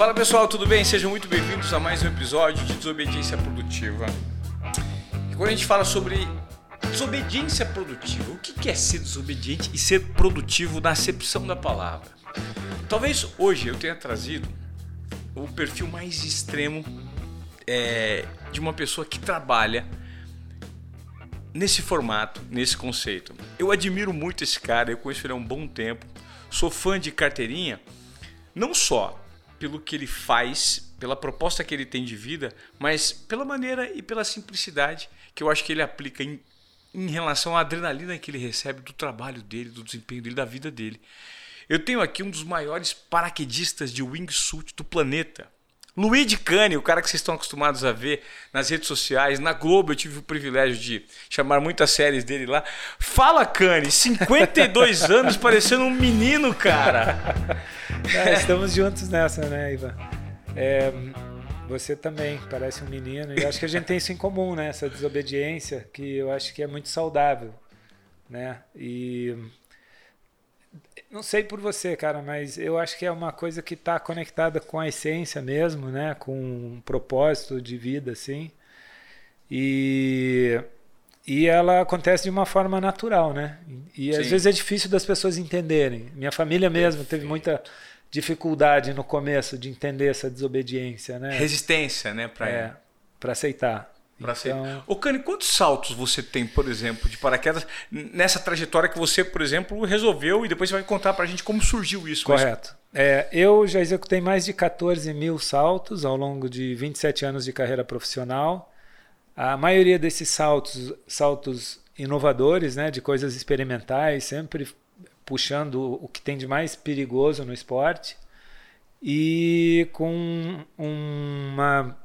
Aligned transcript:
Fala 0.00 0.14
pessoal, 0.14 0.48
tudo 0.48 0.66
bem? 0.66 0.82
Sejam 0.82 1.10
muito 1.10 1.28
bem-vindos 1.28 1.74
a 1.74 1.78
mais 1.78 2.02
um 2.02 2.06
episódio 2.06 2.64
de 2.64 2.72
Desobediência 2.72 3.36
Produtiva. 3.36 4.06
E 5.30 5.36
quando 5.36 5.48
a 5.48 5.50
gente 5.50 5.66
fala 5.66 5.84
sobre 5.84 6.16
desobediência 6.90 7.66
produtiva, 7.66 8.32
o 8.32 8.38
que 8.38 8.70
é 8.70 8.74
ser 8.74 9.00
desobediente 9.00 9.70
e 9.74 9.76
ser 9.76 10.00
produtivo 10.14 10.80
na 10.80 10.92
acepção 10.92 11.46
da 11.46 11.54
palavra? 11.54 12.08
Talvez 12.88 13.26
hoje 13.36 13.68
eu 13.68 13.76
tenha 13.76 13.94
trazido 13.94 14.48
o 15.34 15.46
perfil 15.46 15.86
mais 15.86 16.24
extremo 16.24 16.82
é, 17.66 18.24
de 18.50 18.58
uma 18.58 18.72
pessoa 18.72 19.04
que 19.04 19.18
trabalha 19.18 19.86
nesse 21.52 21.82
formato, 21.82 22.40
nesse 22.48 22.74
conceito. 22.74 23.34
Eu 23.58 23.70
admiro 23.70 24.14
muito 24.14 24.42
esse 24.44 24.58
cara, 24.58 24.90
eu 24.90 24.96
conheço 24.96 25.26
ele 25.26 25.34
há 25.34 25.36
um 25.36 25.44
bom 25.44 25.68
tempo, 25.68 26.06
sou 26.48 26.70
fã 26.70 26.98
de 26.98 27.12
carteirinha, 27.12 27.78
não 28.54 28.72
só 28.72 29.19
pelo 29.60 29.78
que 29.78 29.94
ele 29.94 30.06
faz, 30.06 30.90
pela 30.98 31.14
proposta 31.14 31.62
que 31.62 31.74
ele 31.74 31.84
tem 31.84 32.02
de 32.02 32.16
vida, 32.16 32.52
mas 32.78 33.12
pela 33.12 33.44
maneira 33.44 33.92
e 33.94 34.00
pela 34.00 34.24
simplicidade 34.24 35.08
que 35.34 35.42
eu 35.42 35.50
acho 35.50 35.62
que 35.62 35.70
ele 35.70 35.82
aplica 35.82 36.24
em, 36.24 36.40
em 36.94 37.08
relação 37.08 37.54
à 37.54 37.60
adrenalina 37.60 38.18
que 38.18 38.30
ele 38.30 38.38
recebe 38.38 38.80
do 38.80 38.94
trabalho 38.94 39.42
dele, 39.42 39.68
do 39.68 39.84
desempenho 39.84 40.22
dele, 40.22 40.34
da 40.34 40.46
vida 40.46 40.70
dele. 40.70 40.98
Eu 41.68 41.78
tenho 41.78 42.00
aqui 42.00 42.22
um 42.22 42.30
dos 42.30 42.42
maiores 42.42 42.94
paraquedistas 42.94 43.92
de 43.92 44.02
wingsuit 44.02 44.74
do 44.74 44.82
planeta. 44.82 45.46
Luigi 45.96 46.36
Cane, 46.36 46.76
o 46.76 46.82
cara 46.82 47.02
que 47.02 47.08
vocês 47.10 47.20
estão 47.20 47.34
acostumados 47.34 47.84
a 47.84 47.92
ver 47.92 48.22
nas 48.52 48.68
redes 48.70 48.86
sociais, 48.86 49.38
na 49.38 49.52
Globo, 49.52 49.92
eu 49.92 49.96
tive 49.96 50.18
o 50.18 50.22
privilégio 50.22 50.78
de 50.80 51.04
chamar 51.28 51.60
muitas 51.60 51.90
séries 51.90 52.24
dele 52.24 52.46
lá. 52.46 52.64
Fala, 52.98 53.44
Cane, 53.44 53.90
52 53.90 55.02
anos 55.10 55.36
parecendo 55.36 55.84
um 55.84 55.90
menino, 55.90 56.54
cara. 56.54 57.18
É, 58.14 58.32
estamos 58.32 58.72
juntos 58.72 59.10
nessa, 59.10 59.46
né, 59.46 59.74
Ivan? 59.74 59.94
É, 60.56 60.90
você 61.68 61.94
também 61.94 62.40
parece 62.50 62.82
um 62.82 62.88
menino 62.88 63.32
e 63.38 63.42
eu 63.42 63.48
acho 63.48 63.58
que 63.58 63.64
a 63.64 63.68
gente 63.68 63.84
tem 63.84 63.98
isso 63.98 64.10
em 64.10 64.16
comum, 64.16 64.54
né? 64.54 64.68
Essa 64.68 64.88
desobediência 64.88 65.86
que 65.92 66.16
eu 66.16 66.32
acho 66.32 66.54
que 66.54 66.62
é 66.62 66.66
muito 66.66 66.88
saudável, 66.88 67.54
né? 68.28 68.58
E 68.74 69.36
não 71.10 71.22
sei 71.22 71.42
por 71.42 71.60
você, 71.60 71.96
cara, 71.96 72.22
mas 72.22 72.56
eu 72.56 72.78
acho 72.78 72.96
que 72.96 73.04
é 73.04 73.10
uma 73.10 73.32
coisa 73.32 73.60
que 73.60 73.74
está 73.74 73.98
conectada 73.98 74.60
com 74.60 74.78
a 74.78 74.86
essência 74.86 75.42
mesmo, 75.42 75.88
né? 75.88 76.14
Com 76.18 76.34
um 76.34 76.82
propósito 76.84 77.60
de 77.60 77.76
vida, 77.76 78.12
assim. 78.12 78.50
E, 79.50 80.60
e 81.26 81.46
ela 81.48 81.80
acontece 81.80 82.24
de 82.24 82.30
uma 82.30 82.46
forma 82.46 82.80
natural, 82.80 83.32
né? 83.32 83.58
E, 83.96 84.10
às 84.10 84.28
vezes 84.28 84.46
é 84.46 84.52
difícil 84.52 84.88
das 84.88 85.04
pessoas 85.04 85.36
entenderem. 85.36 86.12
Minha 86.14 86.30
família 86.30 86.70
mesmo 86.70 87.04
teve 87.04 87.26
muita 87.26 87.60
dificuldade 88.08 88.94
no 88.94 89.02
começo 89.02 89.58
de 89.58 89.68
entender 89.68 90.06
essa 90.06 90.30
desobediência, 90.30 91.18
né? 91.18 91.36
Resistência, 91.36 92.14
né? 92.14 92.28
Para 92.28 92.48
é, 92.48 92.72
para 93.18 93.32
aceitar. 93.32 93.89
Pra 94.20 94.34
então... 94.38 94.64
ser. 94.64 94.82
Ô, 94.86 94.94
Cani, 94.96 95.18
quantos 95.20 95.48
saltos 95.48 95.92
você 95.92 96.22
tem, 96.22 96.46
por 96.46 96.68
exemplo, 96.68 97.08
de 97.08 97.16
paraquedas 97.16 97.66
nessa 97.90 98.38
trajetória 98.38 98.88
que 98.88 98.98
você, 98.98 99.24
por 99.24 99.40
exemplo, 99.40 99.82
resolveu 99.84 100.44
e 100.44 100.48
depois 100.48 100.68
você 100.68 100.76
vai 100.76 100.84
contar 100.84 101.14
pra 101.14 101.24
gente 101.24 101.42
como 101.42 101.62
surgiu 101.62 102.06
isso? 102.06 102.26
Correto. 102.26 102.76
Mas... 102.92 103.02
É, 103.02 103.28
eu 103.32 103.66
já 103.66 103.80
executei 103.80 104.20
mais 104.20 104.44
de 104.44 104.52
14 104.52 105.12
mil 105.14 105.38
saltos 105.38 106.04
ao 106.04 106.16
longo 106.16 106.50
de 106.50 106.74
27 106.74 107.24
anos 107.24 107.44
de 107.44 107.52
carreira 107.52 107.84
profissional. 107.84 108.70
A 109.34 109.56
maioria 109.56 109.98
desses 109.98 110.28
saltos, 110.28 110.92
saltos 111.06 111.80
inovadores, 111.96 112.76
né, 112.76 112.90
de 112.90 113.00
coisas 113.00 113.34
experimentais, 113.34 114.24
sempre 114.24 114.68
puxando 115.24 115.98
o 116.02 116.08
que 116.08 116.20
tem 116.20 116.36
de 116.36 116.46
mais 116.46 116.74
perigoso 116.74 117.44
no 117.44 117.54
esporte 117.54 118.16
e 119.02 119.88
com 119.92 120.64
uma 120.76 121.96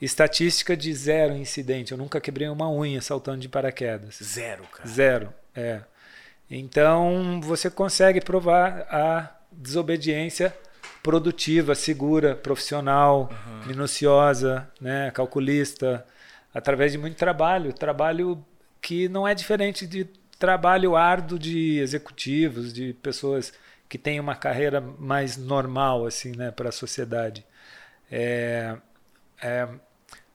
Estatística 0.00 0.76
de 0.76 0.92
zero 0.94 1.34
incidente. 1.34 1.92
Eu 1.92 1.98
nunca 1.98 2.20
quebrei 2.20 2.48
uma 2.48 2.70
unha 2.70 3.00
saltando 3.00 3.40
de 3.40 3.48
paraquedas. 3.48 4.18
Zero, 4.22 4.64
cara. 4.64 4.88
Zero, 4.88 5.34
é. 5.54 5.80
Então 6.50 7.40
você 7.42 7.70
consegue 7.70 8.20
provar 8.20 8.86
a 8.90 9.36
desobediência 9.52 10.54
produtiva, 11.02 11.74
segura, 11.74 12.34
profissional, 12.34 13.30
uhum. 13.30 13.66
minuciosa, 13.66 14.68
né, 14.80 15.10
calculista, 15.12 16.04
através 16.52 16.92
de 16.92 16.98
muito 16.98 17.16
trabalho, 17.16 17.72
trabalho 17.72 18.44
que 18.82 19.08
não 19.08 19.26
é 19.26 19.34
diferente 19.34 19.86
de 19.86 20.04
trabalho 20.38 20.96
árduo 20.96 21.38
de 21.38 21.78
executivos, 21.78 22.72
de 22.72 22.94
pessoas 22.94 23.52
que 23.88 23.98
têm 23.98 24.20
uma 24.20 24.34
carreira 24.34 24.80
mais 24.80 25.36
normal 25.36 26.06
assim, 26.06 26.32
né, 26.36 26.50
para 26.50 26.68
a 26.68 26.72
sociedade. 26.72 27.44
É, 28.10 28.76
é, 29.42 29.68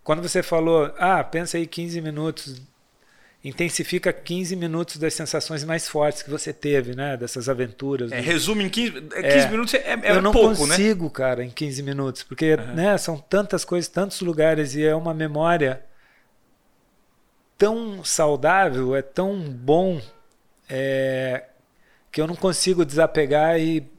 quando 0.05 0.21
você 0.21 0.43
falou, 0.43 0.93
ah, 0.99 1.23
pensa 1.23 1.57
aí 1.57 1.65
15 1.65 1.99
minutos, 1.99 2.61
intensifica 3.43 4.13
15 4.13 4.55
minutos 4.55 4.97
das 4.97 5.15
sensações 5.15 5.63
mais 5.63 5.87
fortes 5.87 6.21
que 6.21 6.29
você 6.29 6.53
teve, 6.53 6.95
né? 6.95 7.17
Dessas 7.17 7.49
aventuras. 7.49 8.11
É, 8.11 8.19
resume 8.19 8.65
em 8.65 8.69
15, 8.69 8.91
15 8.91 9.11
é, 9.15 9.39
é, 9.39 9.49
minutos 9.49 9.73
é, 9.73 9.99
é 10.03 10.11
Eu 10.11 10.21
não 10.21 10.31
pouco, 10.31 10.67
né? 10.67 10.75
consigo, 10.75 11.05
né? 11.05 11.11
cara, 11.11 11.43
em 11.43 11.49
15 11.49 11.81
minutos, 11.81 12.21
porque 12.21 12.53
uhum. 12.53 12.75
né, 12.75 12.95
são 12.99 13.17
tantas 13.17 13.65
coisas, 13.65 13.89
tantos 13.89 14.21
lugares 14.21 14.75
e 14.75 14.85
é 14.85 14.95
uma 14.95 15.11
memória 15.11 15.83
tão 17.57 18.03
saudável, 18.03 18.95
é 18.95 19.01
tão 19.01 19.39
bom 19.39 19.99
é, 20.69 21.45
que 22.11 22.21
eu 22.21 22.27
não 22.27 22.35
consigo 22.35 22.85
desapegar 22.85 23.59
e 23.59 23.89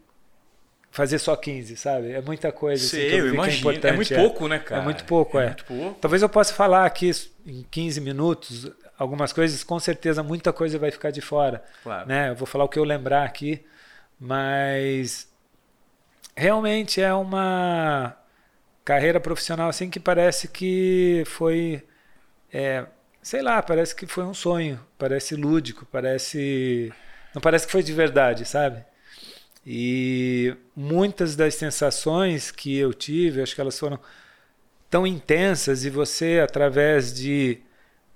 fazer 0.97 1.19
só 1.19 1.37
15, 1.37 1.77
sabe? 1.77 2.12
É 2.12 2.23
muita 2.23 2.51
coisa. 2.51 2.83
Sim, 2.83 3.07
assim, 3.07 3.17
eu 3.17 3.34
imagino. 3.34 3.71
É, 3.71 3.89
é 3.89 3.93
muito 3.93 4.15
é. 4.15 4.17
pouco, 4.17 4.49
né, 4.49 4.59
cara? 4.59 4.81
É 4.81 4.84
muito 4.84 5.05
pouco, 5.05 5.39
é. 5.39 5.43
é. 5.43 5.47
Muito 5.49 5.65
pouco. 5.67 6.01
Talvez 6.01 6.23
eu 6.23 6.29
possa 6.29 6.55
falar 6.55 6.87
aqui 6.87 7.11
em 7.47 7.67
15 7.71 8.01
minutos 8.01 8.73
algumas 8.99 9.31
coisas, 9.31 9.62
com 9.62 9.79
certeza 9.79 10.23
muita 10.23 10.55
coisa 10.55 10.79
vai 10.79 10.91
ficar 10.91 11.11
de 11.11 11.21
fora. 11.21 11.62
Claro. 11.83 12.09
Né? 12.09 12.31
Eu 12.31 12.35
vou 12.35 12.47
falar 12.47 12.65
o 12.65 12.69
que 12.69 12.79
eu 12.79 12.85
lembrar 12.85 13.25
aqui, 13.25 13.62
mas 14.19 15.31
realmente 16.35 17.03
é 17.03 17.12
uma 17.12 18.17
carreira 18.83 19.21
profissional 19.21 19.69
assim 19.69 19.91
que 19.91 20.01
parece 20.01 20.49
que 20.49 21.25
foi 21.27 21.85
é, 22.51 22.87
sei 23.21 23.43
lá, 23.43 23.61
parece 23.62 23.95
que 23.95 24.06
foi 24.06 24.25
um 24.25 24.33
sonho, 24.33 24.81
parece 24.97 25.37
lúdico, 25.37 25.85
parece 25.85 26.91
não 27.35 27.43
parece 27.43 27.67
que 27.67 27.73
foi 27.73 27.83
de 27.83 27.93
verdade, 27.93 28.47
sabe? 28.47 28.83
E 29.66 30.56
muitas 30.77 31.34
das 31.34 31.56
sensações 31.56 32.53
que 32.53 32.77
eu 32.77 32.94
tive, 32.94 33.43
acho 33.43 33.54
que 33.54 33.60
elas 33.60 33.77
foram 33.77 33.99
tão 34.88 35.04
intensas 35.04 35.84
e 35.84 35.91
você 35.91 36.38
através 36.38 37.12
de, 37.12 37.59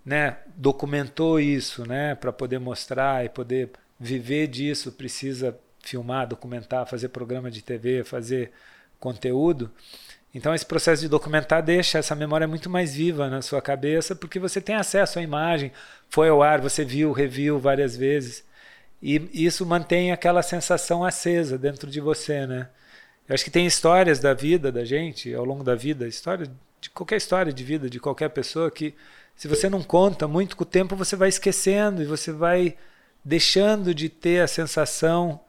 né, 0.04 0.36
documentou 0.54 1.40
isso, 1.40 1.84
né, 1.84 2.14
para 2.14 2.32
poder 2.32 2.60
mostrar 2.60 3.24
e 3.24 3.28
poder 3.28 3.70
viver 3.98 4.46
disso, 4.46 4.92
precisa 4.92 5.58
filmar, 5.82 6.28
documentar, 6.28 6.86
fazer 6.86 7.08
programa 7.08 7.50
de 7.50 7.62
TV, 7.62 8.04
fazer 8.04 8.52
conteúdo. 9.00 9.72
Então 10.32 10.54
esse 10.54 10.64
processo 10.64 11.02
de 11.02 11.08
documentar 11.08 11.64
deixa 11.64 11.98
essa 11.98 12.14
memória 12.14 12.46
muito 12.46 12.70
mais 12.70 12.94
viva 12.94 13.28
na 13.28 13.42
sua 13.42 13.60
cabeça, 13.60 14.14
porque 14.14 14.38
você 14.38 14.60
tem 14.60 14.76
acesso 14.76 15.18
à 15.18 15.22
imagem, 15.22 15.72
foi 16.08 16.28
ao 16.28 16.42
ar, 16.42 16.60
você 16.60 16.84
viu, 16.84 17.10
reviu 17.10 17.58
várias 17.58 17.96
vezes. 17.96 18.44
E 19.02 19.30
isso 19.32 19.64
mantém 19.64 20.12
aquela 20.12 20.42
sensação 20.42 21.04
acesa 21.04 21.56
dentro 21.56 21.90
de 21.90 22.00
você, 22.00 22.46
né? 22.46 22.68
Eu 23.28 23.34
acho 23.34 23.44
que 23.44 23.50
tem 23.50 23.64
histórias 23.64 24.18
da 24.18 24.34
vida 24.34 24.70
da 24.70 24.84
gente, 24.84 25.32
ao 25.34 25.44
longo 25.44 25.64
da 25.64 25.74
vida, 25.74 26.06
história 26.06 26.50
de 26.80 26.90
qualquer 26.90 27.16
história 27.16 27.52
de 27.52 27.62
vida 27.62 27.90
de 27.90 28.00
qualquer 28.00 28.30
pessoa 28.30 28.70
que 28.70 28.94
se 29.36 29.46
você 29.46 29.68
não 29.68 29.82
conta 29.82 30.26
muito 30.26 30.56
com 30.56 30.62
o 30.64 30.66
tempo 30.66 30.96
você 30.96 31.14
vai 31.14 31.28
esquecendo 31.28 32.02
e 32.02 32.06
você 32.06 32.32
vai 32.32 32.76
deixando 33.24 33.94
de 33.94 34.08
ter 34.08 34.40
a 34.40 34.48
sensação 34.48 35.40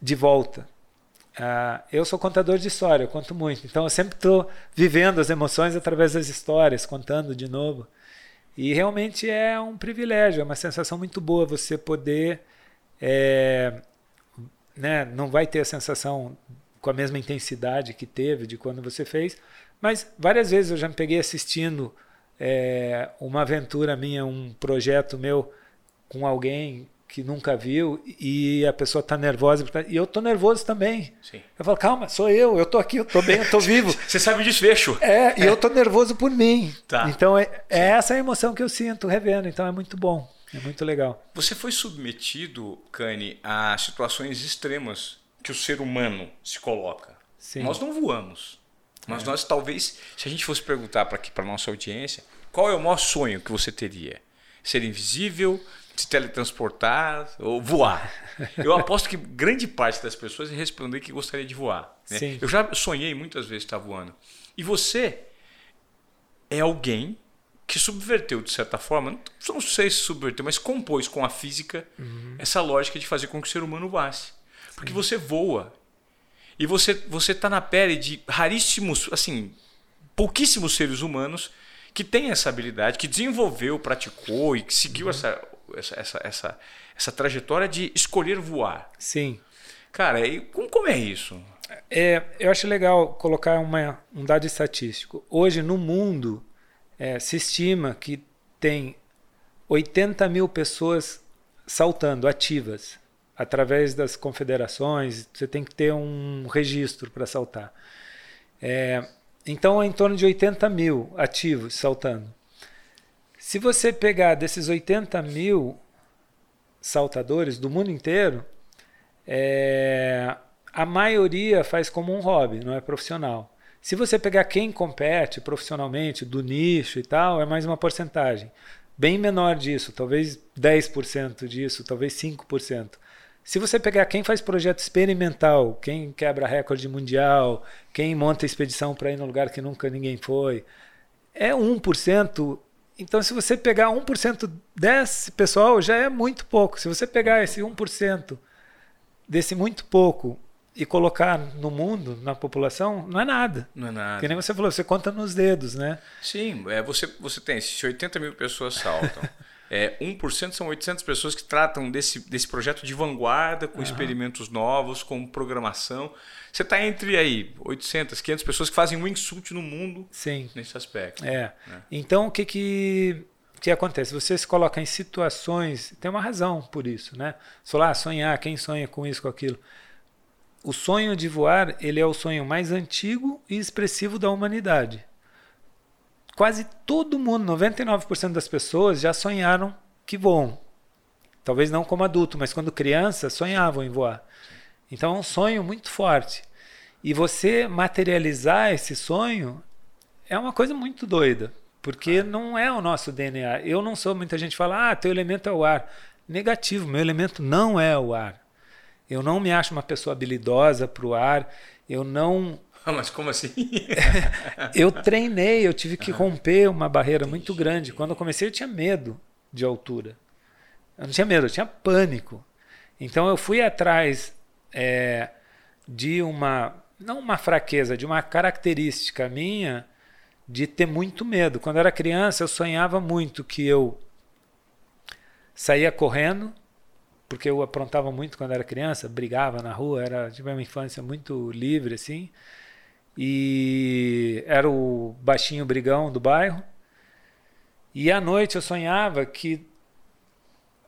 de 0.00 0.14
volta. 0.14 0.66
Ah, 1.36 1.82
eu 1.92 2.04
sou 2.04 2.18
contador 2.18 2.58
de 2.58 2.68
história, 2.68 3.04
eu 3.04 3.08
conto 3.08 3.34
muito, 3.34 3.66
então 3.66 3.84
eu 3.84 3.90
sempre 3.90 4.14
estou 4.14 4.48
vivendo 4.74 5.20
as 5.20 5.30
emoções 5.30 5.76
através 5.76 6.12
das 6.12 6.28
histórias, 6.28 6.86
contando 6.86 7.34
de 7.34 7.48
novo. 7.48 7.86
E 8.56 8.74
realmente 8.74 9.28
é 9.28 9.58
um 9.60 9.76
privilégio, 9.76 10.40
é 10.40 10.44
uma 10.44 10.56
sensação 10.56 10.98
muito 10.98 11.20
boa 11.20 11.46
você 11.46 11.78
poder. 11.78 12.40
É, 13.00 13.80
né, 14.76 15.04
não 15.04 15.28
vai 15.28 15.46
ter 15.46 15.60
a 15.60 15.64
sensação 15.64 16.36
com 16.80 16.90
a 16.90 16.92
mesma 16.92 17.18
intensidade 17.18 17.94
que 17.94 18.06
teve 18.06 18.46
de 18.46 18.56
quando 18.56 18.82
você 18.82 19.04
fez, 19.04 19.36
mas 19.80 20.10
várias 20.18 20.50
vezes 20.50 20.70
eu 20.70 20.76
já 20.76 20.88
me 20.88 20.94
peguei 20.94 21.18
assistindo 21.18 21.94
é, 22.38 23.10
uma 23.20 23.42
aventura 23.42 23.96
minha, 23.96 24.24
um 24.24 24.54
projeto 24.58 25.18
meu 25.18 25.52
com 26.08 26.26
alguém 26.26 26.88
que 27.10 27.24
nunca 27.24 27.56
viu 27.56 28.00
e 28.06 28.64
a 28.64 28.72
pessoa 28.72 29.00
está 29.00 29.18
nervosa 29.18 29.64
e 29.88 29.96
eu 29.96 30.04
estou 30.04 30.22
nervoso 30.22 30.64
também. 30.64 31.12
Sim. 31.20 31.42
Eu 31.58 31.64
falo, 31.64 31.76
calma, 31.76 32.08
sou 32.08 32.30
eu, 32.30 32.56
eu 32.56 32.62
estou 32.62 32.80
aqui, 32.80 32.98
eu 32.98 33.02
estou 33.02 33.20
bem, 33.20 33.38
eu 33.38 33.42
estou 33.42 33.58
vivo. 33.60 33.92
Você 34.06 34.20
sabe 34.20 34.42
o 34.42 34.44
desfecho. 34.44 34.96
É, 35.00 35.38
e 35.40 35.44
eu 35.44 35.54
estou 35.54 35.70
nervoso 35.70 36.14
por 36.14 36.30
mim. 36.30 36.72
Tá. 36.86 37.08
Então 37.08 37.36
é, 37.36 37.64
é 37.68 37.80
essa 37.88 38.14
a 38.14 38.18
emoção 38.18 38.54
que 38.54 38.62
eu 38.62 38.68
sinto 38.68 39.08
revendo, 39.08 39.48
então 39.48 39.66
é 39.66 39.72
muito 39.72 39.96
bom, 39.96 40.32
é 40.54 40.60
muito 40.60 40.84
legal. 40.84 41.20
Você 41.34 41.52
foi 41.52 41.72
submetido, 41.72 42.78
Cani, 42.92 43.40
a 43.42 43.76
situações 43.76 44.44
extremas 44.44 45.18
que 45.42 45.50
o 45.50 45.54
ser 45.54 45.80
humano 45.80 46.30
se 46.44 46.60
coloca. 46.60 47.16
Sim. 47.36 47.64
Nós 47.64 47.80
não 47.80 47.92
voamos. 47.92 48.60
Mas 49.08 49.24
é. 49.24 49.26
nós 49.26 49.42
talvez, 49.42 49.98
se 50.16 50.28
a 50.28 50.30
gente 50.30 50.44
fosse 50.44 50.62
perguntar 50.62 51.06
para 51.06 51.16
aqui 51.16 51.32
para 51.32 51.44
nossa 51.44 51.72
audiência, 51.72 52.22
qual 52.52 52.70
é 52.70 52.74
o 52.74 52.78
maior 52.78 52.98
sonho 52.98 53.40
que 53.40 53.50
você 53.50 53.72
teria? 53.72 54.22
Ser 54.62 54.84
invisível, 54.84 55.60
se 56.00 56.08
teletransportar 56.08 57.30
ou 57.38 57.60
voar? 57.60 58.12
Eu 58.56 58.72
aposto 58.72 59.08
que 59.08 59.16
grande 59.16 59.66
parte 59.66 60.02
das 60.02 60.14
pessoas 60.14 60.50
ia 60.50 60.56
responder 60.56 61.00
que 61.00 61.12
gostaria 61.12 61.46
de 61.46 61.54
voar. 61.54 61.94
Né? 62.10 62.38
Eu 62.40 62.48
já 62.48 62.72
sonhei 62.74 63.14
muitas 63.14 63.46
vezes 63.46 63.64
estar 63.64 63.78
voando. 63.78 64.14
E 64.56 64.62
você 64.62 65.20
é 66.50 66.60
alguém 66.60 67.16
que 67.66 67.78
subverteu, 67.78 68.40
de 68.40 68.50
certa 68.50 68.78
forma, 68.78 69.18
não 69.48 69.60
sei 69.60 69.88
se 69.88 69.98
subverteu, 69.98 70.44
mas 70.44 70.58
compôs 70.58 71.06
com 71.06 71.24
a 71.24 71.30
física 71.30 71.86
uhum. 71.96 72.34
essa 72.38 72.60
lógica 72.60 72.98
de 72.98 73.06
fazer 73.06 73.28
com 73.28 73.40
que 73.40 73.46
o 73.46 73.50
ser 73.50 73.62
humano 73.62 73.88
voasse. 73.88 74.32
Porque 74.74 74.92
você 74.92 75.16
voa. 75.16 75.72
E 76.58 76.66
você 76.66 76.94
você 77.08 77.32
está 77.32 77.48
na 77.48 77.60
pele 77.60 77.96
de 77.96 78.20
raríssimos, 78.28 79.08
assim, 79.12 79.54
pouquíssimos 80.16 80.74
seres 80.74 81.00
humanos 81.00 81.52
que 82.00 82.04
têm 82.04 82.30
essa 82.30 82.48
habilidade, 82.48 82.96
que 82.96 83.06
desenvolveu, 83.06 83.78
praticou 83.78 84.56
e 84.56 84.62
que 84.62 84.74
seguiu 84.74 85.04
uhum. 85.04 85.10
essa, 85.10 85.48
essa, 85.76 86.20
essa, 86.24 86.58
essa 86.96 87.12
trajetória 87.12 87.68
de 87.68 87.92
escolher 87.94 88.38
voar. 88.38 88.90
Sim. 88.98 89.38
Cara, 89.92 90.26
e 90.26 90.40
como, 90.40 90.66
como 90.70 90.88
é 90.88 90.96
isso? 90.96 91.38
É, 91.90 92.22
eu 92.38 92.50
acho 92.50 92.66
legal 92.66 93.12
colocar 93.14 93.58
uma, 93.58 94.02
um 94.14 94.24
dado 94.24 94.46
estatístico. 94.46 95.22
Hoje, 95.28 95.60
no 95.60 95.76
mundo, 95.76 96.42
é, 96.98 97.18
se 97.18 97.36
estima 97.36 97.94
que 97.94 98.24
tem 98.58 98.96
80 99.68 100.26
mil 100.30 100.48
pessoas 100.48 101.22
saltando, 101.66 102.26
ativas, 102.26 102.98
através 103.36 103.92
das 103.92 104.16
confederações. 104.16 105.28
Você 105.34 105.46
tem 105.46 105.62
que 105.62 105.74
ter 105.74 105.92
um 105.92 106.46
registro 106.46 107.10
para 107.10 107.26
saltar. 107.26 107.74
É, 108.62 109.06
então, 109.46 109.82
é 109.82 109.86
em 109.86 109.92
torno 109.92 110.16
de 110.16 110.24
80 110.24 110.68
mil 110.68 111.12
ativos 111.16 111.74
saltando. 111.74 112.32
Se 113.38 113.58
você 113.58 113.92
pegar 113.92 114.34
desses 114.34 114.68
80 114.68 115.22
mil 115.22 115.78
saltadores 116.80 117.58
do 117.58 117.70
mundo 117.70 117.90
inteiro, 117.90 118.44
é, 119.26 120.36
a 120.72 120.84
maioria 120.84 121.64
faz 121.64 121.88
como 121.88 122.14
um 122.14 122.20
hobby, 122.20 122.64
não 122.64 122.74
é 122.74 122.80
profissional. 122.80 123.54
Se 123.80 123.96
você 123.96 124.18
pegar 124.18 124.44
quem 124.44 124.70
compete 124.70 125.40
profissionalmente, 125.40 126.24
do 126.24 126.42
nicho 126.42 126.98
e 126.98 127.02
tal, 127.02 127.40
é 127.40 127.46
mais 127.46 127.64
uma 127.64 127.78
porcentagem. 127.78 128.52
Bem 128.96 129.16
menor 129.16 129.56
disso, 129.56 129.92
talvez 129.92 130.38
10% 130.58 131.48
disso, 131.48 131.82
talvez 131.82 132.12
5%. 132.12 132.90
Se 133.42 133.58
você 133.58 133.78
pegar 133.78 134.04
quem 134.06 134.22
faz 134.22 134.40
projeto 134.40 134.78
experimental, 134.78 135.78
quem 135.80 136.12
quebra 136.12 136.46
recorde 136.46 136.88
mundial, 136.88 137.64
quem 137.92 138.14
monta 138.14 138.46
expedição 138.46 138.94
para 138.94 139.10
ir 139.10 139.16
no 139.16 139.26
lugar 139.26 139.50
que 139.50 139.60
nunca 139.60 139.90
ninguém 139.90 140.16
foi, 140.16 140.64
é 141.34 141.50
1%. 141.50 142.58
Então, 142.98 143.22
se 143.22 143.32
você 143.32 143.56
pegar 143.56 143.88
1% 143.88 144.50
desse 144.76 145.32
pessoal, 145.32 145.80
já 145.80 145.96
é 145.96 146.08
muito 146.08 146.44
pouco. 146.46 146.78
Se 146.78 146.86
você 146.86 147.06
pegar 147.06 147.42
esse 147.42 147.60
1% 147.60 148.38
desse 149.26 149.54
muito 149.54 149.84
pouco 149.84 150.38
e 150.74 150.84
colocar 150.84 151.38
no 151.38 151.70
mundo, 151.70 152.18
na 152.22 152.34
população, 152.34 153.06
não 153.08 153.20
é 153.20 153.24
nada. 153.24 153.68
Não 153.74 153.88
é 153.88 153.90
nada. 153.90 154.20
Que 154.20 154.28
nem 154.28 154.36
você 154.36 154.54
falou, 154.54 154.70
você 154.70 154.84
conta 154.84 155.10
nos 155.10 155.34
dedos, 155.34 155.74
né? 155.74 155.98
Sim, 156.22 156.64
é, 156.68 156.82
você, 156.82 157.06
você 157.18 157.40
tem, 157.40 157.60
se 157.60 157.84
80 157.86 158.18
mil 158.18 158.34
pessoas 158.34 158.74
saltam, 158.74 159.22
é, 159.70 159.96
1% 160.00 160.52
são 160.52 160.66
800 160.66 161.04
pessoas 161.04 161.34
que 161.34 161.44
tratam 161.44 161.90
desse, 161.90 162.28
desse 162.28 162.48
projeto 162.48 162.84
de 162.84 162.92
vanguarda, 162.92 163.68
com 163.68 163.78
uhum. 163.78 163.84
experimentos 163.84 164.48
novos, 164.48 165.02
com 165.02 165.24
programação. 165.26 166.12
Você 166.52 166.62
está 166.62 166.84
entre 166.84 167.16
aí 167.16 167.54
800, 167.60 168.20
500 168.20 168.44
pessoas 168.44 168.68
que 168.68 168.74
fazem 168.74 168.98
um 168.98 169.06
insulte 169.06 169.54
no 169.54 169.62
mundo 169.62 170.08
Sim. 170.10 170.50
nesse 170.54 170.76
aspecto. 170.76 171.24
É. 171.24 171.54
Né? 171.66 171.82
Então, 171.90 172.26
o 172.26 172.30
que 172.30 172.44
que 172.44 173.24
que 173.60 173.70
acontece? 173.70 174.14
Você 174.14 174.38
se 174.38 174.46
coloca 174.46 174.80
em 174.80 174.86
situações, 174.86 175.94
tem 176.00 176.10
uma 176.10 176.20
razão 176.20 176.62
por 176.62 176.86
isso, 176.86 177.16
né? 177.18 177.34
Falar, 177.62 177.90
ah, 177.90 177.94
sonhar, 177.94 178.38
quem 178.38 178.56
sonha 178.56 178.88
com 178.88 179.06
isso, 179.06 179.20
com 179.20 179.28
aquilo 179.28 179.58
o 180.62 180.72
sonho 180.72 181.16
de 181.16 181.28
voar 181.28 181.76
ele 181.80 182.00
é 182.00 182.06
o 182.06 182.14
sonho 182.14 182.44
mais 182.44 182.70
antigo 182.70 183.42
e 183.48 183.56
expressivo 183.56 184.18
da 184.18 184.30
humanidade. 184.30 185.04
Quase 186.40 186.64
todo 186.86 187.18
mundo, 187.18 187.52
99% 187.52 188.32
das 188.32 188.48
pessoas 188.48 188.98
já 188.98 189.12
sonharam 189.12 189.76
que 190.06 190.16
voam. 190.16 190.58
Talvez 191.44 191.70
não 191.70 191.84
como 191.84 192.02
adulto, 192.02 192.38
mas 192.38 192.50
quando 192.50 192.72
criança 192.72 193.28
sonhavam 193.28 193.84
em 193.84 193.90
voar. 193.90 194.24
Então 194.90 195.14
é 195.14 195.18
um 195.18 195.22
sonho 195.22 195.62
muito 195.62 195.90
forte. 195.90 196.42
E 197.04 197.12
você 197.12 197.68
materializar 197.68 198.72
esse 198.72 198.96
sonho 198.96 199.62
é 200.30 200.38
uma 200.38 200.50
coisa 200.50 200.72
muito 200.72 201.06
doida, 201.06 201.52
porque 201.82 202.22
não 202.22 202.56
é 202.56 202.72
o 202.72 202.80
nosso 202.80 203.12
DNA. 203.12 203.60
Eu 203.60 203.82
não 203.82 203.94
sou, 203.94 204.14
muita 204.14 204.38
gente 204.38 204.56
fala, 204.56 204.92
ah, 204.92 204.96
teu 204.96 205.10
elemento 205.10 205.46
é 205.46 205.52
o 205.52 205.62
ar. 205.62 205.92
Negativo, 206.26 206.88
meu 206.88 207.02
elemento 207.02 207.42
não 207.42 207.78
é 207.78 207.98
o 207.98 208.14
ar. 208.14 208.42
Eu 209.10 209.22
não 209.22 209.40
me 209.40 209.52
acho 209.52 209.74
uma 209.74 209.82
pessoa 209.82 210.12
habilidosa 210.12 210.88
para 210.88 211.06
o 211.06 211.12
ar. 211.14 211.52
Eu 211.86 212.02
não. 212.02 212.58
Ah, 212.84 212.92
mas 212.92 213.10
como 213.10 213.30
assim? 213.30 213.52
eu 214.74 214.90
treinei, 214.90 215.66
eu 215.66 215.74
tive 215.74 215.96
que 215.96 216.10
romper 216.10 216.68
uma 216.68 216.88
barreira 216.88 217.26
muito 217.26 217.54
grande. 217.54 217.92
Quando 217.92 218.10
eu 218.10 218.16
comecei, 218.16 218.48
eu 218.48 218.52
tinha 218.52 218.66
medo 218.66 219.20
de 219.52 219.64
altura. 219.64 220.16
Eu 220.96 221.04
não 221.04 221.12
tinha 221.12 221.26
medo, 221.26 221.46
eu 221.46 221.50
tinha 221.50 221.66
pânico. 221.66 222.44
Então 222.98 223.28
eu 223.28 223.36
fui 223.36 223.60
atrás 223.60 224.34
é, 224.72 225.30
de 225.86 226.22
uma, 226.22 226.74
não 226.98 227.18
uma 227.18 227.36
fraqueza, 227.36 227.96
de 227.96 228.06
uma 228.06 228.22
característica 228.22 229.28
minha 229.28 229.86
de 230.48 230.66
ter 230.66 230.86
muito 230.86 231.24
medo. 231.24 231.60
Quando 231.60 231.76
eu 231.76 231.80
era 231.80 231.92
criança, 231.92 232.42
eu 232.42 232.48
sonhava 232.48 233.00
muito 233.00 233.44
que 233.44 233.66
eu 233.66 233.98
saía 235.54 235.92
correndo 235.92 236.52
porque 237.30 237.48
eu 237.48 237.62
aprontava 237.62 238.10
muito 238.10 238.36
quando 238.36 238.50
era 238.50 238.64
criança, 238.64 239.08
brigava 239.08 239.62
na 239.62 239.72
rua, 239.72 240.02
era 240.02 240.30
tive 240.32 240.50
uma 240.50 240.60
infância 240.60 241.00
muito 241.00 241.52
livre 241.52 241.94
assim. 241.94 242.28
E 243.16 244.44
era 244.46 244.68
o 244.68 245.14
baixinho 245.20 245.64
brigão 245.64 246.10
do 246.10 246.20
bairro. 246.20 246.62
E 247.94 248.10
à 248.10 248.20
noite 248.20 248.56
eu 248.56 248.62
sonhava 248.62 249.26
que 249.26 249.66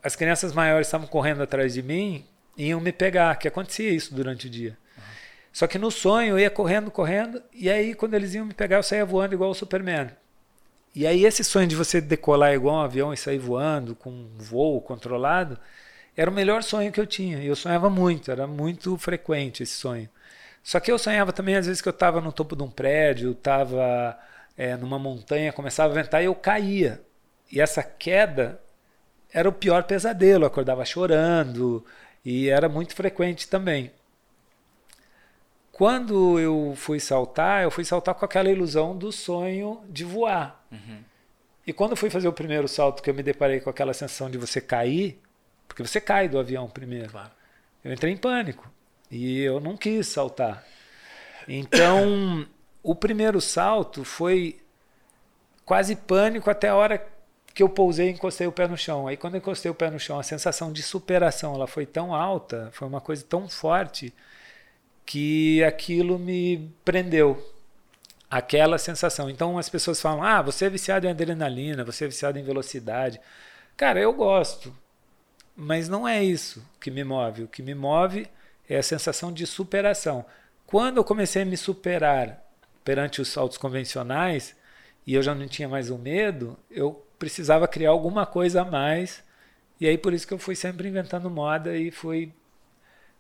as 0.03 0.17
crianças 0.17 0.53
maiores 0.53 0.87
estavam 0.87 1.07
correndo 1.07 1.43
atrás 1.43 1.75
de 1.75 1.83
mim 1.83 2.25
e 2.57 2.67
iam 2.67 2.81
me 2.81 2.93
pegar, 2.93 3.37
que 3.37 3.49
acontecia 3.49 3.91
isso 3.91 4.15
durante 4.15 4.47
o 4.47 4.51
dia. 4.51 4.77
Uhum. 4.97 5.05
Só 5.53 5.67
que 5.67 5.79
no 5.79 5.91
sonho 5.91 6.31
eu 6.31 6.39
ia 6.39 6.51
correndo, 6.51 6.91
correndo, 6.91 7.43
e 7.53 7.71
aí 7.71 7.95
quando 7.95 8.15
eles 8.15 8.35
iam 8.35 8.47
me 8.47 8.55
pegar 8.55 8.77
eu 8.77 8.83
saía 8.83 9.05
voando 9.05 9.35
igual 9.35 9.51
o 9.51 9.55
Superman. 9.55 10.11
E 10.95 11.07
aí 11.07 11.25
esse 11.25 11.43
sonho 11.43 11.67
de 11.67 11.77
você 11.77 12.01
decolar 12.01 12.53
igual 12.53 12.77
um 12.77 12.81
avião 12.81 13.13
e 13.13 13.17
sair 13.17 13.39
voando 13.39 13.95
com 13.95 14.11
um 14.11 14.31
voo 14.37 14.81
controlado, 14.81 15.59
era 16.17 16.31
o 16.31 16.35
melhor 16.35 16.63
sonho 16.63 16.93
que 16.93 17.01
eu 17.01 17.07
tinha. 17.07 17.43
Eu 17.43 17.57
sonhava 17.57 17.89
muito, 17.89 18.31
era 18.31 18.47
muito 18.47 18.97
frequente 18.99 19.63
esse 19.63 19.75
sonho. 19.75 20.09
Só 20.63 20.79
que 20.79 20.93
eu 20.93 20.99
sonhava 20.99 21.33
também, 21.33 21.57
às 21.57 21.67
vezes, 21.67 21.83
que 21.83 21.89
eu 21.89 21.93
estava 21.93 22.21
no 22.21 22.33
topo 22.33 22.55
de 22.55 22.63
um 22.63 22.71
prédio, 22.71 23.33
estava 23.33 24.19
é, 24.57 24.77
numa 24.77 24.99
montanha, 24.99 25.53
começava 25.53 25.93
a 25.93 26.03
ventar 26.03 26.23
e 26.23 26.27
eu 26.27 26.35
caía. 26.35 27.03
E 27.51 27.61
essa 27.61 27.83
queda 27.83 28.61
era 29.33 29.49
o 29.49 29.53
pior 29.53 29.83
pesadelo. 29.85 30.45
Eu 30.45 30.47
acordava 30.47 30.85
chorando 30.85 31.85
e 32.25 32.49
era 32.49 32.69
muito 32.69 32.95
frequente 32.95 33.49
também. 33.49 33.91
Quando 35.73 36.39
eu 36.39 36.75
fui 36.77 37.01
saltar, 37.01 37.65
eu 37.65 37.71
fui 37.71 37.85
saltar 37.85 38.15
com 38.15 38.25
aquela 38.25 38.51
ilusão 38.51 38.97
do 38.97 39.11
sonho 39.11 39.83
de 39.89 40.05
voar. 40.05 40.65
Uhum. 40.71 40.99
E 41.67 41.73
quando 41.73 41.93
eu 41.93 41.97
fui 41.97 42.11
fazer 42.11 42.29
o 42.29 42.33
primeiro 42.33 42.69
salto, 42.69 43.03
que 43.03 43.11
eu 43.11 43.15
me 43.15 43.23
deparei 43.23 43.59
com 43.59 43.71
aquela 43.71 43.95
sensação 43.95 44.31
de 44.31 44.39
você 44.39 44.61
cair, 44.61 45.21
porque 45.67 45.83
você 45.83 46.01
cai 46.01 46.29
do 46.29 46.39
avião 46.39 46.69
primeiro. 46.69 47.11
Claro. 47.11 47.31
Eu 47.83 47.93
entrei 47.93 48.13
em 48.13 48.17
pânico 48.17 48.71
e 49.13 49.41
eu 49.41 49.61
não 49.61 49.77
quis 49.77 50.09
saltar. 50.09 50.65
Então, 51.47 52.47
o 52.83 52.95
primeiro 52.95 53.43
salto 53.43 54.05
foi 54.05 54.59
quase 55.67 55.95
pânico 55.95 56.49
até 56.49 56.71
a 56.71 56.75
hora 56.75 57.07
que 57.55 57.63
eu 57.63 57.69
pousei 57.69 58.09
e 58.09 58.13
encostei 58.13 58.47
o 58.47 58.53
pé 58.53 58.67
no 58.67 58.77
chão. 58.77 59.07
Aí 59.07 59.19
quando 59.19 59.35
eu 59.35 59.39
encostei 59.39 59.71
o 59.71 59.75
pé 59.75 59.91
no 59.91 60.01
chão, 60.01 60.19
a 60.19 60.23
sensação 60.23 60.73
de 60.73 60.83
superação, 60.83 61.55
ela 61.55 61.67
foi 61.67 61.85
tão 61.85 62.15
alta, 62.15 62.71
foi 62.73 62.89
uma 62.89 63.03
coisa 63.03 63.23
tão 63.23 63.47
forte 63.49 64.15
que 65.05 65.63
aquilo 65.63 66.19
me 66.19 66.73
prendeu. 66.83 67.51
Aquela 68.31 68.79
sensação. 68.79 69.29
Então 69.29 69.59
as 69.59 69.69
pessoas 69.69 70.01
falam: 70.01 70.23
"Ah, 70.23 70.41
você 70.41 70.65
é 70.65 70.71
viciado 70.71 71.07
em 71.07 71.11
adrenalina, 71.11 71.85
você 71.85 72.07
é 72.07 72.09
viciado 72.09 72.39
em 72.39 72.43
velocidade". 72.43 73.21
Cara, 73.77 74.01
eu 74.01 74.13
gosto. 74.15 74.75
Mas 75.55 75.87
não 75.87 76.09
é 76.09 76.25
isso 76.25 76.67
que 76.81 76.91
me 76.91 77.05
move. 77.05 77.43
O 77.43 77.49
que 77.49 77.63
me 77.63 77.75
move 77.75 78.27
é 78.69 78.77
a 78.77 78.83
sensação 78.83 79.33
de 79.33 79.47
superação. 79.47 80.25
Quando 80.67 80.97
eu 80.97 81.05
comecei 81.05 81.43
a 81.43 81.47
me 81.47 81.57
superar 81.57 82.43
perante 82.85 83.21
os 83.21 83.29
saltos 83.29 83.59
convencionais 83.59 84.57
e 85.07 85.15
eu 85.15 85.23
já 85.23 85.35
não 85.35 85.47
tinha 85.47 85.69
mais 85.69 85.91
o 85.91 85.99
medo, 85.99 86.59
eu 86.71 87.05
precisava 87.19 87.69
criar 87.69 87.91
alguma 87.91 88.27
coisa 88.27 88.63
a 88.63 88.65
mais. 88.65 89.23
E 89.81 89.87
aí 89.87 89.99
por 89.99 90.13
isso 90.13 90.27
que 90.27 90.35
eu 90.35 90.39
fui 90.39 90.55
sempre 90.55 90.89
inventando 90.89 91.31
moda 91.31 91.77
e 91.77 91.91
fui 91.91 92.33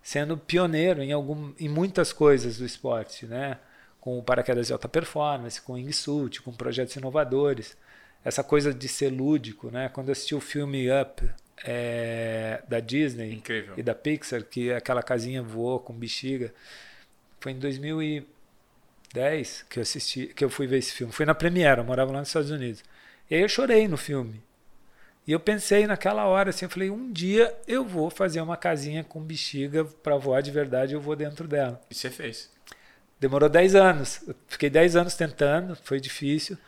sendo 0.02 0.36
pioneiro 0.36 1.02
em, 1.02 1.12
algum, 1.12 1.52
em 1.58 1.68
muitas 1.68 2.12
coisas 2.12 2.58
do 2.58 2.64
esporte, 2.64 3.26
né? 3.26 3.58
com 4.02 4.18
o 4.18 4.22
paraquedas 4.22 4.66
de 4.66 4.72
alta 4.72 4.88
performance, 4.88 5.62
com 5.62 5.74
o 5.74 5.76
wingsuit, 5.76 6.42
com 6.42 6.52
projetos 6.52 6.96
inovadores. 6.96 7.76
Essa 8.24 8.42
coisa 8.42 8.74
de 8.74 8.88
ser 8.88 9.10
lúdico, 9.10 9.70
né? 9.70 9.88
Quando 9.88 10.08
eu 10.08 10.12
assisti 10.12 10.34
o 10.34 10.40
filme 10.40 10.88
Up 10.90 11.24
é, 11.64 12.62
da 12.68 12.80
Disney 12.80 13.34
Incrível. 13.34 13.74
e 13.76 13.82
da 13.82 13.94
Pixar, 13.94 14.42
que 14.44 14.72
aquela 14.72 15.02
casinha 15.02 15.42
voou 15.42 15.80
com 15.80 15.92
bexiga, 15.92 16.52
foi 17.40 17.52
em 17.52 17.58
2010 17.58 19.66
que 19.68 19.78
eu 19.78 19.82
assisti, 19.82 20.28
que 20.28 20.44
eu 20.44 20.50
fui 20.50 20.66
ver 20.66 20.78
esse 20.78 20.92
filme. 20.92 21.12
Foi 21.12 21.26
na 21.26 21.34
Premiere, 21.34 21.80
eu 21.80 21.84
morava 21.84 22.12
lá 22.12 22.20
nos 22.20 22.28
Estados 22.28 22.50
Unidos. 22.50 22.82
E 23.30 23.34
aí 23.34 23.42
eu 23.42 23.48
chorei 23.48 23.88
no 23.88 23.96
filme. 23.96 24.42
E 25.26 25.32
eu 25.32 25.38
pensei 25.38 25.86
naquela 25.86 26.26
hora 26.26 26.50
assim, 26.50 26.64
eu 26.64 26.70
falei, 26.70 26.90
um 26.90 27.12
dia 27.12 27.54
eu 27.68 27.84
vou 27.84 28.10
fazer 28.10 28.40
uma 28.40 28.56
casinha 28.56 29.04
com 29.04 29.22
bexiga 29.22 29.84
para 29.84 30.16
voar 30.16 30.40
de 30.40 30.50
verdade, 30.50 30.94
eu 30.94 31.00
vou 31.00 31.14
dentro 31.14 31.46
dela. 31.46 31.80
E 31.90 31.94
você 31.94 32.10
fez? 32.10 32.50
Demorou 33.20 33.48
10 33.48 33.76
anos. 33.76 34.20
Eu 34.26 34.34
fiquei 34.48 34.68
10 34.68 34.96
anos 34.96 35.14
tentando, 35.14 35.76
foi 35.76 36.00
difícil. 36.00 36.58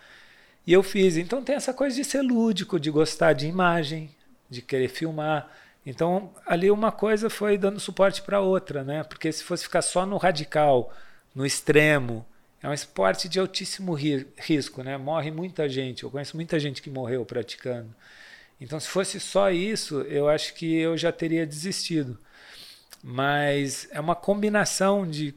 E 0.65 0.73
eu 0.73 0.85
fiz. 0.85 1.17
Então 1.17 1.43
tem 1.43 1.57
essa 1.57 1.75
coisa 1.75 1.97
de 1.97 2.05
ser 2.05 2.23
lúdico, 2.23 2.79
de 2.79 2.93
gostar 2.93 3.33
de 3.33 3.47
imagem, 3.47 4.15
de 4.49 4.63
querer 4.63 4.89
filmar. 4.89 5.51
Então 5.87 6.33
ali 6.47 6.71
uma 6.71 6.91
coisa 6.93 7.29
foi 7.29 7.59
dando 7.59 7.81
suporte 7.81 8.23
para 8.23 8.41
outra, 8.41 8.83
né? 8.85 9.05
Porque 9.05 9.31
se 9.33 9.43
fosse 9.45 9.65
ficar 9.65 9.83
só 9.83 10.07
no 10.07 10.17
radical, 10.17 10.93
no 11.35 11.45
extremo, 11.45 12.27
é 12.63 12.69
um 12.69 12.73
esporte 12.73 13.29
de 13.29 13.39
altíssimo 13.39 13.93
risco, 13.93 14.83
né? 14.83 14.97
Morre 14.97 15.31
muita 15.31 15.69
gente. 15.69 16.05
Eu 16.05 16.11
conheço 16.11 16.37
muita 16.37 16.59
gente 16.59 16.81
que 16.81 16.91
morreu 16.91 17.25
praticando. 17.25 17.95
Então 18.61 18.81
se 18.81 18.89
fosse 18.89 19.21
só 19.21 19.51
isso, 19.51 20.01
eu 20.03 20.29
acho 20.29 20.55
que 20.55 20.75
eu 20.77 20.97
já 20.97 21.13
teria 21.13 21.47
desistido. 21.47 22.19
Mas 23.03 23.87
é 23.91 24.01
uma 24.01 24.15
combinação 24.17 25.07
de 25.07 25.35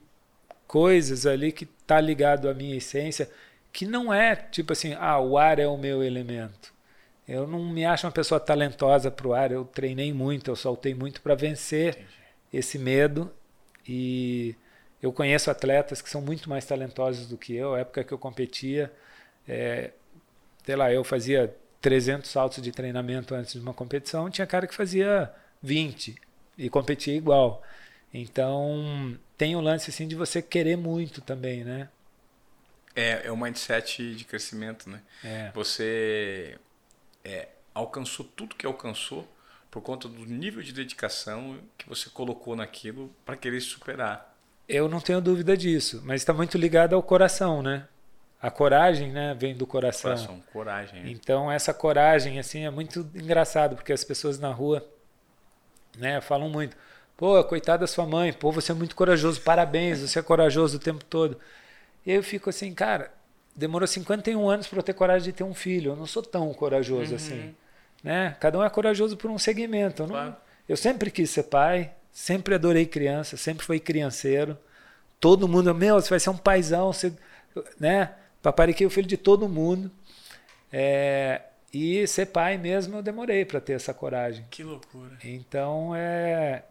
coisas 0.65 1.25
ali 1.25 1.51
que 1.51 1.65
está 1.65 1.99
ligado 1.99 2.49
à 2.49 2.53
minha 2.53 2.77
essência, 2.77 3.29
que 3.73 3.85
não 3.85 4.13
é 4.13 4.35
tipo 4.35 4.73
assim, 4.73 4.93
ah, 4.99 5.19
o 5.19 5.37
ar 5.37 5.59
é 5.59 5.67
o 5.67 5.77
meu 5.77 6.03
elemento. 6.03 6.73
Eu 7.27 7.45
não 7.45 7.63
me 7.65 7.85
acho 7.85 8.07
uma 8.07 8.11
pessoa 8.11 8.39
talentosa 8.39 9.11
para 9.11 9.27
o 9.27 9.33
ar, 9.33 9.51
eu 9.51 9.65
treinei 9.65 10.13
muito, 10.13 10.49
eu 10.49 10.55
soltei 10.55 10.93
muito 10.93 11.21
para 11.21 11.35
vencer 11.35 11.89
Entendi. 11.89 12.07
esse 12.53 12.79
medo 12.79 13.31
e 13.87 14.55
eu 15.01 15.11
conheço 15.11 15.51
atletas 15.51 16.01
que 16.01 16.09
são 16.09 16.21
muito 16.21 16.49
mais 16.49 16.65
talentosos 16.65 17.27
do 17.27 17.37
que 17.37 17.53
eu. 17.53 17.75
A 17.75 17.79
época 17.79 18.03
que 18.03 18.13
eu 18.13 18.17
competia, 18.17 18.91
é, 19.47 19.91
sei 20.65 20.75
lá, 20.75 20.91
eu 20.91 21.03
fazia 21.03 21.53
300 21.81 22.29
saltos 22.29 22.63
de 22.63 22.71
treinamento 22.71 23.35
antes 23.35 23.53
de 23.53 23.59
uma 23.59 23.73
competição, 23.73 24.29
tinha 24.29 24.47
cara 24.47 24.65
que 24.65 24.73
fazia 24.73 25.31
20 25.61 26.15
e 26.57 26.69
competia 26.69 27.15
igual. 27.15 27.61
Então, 28.13 29.17
tem 29.37 29.55
o 29.55 29.59
um 29.59 29.61
lance 29.61 29.89
assim 29.89 30.07
de 30.07 30.15
você 30.15 30.41
querer 30.41 30.77
muito 30.77 31.21
também, 31.21 31.63
né? 31.63 31.89
É, 32.95 33.27
é 33.27 33.31
o 33.31 33.37
mindset 33.37 34.15
de 34.15 34.23
crescimento, 34.23 34.89
né? 34.89 35.01
É. 35.23 35.51
Você 35.53 36.57
é, 37.27 37.49
alcançou 37.73 38.25
tudo 38.25 38.55
que 38.55 38.65
alcançou 38.65 39.27
por 39.69 39.81
conta 39.81 40.07
do 40.07 40.25
nível 40.25 40.63
de 40.63 40.71
dedicação 40.71 41.59
que 41.77 41.87
você 41.87 42.09
colocou 42.09 42.55
naquilo 42.55 43.13
para 43.25 43.35
querer 43.35 43.61
se 43.61 43.67
superar. 43.67 44.35
Eu 44.67 44.89
não 44.89 44.99
tenho 44.99 45.21
dúvida 45.21 45.55
disso, 45.55 46.01
mas 46.05 46.21
está 46.21 46.33
muito 46.33 46.57
ligado 46.57 46.95
ao 46.95 47.03
coração, 47.03 47.61
né? 47.61 47.87
A 48.41 48.51
coragem, 48.51 49.11
né, 49.11 49.33
vem 49.33 49.55
do 49.55 49.65
coração. 49.65 50.11
Coração, 50.11 50.43
coragem. 50.53 51.03
Né? 51.03 51.11
Então 51.11 51.51
essa 51.51 51.73
coragem 51.73 52.39
assim 52.39 52.65
é 52.65 52.69
muito 52.69 53.09
engraçado 53.13 53.75
porque 53.75 53.93
as 53.93 54.03
pessoas 54.03 54.39
na 54.39 54.51
rua, 54.51 54.87
né, 55.97 56.21
falam 56.21 56.49
muito 56.49 56.75
Pô, 57.17 57.43
coitada 57.43 57.79
da 57.79 57.87
sua 57.87 58.05
mãe, 58.05 58.31
pô, 58.31 58.51
você 58.51 58.71
é 58.71 58.75
muito 58.75 58.95
corajoso, 58.95 59.41
parabéns, 59.41 59.99
você 60.01 60.19
é 60.19 60.21
corajoso 60.21 60.77
o 60.77 60.79
tempo 60.79 61.03
todo. 61.03 61.39
E 62.05 62.11
eu 62.11 62.21
fico 62.21 62.51
assim, 62.51 62.71
cara, 62.75 63.11
demorou 63.57 63.87
51 63.87 64.47
anos 64.47 64.67
para 64.67 64.79
eu 64.79 64.83
ter 64.83 64.93
coragem 64.93 65.31
de 65.31 65.33
ter 65.33 65.43
um 65.43 65.53
filho, 65.53 65.91
eu 65.91 65.95
não 65.95 66.05
sou 66.05 66.21
tão 66.21 66.53
corajoso 66.53 67.09
uhum. 67.11 67.15
assim. 67.15 67.55
Né? 68.03 68.37
Cada 68.39 68.59
um 68.59 68.63
é 68.63 68.69
corajoso 68.69 69.17
por 69.17 69.31
um 69.31 69.39
segmento. 69.39 70.03
Eu, 70.03 70.07
não, 70.07 70.13
claro. 70.13 70.35
eu 70.69 70.77
sempre 70.77 71.09
quis 71.09 71.31
ser 71.31 71.43
pai, 71.43 71.91
sempre 72.11 72.53
adorei 72.53 72.85
criança, 72.85 73.35
sempre 73.35 73.65
fui 73.65 73.79
crianceiro. 73.79 74.57
Todo 75.19 75.47
mundo, 75.47 75.73
meu, 75.73 75.99
você 75.99 76.09
vai 76.09 76.19
ser 76.19 76.29
um 76.29 76.37
paizão, 76.37 76.93
você, 76.93 77.11
né? 77.79 78.13
Papariquei 78.41 78.85
o 78.85 78.89
filho 78.89 79.07
de 79.07 79.17
todo 79.17 79.49
mundo. 79.49 79.91
É, 80.71 81.41
e 81.73 82.05
ser 82.05 82.27
pai 82.27 82.57
mesmo 82.57 82.97
eu 82.97 83.01
demorei 83.01 83.43
para 83.43 83.59
ter 83.59 83.73
essa 83.73 83.93
coragem. 83.93 84.45
Que 84.51 84.63
loucura. 84.63 85.17
Então 85.23 85.95
é 85.95 86.63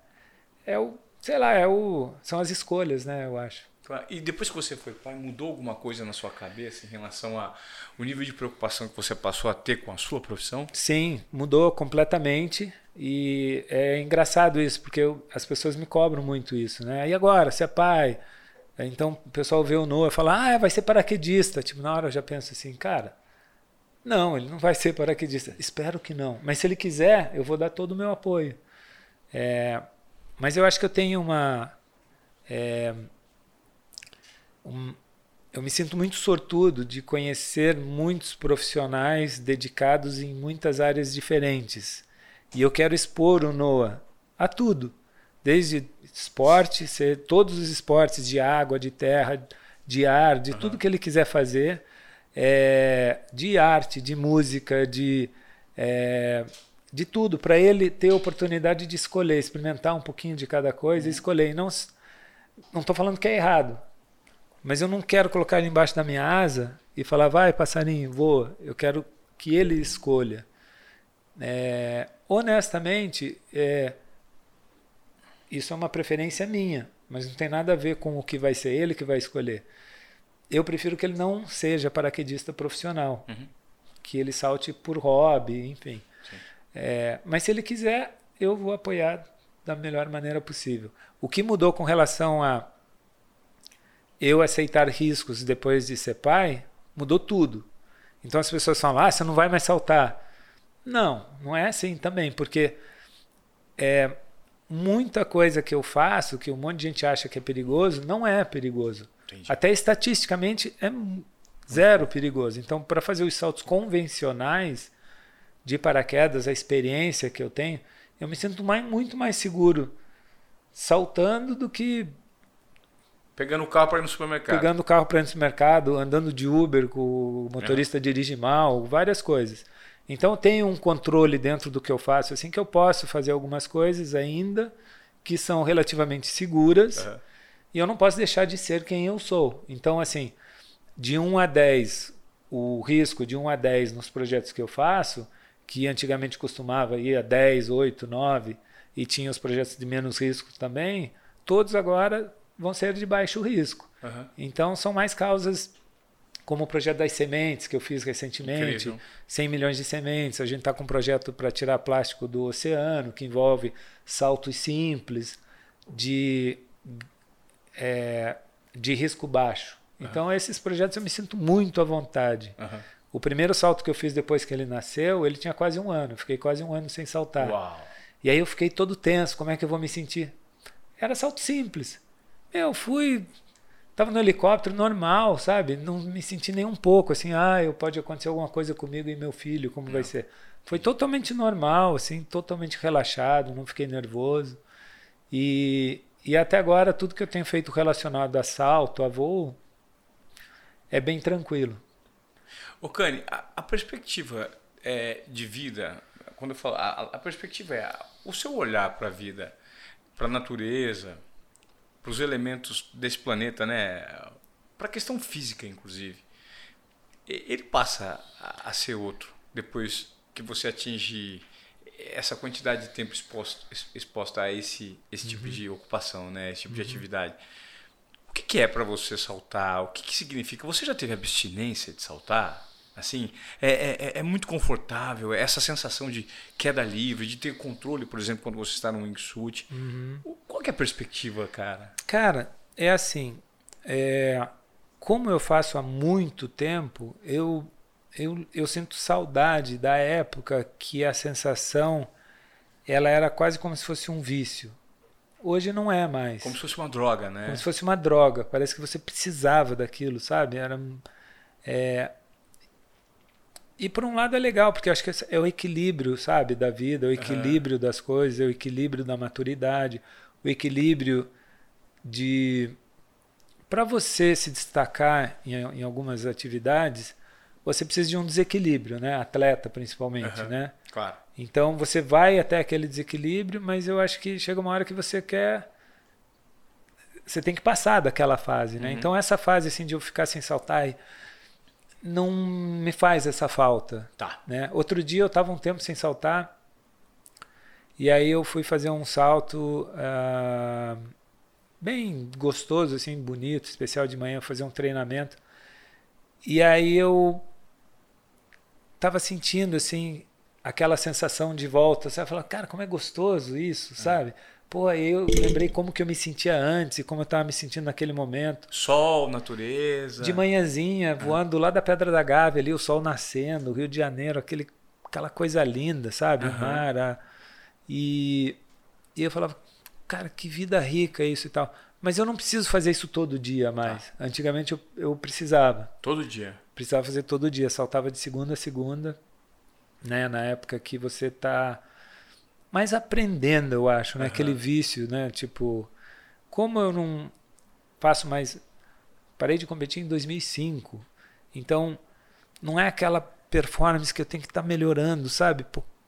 é 0.67 0.79
o, 0.79 0.95
sei 1.21 1.39
lá, 1.39 1.53
é 1.53 1.67
o, 1.67 2.13
são 2.23 2.41
as 2.41 2.51
escolhas, 2.51 3.05
né, 3.05 3.25
eu 3.25 3.39
acho. 3.39 3.65
E 4.11 4.21
depois 4.21 4.49
que 4.49 4.57
você 4.57 4.77
foi 4.77 4.93
pai, 4.93 5.15
mudou 5.15 5.49
alguma 5.49 5.75
coisa 5.75 6.05
na 6.05 6.13
sua 6.13 6.31
cabeça 6.31 6.87
em 6.87 6.89
relação 6.89 7.39
ao 7.39 7.55
nível 7.99 8.25
de 8.25 8.33
preocupação 8.33 8.89
que 8.89 8.97
você 8.97 9.15
passou 9.15 9.51
a 9.51 9.55
ter 9.55 9.85
com 9.85 9.93
a 9.93 9.97
sua 9.97 10.21
profissão? 10.21 10.67
Sim, 10.73 11.23
mudou 11.33 11.71
completamente. 11.71 12.73
E 12.97 13.65
é 13.69 14.01
engraçado 14.01 14.61
isso, 14.61 14.81
porque 14.81 15.01
eu, 15.01 15.25
as 15.33 15.45
pessoas 15.45 15.77
me 15.77 15.85
cobram 15.85 16.23
muito 16.23 16.57
isso, 16.57 16.85
né? 16.85 17.09
E 17.09 17.15
agora, 17.15 17.51
você 17.51 17.65
é 17.65 17.67
pai? 17.67 18.19
Então 18.79 19.19
o 19.25 19.31
pessoal 19.31 19.65
vê 19.65 19.77
o 19.77 19.87
Noah 19.87 20.09
e 20.09 20.15
fala, 20.15 20.55
ah, 20.55 20.59
vai 20.59 20.71
ser 20.71 20.83
paraquedista. 20.83 21.63
Tipo, 21.63 21.83
na 21.83 21.95
hora 21.95 22.09
eu 22.09 22.13
já 22.13 22.23
penso 22.23 22.53
assim, 22.53 22.75
cara, 22.75 23.17
não, 24.05 24.37
ele 24.37 24.49
não 24.49 24.59
vai 24.59 24.75
ser 24.75 24.93
paraquedista. 24.93 25.55
Espero 25.59 25.99
que 25.99 26.15
não. 26.15 26.39
Mas 26.43 26.59
se 26.59 26.67
ele 26.67 26.77
quiser, 26.77 27.33
eu 27.35 27.43
vou 27.43 27.57
dar 27.57 27.71
todo 27.71 27.93
o 27.93 27.97
meu 27.97 28.11
apoio. 28.11 28.57
É, 29.33 29.83
mas 30.39 30.57
eu 30.57 30.65
acho 30.65 30.79
que 30.79 30.85
eu 30.85 30.91
tenho 30.91 31.21
uma. 31.21 31.73
É, 32.49 32.95
um, 34.67 34.95
eu 35.53 35.63
me 35.63 35.71
sinto 35.71 35.97
muito 35.97 36.17
sortudo 36.17 36.85
de 36.85 37.01
conhecer 37.01 37.77
muitos 37.77 38.35
profissionais 38.35 39.39
dedicados 39.39 40.21
em 40.21 40.35
muitas 40.35 40.81
áreas 40.81 41.15
diferentes. 41.15 42.05
E 42.55 42.61
eu 42.61 42.71
quero 42.71 42.95
expor 42.95 43.45
o 43.45 43.53
NOA 43.53 44.03
a 44.39 44.47
tudo, 44.47 44.93
desde 45.43 45.89
esporte, 46.13 46.87
ser 46.87 47.25
todos 47.25 47.59
os 47.59 47.71
esportes 47.71 48.29
de 48.29 48.39
água, 48.39 48.79
de 48.79 48.91
terra, 48.91 49.47
de 49.87 50.05
ar, 50.05 50.39
de 50.39 50.53
uhum. 50.53 50.59
tudo 50.59 50.79
que 50.79 50.87
ele 50.87 50.99
quiser 50.99 51.25
fazer, 51.25 51.83
é, 52.35 53.21
de 53.33 53.57
arte, 53.57 54.01
de 54.01 54.15
música, 54.15 54.87
de 54.87 55.31
é, 55.77 56.45
de 56.93 57.05
tudo, 57.05 57.39
para 57.39 57.59
ele 57.59 57.91
ter 57.91 58.11
a 58.11 58.15
oportunidade 58.15 58.87
de 58.87 58.97
escolher, 58.97 59.39
experimentar 59.39 59.95
um 59.95 60.01
pouquinho 60.01 60.37
de 60.37 60.47
cada 60.47 60.73
coisa 60.73 61.09
e 61.09 61.11
escolher. 61.11 61.51
E 61.51 61.55
não 61.55 61.69
não 62.73 62.81
estou 62.81 62.97
falando 62.97 63.19
que 63.19 63.29
é 63.29 63.37
errado, 63.37 63.79
mas 64.67 64.81
eu 64.81 64.89
não 64.89 65.01
quero 65.01 65.31
colocar 65.31 65.61
ele 65.61 65.69
embaixo 65.69 65.95
da 65.95 66.03
minha 66.03 66.27
asa 66.27 66.77
e 66.97 67.05
falar, 67.05 67.29
vai 67.29 67.53
passarinho, 67.53 68.11
voa. 68.11 68.57
Eu 68.61 68.75
quero 68.75 69.05
que 69.39 69.55
ele 69.55 69.77
escolha. 69.77 70.45
É, 71.41 72.09
honestamente, 72.29 73.41
é, 73.55 73.93
isso 75.49 75.73
é 75.73 75.77
uma 75.77 75.89
preferência 75.89 76.49
minha, 76.49 76.91
mas 77.09 77.29
não 77.29 77.35
tem 77.35 77.49
nada 77.49 77.75
a 77.75 77.77
ver 77.77 77.95
com 77.95 78.19
o 78.19 78.25
que 78.25 78.37
vai 78.37 78.55
ser 78.55 78.71
ele 78.71 78.93
que 78.93 79.05
vai 79.05 79.19
escolher. 79.19 79.65
Eu 80.51 80.65
prefiro 80.65 80.97
que 80.97 81.07
ele 81.07 81.17
não 81.17 81.47
seja 81.47 81.89
paraquedista 81.89 82.53
profissional, 82.53 83.25
uhum. 83.29 83.47
que 84.03 84.19
ele 84.19 84.33
salte 84.33 84.73
por 84.73 84.99
hobby, 84.99 85.71
enfim. 85.71 86.03
É, 86.75 87.21
mas 87.25 87.45
se 87.45 87.53
ele 87.53 87.63
quiser, 87.63 88.19
eu 88.41 88.57
vou 88.57 88.73
apoiar 88.73 89.25
da 89.65 89.77
melhor 89.77 90.09
maneira 90.09 90.41
possível. 90.41 90.91
O 91.21 91.29
que 91.29 91.41
mudou 91.41 91.73
com 91.73 91.85
relação 91.85 92.43
a 92.43 92.69
eu 94.21 94.43
aceitar 94.43 94.89
riscos 94.89 95.43
depois 95.43 95.87
de 95.87 95.97
ser 95.97 96.15
pai, 96.15 96.65
mudou 96.95 97.19
tudo. 97.19 97.65
Então 98.25 98.41
as 98.41 98.51
pessoas 98.51 98.81
falam, 98.81 99.05
ah, 99.05 99.11
você 99.11 99.23
não 99.25 99.35
vai 99.35 99.49
mais 99.49 99.63
saltar. 99.63 100.23
Não, 100.85 101.27
não 101.43 101.57
é 101.57 101.69
assim 101.69 101.97
também, 101.97 102.33
porque 102.33 102.77
é, 103.77 104.11
muita 104.69 105.25
coisa 105.25 105.63
que 105.63 105.75
eu 105.75 105.83
faço, 105.83 106.39
que 106.39 106.51
um 106.51 106.57
monte 106.57 106.79
de 106.79 106.83
gente 106.85 107.07
acha 107.07 107.29
que 107.29 107.39
é 107.39 107.43
perigoso, 107.43 108.05
não 108.07 108.27
é 108.27 108.45
perigoso. 108.45 109.09
Entendi. 109.27 109.51
Até 109.51 109.71
estatisticamente 109.71 110.75
é 110.81 110.91
zero 111.71 112.07
perigoso. 112.07 112.61
Então, 112.61 112.81
para 112.81 113.01
fazer 113.01 113.25
os 113.25 113.35
saltos 113.35 113.63
convencionais, 113.63 114.91
de 115.67 115.77
paraquedas, 115.77 116.47
a 116.47 116.53
experiência 116.53 117.29
que 117.29 117.43
eu 117.43 117.51
tenho, 117.51 117.81
eu 118.21 118.29
me 118.29 118.37
sinto 118.37 118.63
mais, 118.63 118.85
muito 118.85 119.17
mais 119.17 119.35
seguro 119.35 119.93
saltando 120.73 121.57
do 121.57 121.69
que 121.69 122.07
Pegando 123.37 123.65
o 123.65 123.67
carro 123.67 123.89
para 123.89 123.99
ir 123.99 124.03
no 124.03 124.09
supermercado. 124.09 124.59
Pegando 124.59 124.81
o 124.81 124.85
carro 124.85 125.05
para 125.05 125.19
ir 125.19 125.23
no 125.23 125.29
supermercado, 125.29 125.97
andando 125.99 126.33
de 126.33 126.49
Uber, 126.49 126.89
com 126.89 127.01
o 127.01 127.49
motorista 127.53 127.99
é. 127.99 128.01
dirige 128.01 128.35
mal, 128.35 128.83
várias 128.83 129.21
coisas. 129.21 129.67
Então 130.09 130.35
tenho 130.37 130.67
um 130.67 130.75
controle 130.75 131.37
dentro 131.37 131.71
do 131.71 131.81
que 131.81 131.93
eu 131.93 131.99
faço, 131.99 132.33
assim 132.33 132.51
que 132.51 132.59
eu 132.59 132.65
posso 132.65 133.07
fazer 133.07 133.33
algumas 133.33 133.67
coisas 133.67 134.15
ainda 134.15 134.73
que 135.23 135.37
são 135.37 135.63
relativamente 135.65 136.29
seguras 136.29 137.05
uhum. 137.05 137.17
e 137.75 137.79
eu 137.79 137.87
não 137.87 137.97
posso 137.97 138.17
deixar 138.17 138.47
de 138.47 138.57
ser 138.57 138.85
quem 138.85 139.07
eu 139.07 139.19
sou. 139.19 139.65
Então, 139.69 140.01
assim, 140.01 140.33
de 140.97 141.19
1 141.19 141.39
a 141.39 141.47
10, 141.47 142.15
o 142.51 142.81
risco 142.81 143.27
de 143.27 143.37
1 143.37 143.49
a 143.49 143.57
10 143.57 143.93
nos 143.93 144.09
projetos 144.09 144.53
que 144.53 144.63
eu 144.63 144.69
faço, 144.69 145.27
que 145.67 145.87
antigamente 145.87 146.39
costumava 146.39 146.97
ir 146.97 147.17
a 147.17 147.23
10, 147.23 147.69
8, 147.69 148.07
9, 148.07 148.57
e 148.97 149.05
tinha 149.05 149.31
os 149.31 149.37
projetos 149.37 149.77
de 149.77 149.85
menos 149.85 150.19
risco 150.19 150.49
também, 150.57 151.13
todos 151.45 151.75
agora 151.75 152.33
vão 152.59 152.73
ser 152.75 152.93
de 152.95 153.07
baixo 153.07 153.41
risco. 153.41 153.89
Uhum. 154.03 154.27
Então 154.37 154.77
são 154.77 154.93
mais 154.93 155.15
causas 155.15 155.75
como 156.47 156.63
o 156.63 156.67
projeto 156.67 156.99
das 156.99 157.11
sementes 157.11 157.67
que 157.67 157.75
eu 157.75 157.81
fiz 157.81 158.05
recentemente, 158.05 158.89
Incrível. 158.89 159.01
100 159.27 159.49
milhões 159.49 159.77
de 159.77 159.83
sementes. 159.83 160.41
A 160.41 160.47
gente 160.47 160.61
está 160.61 160.73
com 160.73 160.85
um 160.85 160.87
projeto 160.87 161.33
para 161.33 161.51
tirar 161.51 161.77
plástico 161.81 162.29
do 162.29 162.45
oceano, 162.45 163.13
que 163.13 163.25
envolve 163.25 163.75
saltos 164.05 164.55
simples 164.57 165.41
de, 165.89 166.57
é, 167.77 168.37
de 168.73 168.95
risco 168.95 169.27
baixo. 169.27 169.77
Uhum. 169.99 170.07
Então, 170.07 170.33
esses 170.33 170.57
projetos 170.57 170.97
eu 170.97 171.03
me 171.03 171.11
sinto 171.11 171.37
muito 171.37 171.81
à 171.81 171.85
vontade. 171.85 172.55
Uhum. 172.57 172.79
O 173.13 173.19
primeiro 173.19 173.53
salto 173.53 173.83
que 173.83 173.91
eu 173.91 173.95
fiz 173.95 174.13
depois 174.13 174.45
que 174.45 174.55
ele 174.55 174.67
nasceu, 174.67 175.27
ele 175.27 175.37
tinha 175.37 175.53
quase 175.53 175.81
um 175.81 175.91
ano. 175.91 176.13
Eu 176.13 176.19
fiquei 176.19 176.39
quase 176.39 176.63
um 176.63 176.73
ano 176.73 176.89
sem 176.89 177.05
saltar. 177.05 177.51
Uau. 177.51 177.89
E 178.23 178.31
aí 178.31 178.39
eu 178.39 178.47
fiquei 178.47 178.71
todo 178.71 178.95
tenso. 178.95 179.37
Como 179.37 179.51
é 179.51 179.57
que 179.57 179.65
eu 179.65 179.69
vou 179.69 179.81
me 179.81 179.89
sentir? 179.89 180.33
Era 181.01 181.17
salto 181.17 181.41
simples. 181.41 182.01
Eu 182.59 182.75
fui 182.75 183.27
Tava 183.97 184.11
no 184.11 184.19
helicóptero 184.19 184.77
normal, 184.77 185.39
sabe? 185.39 185.75
Não 185.75 185.99
me 185.99 186.21
senti 186.21 186.53
nem 186.53 186.67
um 186.67 186.77
pouco 186.77 187.15
assim, 187.15 187.33
ah, 187.33 187.65
eu 187.65 187.73
pode 187.73 187.99
acontecer 187.99 188.29
alguma 188.29 188.47
coisa 188.47 188.75
comigo 188.75 189.09
e 189.09 189.17
meu 189.17 189.33
filho, 189.33 189.71
como 189.71 189.87
não. 189.87 189.95
vai 189.95 190.05
ser? 190.05 190.29
Foi 190.67 190.79
totalmente 190.79 191.33
normal, 191.33 191.97
assim, 191.97 192.23
totalmente 192.23 192.77
relaxado, 192.77 193.55
não 193.55 193.65
fiquei 193.65 193.87
nervoso. 193.87 194.59
E, 195.33 196.03
e 196.23 196.37
até 196.37 196.59
agora 196.59 196.93
tudo 196.93 197.15
que 197.15 197.23
eu 197.23 197.27
tenho 197.27 197.47
feito 197.47 197.73
relacionado 197.73 198.37
a 198.37 198.43
salto, 198.43 199.03
a 199.03 199.09
voo, 199.09 199.57
é 200.91 201.01
bem 201.01 201.19
tranquilo. 201.19 201.81
Ô 202.83 202.91
Cani, 202.91 203.25
a, 203.27 203.47
a 203.57 203.63
perspectiva 203.63 204.51
é, 204.85 205.23
de 205.27 205.47
vida, 205.47 206.03
quando 206.37 206.51
eu 206.51 206.55
falo, 206.55 206.75
a, 206.75 207.09
a 207.15 207.19
perspectiva 207.19 207.75
é 207.75 207.99
o 208.27 208.33
seu 208.35 208.55
olhar 208.57 208.99
para 208.99 209.07
a 209.07 209.11
vida, 209.11 209.55
para 210.15 210.27
a 210.27 210.31
natureza, 210.31 211.17
para 212.07 212.13
os 212.13 212.21
elementos 212.21 212.89
desse 212.95 213.19
planeta, 213.19 213.67
né? 213.67 214.07
Para 214.79 214.87
a 214.87 214.91
questão 214.91 215.19
física, 215.19 215.67
inclusive. 215.67 216.25
Ele 217.27 217.65
passa 217.65 218.25
a, 218.39 218.73
ser 218.73 218.95
outro 218.95 219.35
depois 219.53 220.15
que 220.33 220.41
você 220.41 220.69
atinge 220.69 221.43
essa 221.99 222.37
quantidade 222.37 222.83
de 222.87 222.95
tempo 222.95 223.13
exposto, 223.13 223.67
exposta 223.93 224.43
a 224.43 224.53
esse, 224.53 224.97
esse 225.11 225.27
tipo 225.27 225.47
uhum. 225.47 225.51
de 225.51 225.69
ocupação, 225.69 226.31
né? 226.31 226.53
Esse 226.53 226.63
tipo 226.63 226.75
uhum. 226.75 226.77
de 226.77 226.89
atividade. 226.89 227.35
O 228.29 228.33
que, 228.33 228.43
que 228.43 228.61
é 228.61 228.69
para 228.69 228.85
você 228.85 229.19
saltar? 229.19 229.83
O 229.83 229.89
que, 229.89 230.05
que 230.05 230.15
significa? 230.15 230.65
Você 230.65 230.87
já 230.87 230.95
teve 230.95 231.13
abstinência 231.13 231.93
de 231.93 232.01
saltar? 232.01 232.67
Assim, 232.97 233.31
é, 233.61 233.71
é, 233.71 234.19
é, 234.21 234.23
muito 234.23 234.47
confortável, 234.47 235.35
é 235.35 235.41
essa 235.41 235.61
sensação 235.61 236.11
de 236.11 236.27
queda 236.57 236.83
livre, 236.83 237.27
de 237.27 237.37
ter 237.37 237.55
controle, 237.59 238.07
por 238.07 238.19
exemplo, 238.19 238.43
quando 238.43 238.57
você 238.57 238.73
está 238.73 238.91
num 238.91 239.03
wingsuit. 239.03 239.67
Uhum. 239.71 240.19
Qual 240.57 240.65
é 240.65 240.71
a 240.71 240.73
perspectiva, 240.73 241.47
cara? 241.47 241.93
Cara, 242.07 242.51
é 242.75 242.91
assim, 242.91 243.39
é, 243.85 244.49
como 244.99 245.29
eu 245.29 245.39
faço 245.39 245.77
há 245.77 245.83
muito 245.83 246.49
tempo, 246.49 247.15
eu, 247.23 247.71
eu, 248.19 248.47
eu 248.55 248.67
sinto 248.67 248.95
saudade 248.95 249.77
da 249.77 249.99
época 249.99 250.67
que 250.79 251.05
a 251.05 251.13
sensação 251.13 252.09
ela 252.89 253.11
era 253.11 253.29
quase 253.29 253.59
como 253.59 253.77
se 253.77 253.85
fosse 253.85 254.11
um 254.11 254.23
vício. 254.23 254.73
Hoje 255.43 255.75
não 255.75 255.93
é 255.93 256.09
mais. 256.09 256.43
Como 256.43 256.55
se 256.55 256.61
fosse 256.63 256.79
uma 256.79 256.89
droga, 256.89 257.29
né? 257.29 257.45
Como 257.45 257.57
se 257.59 257.63
fosse 257.63 257.83
uma 257.83 257.97
droga. 257.97 258.43
Parece 258.43 258.75
que 258.75 258.81
você 258.81 258.99
precisava 258.99 259.77
daquilo, 259.77 260.19
sabe? 260.19 260.57
Era... 260.57 260.81
É, 261.67 262.13
e 263.79 263.91
por 263.91 264.07
um 264.07 264.15
lado 264.15 264.35
é 264.35 264.39
legal, 264.39 264.73
porque 264.73 264.89
acho 264.89 265.05
que 265.05 265.11
é 265.29 265.39
o 265.39 265.47
equilíbrio, 265.47 266.17
sabe, 266.17 266.55
da 266.55 266.71
vida, 266.71 267.09
o 267.09 267.13
equilíbrio 267.13 267.77
uhum. 267.77 267.83
das 267.83 268.01
coisas, 268.01 268.41
o 268.41 268.51
equilíbrio 268.51 269.05
da 269.05 269.19
maturidade, 269.19 270.01
o 270.47 270.51
equilíbrio 270.51 271.29
de 272.05 272.71
para 273.69 273.83
você 273.83 274.37
se 274.37 274.51
destacar 274.51 275.41
em, 275.45 275.55
em, 275.55 275.83
algumas 275.83 276.25
atividades, 276.25 277.17
você 277.65 277.85
precisa 277.85 278.09
de 278.09 278.17
um 278.17 278.25
desequilíbrio, 278.25 279.01
né? 279.01 279.17
Atleta 279.17 279.69
principalmente, 279.69 280.41
uhum. 280.41 280.49
né? 280.49 280.73
Claro. 280.93 281.17
Então 281.37 281.77
você 281.77 282.01
vai 282.01 282.39
até 282.39 282.61
aquele 282.61 282.87
desequilíbrio, 282.87 283.61
mas 283.61 283.89
eu 283.89 284.01
acho 284.01 284.21
que 284.21 284.39
chega 284.39 284.61
uma 284.61 284.71
hora 284.71 284.85
que 284.85 284.95
você 284.95 285.21
quer 285.21 285.69
você 287.27 287.43
tem 287.43 287.57
que 287.57 287.61
passar 287.61 287.99
daquela 287.99 288.37
fase, 288.37 288.79
né? 288.79 288.91
Uhum. 288.91 288.95
Então 288.95 289.17
essa 289.17 289.37
fase 289.37 289.67
assim 289.67 289.85
de 289.85 289.95
eu 289.95 290.01
ficar 290.01 290.27
sem 290.27 290.41
saltar 290.41 290.95
não 292.01 292.31
me 292.31 292.93
faz 292.93 293.27
essa 293.27 293.49
falta. 293.49 294.09
Tá. 294.17 294.41
Né? 294.47 294.71
Outro 294.73 295.03
dia 295.03 295.23
eu 295.23 295.27
estava 295.27 295.51
um 295.51 295.59
tempo 295.59 295.81
sem 295.81 295.97
saltar 295.97 296.56
e 297.99 298.11
aí 298.11 298.29
eu 298.29 298.45
fui 298.45 298.63
fazer 298.63 298.91
um 298.91 299.05
salto 299.05 299.89
uh, 299.93 300.99
bem 301.81 302.31
gostoso, 302.37 302.95
assim, 302.95 303.21
bonito, 303.21 303.65
especial 303.65 304.07
de 304.07 304.17
manhã, 304.17 304.41
fazer 304.41 304.65
um 304.65 304.71
treinamento. 304.71 305.37
E 306.47 306.63
aí 306.63 306.97
eu 306.97 307.41
estava 308.97 309.19
sentindo 309.19 309.77
assim 309.77 310.25
aquela 310.63 310.97
sensação 310.97 311.55
de 311.55 311.67
volta, 311.67 312.11
você 312.11 312.21
vai 312.21 312.27
falar, 312.27 312.43
cara, 312.43 312.67
como 312.67 312.83
é 312.83 312.87
gostoso 312.87 313.57
isso, 313.57 313.95
é. 313.95 313.97
sabe? 313.97 314.35
Pô, 314.69 314.89
aí 314.89 315.13
eu 315.13 315.25
lembrei 315.25 315.69
como 315.69 315.93
que 315.93 316.03
eu 316.03 316.07
me 316.07 316.15
sentia 316.15 316.57
antes 316.57 316.99
e 316.99 317.05
como 317.05 317.21
eu 317.21 317.25
estava 317.25 317.45
me 317.45 317.53
sentindo 317.53 317.85
naquele 317.85 318.13
momento. 318.13 318.67
Sol, 318.69 319.31
natureza. 319.31 320.25
De 320.25 320.33
manhãzinha, 320.33 321.15
voando 321.15 321.57
lá 321.57 321.71
da 321.71 321.81
Pedra 321.81 322.11
da 322.11 322.21
Gávea 322.21 322.61
ali, 322.61 322.75
o 322.75 322.79
sol 322.79 323.01
nascendo, 323.01 323.73
Rio 323.73 323.87
de 323.87 323.97
Janeiro, 323.97 324.41
aquele, 324.41 324.67
aquela 325.05 325.31
coisa 325.31 325.63
linda, 325.63 326.11
sabe? 326.11 326.47
Uhum. 326.47 326.57
O 326.57 326.59
mar. 326.59 326.99
A, 326.99 327.19
e, 327.89 328.57
e 329.17 329.23
eu 329.23 329.31
falava, 329.31 329.57
cara, 330.07 330.29
que 330.29 330.49
vida 330.49 330.79
rica 330.81 331.25
isso 331.25 331.47
e 331.47 331.51
tal. 331.51 331.75
Mas 332.01 332.19
eu 332.19 332.25
não 332.25 332.37
preciso 332.37 332.69
fazer 332.69 332.91
isso 332.91 333.09
todo 333.09 333.39
dia 333.39 333.73
mais. 333.73 334.11
Tá. 334.11 334.25
Antigamente 334.25 334.73
eu, 334.73 334.81
eu 334.97 335.17
precisava. 335.17 335.91
Todo 336.03 336.25
dia? 336.25 336.55
Precisava 336.75 337.05
fazer 337.05 337.23
todo 337.23 337.51
dia. 337.51 337.71
Saltava 337.71 338.11
de 338.11 338.19
segunda 338.19 338.53
a 338.53 338.57
segunda, 338.57 339.19
né? 340.05 340.29
Na 340.29 340.43
época 340.43 340.79
que 340.79 340.99
você 340.99 341.27
está 341.27 341.83
mais 342.71 342.93
aprendendo, 342.93 343.73
eu 343.73 343.89
acho, 343.89 344.19
né? 344.19 344.27
Uhum. 344.27 344.31
Aquele 344.31 344.55
vício, 344.55 345.11
né? 345.11 345.31
Tipo, 345.31 345.89
como 346.51 346.79
eu 346.79 346.93
não 346.93 347.31
faço 347.99 348.29
mais. 348.29 348.61
Parei 349.39 349.59
de 349.59 349.67
competir 349.67 350.03
em 350.03 350.09
2005. 350.09 351.05
Então, 351.55 351.99
não 352.61 352.79
é 352.79 352.87
aquela 352.87 353.21
performance 353.21 354.13
que 354.13 354.21
eu 354.21 354.27
tenho 354.27 354.43
que 354.43 354.49
estar 354.49 354.63
tá 354.63 354.69
melhorando, 354.69 355.29
sabe? 355.29 355.65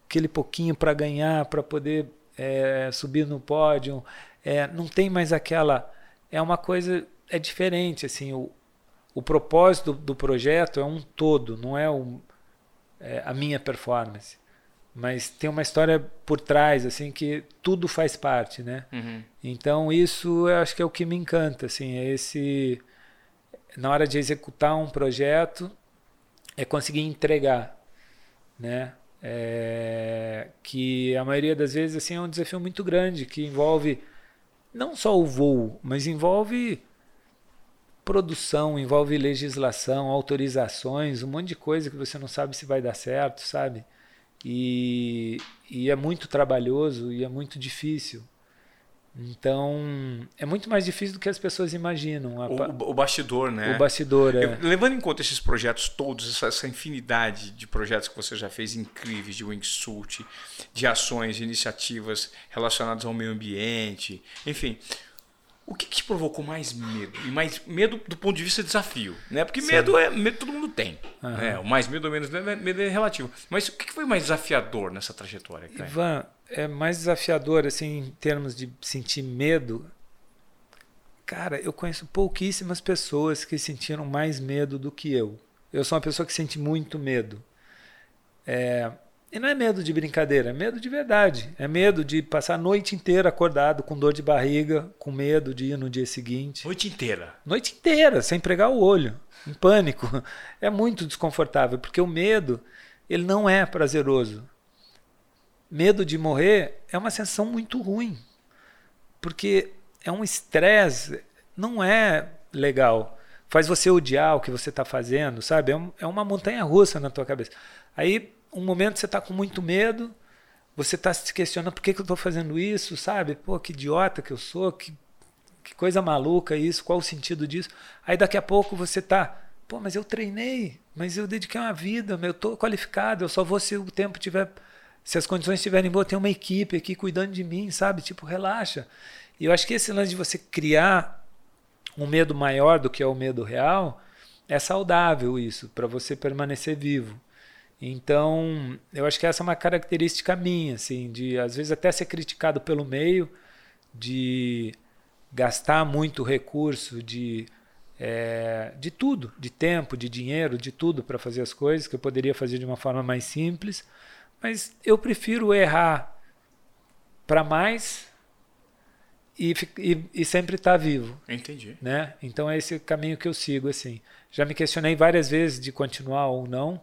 Aquele 0.09 0.29
pouquinho 0.29 0.75
para 0.75 0.95
ganhar, 0.95 1.45
para 1.45 1.63
poder 1.63 2.07
é, 2.37 2.91
subir 2.93 3.27
no 3.27 3.39
pódio. 3.39 4.03
É, 4.45 4.67
não 4.69 4.87
tem 4.87 5.11
mais 5.11 5.33
aquela. 5.33 5.93
É 6.31 6.41
uma 6.41 6.57
coisa. 6.57 7.07
É 7.29 7.39
diferente, 7.39 8.07
assim. 8.07 8.33
O, 8.33 8.51
o 9.15 9.21
propósito 9.21 9.93
do, 9.93 10.01
do 10.01 10.15
projeto 10.15 10.81
é 10.81 10.85
um 10.85 11.01
todo, 11.01 11.57
não 11.57 11.77
é, 11.77 11.91
um, 11.91 12.21
é 13.01 13.23
a 13.25 13.35
minha 13.35 13.61
performance 13.61 14.39
mas 14.99 15.29
tem 15.29 15.49
uma 15.49 15.63
história 15.63 16.01
por 16.27 16.41
trás 16.41 16.85
assim 16.85 17.13
que 17.13 17.45
tudo 17.63 17.87
faz 17.87 18.17
parte 18.17 18.65
né 18.65 18.85
uhum. 18.93 19.23
então 19.45 19.93
isso 19.93 20.49
eu 20.49 20.57
acho 20.57 20.75
que 20.75 20.83
é 20.83 20.85
o 20.85 20.91
que 20.91 21.07
me 21.07 21.15
encanta 21.15 21.67
assim 21.67 21.97
é 21.99 22.07
esse 22.07 22.83
na 23.77 23.91
hora 23.91 24.09
de 24.09 24.19
executar 24.19 24.77
um 24.77 24.89
projeto 24.89 25.71
é 26.57 26.65
conseguir 26.65 27.03
entregar 27.03 27.79
né 28.59 28.93
é, 29.23 30.49
que 30.63 31.17
a 31.17 31.25
maioria 31.25 31.57
das 31.57 31.75
vezes 31.75 31.97
assim 31.97 32.15
é 32.15 32.21
um 32.21 32.29
desafio 32.29 32.61
muito 32.61 32.85
grande 32.85 33.27
que 33.27 33.45
envolve 33.45 34.03
não 34.73 34.95
só 34.95 35.19
o 35.19 35.27
voo 35.27 35.81
mas 35.83 36.07
envolve 36.07 36.83
produção 38.05 38.79
envolve 38.79 39.19
legislação 39.19 40.07
autorizações 40.07 41.23
um 41.23 41.29
monte 41.29 41.49
de 41.49 41.57
coisa 41.57 41.91
que 41.91 41.97
você 41.97 42.19
não 42.19 42.29
sabe 42.29 42.57
se 42.57 42.65
vai 42.65 42.81
dar 42.81 42.95
certo 42.95 43.41
sabe 43.41 43.85
e, 44.45 45.39
e 45.71 45.91
é 45.91 45.97
muito 45.97 46.29
trabalhoso 46.29 47.13
e 47.13 47.25
é 47.25 47.29
muito 47.29 47.59
difícil. 47.59 48.23
Então, 49.17 50.29
é 50.37 50.47
muito 50.47 50.71
mais 50.71 50.85
difícil 50.85 51.15
do 51.15 51.19
que 51.21 51.29
as 51.29 51.39
pessoas 51.39 51.75
imaginam. 51.75 52.37
O, 52.37 52.91
o 52.91 52.95
bastidor, 52.95 53.51
né? 53.51 53.75
O 53.75 53.79
bastidor, 53.79 54.35
é. 54.37 54.59
levando 54.63 54.93
em 54.93 55.01
conta 55.01 55.23
esses 55.23 55.41
projetos 55.41 55.89
todos, 55.89 56.31
essa, 56.31 56.47
essa, 56.47 56.69
infinidade 56.69 57.51
de 57.51 57.67
projetos 57.67 58.09
que 58.09 58.17
você 58.17 58.37
já 58.37 58.49
fez 58.49 58.77
incríveis, 58.77 59.35
de 59.35 59.45
wingsuit, 59.45 60.25
de 60.73 60.87
ações, 60.87 61.41
iniciativas 61.41 62.33
relacionadas 62.51 63.05
ao 63.05 63.13
meio 63.13 63.33
ambiente, 63.33 64.23
enfim, 64.47 64.79
o 65.69 65.75
que, 65.75 65.85
que 65.85 65.97
te 65.97 66.05
provocou 66.05 66.43
mais 66.43 66.73
medo? 66.73 67.13
E 67.27 67.31
mais 67.31 67.61
medo 67.67 68.01
do 68.09 68.17
ponto 68.17 68.35
de 68.35 68.43
vista 68.43 68.63
de 68.63 68.69
desafio, 68.69 69.15
né? 69.31 69.45
Porque 69.45 69.61
medo 69.61 69.99
é 69.99 70.09
medo 70.09 70.39
todo 70.39 70.51
mundo 70.51 70.69
tem. 70.69 70.99
Uhum. 71.23 71.31
Né? 71.37 71.59
O 71.59 71.65
mais 71.65 71.87
medo 71.87 72.07
ou 72.07 72.11
menos 72.11 72.31
medo 72.31 72.49
é, 72.49 72.57
medo 72.57 72.81
é 72.81 72.89
relativo. 72.89 73.31
Mas 73.51 73.69
o 73.69 73.73
que, 73.73 73.85
que 73.85 73.93
foi 73.93 74.07
mais 74.07 74.23
desafiador 74.23 74.91
nessa 74.91 75.13
trajetória? 75.13 75.69
Cara? 75.69 75.91
Ivan, 75.91 76.27
é 76.51 76.67
mais 76.69 76.99
desafiador 76.99 77.67
assim 77.67 77.99
em 77.99 78.11
termos 78.13 78.55
de 78.55 78.71
sentir 78.81 79.23
medo. 79.23 79.91
Cara, 81.27 81.61
eu 81.61 81.73
conheço 81.73 82.07
pouquíssimas 82.07 82.81
pessoas 82.81 83.45
que 83.45 83.59
sentiram 83.59 84.05
mais 84.07 84.41
medo 84.41 84.79
do 84.79 84.91
que 84.91 85.13
eu. 85.13 85.39
Eu 85.73 85.85
sou 85.85 85.97
uma 85.97 86.03
pessoa 86.03 86.27
que 86.27 86.33
sente 86.33 86.59
muito 86.59 86.99
medo. 86.99 87.43
É, 88.47 88.91
E 89.31 89.39
não 89.39 89.47
é 89.49 89.55
medo 89.55 89.85
de 89.85 89.93
brincadeira, 89.93 90.51
é 90.51 90.53
medo 90.55 90.81
de 90.81 90.89
verdade. 90.89 91.55
É 91.59 91.69
medo 91.69 92.03
de 92.03 92.23
passar 92.23 92.55
a 92.55 92.59
noite 92.59 92.95
inteira 92.95 93.29
acordado 93.29 93.83
com 93.83 93.99
dor 93.99 94.15
de 94.15 94.23
barriga, 94.23 94.91
com 94.99 95.13
medo 95.13 95.55
de 95.55 95.67
ir 95.67 95.77
no 95.79 95.91
dia 95.91 96.07
seguinte. 96.07 96.65
Noite 96.65 96.89
inteira? 96.89 97.35
Noite 97.45 97.75
inteira, 97.79 98.23
sem 98.23 98.41
pregar 98.41 98.71
o 98.71 98.81
olho, 98.81 99.15
em 99.47 99.53
pânico. 99.55 100.07
É 100.61 100.71
muito 100.71 101.07
desconfortável, 101.07 101.79
porque 101.79 102.01
o 102.01 102.07
medo, 102.07 102.61
ele 103.09 103.25
não 103.25 103.49
é 103.49 103.65
prazeroso. 103.67 104.49
Medo 105.71 106.05
de 106.05 106.17
morrer 106.17 106.83
é 106.91 106.97
uma 106.97 107.11
sensação 107.11 107.47
muito 107.47 107.81
ruim. 107.81 108.19
Porque 109.21 109.73
é 110.05 110.11
um 110.11 110.25
estresse, 110.25 111.23
não 111.57 111.83
é 111.83 112.29
legal. 112.53 113.19
Faz 113.49 113.67
você 113.67 113.91
odiar 113.91 114.37
o 114.37 114.41
que 114.41 114.51
você 114.51 114.71
está 114.71 114.85
fazendo, 114.85 115.43
sabe? 115.43 115.73
É, 115.73 115.77
um, 115.77 115.93
é 115.99 116.07
uma 116.07 116.25
montanha 116.25 116.63
russa 116.65 117.01
na 117.01 117.11
tua 117.11 117.25
cabeça. 117.25 117.51
Aí 117.97 118.33
um 118.53 118.65
momento 118.65 118.99
você 118.99 119.07
está 119.07 119.21
com 119.21 119.33
muito 119.33 119.63
medo, 119.63 120.15
você 120.77 120.95
está 120.97 121.13
se 121.13 121.33
questionando 121.33 121.73
por 121.73 121.83
que, 121.83 121.93
que 121.93 122.01
eu 122.01 122.05
estou 122.05 122.17
fazendo 122.17 122.59
isso, 122.59 122.97
sabe? 122.97 123.35
Pô, 123.35 123.59
que 123.59 123.73
idiota 123.73 124.23
que 124.23 124.31
eu 124.31 124.37
sou, 124.37 124.71
que, 124.71 124.95
que 125.63 125.75
coisa 125.75 126.01
maluca 126.01 126.57
isso, 126.57 126.85
qual 126.85 126.99
o 126.99 127.03
sentido 127.03 127.47
disso? 127.47 127.69
Aí 128.07 128.17
daqui 128.17 128.37
a 128.37 128.43
pouco 128.43 128.77
você 128.77 129.01
está, 129.01 129.41
pô, 129.67 129.81
mas 129.81 129.95
eu 129.95 130.05
treinei, 130.05 130.81
mas 130.95 131.17
eu 131.17 131.27
dediquei 131.27 131.61
uma 131.61 131.73
vida, 131.73 132.19
eu 132.23 132.31
estou 132.31 132.57
qualificado, 132.57 133.25
eu 133.25 133.29
só 133.29 133.43
vou 133.43 133.59
se 133.59 133.77
o 133.77 133.91
tempo 133.91 134.19
tiver, 134.19 134.51
se 135.09 135.17
as 135.17 135.27
condições 135.27 135.55
estiverem 135.55 135.91
boas, 135.91 136.07
tem 136.07 136.19
uma 136.19 136.29
equipe 136.29 136.77
aqui 136.77 136.95
cuidando 136.95 137.33
de 137.33 137.43
mim, 137.43 137.71
sabe? 137.71 138.03
Tipo, 138.03 138.27
relaxa. 138.27 138.87
E 139.41 139.47
eu 139.47 139.53
acho 139.53 139.67
que 139.67 139.73
esse 139.73 139.91
lance 139.91 140.11
de 140.11 140.17
você 140.17 140.37
criar 140.37 141.27
um 141.97 142.07
medo 142.07 142.35
maior 142.35 142.79
do 142.79 142.91
que 142.91 143.03
é 143.03 143.07
o 143.07 143.15
medo 143.15 143.43
real, 143.43 144.03
é 144.47 144.59
saudável 144.59 145.39
isso, 145.39 145.71
para 145.71 145.87
você 145.87 146.15
permanecer 146.15 146.77
vivo. 146.77 147.19
Então, 147.81 148.79
eu 148.93 149.07
acho 149.07 149.19
que 149.19 149.27
essa 149.27 149.43
é 149.43 149.45
uma 149.45 149.57
característica 149.57 150.37
minha, 150.37 150.75
assim, 150.75 151.11
de 151.11 151.39
às 151.39 151.57
vezes 151.57 151.73
até 151.73 151.91
ser 151.91 152.05
criticado 152.05 152.61
pelo 152.61 152.85
meio, 152.85 153.31
de 153.95 154.75
gastar 155.33 155.87
muito 155.87 156.23
recurso, 156.23 157.03
de, 157.03 157.47
é, 157.99 158.75
de 158.79 158.91
tudo, 158.91 159.33
de 159.39 159.49
tempo, 159.49 159.97
de 159.97 160.07
dinheiro, 160.11 160.59
de 160.59 160.71
tudo 160.71 161.03
para 161.03 161.19
fazer 161.19 161.41
as 161.41 161.55
coisas, 161.55 161.89
que 161.89 161.95
eu 161.95 161.99
poderia 161.99 162.35
fazer 162.35 162.59
de 162.59 162.67
uma 162.67 162.77
forma 162.77 163.03
mais 163.03 163.25
simples, 163.25 163.87
mas 164.43 164.77
eu 164.85 164.97
prefiro 164.97 165.53
errar 165.55 166.17
para 167.27 167.45
mais 167.45 168.09
e, 169.39 169.55
e, 169.79 170.05
e 170.15 170.25
sempre 170.25 170.57
estar 170.57 170.73
tá 170.73 170.77
vivo. 170.77 171.21
Entendi. 171.29 171.77
Né? 171.81 172.15
Então 172.23 172.51
é 172.51 172.57
esse 172.57 172.79
caminho 172.79 173.17
que 173.17 173.29
eu 173.29 173.35
sigo, 173.35 173.69
assim. 173.69 174.01
Já 174.31 174.45
me 174.45 174.55
questionei 174.55 174.97
várias 174.97 175.31
vezes 175.31 175.61
de 175.61 175.71
continuar 175.71 176.27
ou 176.27 176.47
não, 176.47 176.81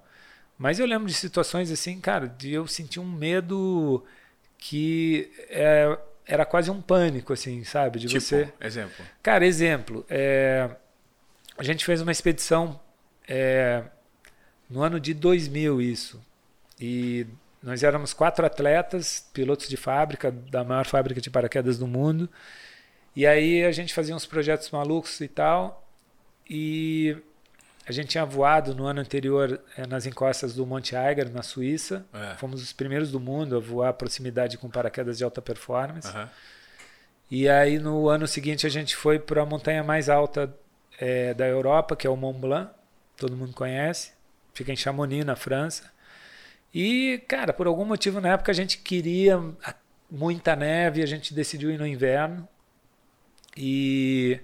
mas 0.57 0.79
eu 0.79 0.85
lembro 0.85 1.07
de 1.07 1.13
situações 1.13 1.69
assim, 1.69 1.99
cara, 1.99 2.27
de 2.27 2.53
eu 2.53 2.65
sentir 2.65 2.99
um 2.99 3.11
medo 3.11 4.03
que 4.57 5.31
é, 5.49 5.97
era 6.25 6.45
quase 6.45 6.71
um 6.71 6.81
pânico, 6.81 7.33
assim, 7.33 7.63
sabe? 7.63 7.99
De 7.99 8.07
tipo, 8.07 8.21
você. 8.21 8.51
Exemplo. 8.59 9.05
Cara, 9.21 9.45
exemplo. 9.45 10.05
É, 10.09 10.69
a 11.57 11.63
gente 11.63 11.85
fez 11.85 12.01
uma 12.01 12.11
expedição 12.11 12.79
é, 13.27 13.83
no 14.69 14.81
ano 14.81 14.99
de 14.99 15.13
2000, 15.13 15.81
isso. 15.81 16.23
E 16.79 17.27
nós 17.65 17.81
éramos 17.81 18.13
quatro 18.13 18.45
atletas, 18.45 19.27
pilotos 19.33 19.67
de 19.67 19.75
fábrica, 19.75 20.31
da 20.31 20.63
maior 20.63 20.85
fábrica 20.85 21.19
de 21.19 21.31
paraquedas 21.31 21.79
do 21.79 21.87
mundo. 21.87 22.29
E 23.15 23.25
aí 23.25 23.65
a 23.65 23.71
gente 23.71 23.91
fazia 23.91 24.15
uns 24.15 24.25
projetos 24.25 24.69
malucos 24.69 25.19
e 25.19 25.27
tal. 25.27 25.83
E 26.47 27.17
a 27.87 27.91
gente 27.91 28.09
tinha 28.09 28.23
voado 28.23 28.75
no 28.75 28.85
ano 28.85 29.01
anterior 29.01 29.59
é, 29.75 29.87
nas 29.87 30.05
encostas 30.05 30.53
do 30.53 30.63
Monte 30.63 30.95
Eiger, 30.95 31.31
na 31.31 31.41
Suíça. 31.41 32.05
É. 32.13 32.35
Fomos 32.35 32.61
os 32.61 32.71
primeiros 32.71 33.11
do 33.11 33.19
mundo 33.19 33.57
a 33.57 33.59
voar 33.59 33.89
a 33.89 33.93
proximidade 33.93 34.59
com 34.59 34.69
paraquedas 34.69 35.17
de 35.17 35.23
alta 35.23 35.41
performance. 35.41 36.07
Uhum. 36.15 36.27
E 37.31 37.49
aí 37.49 37.79
no 37.79 38.07
ano 38.07 38.27
seguinte 38.27 38.67
a 38.67 38.69
gente 38.69 38.95
foi 38.95 39.17
para 39.17 39.41
a 39.41 39.45
montanha 39.45 39.83
mais 39.83 40.07
alta 40.07 40.55
é, 40.99 41.33
da 41.33 41.47
Europa, 41.47 41.95
que 41.95 42.05
é 42.05 42.09
o 42.11 42.15
Mont 42.15 42.37
Blanc. 42.37 42.69
Todo 43.17 43.35
mundo 43.35 43.53
conhece. 43.53 44.11
Fica 44.53 44.71
em 44.71 44.75
Chamonix, 44.75 45.25
na 45.25 45.35
França. 45.35 45.94
E, 46.77 47.23
cara, 47.25 47.53
por 47.53 47.67
algum 47.67 47.85
motivo 47.85 48.19
na 48.19 48.33
época 48.33 48.51
a 48.51 48.55
gente 48.55 48.79
queria 48.79 49.41
muita 50.11 50.57
neve, 50.57 51.01
a 51.01 51.05
gente 51.05 51.33
decidiu 51.33 51.71
ir 51.71 51.79
no 51.79 51.87
inverno. 51.87 52.45
E 53.55 54.37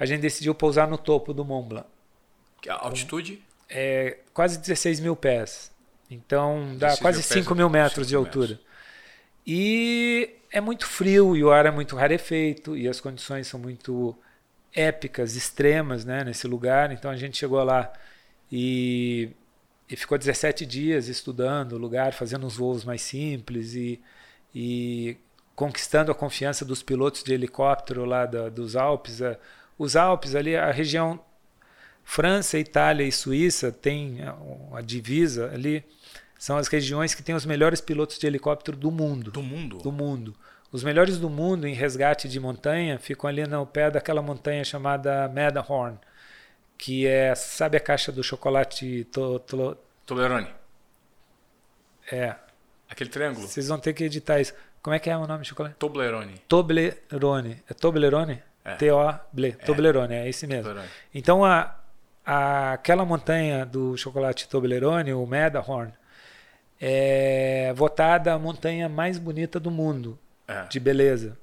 a 0.00 0.06
gente 0.06 0.22
decidiu 0.22 0.54
pousar 0.54 0.88
no 0.88 0.96
topo 0.96 1.34
do 1.34 1.44
Mont 1.44 1.68
Blanc. 1.68 1.86
A 2.66 2.86
altitude? 2.86 3.42
É 3.68 4.16
quase 4.32 4.58
16 4.58 5.00
mil 5.00 5.14
pés. 5.14 5.70
Então 6.10 6.76
dá 6.78 6.96
quase 6.96 7.22
5 7.22 7.54
mil 7.54 7.68
metros 7.68 8.08
de 8.08 8.16
altura. 8.16 8.52
Metros. 8.52 8.66
E 9.46 10.36
é 10.50 10.62
muito 10.62 10.86
frio 10.86 11.36
e 11.36 11.44
o 11.44 11.52
ar 11.52 11.66
é 11.66 11.70
muito 11.70 11.94
rarefeito 11.94 12.74
e 12.74 12.88
as 12.88 13.00
condições 13.02 13.46
são 13.46 13.60
muito 13.60 14.16
épicas, 14.72 15.36
extremas 15.36 16.06
né, 16.06 16.24
nesse 16.24 16.46
lugar. 16.46 16.90
Então 16.90 17.10
a 17.10 17.16
gente 17.16 17.36
chegou 17.36 17.62
lá 17.62 17.92
e, 18.50 19.30
e 19.88 19.96
ficou 19.96 20.16
17 20.16 20.64
dias 20.64 21.08
estudando 21.08 21.72
o 21.72 21.78
lugar, 21.78 22.12
fazendo 22.12 22.46
uns 22.46 22.56
voos 22.56 22.84
mais 22.84 23.02
simples 23.02 23.74
e, 23.74 24.00
e 24.54 25.16
conquistando 25.54 26.10
a 26.10 26.14
confiança 26.14 26.64
dos 26.64 26.82
pilotos 26.82 27.22
de 27.22 27.32
helicóptero 27.32 28.04
lá 28.04 28.26
da, 28.26 28.48
dos 28.48 28.76
Alpes. 28.76 29.20
Os 29.78 29.96
Alpes 29.96 30.34
ali, 30.34 30.56
a 30.56 30.70
região 30.70 31.20
França, 32.04 32.58
Itália 32.58 33.04
e 33.06 33.10
Suíça 33.10 33.72
têm 33.72 34.18
a, 34.72 34.80
divisa 34.82 35.50
ali, 35.52 35.84
são 36.38 36.58
as 36.58 36.68
regiões 36.68 37.14
que 37.14 37.22
têm 37.22 37.34
os 37.34 37.46
melhores 37.46 37.80
pilotos 37.80 38.18
de 38.18 38.26
helicóptero 38.26 38.76
do 38.76 38.90
mundo. 38.90 39.30
Do 39.30 39.42
mundo? 39.42 39.78
Do 39.78 39.90
mundo. 39.90 40.34
Os 40.70 40.84
melhores 40.84 41.18
do 41.18 41.30
mundo 41.30 41.66
em 41.66 41.72
resgate 41.72 42.28
de 42.28 42.38
montanha 42.38 42.98
ficam 42.98 43.28
ali 43.28 43.46
no 43.46 43.64
pé 43.64 43.90
daquela 43.90 44.20
montanha 44.20 44.64
chamada 44.64 45.28
Matterhorn, 45.28 45.98
que 46.78 47.06
é, 47.06 47.34
sabe 47.34 47.76
a 47.76 47.80
caixa 47.80 48.12
do 48.12 48.22
chocolate 48.22 49.04
to, 49.04 49.38
to, 49.40 49.76
Toblerone? 50.06 50.48
É. 52.10 52.34
Aquele 52.88 53.10
triângulo? 53.10 53.46
Vocês 53.46 53.68
vão 53.68 53.78
ter 53.78 53.92
que 53.92 54.04
editar 54.04 54.40
isso. 54.40 54.52
Como 54.82 54.94
é 54.94 54.98
que 54.98 55.08
é 55.08 55.16
o 55.16 55.26
nome 55.26 55.40
do 55.40 55.46
chocolate? 55.46 55.76
Toblerone. 55.76 56.42
Toblerone. 56.46 57.62
É 57.68 57.74
Toblerone? 57.74 58.42
É. 58.64 58.74
T-O-B. 58.76 59.48
É. 59.48 59.52
Toblerone, 59.64 60.14
é 60.14 60.28
esse 60.28 60.46
mesmo. 60.46 60.64
Toblerone. 60.64 60.90
Então, 61.14 61.44
a, 61.44 61.74
aquela 62.74 63.04
montanha 63.04 63.64
do 63.64 63.96
chocolate 63.96 64.48
Toblerone, 64.48 65.12
o 65.12 65.24
Matterhorn, 65.26 65.92
é 66.80 67.72
votada 67.74 68.34
a 68.34 68.38
montanha 68.38 68.88
mais 68.88 69.18
bonita 69.18 69.58
do 69.58 69.70
mundo 69.70 70.18
é. 70.46 70.64
de 70.64 70.78
beleza. 70.78 71.38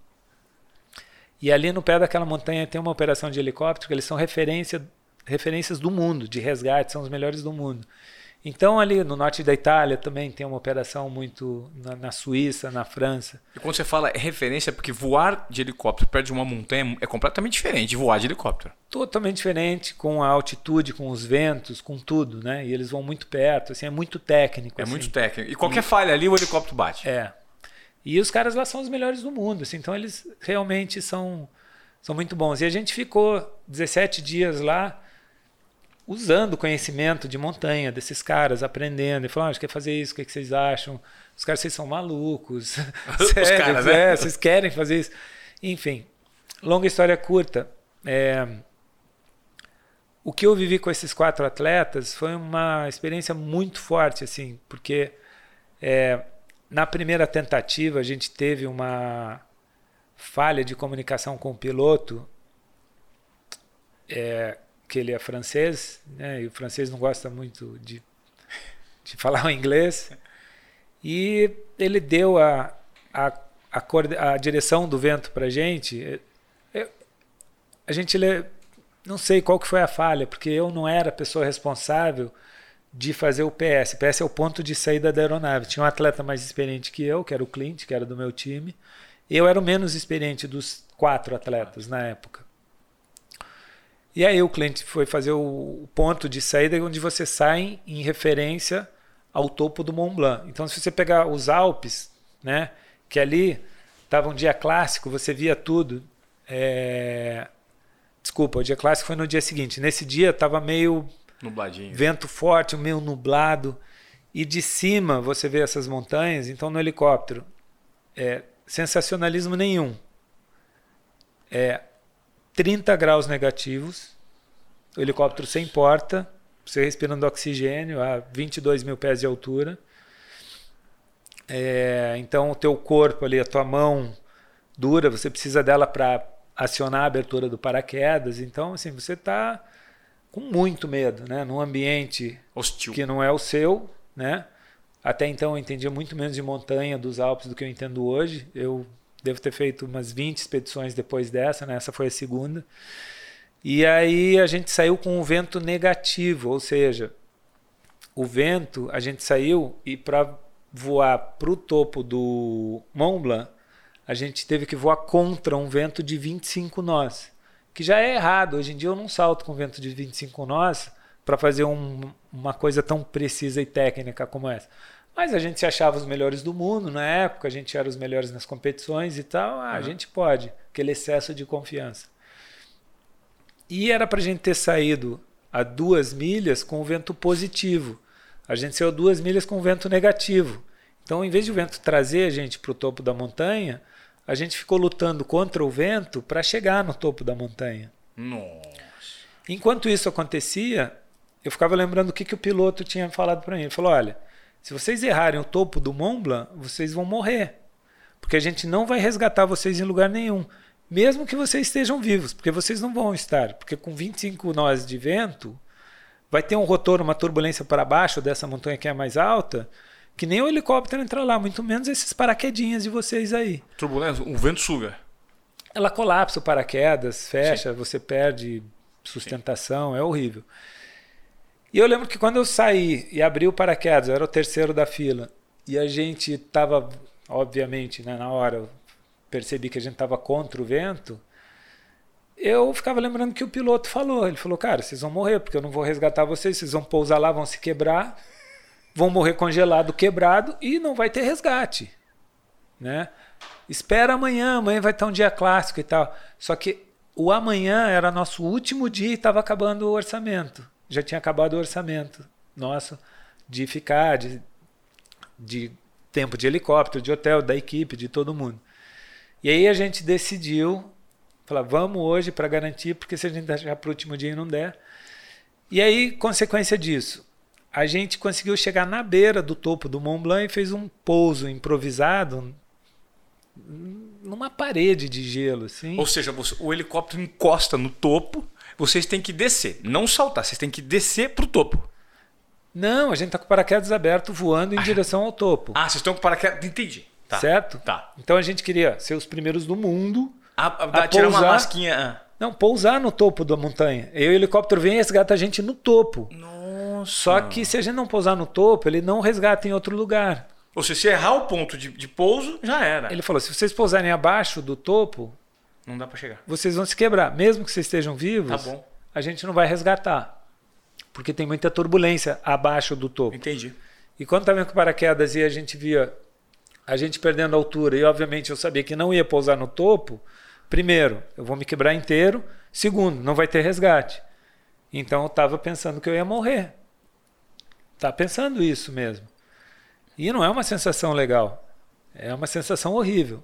E 1.42 1.52
ali 1.52 1.72
no 1.72 1.82
pé 1.82 1.98
daquela 1.98 2.26
montanha 2.26 2.68
tem 2.68 2.80
uma 2.80 2.92
operação 2.92 3.32
de 3.32 3.40
helicóptero, 3.40 3.88
que 3.88 3.94
eles 3.94 4.06
são 4.06 4.16
referência, 4.16 4.88
referências 5.32 5.80
do 5.80 5.90
mundo, 5.90 6.28
de 6.28 6.40
resgate, 6.40 6.92
são 6.92 7.02
os 7.02 7.10
melhores 7.10 7.42
do 7.42 7.52
mundo. 7.52 7.88
Então, 8.44 8.80
ali 8.80 9.04
no 9.04 9.16
norte 9.16 9.44
da 9.44 9.54
Itália 9.54 9.96
também 9.96 10.32
tem 10.32 10.46
uma 10.46 10.58
operação 10.58 11.08
muito 11.10 11.72
na, 11.76 11.96
na, 11.96 12.12
Suíça, 12.12 12.72
na 12.72 12.84
França. 12.84 13.40
E 13.56 13.60
quando 13.60 13.76
você 13.76 13.84
fala 13.84 14.12
referência, 14.16 14.72
é 14.72 14.74
porque 14.74 14.92
voar 14.92 15.46
de 15.48 15.62
helicóptero 15.62 16.10
perto 16.10 16.26
de 16.26 16.34
uma 16.34 16.44
montanha 16.44 16.98
é 17.00 17.06
completamente 17.06 17.54
diferente 17.54 17.90
de 17.90 17.96
voar 17.96 18.20
de 18.20 18.26
helicóptero. 18.26 18.74
Totalmente 18.90 19.38
diferente, 19.38 19.94
com 19.94 20.24
a 20.24 20.28
altitude, 20.28 20.92
com 20.92 21.10
os 21.10 21.24
ventos, 21.24 21.82
com 21.82 22.00
tudo, 22.00 22.44
né? 22.44 22.66
E 22.66 22.74
eles 22.74 22.90
vão 22.90 23.04
muito 23.04 23.28
perto, 23.28 23.74
assim, 23.74 23.86
é 23.86 23.92
muito 23.92 24.18
técnico. 24.18 24.82
É 24.82 24.84
assim. 24.84 24.92
muito 24.92 25.10
técnico. 25.12 25.52
E 25.52 25.56
qualquer 25.56 25.82
e... 25.82 25.84
falha 25.84 26.12
ali, 26.12 26.28
o 26.28 26.36
helicóptero 26.36 26.76
bate. 26.76 27.08
É. 27.08 27.32
E 28.04 28.20
os 28.20 28.32
caras 28.32 28.56
lá 28.56 28.66
são 28.66 28.82
os 28.82 28.90
melhores 28.90 29.22
do 29.22 29.32
mundo, 29.32 29.62
assim, 29.62 29.78
então 29.78 29.96
eles 29.96 30.28
realmente 30.40 31.00
são, 31.00 31.48
são 32.02 32.16
muito 32.16 32.36
bons. 32.36 32.60
E 32.60 32.66
a 32.66 32.70
gente 32.72 32.92
ficou 32.92 33.62
17 33.68 34.20
dias 34.20 34.60
lá 34.60 35.01
usando 36.08 36.54
o 36.54 36.58
conhecimento 36.58 37.28
de 37.28 37.38
montanha 37.38 37.92
desses 37.92 38.22
caras, 38.22 38.64
aprendendo, 38.64 39.26
e 39.26 39.30
falando, 39.30 39.48
ah, 39.48 39.50
a 39.50 39.54
gente 39.54 39.62
quer 39.62 39.70
fazer 39.70 39.94
isso, 39.94 40.14
o 40.14 40.16
que, 40.16 40.26
que 40.26 40.32
vocês 40.32 40.52
acham? 40.52 41.00
Os 41.38 41.46
caras, 41.46 41.60
vocês 41.60 41.74
são 41.74 41.86
malucos. 41.86 42.78
Sério, 43.34 43.58
caras, 43.58 43.86
né? 43.86 44.12
é, 44.12 44.16
vocês 44.16 44.36
querem 44.36 44.72
fazer 44.72 45.00
isso. 45.00 45.12
Enfim, 45.62 46.06
longa 46.62 46.88
história 46.88 47.16
curta. 47.16 47.70
É, 48.06 48.48
o 50.24 50.32
que 50.32 50.46
eu 50.46 50.56
vivi 50.56 50.78
com 50.78 50.92
esses 50.92 51.14
quatro 51.14 51.46
atletas 51.46 52.14
foi 52.14 52.36
uma 52.36 52.88
experiência 52.88 53.34
muito 53.34 53.80
forte, 53.80 54.24
assim, 54.24 54.60
porque 54.70 55.12
é, 55.82 56.22
na 56.70 56.86
primeira 56.86 57.26
tentativa 57.26 58.00
a 58.00 58.04
gente 58.04 58.30
teve 58.30 58.68
uma 58.68 59.42
falha 60.16 60.64
de 60.64 60.76
comunicação 60.76 61.38
com 61.38 61.52
o 61.52 61.58
piloto. 61.58 62.28
É, 64.08 64.58
que 64.92 65.00
ele 65.00 65.14
é 65.14 65.20
francês, 65.20 66.02
né? 66.18 66.42
E 66.42 66.48
o 66.48 66.52
francês 66.52 66.90
não 66.90 67.00
gosta 67.00 67.30
muito 67.30 67.80
de, 67.80 68.04
de 69.06 69.16
falar 69.16 69.46
o 69.48 69.50
inglês. 69.50 70.12
E 71.02 71.50
ele 71.80 72.02
deu 72.02 72.38
a, 72.38 72.78
a, 73.14 73.28
a, 73.72 74.34
a 74.34 74.38
direção 74.38 74.90
do 74.90 75.00
vento 75.00 75.32
para 75.32 75.46
a 75.46 75.50
gente. 75.50 76.20
Eu, 76.74 76.90
a 77.88 77.94
gente 77.94 78.18
não 79.06 79.18
sei 79.18 79.42
qual 79.42 79.58
que 79.58 79.68
foi 79.68 79.82
a 79.82 79.88
falha, 79.88 80.28
porque 80.28 80.50
eu 80.50 80.70
não 80.70 80.86
era 80.86 81.08
a 81.08 81.14
pessoa 81.14 81.46
responsável 81.46 82.30
de 82.94 83.14
fazer 83.14 83.44
o 83.44 83.52
PS. 83.52 83.94
PS 83.94 84.20
é 84.20 84.26
o 84.26 84.30
ponto 84.30 84.62
de 84.62 84.76
saída 84.76 85.14
da 85.14 85.22
aeronave. 85.22 85.68
Tinha 85.68 85.84
um 85.84 85.88
atleta 85.88 86.22
mais 86.22 86.44
experiente 86.44 86.92
que 86.92 87.02
eu, 87.02 87.24
que 87.24 87.34
era 87.34 87.42
o 87.42 87.48
Clint, 87.48 87.86
que 87.86 87.94
era 87.94 88.06
do 88.06 88.18
meu 88.18 88.30
time. 88.30 88.76
Eu 89.30 89.48
era 89.48 89.58
o 89.58 89.64
menos 89.64 89.96
experiente 89.96 90.46
dos 90.48 90.84
quatro 90.98 91.34
atletas 91.34 91.88
na 91.88 92.06
época. 92.06 92.51
E 94.16 94.26
aí 94.26 94.42
o 94.42 94.50
cliente 94.50 94.84
foi 94.84 95.06
fazer 95.06 95.32
o 95.32 95.88
ponto 95.96 96.28
de 96.28 96.42
saída 96.42 96.82
onde 96.84 97.00
você 97.00 97.26
sai 97.26 97.80
em 97.88 98.02
referência 98.02 98.88
ao 99.34 99.50
topo 99.50 99.84
do 99.84 99.94
Mont 99.94 100.16
Blanc. 100.16 100.50
Então, 100.50 100.68
se 100.68 100.80
você 100.80 100.92
pegar 100.92 101.28
os 101.28 101.48
Alpes, 101.48 102.12
né, 102.44 102.72
que 103.08 103.20
ali 103.20 103.64
estava 104.04 104.28
um 104.28 104.34
dia 104.34 104.54
clássico, 104.54 105.10
você 105.10 105.34
via 105.34 105.56
tudo. 105.56 106.04
É... 106.48 107.48
Desculpa, 108.22 108.60
o 108.60 108.64
dia 108.64 108.76
clássico 108.76 109.08
foi 109.08 109.16
no 109.16 109.26
dia 109.26 109.42
seguinte. 109.42 109.80
Nesse 109.80 110.04
dia 110.04 110.32
estava 110.32 110.60
meio 110.60 111.08
Nubladinho. 111.42 111.96
vento 111.96 112.28
forte, 112.28 112.76
meio 112.76 113.00
nublado. 113.00 113.78
E 114.34 114.44
de 114.46 114.62
cima 114.62 115.22
você 115.22 115.48
vê 115.48 115.62
essas 115.62 115.88
montanhas. 115.88 116.50
Então, 116.50 116.70
no 116.70 116.80
helicóptero, 116.80 117.46
é, 118.16 118.44
sensacionalismo 118.68 119.56
nenhum. 119.56 119.96
É 121.50 121.82
30 122.54 122.96
graus 122.96 123.28
negativos, 123.28 124.16
o 124.98 125.02
helicóptero 125.02 125.48
sem 125.48 125.68
porta, 125.68 126.28
você 126.66 126.84
respirando 126.84 127.26
oxigênio 127.26 128.02
a 128.02 128.20
22 128.20 128.84
mil 128.84 128.98
pés 128.98 129.22
de 129.22 129.26
altura. 129.26 129.78
É, 131.48 132.16
então 132.18 132.52
o 132.52 132.56
teu 132.56 132.76
corpo 132.76 133.26
ali, 133.26 133.40
a 133.40 133.46
tua 133.46 133.64
mão 133.64 134.16
dura, 134.78 135.10
você 135.10 135.30
precisa 135.30 135.64
dela 135.64 135.86
para 135.86 136.26
acionar 136.56 137.02
a 137.02 137.06
abertura 137.06 137.50
do 137.50 137.58
paraquedas. 137.58 138.40
Então, 138.40 138.74
assim, 138.74 138.92
você 138.92 139.14
está 139.14 139.64
com 140.32 140.42
muito 140.42 140.88
medo, 140.88 141.28
né? 141.28 141.44
Num 141.44 141.60
ambiente 141.60 142.40
hostil 142.56 142.94
que 142.94 143.06
não 143.06 143.24
é 143.24 143.32
o 143.32 143.38
seu, 143.38 143.90
né? 144.16 144.46
Até 145.04 145.28
então 145.28 145.52
eu 145.52 145.58
entendia 145.58 145.90
muito 145.90 146.16
menos 146.16 146.36
de 146.36 146.42
montanha 146.42 146.98
dos 146.98 147.20
Alpes 147.20 147.48
do 147.48 147.56
que 147.56 147.64
eu 147.64 147.68
entendo 147.68 148.06
hoje. 148.06 148.48
Eu 148.54 148.86
devo 149.24 149.40
ter 149.40 149.52
feito 149.52 149.86
umas 149.86 150.12
20 150.12 150.38
expedições 150.38 150.94
depois 150.94 151.30
dessa, 151.30 151.66
né? 151.66 151.76
Essa 151.76 151.92
foi 151.92 152.08
a 152.08 152.12
segunda. 152.12 152.66
E 153.64 153.86
aí 153.86 154.40
a 154.40 154.48
gente 154.48 154.72
saiu 154.72 154.98
com 154.98 155.20
um 155.20 155.24
vento 155.24 155.60
negativo, 155.60 156.50
ou 156.50 156.60
seja, 156.60 157.14
o 158.16 158.26
vento, 158.26 158.90
a 158.92 159.00
gente 159.00 159.24
saiu 159.24 159.76
e 159.86 159.96
para 159.96 160.38
voar 160.74 161.18
para 161.18 161.52
o 161.52 161.56
topo 161.56 162.02
do 162.02 162.82
Mont 162.94 163.22
Blanc, 163.22 163.52
a 164.08 164.14
gente 164.14 164.48
teve 164.48 164.66
que 164.66 164.76
voar 164.76 164.98
contra 164.98 165.56
um 165.56 165.70
vento 165.70 166.02
de 166.02 166.18
25 166.18 166.82
nós, 166.82 167.32
que 167.74 167.84
já 167.84 168.00
é 168.00 168.16
errado. 168.16 168.58
Hoje 168.58 168.74
em 168.74 168.78
dia 168.78 168.90
eu 168.90 168.96
não 168.96 169.08
salto 169.08 169.46
com 169.46 169.54
vento 169.54 169.80
de 169.80 169.90
25 169.90 170.46
nós 170.46 170.92
para 171.24 171.38
fazer 171.38 171.64
um, 171.64 172.12
uma 172.34 172.54
coisa 172.54 172.82
tão 172.82 173.04
precisa 173.04 173.62
e 173.62 173.66
técnica 173.66 174.26
como 174.26 174.50
essa. 174.50 174.68
Mas 175.16 175.34
a 175.34 175.40
gente 175.40 175.60
se 175.60 175.66
achava 175.66 175.98
os 175.98 176.06
melhores 176.06 176.42
do 176.42 176.54
mundo 176.54 176.90
na 176.90 177.06
época, 177.06 177.48
a 177.48 177.52
gente 177.52 177.78
era 177.78 177.88
os 177.88 177.96
melhores 177.96 178.32
nas 178.32 178.46
competições 178.46 179.18
e 179.18 179.24
tal. 179.24 179.60
Ah, 179.60 179.72
uhum. 179.72 179.76
A 179.76 179.82
gente 179.82 180.08
pode, 180.08 180.52
aquele 180.72 180.92
excesso 180.92 181.34
de 181.34 181.46
confiança. 181.46 182.08
E 183.70 183.92
era 183.92 184.08
para 184.08 184.20
a 184.20 184.24
gente 184.24 184.40
ter 184.40 184.56
saído 184.56 185.20
a 185.52 185.64
duas 185.64 186.14
milhas 186.14 186.64
com 186.64 186.82
o 186.82 186.84
vento 186.84 187.14
positivo. 187.14 188.00
A 188.48 188.56
gente 188.56 188.76
saiu 188.76 188.92
duas 188.92 189.22
milhas 189.22 189.46
com 189.46 189.58
o 189.58 189.62
vento 189.62 189.90
negativo. 189.90 190.64
Então, 191.04 191.24
em 191.24 191.30
vez 191.30 191.46
de 191.46 191.52
o 191.52 191.54
vento 191.54 191.80
trazer 191.80 192.26
a 192.26 192.30
gente 192.30 192.60
para 192.60 192.72
o 192.72 192.76
topo 192.76 193.04
da 193.04 193.14
montanha, 193.14 193.82
a 194.26 194.36
gente 194.36 194.58
ficou 194.58 194.78
lutando 194.78 195.26
contra 195.26 195.64
o 195.64 195.70
vento 195.70 196.22
para 196.22 196.44
chegar 196.44 196.84
no 196.84 196.94
topo 196.94 197.24
da 197.24 197.36
montanha. 197.36 197.92
Nossa. 198.16 198.62
Enquanto 199.48 199.90
isso 199.90 200.08
acontecia, 200.08 200.96
eu 201.44 201.52
ficava 201.52 201.76
lembrando 201.76 202.10
o 202.10 202.14
que, 202.14 202.24
que 202.24 202.34
o 202.34 202.38
piloto 202.38 202.84
tinha 202.84 203.10
falado 203.10 203.44
para 203.44 203.56
mim. 203.56 203.64
Ele 203.64 203.70
falou: 203.70 203.92
olha, 203.92 204.18
se 204.62 204.74
vocês 204.74 205.04
errarem 205.04 205.40
o 205.40 205.44
topo 205.44 205.80
do 205.80 205.94
Mont 205.94 206.22
Blanc, 206.22 206.52
vocês 206.56 206.94
vão 206.94 207.06
morrer. 207.06 207.56
Porque 208.20 208.36
a 208.36 208.40
gente 208.40 208.68
não 208.68 208.86
vai 208.86 209.00
resgatar 209.00 209.46
vocês 209.46 209.80
em 209.80 209.84
lugar 209.84 210.08
nenhum. 210.08 210.46
Mesmo 210.90 211.26
que 211.26 211.36
vocês 211.36 211.68
estejam 211.68 212.02
vivos, 212.02 212.34
porque 212.34 212.52
vocês 212.52 212.80
não 212.82 212.94
vão 212.94 213.14
estar. 213.14 213.56
Porque 213.56 213.76
com 213.76 213.96
25 213.96 214.54
nós 214.54 214.86
de 214.86 214.98
vento, 214.98 215.58
vai 216.30 216.44
ter 216.44 216.56
um 216.56 216.64
rotor, 216.64 217.02
uma 217.02 217.16
turbulência 217.16 217.66
para 217.66 217.84
baixo 217.84 218.22
dessa 218.22 218.46
montanha 218.46 218.78
que 218.78 218.88
é 218.88 218.94
mais 218.94 219.18
alta, 219.18 219.70
que 220.16 220.26
nem 220.26 220.42
o 220.42 220.48
helicóptero 220.48 221.02
entra 221.02 221.24
lá, 221.24 221.40
muito 221.40 221.64
menos 221.64 221.88
esses 221.88 222.14
paraquedinhas 222.14 222.84
de 222.84 222.90
vocês 222.90 223.34
aí. 223.34 223.64
Turbulência, 223.78 224.24
o 224.24 224.38
vento 224.38 224.62
suga. 224.62 224.96
Ela 225.74 225.90
colapsa 225.90 226.40
o 226.40 226.42
paraquedas, 226.42 227.30
fecha, 227.30 227.72
Sim. 227.72 227.78
você 227.78 228.00
perde 228.00 228.62
sustentação, 229.04 229.94
Sim. 229.94 230.00
é 230.00 230.04
horrível. 230.04 230.44
E 231.74 231.80
eu 231.80 231.88
lembro 231.88 232.08
que 232.08 232.18
quando 232.18 232.36
eu 232.36 232.46
saí 232.46 233.08
e 233.12 233.22
abri 233.22 233.48
o 233.48 233.54
paraquedas, 233.54 234.10
eu 234.10 234.16
era 234.16 234.24
o 234.24 234.28
terceiro 234.28 234.74
da 234.74 234.86
fila, 234.86 235.30
e 235.66 235.80
a 235.80 235.88
gente 235.88 236.34
estava, 236.34 236.90
obviamente, 237.30 238.04
né, 238.04 238.18
na 238.18 238.30
hora, 238.30 238.58
eu 238.58 238.70
percebi 239.30 239.70
que 239.70 239.78
a 239.78 239.82
gente 239.82 239.94
estava 239.94 240.18
contra 240.18 240.62
o 240.62 240.66
vento, 240.66 241.20
eu 242.36 242.74
ficava 242.74 243.00
lembrando 243.00 243.34
que 243.34 243.44
o 243.44 243.48
piloto 243.48 243.88
falou. 243.88 244.28
Ele 244.28 244.36
falou, 244.36 244.58
cara, 244.58 244.82
vocês 244.82 245.02
vão 245.02 245.12
morrer, 245.12 245.40
porque 245.40 245.56
eu 245.56 245.62
não 245.62 245.70
vou 245.70 245.84
resgatar 245.84 246.26
vocês, 246.26 246.58
vocês 246.58 246.72
vão 246.74 246.84
pousar 246.84 247.20
lá, 247.20 247.32
vão 247.32 247.46
se 247.46 247.60
quebrar, 247.60 248.20
vão 248.96 249.10
morrer 249.10 249.34
congelado, 249.36 249.94
quebrado, 249.94 250.58
e 250.60 250.80
não 250.80 250.96
vai 250.96 251.10
ter 251.10 251.22
resgate. 251.22 251.92
Né? 252.80 253.08
Espera 253.70 254.16
amanhã, 254.16 254.58
amanhã 254.58 254.82
vai 254.82 254.92
estar 254.92 255.06
um 255.06 255.12
dia 255.12 255.30
clássico 255.30 255.80
e 255.80 255.84
tal. 255.84 256.14
Só 256.40 256.56
que 256.56 256.84
o 257.16 257.32
amanhã 257.32 257.88
era 257.88 258.12
nosso 258.12 258.44
último 258.44 258.90
dia 258.90 259.10
e 259.10 259.14
estava 259.14 259.40
acabando 259.40 259.88
o 259.88 259.92
orçamento 259.92 260.71
já 260.92 261.02
tinha 261.02 261.18
acabado 261.18 261.54
o 261.54 261.58
orçamento 261.58 262.28
nosso 262.56 263.00
de 263.48 263.66
ficar, 263.66 264.18
de, 264.18 264.42
de 265.40 265.72
tempo 266.12 266.38
de 266.38 266.46
helicóptero, 266.46 267.02
de 267.02 267.12
hotel, 267.12 267.42
da 267.42 267.56
equipe, 267.56 267.96
de 267.96 268.10
todo 268.10 268.34
mundo. 268.34 268.60
E 269.42 269.50
aí 269.50 269.70
a 269.70 269.74
gente 269.74 270.04
decidiu, 270.04 270.84
falar, 271.46 271.62
vamos 271.62 272.02
hoje 272.02 272.30
para 272.30 272.48
garantir, 272.48 272.94
porque 272.94 273.16
se 273.16 273.26
a 273.26 273.30
gente 273.30 273.46
deixar 273.46 273.76
para 273.78 273.88
o 273.88 273.92
último 273.92 274.18
dia 274.18 274.32
e 274.32 274.36
não 274.36 274.46
der. 274.46 274.78
E 275.72 275.82
aí, 275.82 276.12
consequência 276.12 276.78
disso, 276.78 277.26
a 277.72 277.86
gente 277.86 278.18
conseguiu 278.18 278.58
chegar 278.58 278.86
na 278.86 279.02
beira 279.02 279.42
do 279.42 279.56
topo 279.56 279.88
do 279.88 280.02
Mont 280.02 280.22
Blanc 280.22 280.46
e 280.46 280.54
fez 280.54 280.74
um 280.74 280.90
pouso 281.06 281.48
improvisado 281.50 282.54
numa 284.22 284.50
parede 284.50 285.08
de 285.08 285.24
gelo, 285.24 285.66
assim. 285.66 285.98
Ou 285.98 286.06
seja, 286.06 286.36
o 286.60 286.74
helicóptero 286.74 287.22
encosta 287.22 287.78
no 287.78 287.90
topo 287.90 288.46
vocês 288.78 289.06
têm 289.06 289.22
que 289.22 289.34
descer, 289.34 289.80
não 289.84 290.08
saltar, 290.08 290.44
vocês 290.44 290.58
têm 290.58 290.70
que 290.70 290.82
descer 290.82 291.32
para 291.32 291.46
o 291.46 291.48
topo. 291.48 291.90
Não, 292.74 293.12
a 293.12 293.16
gente 293.16 293.28
está 293.28 293.38
com 293.38 293.46
o 293.46 293.48
paraquedas 293.48 293.92
aberto 293.92 294.32
voando 294.32 294.74
em 294.74 294.80
ah, 294.80 294.82
direção 294.82 295.24
ao 295.24 295.32
topo. 295.32 295.74
Ah, 295.76 295.90
vocês 295.90 295.96
estão 295.96 296.14
com 296.14 296.20
o 296.20 296.22
paraquedas. 296.22 296.64
Entendi. 296.64 297.06
Tá. 297.28 297.40
Certo? 297.40 297.80
Tá. 297.80 298.12
Então 298.18 298.38
a 298.38 298.42
gente 298.42 298.64
queria 298.64 299.00
ser 299.00 299.14
os 299.14 299.26
primeiros 299.26 299.66
do 299.66 299.76
mundo. 299.76 300.32
A, 300.56 300.68
a, 300.68 301.04
a 301.04 301.08
tirar 301.08 301.24
pousar, 301.24 301.42
uma 301.42 301.52
masquinha. 301.52 301.98
Ah. 301.98 302.22
Não, 302.40 302.54
pousar 302.54 303.00
no 303.00 303.12
topo 303.12 303.46
da 303.46 303.56
montanha. 303.56 304.10
E 304.14 304.28
o 304.28 304.32
helicóptero 304.32 304.82
vem 304.82 304.94
e 304.94 304.96
resgata 304.98 305.34
a 305.34 305.38
gente 305.38 305.62
no 305.62 305.74
topo. 305.74 306.30
Nossa. 306.32 307.12
Só 307.12 307.42
que 307.42 307.66
se 307.66 307.78
a 307.78 307.82
gente 307.82 307.94
não 307.94 308.08
pousar 308.08 308.36
no 308.36 308.46
topo, 308.46 308.88
ele 308.88 309.02
não 309.02 309.20
resgata 309.20 309.68
em 309.68 309.74
outro 309.74 309.96
lugar. 309.96 310.48
Ou 310.74 310.82
seja, 310.82 311.00
se 311.00 311.08
errar 311.08 311.34
o 311.34 311.42
ponto 311.42 311.78
de, 311.78 311.90
de 311.90 312.08
pouso, 312.08 312.60
já 312.64 312.84
era. 312.84 313.12
Ele 313.12 313.22
falou: 313.22 313.40
se 313.40 313.54
vocês 313.54 313.74
pousarem 313.74 314.12
abaixo 314.12 314.62
do 314.62 314.76
topo, 314.76 315.34
não 315.92 315.98
dá 315.98 316.08
para 316.08 316.18
chegar. 316.18 316.42
Vocês 316.48 316.76
vão 316.76 316.86
se 316.86 316.96
quebrar. 316.96 317.36
Mesmo 317.36 317.64
que 317.64 317.72
vocês 317.72 317.86
estejam 317.86 318.16
vivos, 318.16 318.64
tá 318.64 318.72
bom 318.72 318.92
a 319.14 319.22
gente 319.22 319.46
não 319.46 319.54
vai 319.54 319.68
resgatar. 319.68 320.46
Porque 321.14 321.34
tem 321.34 321.46
muita 321.46 321.70
turbulência 321.70 322.40
abaixo 322.44 322.96
do 322.96 323.10
topo. 323.10 323.36
Entendi. 323.36 323.74
E 324.18 324.26
quando 324.26 324.44
estava 324.44 324.64
com 324.66 324.74
paraquedas 324.74 325.36
e 325.36 325.44
a 325.44 325.50
gente 325.50 325.76
via 325.78 326.14
a 326.88 326.98
gente 326.98 327.20
perdendo 327.20 327.56
altura 327.56 327.96
e 327.96 328.04
obviamente 328.04 328.50
eu 328.50 328.56
sabia 328.56 328.84
que 328.84 328.96
não 328.96 329.14
ia 329.14 329.24
pousar 329.24 329.56
no 329.56 329.68
topo, 329.68 330.20
primeiro, 330.70 331.22
eu 331.38 331.44
vou 331.44 331.56
me 331.56 331.64
quebrar 331.64 331.94
inteiro, 331.94 332.44
segundo, 332.72 333.22
não 333.22 333.36
vai 333.36 333.48
ter 333.48 333.62
resgate. 333.62 334.22
Então 334.92 335.22
eu 335.22 335.28
estava 335.28 335.58
pensando 335.58 336.02
que 336.02 336.10
eu 336.10 336.16
ia 336.16 336.26
morrer. 336.26 336.74
Tá 338.00 338.12
pensando 338.12 338.64
isso 338.64 338.92
mesmo. 338.92 339.28
E 340.18 340.32
não 340.32 340.44
é 340.44 340.50
uma 340.50 340.64
sensação 340.64 341.14
legal. 341.14 341.68
É 342.14 342.34
uma 342.34 342.48
sensação 342.48 342.94
horrível. 342.94 343.44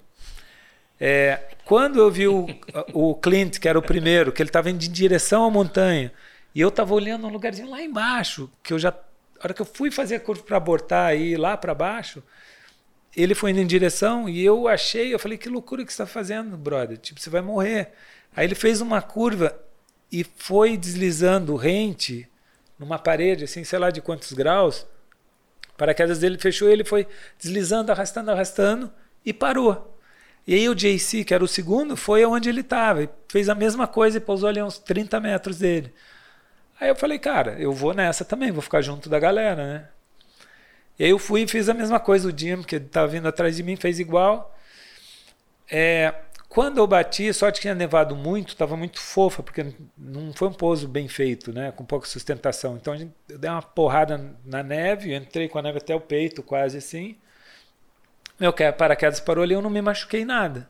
É, 1.00 1.40
quando 1.64 1.98
eu 1.98 2.10
vi 2.10 2.26
o, 2.26 2.46
o 2.92 3.14
Clint, 3.14 3.58
que 3.58 3.68
era 3.68 3.78
o 3.78 3.82
primeiro, 3.82 4.32
que 4.32 4.42
ele 4.42 4.48
estava 4.48 4.70
indo 4.70 4.84
em 4.84 4.90
direção 4.90 5.44
à 5.44 5.50
montanha, 5.50 6.12
e 6.54 6.60
eu 6.60 6.68
estava 6.68 6.92
olhando 6.94 7.26
um 7.26 7.30
lugarzinho 7.30 7.70
lá 7.70 7.80
embaixo, 7.82 8.50
que 8.62 8.72
eu 8.72 8.78
já. 8.78 8.88
A 8.88 9.44
hora 9.44 9.54
que 9.54 9.62
eu 9.62 9.66
fui 9.66 9.90
fazer 9.90 10.16
a 10.16 10.20
curva 10.20 10.42
para 10.42 10.56
abortar 10.56 11.16
e 11.16 11.34
ir 11.34 11.36
lá 11.36 11.56
para 11.56 11.72
baixo, 11.72 12.22
ele 13.16 13.34
foi 13.34 13.52
indo 13.52 13.60
em 13.60 13.66
direção 13.66 14.28
e 14.28 14.44
eu 14.44 14.66
achei, 14.66 15.14
eu 15.14 15.18
falei, 15.18 15.38
que 15.38 15.48
loucura 15.48 15.84
que 15.84 15.92
você 15.92 16.02
está 16.02 16.12
fazendo, 16.12 16.56
brother? 16.56 16.98
Tipo, 16.98 17.20
você 17.20 17.30
vai 17.30 17.40
morrer. 17.40 17.92
Aí 18.34 18.44
ele 18.44 18.56
fez 18.56 18.80
uma 18.80 19.00
curva 19.00 19.56
e 20.10 20.24
foi 20.24 20.76
deslizando 20.76 21.54
rente 21.54 22.28
numa 22.78 22.98
parede, 22.98 23.44
assim, 23.44 23.62
sei 23.62 23.78
lá 23.78 23.90
de 23.90 24.00
quantos 24.00 24.32
graus. 24.32 24.86
Paraquedas 25.76 26.18
dele 26.18 26.38
fechou, 26.38 26.68
ele 26.68 26.84
foi 26.84 27.06
deslizando, 27.38 27.92
arrastando, 27.92 28.30
arrastando 28.30 28.92
e 29.24 29.32
parou. 29.32 29.97
E 30.48 30.54
aí 30.54 30.66
o 30.66 30.74
JC, 30.74 31.24
que 31.24 31.34
era 31.34 31.44
o 31.44 31.46
segundo, 31.46 31.94
foi 31.94 32.24
onde 32.24 32.48
ele 32.48 32.62
estava. 32.62 33.06
Fez 33.28 33.50
a 33.50 33.54
mesma 33.54 33.86
coisa 33.86 34.16
e 34.16 34.20
pousou 34.20 34.48
ali 34.48 34.62
uns 34.62 34.78
30 34.78 35.20
metros 35.20 35.58
dele. 35.58 35.92
Aí 36.80 36.88
eu 36.88 36.96
falei, 36.96 37.18
cara, 37.18 37.54
eu 37.60 37.70
vou 37.70 37.92
nessa 37.92 38.24
também, 38.24 38.50
vou 38.50 38.62
ficar 38.62 38.80
junto 38.80 39.10
da 39.10 39.18
galera, 39.18 39.66
né? 39.66 39.88
E 40.98 41.04
aí 41.04 41.10
eu 41.10 41.18
fui 41.18 41.42
e 41.42 41.46
fiz 41.46 41.68
a 41.68 41.74
mesma 41.74 42.00
coisa, 42.00 42.26
o 42.26 42.36
Jim, 42.36 42.62
que 42.62 42.76
estava 42.76 43.06
vindo 43.06 43.28
atrás 43.28 43.56
de 43.56 43.62
mim, 43.62 43.76
fez 43.76 44.00
igual. 44.00 44.56
É, 45.70 46.14
quando 46.48 46.78
eu 46.78 46.86
bati, 46.86 47.30
que 47.30 47.60
tinha 47.60 47.74
nevado 47.74 48.16
muito, 48.16 48.48
estava 48.48 48.74
muito 48.74 48.98
fofa, 48.98 49.42
porque 49.42 49.66
não 49.98 50.32
foi 50.32 50.48
um 50.48 50.54
pouso 50.54 50.88
bem 50.88 51.08
feito, 51.08 51.52
né? 51.52 51.72
Com 51.72 51.84
pouca 51.84 52.06
sustentação. 52.06 52.74
Então 52.76 52.94
eu 53.28 53.38
dei 53.38 53.50
uma 53.50 53.60
porrada 53.60 54.34
na 54.46 54.62
neve, 54.62 55.14
entrei 55.14 55.46
com 55.46 55.58
a 55.58 55.62
neve 55.62 55.76
até 55.76 55.94
o 55.94 56.00
peito, 56.00 56.42
quase 56.42 56.78
assim. 56.78 57.18
Meu 58.38 58.52
paraquedas 58.52 59.20
parou 59.20 59.42
ali, 59.42 59.54
eu 59.54 59.62
não 59.62 59.70
me 59.70 59.82
machuquei 59.82 60.24
nada. 60.24 60.68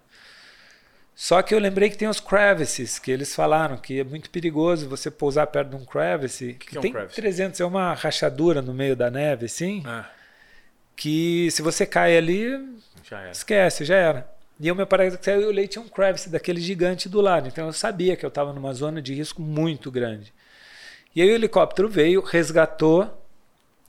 Só 1.15 1.43
que 1.43 1.53
eu 1.53 1.59
lembrei 1.59 1.91
que 1.91 1.99
tem 1.99 2.07
os 2.07 2.21
crevices, 2.21 2.99
que 2.99 3.11
eles 3.11 3.35
falaram 3.35 3.77
que 3.77 4.01
é 4.01 4.05
muito 4.05 4.31
perigoso 4.31 4.89
você 4.89 5.11
pousar 5.11 5.49
perto 5.49 5.71
de 5.71 5.77
um 5.77 5.85
crevice. 5.85 6.55
Que, 6.55 6.69
que 6.69 6.77
é 6.77 6.79
um 6.79 6.83
tem 6.83 6.93
crevice? 6.93 7.17
300, 7.17 7.61
é 7.61 7.65
uma 7.65 7.93
rachadura 7.93 8.63
no 8.63 8.73
meio 8.73 8.95
da 8.95 9.11
neve, 9.11 9.47
assim. 9.47 9.83
Ah. 9.85 10.09
Que 10.95 11.51
se 11.51 11.61
você 11.61 11.85
cai 11.85 12.17
ali, 12.17 12.57
já 13.03 13.31
esquece, 13.31 13.85
já 13.85 13.97
era. 13.97 14.39
E 14.61 14.71
o 14.71 14.77
meu 14.77 14.87
paraquedas 14.87 15.19
saiu 15.21 15.41
e 15.41 15.43
eu 15.43 15.49
olhei 15.49 15.67
tinha 15.67 15.83
um 15.83 15.89
crevice 15.89 16.31
daquele 16.31 16.61
gigante 16.61 17.09
do 17.09 17.21
lado. 17.21 17.49
Então 17.49 17.67
eu 17.67 17.73
sabia 17.73 18.17
que 18.17 18.25
eu 18.25 18.29
estava 18.29 18.53
numa 18.53 18.73
zona 18.73 19.03
de 19.03 19.13
risco 19.13 19.43
muito 19.43 19.91
grande. 19.91 20.33
E 21.15 21.21
aí 21.21 21.29
o 21.29 21.35
helicóptero 21.35 21.89
veio, 21.89 22.21
resgatou 22.21 23.27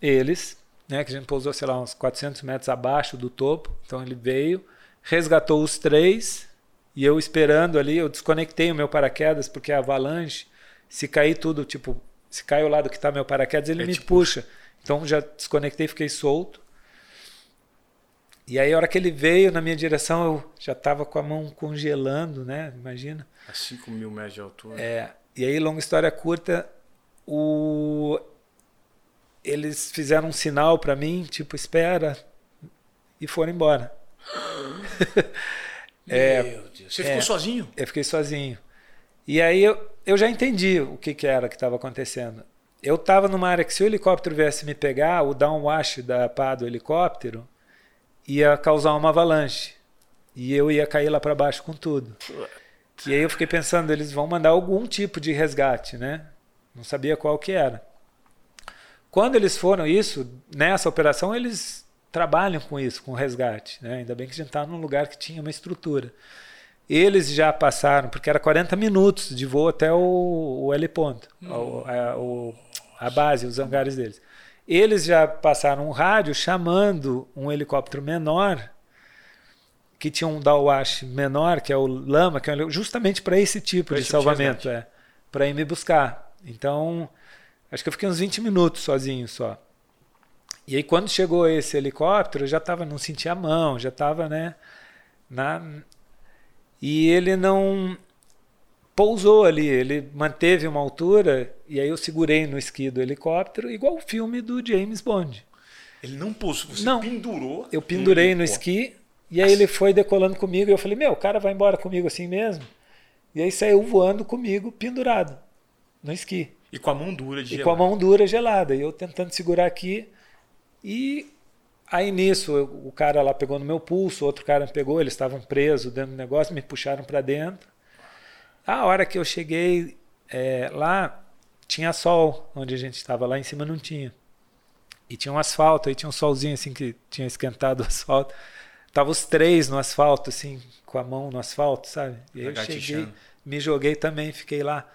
eles, 0.02 0.58
né, 0.90 1.04
que 1.04 1.12
a 1.12 1.16
gente 1.16 1.28
pousou, 1.28 1.54
sei 1.54 1.68
lá, 1.68 1.80
uns 1.80 1.94
400 1.94 2.42
metros 2.42 2.68
abaixo 2.68 3.16
do 3.16 3.30
topo. 3.30 3.72
Então 3.86 4.02
ele 4.02 4.16
veio, 4.16 4.66
resgatou 5.04 5.64
os 5.64 5.78
três, 5.78 6.50
e 6.96 7.06
eu 7.06 7.20
esperando 7.20 7.78
ali, 7.78 7.98
eu 7.98 8.10
desconectei 8.10 8.72
o 8.72 8.76
meu 8.76 8.90
paraquedas, 8.90 9.48
porque 9.48 9.72
a 9.72 9.78
avalanche, 9.78 10.48
se 10.90 11.08
cair 11.08 11.38
tudo, 11.38 11.64
tipo, 11.64 12.02
se 12.30 12.44
cai 12.44 12.64
o 12.64 12.68
lado 12.68 12.90
que 12.90 12.96
está 12.96 13.12
meu 13.12 13.24
paraquedas, 13.24 13.70
ele, 13.70 13.84
ele 13.84 13.92
me 13.92 14.00
puxa. 14.00 14.42
puxa. 14.42 14.48
Então 14.82 15.06
já 15.06 15.20
desconectei, 15.20 15.88
fiquei 15.88 16.10
solto. 16.10 16.60
E 18.48 18.58
aí, 18.58 18.74
a 18.74 18.78
hora 18.78 18.88
que 18.88 18.98
ele 18.98 19.12
veio 19.12 19.52
na 19.52 19.62
minha 19.62 19.76
direção, 19.76 20.26
eu 20.26 20.52
já 20.60 20.72
estava 20.72 21.06
com 21.06 21.20
a 21.20 21.22
mão 21.22 21.52
congelando, 21.52 22.44
né? 22.44 22.74
Imagina. 22.76 23.28
A 23.48 23.54
5 23.54 23.92
mil 23.92 24.10
metros 24.10 24.34
de 24.34 24.42
altura. 24.42 24.82
É. 24.82 25.12
E 25.36 25.46
aí, 25.46 25.60
longa 25.60 25.78
história 25.78 26.10
curta, 26.10 26.68
o... 27.28 28.20
eles 29.44 29.92
fizeram 29.92 30.30
um 30.30 30.32
sinal 30.32 30.78
para 30.78 30.96
mim, 30.96 31.24
tipo, 31.24 31.56
espera, 31.56 32.18
e 33.20 33.28
foram 33.28 33.52
embora. 33.52 33.94
é, 36.08 36.44
Meu 36.44 36.64
Deus. 36.70 36.96
Você 36.96 37.02
é, 37.02 37.06
ficou 37.06 37.22
sozinho? 37.22 37.68
Eu 37.76 37.88
fiquei 37.88 38.04
sozinho. 38.04 38.58
E 39.28 39.42
aí 39.42 39.64
eu, 39.64 39.90
eu 40.06 40.18
já 40.18 40.30
entendi 40.30 40.80
o 40.82 40.98
que, 40.98 41.14
que 41.14 41.28
era 41.28 41.48
que 41.48 41.56
estava 41.56 41.76
acontecendo. 41.76 42.44
Eu 42.82 42.96
estava 42.96 43.28
numa 43.28 43.50
área 43.50 43.66
que 43.66 43.74
se 43.74 43.84
o 43.84 43.86
helicóptero 43.86 44.36
viesse 44.36 44.66
me 44.66 44.74
pegar, 44.74 45.22
o 45.24 45.34
downwash 45.34 46.02
da 46.02 46.30
pá 46.30 46.56
do 46.56 46.66
helicóptero 46.66 47.48
ia 48.28 48.58
causar 48.58 48.94
uma 48.96 49.10
avalanche. 49.10 49.74
E 50.36 50.54
eu 50.54 50.72
ia 50.72 50.88
cair 50.88 51.10
lá 51.10 51.20
para 51.20 51.36
baixo 51.36 51.62
com 51.64 51.74
tudo. 51.74 52.16
E 53.06 53.14
aí 53.14 53.22
eu 53.22 53.30
fiquei 53.30 53.48
pensando, 53.48 53.92
eles 53.92 54.12
vão 54.12 54.28
mandar 54.28 54.50
algum 54.50 54.88
tipo 54.88 55.20
de 55.20 55.32
resgate, 55.32 55.98
né? 55.98 56.26
Não 56.74 56.84
sabia 56.84 57.18
qual 57.18 57.38
que 57.38 57.52
era. 57.52 57.84
Quando 59.12 59.36
eles 59.36 59.58
foram 59.58 59.88
isso, 59.88 60.30
nessa 60.56 60.88
operação, 60.88 61.36
eles 61.36 61.86
trabalham 62.12 62.62
com 62.62 62.80
isso, 62.80 63.04
com 63.04 63.14
resgate. 63.14 63.78
Né? 63.82 63.98
Ainda 63.98 64.16
bem 64.16 64.28
que 64.28 64.34
a 64.34 64.36
gente 64.36 64.48
está 64.48 64.66
num 64.66 64.80
lugar 64.80 65.08
que 65.08 65.18
tinha 65.18 65.42
uma 65.42 65.50
estrutura. 65.50 66.14
Eles 66.90 67.30
já 67.30 67.54
passaram, 67.54 68.10
porque 68.10 68.30
era 68.30 68.40
40 68.40 68.76
minutos 68.76 69.36
de 69.36 69.46
voo 69.46 69.70
até 69.70 69.92
o, 69.92 70.66
o 70.66 70.74
heliponto, 70.74 71.28
hum. 71.42 71.84
a, 71.86 73.04
a, 73.04 73.08
a 73.08 73.10
base, 73.12 73.46
os 73.46 73.60
hangares 73.60 73.96
deles. 73.96 74.20
Eles 74.68 75.04
já 75.04 75.28
passaram 75.28 75.88
um 75.88 75.92
rádio 75.92 76.34
chamando 76.34 77.28
um 77.36 77.52
helicóptero 77.52 78.02
menor, 78.02 78.72
que 80.00 80.10
tinha 80.10 80.28
um 80.28 80.40
Dawash 80.40 81.04
menor, 81.04 81.62
que 81.62 81.74
é 81.74 81.78
o 81.78 81.86
Lama, 81.86 82.40
que 82.40 82.50
é 82.50 82.70
justamente 82.70 83.22
para 83.22 83.38
esse 83.38 83.60
tipo 83.60 83.90
pra 83.90 83.98
de 83.98 84.04
tipo 84.04 84.12
salvamento, 84.12 84.70
é, 84.70 84.88
para 85.32 85.48
ir 85.48 85.54
me 85.54 85.66
buscar. 85.66 86.34
Então, 86.46 87.10
acho 87.72 87.84
que 87.84 87.90
eu 87.90 87.94
fiquei 87.94 88.10
uns 88.10 88.20
20 88.20 88.42
minutos 88.42 88.82
sozinho 88.82 89.28
só. 89.28 89.62
E 90.68 90.76
aí 90.76 90.84
quando 90.84 91.10
chegou 91.10 91.48
esse 91.48 91.78
helicóptero, 91.78 92.44
eu 92.44 92.48
já 92.48 92.58
estava, 92.58 92.86
não 92.86 92.98
sentia 92.98 93.32
a 93.32 93.36
mão, 93.36 93.80
já 93.80 93.90
estava, 93.90 94.30
né, 94.30 94.56
na 95.30 95.62
e 96.82 97.10
ele 97.10 97.36
não 97.36 97.98
pousou 98.96 99.46
ali, 99.46 99.68
ele 99.68 100.10
manteve 100.14 100.68
uma 100.68 100.80
altura 100.80 101.54
e 101.68 101.80
aí 101.80 101.88
eu 101.88 101.98
segurei 101.98 102.46
no 102.48 102.58
esqui 102.58 102.90
do 102.90 103.02
helicóptero, 103.02 103.70
igual 103.70 103.96
o 103.96 104.02
filme 104.02 104.42
do 104.42 104.66
James 104.66 105.02
Bond. 105.02 105.46
Ele 106.02 106.16
não 106.16 106.34
pousou, 106.34 106.76
você 106.76 106.84
não, 106.84 107.00
pendurou? 107.00 107.68
Eu 107.72 107.82
pendurei 107.82 108.34
no 108.34 108.44
esqui 108.44 108.96
e 109.30 109.42
aí 109.42 109.52
ele 109.52 109.68
foi 109.68 109.94
decolando 109.94 110.36
comigo 110.36 110.70
e 110.70 110.74
eu 110.74 110.78
falei, 110.78 110.98
meu, 110.98 111.12
o 111.12 111.16
cara 111.16 111.40
vai 111.40 111.54
embora 111.54 111.78
comigo 111.78 112.08
assim 112.08 112.28
mesmo? 112.28 112.64
E 113.34 113.42
aí 113.42 113.52
saiu 113.52 113.82
voando 113.84 114.26
comigo 114.26 114.72
pendurado 114.72 115.38
no 116.04 116.12
esqui. 116.12 116.50
E 116.72 116.78
com 116.80 116.90
a 116.92 116.96
mão 116.96 117.14
dura 117.14 117.44
de 117.44 117.54
E 117.54 117.58
gelada. 117.58 117.64
com 117.64 117.72
a 117.72 117.88
mão 117.88 117.98
dura 117.98 118.28
gelada. 118.28 118.76
E 118.76 118.82
eu 118.82 118.92
tentando 118.92 119.32
segurar 119.32 119.66
aqui 119.66 120.08
e 120.84 121.32
aí 121.92 122.12
nisso 122.12 122.64
o 122.86 122.92
cara 122.92 123.22
lá 123.22 123.34
pegou 123.34 123.58
no 123.60 123.66
meu 123.66 123.80
pulso, 123.80 124.26
outro 124.26 124.46
cara 124.46 124.66
me 124.66 124.72
pegou, 124.72 125.02
eles 125.02 125.14
estavam 125.14 125.42
presos 125.42 125.92
dentro 125.92 126.12
do 126.12 126.18
negócio, 126.18 126.54
me 126.54 126.62
puxaram 126.62 127.04
para 127.04 127.22
dentro. 127.22 127.68
A 128.66 128.86
hora 128.86 129.06
que 129.06 129.18
eu 129.18 129.26
cheguei 129.26 129.98
é, 130.30 130.70
lá, 130.72 131.24
tinha 131.68 131.92
sol, 131.92 132.52
onde 132.56 132.74
a 132.76 132.78
gente 132.78 132.96
estava 132.96 133.26
lá 133.26 133.40
em 133.40 133.44
cima 133.44 133.66
não 133.66 133.78
tinha. 133.78 134.14
E 135.10 135.18
tinha 135.18 135.34
um 135.34 135.40
asfalto, 135.40 135.90
aí 135.90 135.96
tinha 135.96 136.08
um 136.08 136.12
solzinho 136.12 136.54
assim 136.54 136.74
que 136.74 136.96
tinha 137.10 137.26
esquentado 137.26 137.82
o 137.82 137.86
asfalto. 137.86 138.34
Tava 138.94 139.10
os 139.10 139.26
três 139.26 139.70
no 139.70 139.78
asfalto, 139.78 140.30
assim, 140.30 140.62
com 140.86 140.98
a 140.98 141.04
mão 141.04 141.30
no 141.32 141.40
asfalto, 141.40 141.88
sabe? 141.88 142.18
E 142.34 142.42
aí 142.42 142.48
eu 142.48 142.56
cheguei, 142.56 143.08
me 143.46 143.60
joguei 143.60 143.96
também, 143.96 144.32
fiquei 144.32 144.64
lá. 144.64 144.88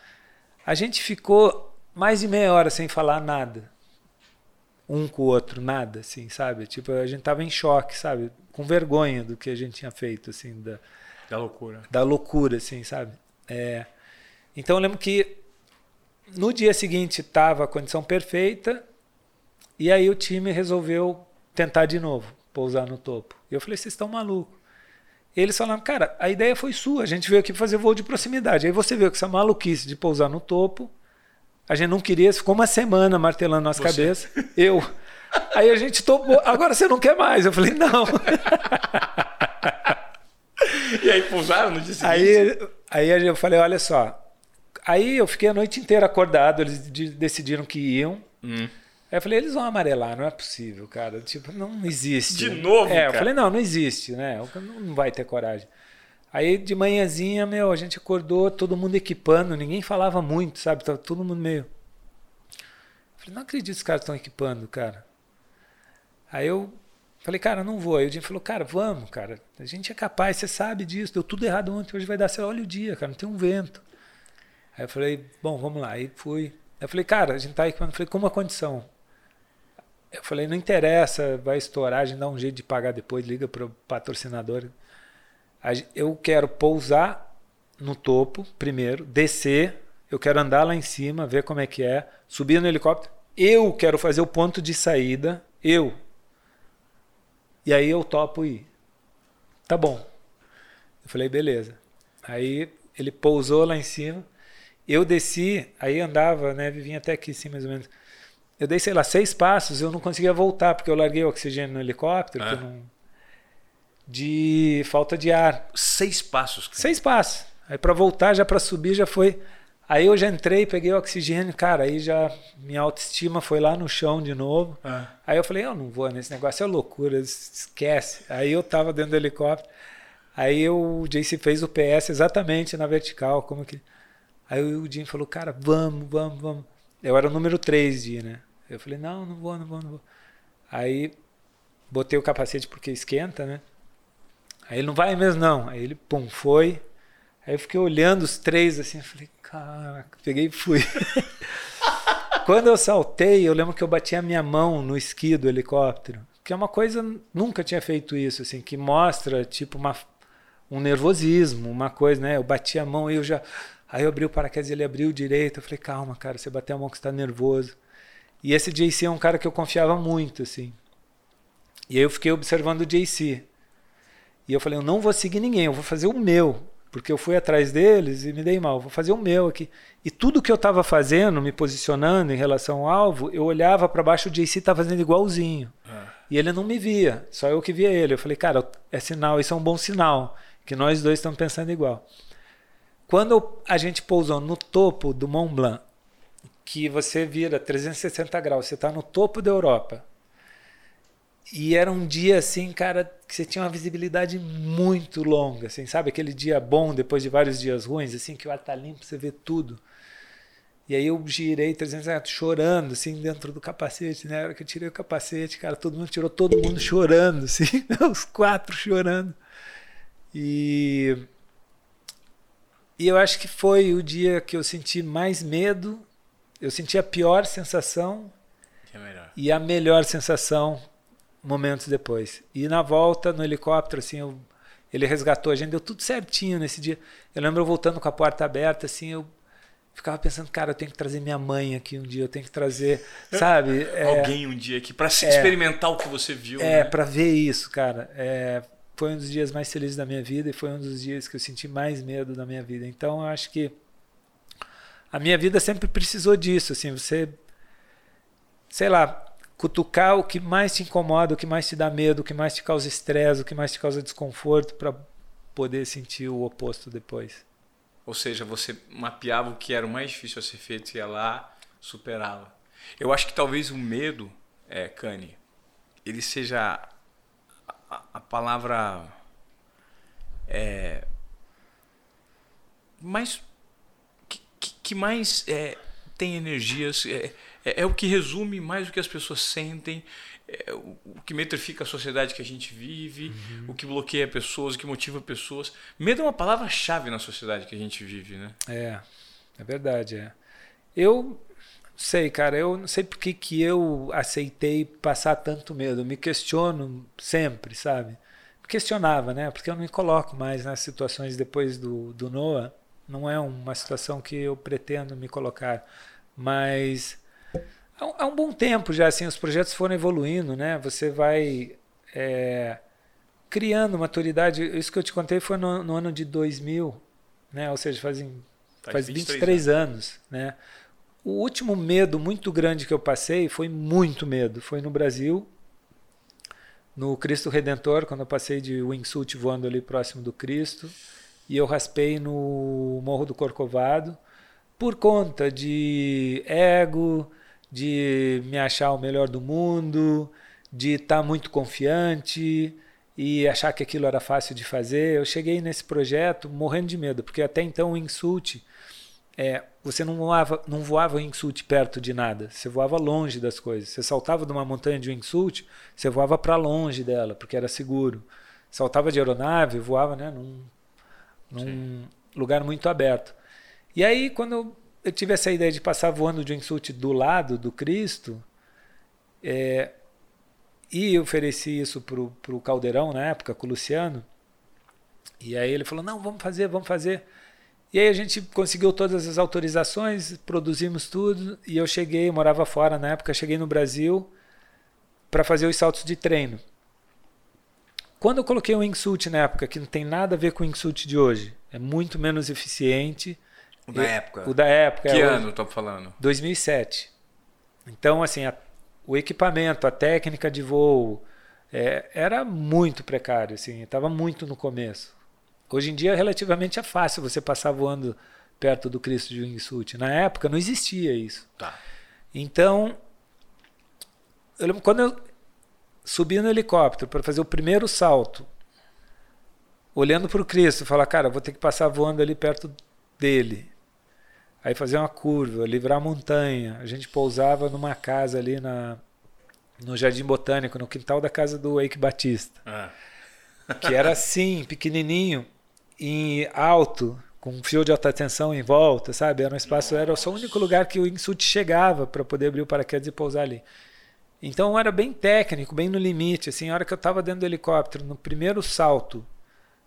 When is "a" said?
0.66-0.74, 6.92-7.06, 9.50-9.54, 17.64-17.66, 26.18-26.28, 27.02-27.06, 31.68-31.74, 35.70-35.76, 45.48-45.54, 57.70-57.76, 69.60-69.64, 77.34-77.38, 78.26-78.30, 82.00-82.04, 154.16-154.22, 162.78-162.86, 166.76-166.78, 193.68-193.78, 226.96-227.02, 229.50-229.58, 235.52-235.56, 238.08-238.12, 255.10-255.18, 270.40-270.42, 278.12-278.20, 291.84-291.86, 292.42-292.44, 297.74-297.78, 388.08-388.12, 400.34-400.38, 408.44-408.54, 409.86-409.92, 435.98-436.00, 436.80-436.86, 456.68-456.74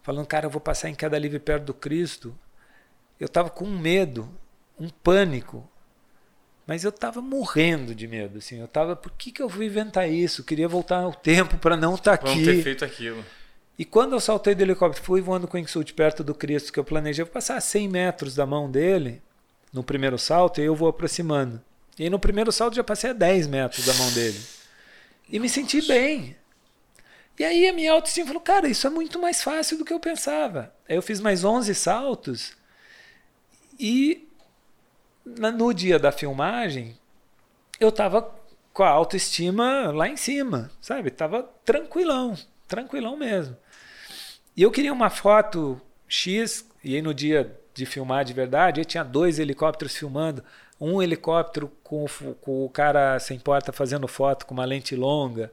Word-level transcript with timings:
falando, 0.01 0.25
cara, 0.25 0.45
eu 0.45 0.49
vou 0.49 0.61
passar 0.61 0.89
em 0.89 0.95
queda 0.95 1.17
livre 1.17 1.39
perto 1.39 1.65
do 1.65 1.73
Cristo, 1.73 2.37
eu 3.19 3.25
estava 3.25 3.49
com 3.49 3.65
um 3.65 3.77
medo, 3.77 4.29
um 4.79 4.89
pânico. 4.89 5.67
Mas 6.65 6.83
eu 6.83 6.89
estava 6.89 7.21
morrendo 7.21 7.95
de 7.95 8.07
medo, 8.07 8.39
assim. 8.39 8.59
Eu 8.59 8.65
estava, 8.65 8.95
por 8.95 9.11
que, 9.11 9.31
que 9.31 9.41
eu 9.41 9.49
fui 9.49 9.67
inventar 9.67 10.09
isso? 10.09 10.41
Eu 10.41 10.45
queria 10.45 10.67
voltar 10.67 10.97
ao 10.99 11.13
tempo 11.13 11.57
para 11.57 11.77
não 11.77 11.95
estar 11.95 12.17
tá 12.17 12.25
aqui. 12.25 12.41
Vamos 12.41 12.45
ter 12.45 12.63
feito 12.63 12.83
aquilo. 12.83 13.23
E 13.77 13.85
quando 13.85 14.13
eu 14.13 14.19
saltei 14.19 14.55
do 14.55 14.61
helicóptero, 14.61 15.05
fui 15.05 15.21
voando 15.21 15.47
com 15.47 15.55
o 15.55 15.59
Insult 15.59 15.93
perto 15.93 16.23
do 16.23 16.33
Cristo, 16.33 16.73
que 16.73 16.79
eu 16.79 16.83
planejei 16.83 17.23
passar 17.25 17.57
a 17.57 17.61
100 17.61 17.87
metros 17.87 18.35
da 18.35 18.45
mão 18.45 18.69
dele, 18.69 19.21
no 19.71 19.83
primeiro 19.83 20.17
salto, 20.17 20.59
e 20.59 20.65
eu 20.65 20.75
vou 20.75 20.89
aproximando. 20.89 21.61
E 21.99 22.03
aí 22.03 22.09
no 22.09 22.19
primeiro 22.19 22.51
salto 22.51 22.75
já 22.75 22.83
passei 22.83 23.11
a 23.11 23.13
10 23.13 23.47
metros 23.47 23.85
da 23.85 23.93
mão 23.93 24.11
dele. 24.13 24.39
E 25.29 25.39
me 25.39 25.47
senti 25.47 25.81
bem. 25.87 26.35
E 27.37 27.43
aí 27.43 27.67
a 27.67 27.73
minha 27.73 27.91
autoestima 27.91 28.27
falou, 28.27 28.41
cara, 28.41 28.67
isso 28.67 28.87
é 28.87 28.89
muito 28.89 29.19
mais 29.19 29.43
fácil 29.43 29.77
do 29.77 29.85
que 29.85 29.93
eu 29.93 29.99
pensava. 29.99 30.73
Aí 30.89 30.95
eu 30.95 31.01
fiz 31.01 31.19
mais 31.19 31.43
11 31.43 31.75
saltos 31.75 32.55
e 33.79 34.27
no 35.23 35.73
dia 35.73 35.99
da 35.99 36.11
filmagem 36.11 36.97
eu 37.79 37.91
tava 37.91 38.33
com 38.73 38.83
a 38.83 38.89
autoestima 38.89 39.91
lá 39.91 40.07
em 40.07 40.17
cima, 40.17 40.71
sabe? 40.81 41.11
Tava 41.11 41.43
tranquilão, 41.63 42.35
tranquilão 42.67 43.15
mesmo. 43.15 43.55
E 44.57 44.63
eu 44.63 44.71
queria 44.71 44.91
uma 44.91 45.11
foto 45.11 45.79
X, 46.07 46.67
e 46.83 46.95
aí 46.95 47.01
no 47.01 47.13
dia 47.13 47.55
de 47.75 47.85
filmar 47.85 48.25
de 48.25 48.33
verdade, 48.33 48.81
eu 48.81 48.85
tinha 48.85 49.03
dois 49.03 49.37
helicópteros 49.37 49.95
filmando, 49.95 50.43
um 50.81 50.99
helicóptero 50.99 51.71
com, 51.83 52.07
com 52.41 52.65
o 52.65 52.69
cara 52.69 53.19
sem 53.19 53.37
porta 53.37 53.71
fazendo 53.71 54.07
foto 54.07 54.47
com 54.47 54.55
uma 54.55 54.65
lente 54.65 54.95
longa. 54.95 55.51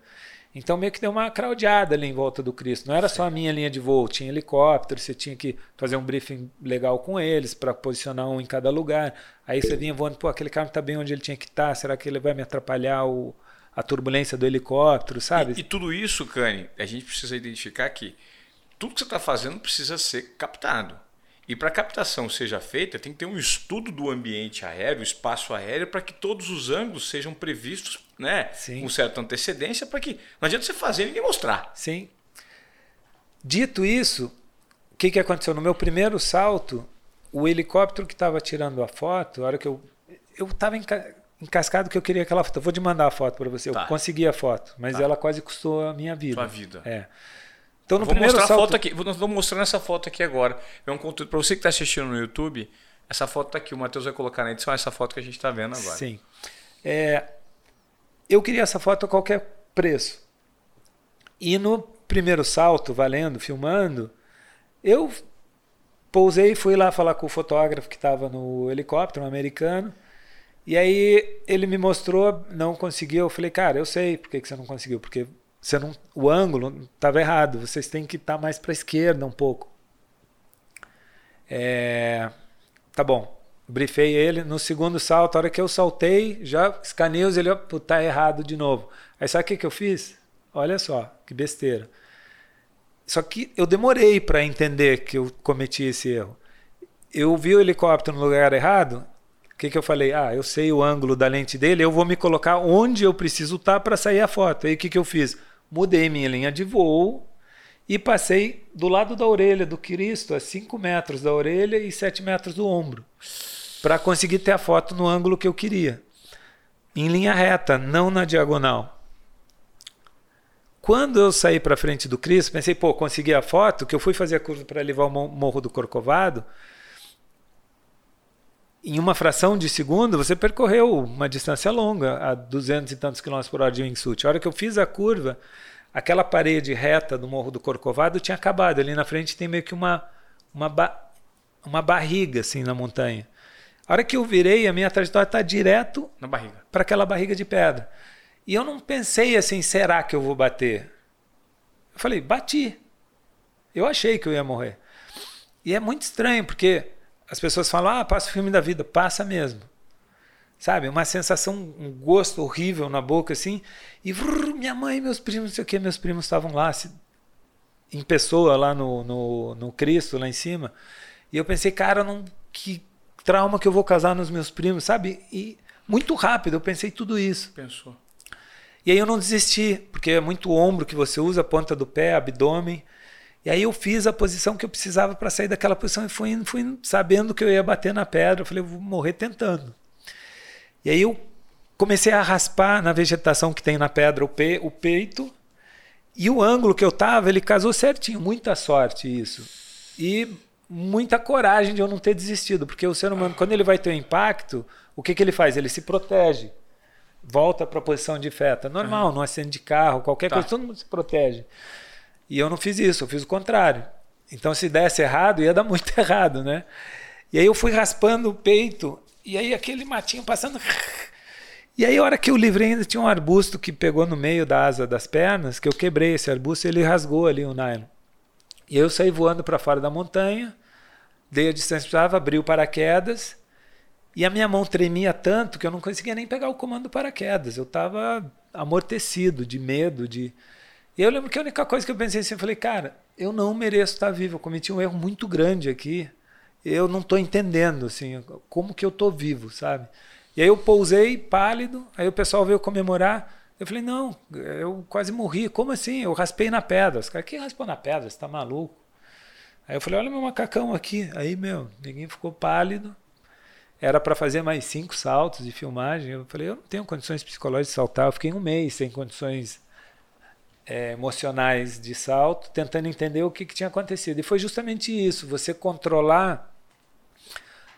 Então 0.54 0.78
meio 0.78 0.90
que 0.90 1.02
deu 1.02 1.10
uma 1.10 1.30
craudiada 1.30 1.94
ali 1.94 2.06
em 2.06 2.14
volta 2.14 2.42
do 2.42 2.50
Cristo. 2.50 2.88
Não 2.88 2.94
era 2.94 3.06
só 3.06 3.24
a 3.24 3.30
minha 3.30 3.52
linha 3.52 3.68
de 3.68 3.78
voo, 3.78 4.08
tinha 4.08 4.30
helicóptero, 4.30 4.98
você 4.98 5.12
tinha 5.12 5.36
que 5.36 5.54
fazer 5.76 5.96
um 5.96 6.02
briefing 6.02 6.50
legal 6.62 6.98
com 7.00 7.20
eles 7.20 7.52
para 7.52 7.74
posicionar 7.74 8.26
um 8.30 8.40
em 8.40 8.46
cada 8.46 8.70
lugar. 8.70 9.14
Aí 9.46 9.60
você 9.60 9.76
vinha 9.76 9.92
voando, 9.92 10.16
pô, 10.16 10.28
aquele 10.28 10.48
cara 10.48 10.64
não 10.64 10.70
está 10.70 10.80
bem 10.80 10.96
onde 10.96 11.12
ele 11.12 11.20
tinha 11.20 11.36
que 11.36 11.44
estar, 11.44 11.68
tá, 11.68 11.74
será 11.74 11.94
que 11.94 12.08
ele 12.08 12.18
vai 12.18 12.32
me 12.32 12.40
atrapalhar 12.40 13.04
o, 13.04 13.34
a 13.76 13.82
turbulência 13.82 14.38
do 14.38 14.46
helicóptero, 14.46 15.20
sabe? 15.20 15.52
E, 15.54 15.60
e 15.60 15.62
tudo 15.62 15.92
isso, 15.92 16.24
Cani, 16.24 16.70
a 16.78 16.86
gente 16.86 17.04
precisa 17.04 17.36
identificar 17.36 17.90
que 17.90 18.14
tudo 18.78 18.94
que 18.94 19.00
você 19.00 19.04
está 19.04 19.18
fazendo 19.18 19.58
precisa 19.58 19.98
ser 19.98 20.34
captado. 20.36 20.98
E 21.46 21.54
para 21.54 21.68
a 21.68 21.70
captação 21.70 22.28
seja 22.28 22.58
feita, 22.58 22.98
tem 22.98 23.12
que 23.12 23.18
ter 23.18 23.26
um 23.26 23.36
estudo 23.36 23.92
do 23.92 24.10
ambiente 24.10 24.64
aéreo, 24.64 25.02
espaço 25.02 25.52
aéreo, 25.52 25.86
para 25.86 26.00
que 26.00 26.12
todos 26.12 26.48
os 26.48 26.70
ângulos 26.70 27.10
sejam 27.10 27.34
previstos 27.34 27.98
né, 28.18 28.50
Sim. 28.54 28.80
com 28.80 28.88
certa 28.88 29.20
antecedência, 29.20 29.86
para 29.86 30.00
que 30.00 30.14
não 30.40 30.46
adianta 30.46 30.64
você 30.64 30.72
fazer 30.72 31.02
e 31.02 31.06
ninguém 31.06 31.22
mostrar. 31.22 31.70
Sim. 31.74 32.08
Dito 33.42 33.84
isso, 33.84 34.32
o 34.92 34.96
que, 34.96 35.10
que 35.10 35.18
aconteceu? 35.18 35.52
No 35.52 35.60
meu 35.60 35.74
primeiro 35.74 36.18
salto, 36.18 36.86
o 37.30 37.46
helicóptero 37.46 38.06
que 38.06 38.14
estava 38.14 38.40
tirando 38.40 38.82
a 38.82 38.88
foto, 38.88 39.42
a 39.42 39.48
hora 39.48 39.58
que 39.58 39.68
eu. 39.68 39.82
Eu 40.36 40.46
estava 40.46 40.76
enca, 40.76 41.14
encascado 41.42 41.90
que 41.90 41.98
eu 41.98 42.02
queria 42.02 42.22
aquela 42.22 42.42
foto. 42.42 42.56
Eu 42.56 42.62
vou 42.62 42.72
te 42.72 42.80
mandar 42.80 43.06
a 43.06 43.10
foto 43.10 43.36
para 43.36 43.50
você. 43.50 43.70
Tá. 43.70 43.82
Eu 43.82 43.86
consegui 43.86 44.26
a 44.26 44.32
foto, 44.32 44.74
mas 44.78 44.96
tá. 44.96 45.02
ela 45.02 45.16
quase 45.16 45.42
custou 45.42 45.86
a 45.86 45.92
minha 45.92 46.14
vida. 46.14 46.34
Sua 46.34 46.46
vida. 46.46 46.82
É. 46.84 47.06
Então, 47.84 47.98
no 47.98 48.04
vou 48.04 48.14
primeiro 48.14 48.34
mostrar 48.34 48.48
salto... 48.48 48.60
a 48.60 48.66
foto 48.66 48.76
aqui. 48.76 48.94
Vamos 48.94 49.34
mostrando 49.34 49.62
essa 49.62 49.78
foto 49.78 50.08
aqui 50.08 50.22
agora. 50.22 50.58
É 50.86 50.90
um 50.90 50.98
conteúdo 50.98 51.28
para 51.28 51.38
você 51.38 51.54
que 51.54 51.60
está 51.60 51.68
assistindo 51.68 52.06
no 52.06 52.16
YouTube. 52.16 52.70
Essa 53.08 53.26
foto 53.26 53.48
está 53.48 53.58
aqui. 53.58 53.74
O 53.74 53.78
Matheus 53.78 54.04
vai 54.04 54.14
colocar 54.14 54.44
na 54.44 54.52
edição 54.52 54.72
essa 54.72 54.90
foto 54.90 55.14
que 55.14 55.20
a 55.20 55.22
gente 55.22 55.36
está 55.36 55.50
vendo 55.50 55.76
agora. 55.76 55.96
Sim. 55.96 56.18
É, 56.82 57.24
eu 58.28 58.40
queria 58.40 58.62
essa 58.62 58.78
foto 58.78 59.04
a 59.06 59.08
qualquer 59.08 59.64
preço. 59.74 60.22
E 61.40 61.58
no 61.58 61.82
primeiro 62.08 62.44
salto, 62.44 62.94
valendo, 62.94 63.38
filmando, 63.38 64.10
eu 64.82 65.12
pousei 66.10 66.52
e 66.52 66.54
fui 66.54 66.76
lá 66.76 66.90
falar 66.92 67.14
com 67.14 67.26
o 67.26 67.28
fotógrafo 67.28 67.88
que 67.88 67.96
estava 67.96 68.28
no 68.28 68.70
helicóptero, 68.70 69.24
um 69.24 69.28
americano. 69.28 69.92
E 70.66 70.78
aí 70.78 71.42
ele 71.46 71.66
me 71.66 71.76
mostrou, 71.76 72.46
não 72.50 72.74
conseguiu. 72.74 73.26
Eu 73.26 73.30
falei, 73.30 73.50
cara, 73.50 73.78
eu 73.78 73.84
sei 73.84 74.16
por 74.16 74.30
que, 74.30 74.40
que 74.40 74.48
você 74.48 74.56
não 74.56 74.64
conseguiu. 74.64 74.98
Porque 74.98 75.26
você 75.64 75.78
não, 75.78 75.92
o 76.14 76.28
ângulo 76.28 76.90
estava 76.94 77.18
errado. 77.18 77.58
Vocês 77.66 77.88
têm 77.88 78.04
que 78.04 78.16
estar 78.16 78.34
tá 78.34 78.38
mais 78.38 78.58
para 78.58 78.70
a 78.70 78.74
esquerda 78.74 79.24
um 79.24 79.30
pouco. 79.30 79.72
É, 81.48 82.30
tá 82.92 83.02
bom. 83.02 83.42
Briefei 83.66 84.12
ele. 84.12 84.44
No 84.44 84.58
segundo 84.58 85.00
salto, 85.00 85.36
a 85.36 85.38
hora 85.38 85.48
que 85.48 85.58
eu 85.58 85.66
saltei, 85.66 86.38
já 86.42 86.78
escaneei 86.82 87.24
os 87.24 87.38
ele, 87.38 87.48
tá 87.86 88.04
errado 88.04 88.44
de 88.44 88.58
novo. 88.58 88.90
Aí 89.18 89.26
sabe 89.26 89.44
o 89.44 89.46
que, 89.46 89.56
que 89.56 89.64
eu 89.64 89.70
fiz? 89.70 90.18
Olha 90.52 90.78
só, 90.78 91.10
que 91.26 91.32
besteira. 91.32 91.88
Só 93.06 93.22
que 93.22 93.50
eu 93.56 93.64
demorei 93.64 94.20
para 94.20 94.44
entender 94.44 94.98
que 94.98 95.16
eu 95.16 95.32
cometi 95.42 95.84
esse 95.84 96.10
erro. 96.10 96.36
Eu 97.10 97.34
vi 97.38 97.56
o 97.56 97.60
helicóptero 97.60 98.18
no 98.18 98.22
lugar 98.22 98.52
errado. 98.52 99.02
O 99.50 99.56
que, 99.56 99.70
que 99.70 99.78
eu 99.78 99.82
falei? 99.82 100.12
Ah, 100.12 100.34
eu 100.34 100.42
sei 100.42 100.70
o 100.70 100.82
ângulo 100.82 101.16
da 101.16 101.26
lente 101.26 101.56
dele, 101.56 101.82
eu 101.82 101.90
vou 101.90 102.04
me 102.04 102.16
colocar 102.16 102.58
onde 102.58 103.04
eu 103.04 103.14
preciso 103.14 103.56
estar 103.56 103.74
tá 103.74 103.80
para 103.80 103.96
sair 103.96 104.20
a 104.20 104.28
foto. 104.28 104.66
Aí 104.66 104.74
o 104.74 104.76
que, 104.76 104.90
que 104.90 104.98
eu 104.98 105.04
fiz? 105.04 105.38
Mudei 105.74 106.08
minha 106.08 106.28
linha 106.28 106.52
de 106.52 106.62
voo 106.62 107.28
e 107.88 107.98
passei 107.98 108.64
do 108.72 108.86
lado 108.86 109.16
da 109.16 109.26
orelha 109.26 109.66
do 109.66 109.76
Cristo, 109.76 110.32
a 110.32 110.38
5 110.38 110.78
metros 110.78 111.20
da 111.20 111.32
orelha 111.32 111.76
e 111.76 111.90
7 111.90 112.22
metros 112.22 112.54
do 112.54 112.64
ombro, 112.64 113.04
para 113.82 113.98
conseguir 113.98 114.38
ter 114.38 114.52
a 114.52 114.58
foto 114.58 114.94
no 114.94 115.04
ângulo 115.04 115.36
que 115.36 115.48
eu 115.48 115.52
queria. 115.52 116.00
Em 116.94 117.08
linha 117.08 117.34
reta, 117.34 117.76
não 117.76 118.08
na 118.08 118.24
diagonal. 118.24 119.02
Quando 120.80 121.18
eu 121.18 121.32
saí 121.32 121.58
para 121.58 121.76
frente 121.76 122.06
do 122.06 122.16
Cristo, 122.16 122.52
pensei, 122.52 122.74
pô, 122.74 122.94
consegui 122.94 123.34
a 123.34 123.42
foto, 123.42 123.84
que 123.84 123.96
eu 123.96 123.98
fui 123.98 124.14
fazer 124.14 124.36
a 124.36 124.40
curva 124.40 124.64
para 124.64 124.80
levar 124.80 125.06
o 125.06 125.10
Morro 125.10 125.60
do 125.60 125.68
Corcovado. 125.68 126.44
Em 128.86 128.98
uma 128.98 129.14
fração 129.14 129.56
de 129.56 129.66
segundo, 129.66 130.18
você 130.18 130.36
percorreu 130.36 130.98
uma 130.98 131.26
distância 131.26 131.70
longa, 131.70 132.18
a 132.18 132.34
200 132.34 132.92
e 132.92 132.96
tantos 132.96 133.22
quilômetros 133.22 133.48
por 133.48 133.62
hora 133.62 133.72
de 133.72 133.82
wingsuit. 133.82 134.26
A 134.26 134.28
hora 134.28 134.38
que 134.38 134.46
eu 134.46 134.52
fiz 134.52 134.76
a 134.76 134.84
curva, 134.84 135.38
aquela 135.92 136.22
parede 136.22 136.74
reta 136.74 137.16
do 137.16 137.26
Morro 137.26 137.50
do 137.50 137.58
Corcovado 137.58 138.20
tinha 138.20 138.34
acabado. 138.34 138.80
Ali 138.80 138.94
na 138.94 139.06
frente 139.06 139.38
tem 139.38 139.48
meio 139.48 139.62
que 139.62 139.72
uma, 139.72 140.06
uma, 140.52 140.68
ba 140.68 141.02
uma 141.64 141.80
barriga 141.80 142.40
assim 142.40 142.62
na 142.62 142.74
montanha. 142.74 143.26
A 143.86 143.94
hora 143.94 144.04
que 144.04 144.18
eu 144.18 144.24
virei, 144.24 144.66
a 144.66 144.72
minha 144.72 144.90
trajetória 144.90 145.24
está 145.24 145.40
direto 145.40 146.10
na 146.20 146.28
barriga 146.28 146.62
para 146.70 146.82
aquela 146.82 147.06
barriga 147.06 147.34
de 147.34 147.44
pedra. 147.44 147.90
E 148.46 148.52
eu 148.52 148.62
não 148.64 148.78
pensei 148.78 149.34
assim, 149.34 149.62
será 149.62 150.02
que 150.02 150.14
eu 150.14 150.20
vou 150.20 150.34
bater? 150.34 150.92
Eu 151.94 151.98
falei, 151.98 152.20
bati. 152.20 152.78
Eu 153.74 153.86
achei 153.86 154.18
que 154.18 154.28
eu 154.28 154.32
ia 154.34 154.44
morrer. 154.44 154.78
E 155.64 155.74
é 155.74 155.80
muito 155.80 156.02
estranho, 156.02 156.44
porque 156.44 156.92
as 157.28 157.40
pessoas 157.40 157.70
falam, 157.70 157.98
ah, 158.00 158.04
passa 158.04 158.28
o 158.28 158.32
filme 158.32 158.50
da 158.50 158.60
vida. 158.60 158.84
Passa 158.84 159.24
mesmo 159.24 159.60
sabe? 160.64 160.88
Uma 160.88 161.04
sensação, 161.04 161.74
um 161.78 161.90
gosto 161.90 162.42
horrível 162.42 162.88
na 162.88 163.02
boca, 163.02 163.34
assim. 163.34 163.60
E 164.02 164.14
vrr, 164.14 164.54
minha 164.54 164.74
mãe, 164.74 164.98
meus 164.98 165.20
primos, 165.20 165.50
não 165.50 165.54
sei 165.54 165.62
o 165.62 165.66
que, 165.66 165.78
meus 165.78 165.98
primos 165.98 166.24
estavam 166.24 166.52
lá, 166.54 166.72
se, 166.72 166.90
em 167.92 168.02
pessoa, 168.02 168.56
lá 168.56 168.74
no, 168.74 169.04
no, 169.04 169.54
no 169.56 169.72
Cristo, 169.72 170.16
lá 170.16 170.26
em 170.26 170.32
cima. 170.32 170.72
E 171.30 171.36
eu 171.36 171.44
pensei, 171.44 171.70
cara, 171.70 172.02
não, 172.02 172.24
que 172.50 172.82
trauma 173.22 173.58
que 173.58 173.68
eu 173.68 173.72
vou 173.72 173.84
casar 173.84 174.14
nos 174.14 174.30
meus 174.30 174.50
primos, 174.50 174.84
sabe? 174.84 175.20
E 175.30 175.58
muito 175.86 176.14
rápido, 176.14 176.54
eu 176.54 176.60
pensei 176.62 176.90
tudo 176.90 177.18
isso. 177.18 177.52
Pensou. 177.52 177.94
E 178.86 178.90
aí 178.90 178.96
eu 178.96 179.06
não 179.06 179.18
desisti, 179.18 179.86
porque 179.92 180.12
é 180.12 180.20
muito 180.20 180.50
ombro 180.50 180.86
que 180.86 180.94
você 180.94 181.20
usa, 181.20 181.44
ponta 181.44 181.76
do 181.76 181.86
pé, 181.86 182.14
abdômen. 182.14 182.82
E 183.44 183.50
aí 183.50 183.62
eu 183.62 183.72
fiz 183.72 184.06
a 184.06 184.12
posição 184.12 184.56
que 184.56 184.64
eu 184.64 184.68
precisava 184.68 185.14
para 185.14 185.28
sair 185.28 185.48
daquela 185.48 185.76
posição 185.76 186.06
e 186.06 186.08
fui 186.08 186.30
indo, 186.30 186.46
fui 186.46 186.62
indo, 186.62 186.78
sabendo 186.82 187.34
que 187.34 187.44
eu 187.44 187.50
ia 187.50 187.62
bater 187.62 187.92
na 187.92 188.06
pedra. 188.06 188.42
Eu 188.42 188.46
falei, 188.46 188.62
eu 188.62 188.66
vou 188.66 188.80
morrer 188.80 189.12
tentando. 189.12 189.74
E 190.82 190.90
aí 190.90 191.02
eu 191.02 191.18
comecei 191.76 192.12
a 192.12 192.22
raspar 192.22 192.82
na 192.82 192.92
vegetação 192.92 193.52
que 193.52 193.62
tem 193.62 193.76
na 193.76 193.88
pedra 193.88 194.24
o, 194.24 194.28
pe 194.28 194.58
o 194.62 194.70
peito. 194.70 195.30
E 196.16 196.30
o 196.30 196.42
ângulo 196.42 196.74
que 196.74 196.84
eu 196.84 196.92
tava, 196.92 197.28
ele 197.28 197.40
casou 197.40 197.72
certinho. 197.72 198.20
Muita 198.20 198.54
sorte 198.54 199.08
isso. 199.08 199.46
E 199.98 200.28
muita 200.68 201.18
coragem 201.18 201.74
de 201.74 201.82
eu 201.82 201.88
não 201.88 201.98
ter 201.98 202.14
desistido. 202.14 202.66
Porque 202.66 202.86
o 202.86 202.94
ser 202.94 203.12
humano, 203.12 203.34
quando 203.34 203.52
ele 203.52 203.64
vai 203.64 203.76
ter 203.76 203.90
um 203.90 203.94
impacto, 203.94 204.64
o 204.96 205.02
que, 205.02 205.14
que 205.14 205.22
ele 205.22 205.32
faz? 205.32 205.56
Ele 205.56 205.68
se 205.68 205.82
protege. 205.82 206.50
Volta 207.22 207.66
para 207.66 207.78
a 207.78 207.82
posição 207.82 208.18
de 208.18 208.30
feta. 208.30 208.68
Normal, 208.70 209.08
uhum. 209.08 209.14
no 209.14 209.22
acidente 209.22 209.50
de 209.50 209.58
carro, 209.58 210.00
qualquer 210.00 210.28
tá. 210.28 210.36
coisa, 210.36 210.48
todo 210.48 210.62
mundo 210.62 210.76
se 210.76 210.84
protege. 210.84 211.44
E 212.28 212.38
eu 212.38 212.48
não 212.48 212.56
fiz 212.56 212.78
isso, 212.78 213.04
eu 213.04 213.08
fiz 213.08 213.22
o 213.22 213.26
contrário. 213.26 213.84
Então, 214.30 214.54
se 214.54 214.68
desse 214.68 215.02
errado, 215.02 215.42
ia 215.42 215.54
dar 215.54 215.64
muito 215.64 215.92
errado, 215.98 216.42
né? 216.42 216.64
E 217.32 217.38
aí 217.38 217.46
eu 217.46 217.54
fui 217.54 217.72
raspando 217.72 218.30
o 218.30 218.34
peito, 218.34 218.98
e 219.24 219.36
aí 219.36 219.54
aquele 219.54 219.84
matinho 219.84 220.22
passando. 220.22 220.60
E 221.76 221.84
aí, 221.84 221.98
a 221.98 222.04
hora 222.04 222.16
que 222.16 222.30
eu 222.30 222.36
livrei, 222.36 222.68
ainda 222.70 222.84
tinha 222.84 223.00
um 223.00 223.08
arbusto 223.08 223.58
que 223.58 223.72
pegou 223.72 224.06
no 224.06 224.16
meio 224.16 224.46
da 224.46 224.64
asa 224.64 224.86
das 224.86 225.08
pernas, 225.08 225.58
que 225.58 225.66
eu 225.66 225.72
quebrei 225.72 226.14
esse 226.14 226.30
arbusto 226.30 226.68
e 226.68 226.70
ele 226.70 226.84
rasgou 226.84 227.26
ali 227.26 227.44
o 227.44 227.52
nylon. 227.52 227.82
E 228.70 228.78
eu 228.78 228.88
saí 228.88 229.10
voando 229.10 229.42
para 229.42 229.58
fora 229.58 229.80
da 229.80 229.90
montanha, 229.90 230.54
dei 231.28 231.48
a 231.48 231.52
distância 231.52 231.84
que 231.84 231.90
precisava, 231.90 232.16
abri 232.16 232.38
o 232.38 232.44
paraquedas, 232.44 233.36
e 234.16 234.24
a 234.24 234.30
minha 234.30 234.46
mão 234.46 234.64
tremia 234.64 235.12
tanto 235.12 235.58
que 235.58 235.66
eu 235.66 235.70
não 235.70 235.80
conseguia 235.80 236.14
nem 236.14 236.26
pegar 236.26 236.48
o 236.48 236.54
comando 236.54 236.84
do 236.84 236.90
paraquedas. 236.90 237.56
Eu 237.56 237.64
estava 237.64 238.30
amortecido, 238.52 239.44
de 239.44 239.58
medo, 239.58 240.06
de. 240.06 240.32
E 240.96 241.02
eu 241.02 241.10
lembro 241.10 241.28
que 241.28 241.38
a 241.38 241.42
única 241.42 241.66
coisa 241.66 241.84
que 241.84 241.90
eu 241.90 241.96
pensei 241.96 242.20
assim, 242.20 242.34
eu 242.34 242.38
falei, 242.38 242.54
cara, 242.54 242.96
eu 243.18 243.32
não 243.32 243.52
mereço 243.52 243.94
estar 243.94 244.10
vivo. 244.10 244.36
Eu 244.36 244.38
cometi 244.38 244.72
um 244.72 244.80
erro 244.80 244.96
muito 244.96 245.26
grande 245.26 245.68
aqui. 245.68 246.08
Eu 246.64 246.88
não 246.88 247.00
estou 247.00 247.18
entendendo, 247.18 247.86
assim, 247.86 248.24
como 248.48 248.72
que 248.72 248.84
eu 248.84 248.88
estou 248.88 249.10
vivo, 249.10 249.50
sabe? 249.50 249.86
E 250.36 250.42
aí 250.42 250.48
eu 250.48 250.56
pousei 250.56 251.18
pálido, 251.18 251.86
aí 251.96 252.08
o 252.08 252.12
pessoal 252.12 252.44
veio 252.44 252.58
comemorar. 252.58 253.32
Eu 253.58 253.66
falei, 253.66 253.82
não, 253.82 254.16
eu 254.32 254.84
quase 254.88 255.12
morri. 255.12 255.48
Como 255.48 255.70
assim? 255.70 256.02
Eu 256.02 256.12
raspei 256.12 256.50
na 256.50 256.60
pedra. 256.62 257.00
Os 257.00 257.08
caras, 257.08 257.28
quem 257.28 257.38
raspou 257.38 257.66
na 257.66 257.76
pedra? 257.76 258.08
Você 258.10 258.18
tá 258.18 258.26
maluco? 258.26 258.74
Aí 259.68 259.76
eu 259.76 259.80
falei, 259.80 259.98
olha 259.98 260.10
meu 260.10 260.20
macacão 260.20 260.74
aqui. 260.74 261.10
Aí, 261.14 261.36
meu, 261.36 261.70
ninguém 261.82 262.08
ficou 262.08 262.32
pálido. 262.32 262.94
Era 263.80 264.00
para 264.00 264.14
fazer 264.14 264.42
mais 264.42 264.64
cinco 264.64 264.94
saltos 264.94 265.44
de 265.44 265.52
filmagem. 265.52 266.10
Eu 266.12 266.24
falei, 266.26 266.48
eu 266.48 266.56
não 266.56 266.62
tenho 266.62 266.84
condições 266.84 267.22
psicológicas 267.22 267.68
de 267.68 267.74
saltar. 267.74 268.06
Eu 268.06 268.12
fiquei 268.12 268.32
um 268.32 268.40
mês 268.40 268.74
sem 268.74 268.90
condições 268.90 269.60
é, 270.66 270.92
emocionais 270.92 271.80
de 271.80 271.94
salto, 271.94 272.50
tentando 272.50 272.88
entender 272.88 273.22
o 273.22 273.30
que, 273.30 273.44
que 273.44 273.54
tinha 273.54 273.66
acontecido. 273.68 274.18
E 274.18 274.22
foi 274.22 274.38
justamente 274.38 274.92
isso, 274.92 275.26
você 275.26 275.52
controlar 275.52 276.54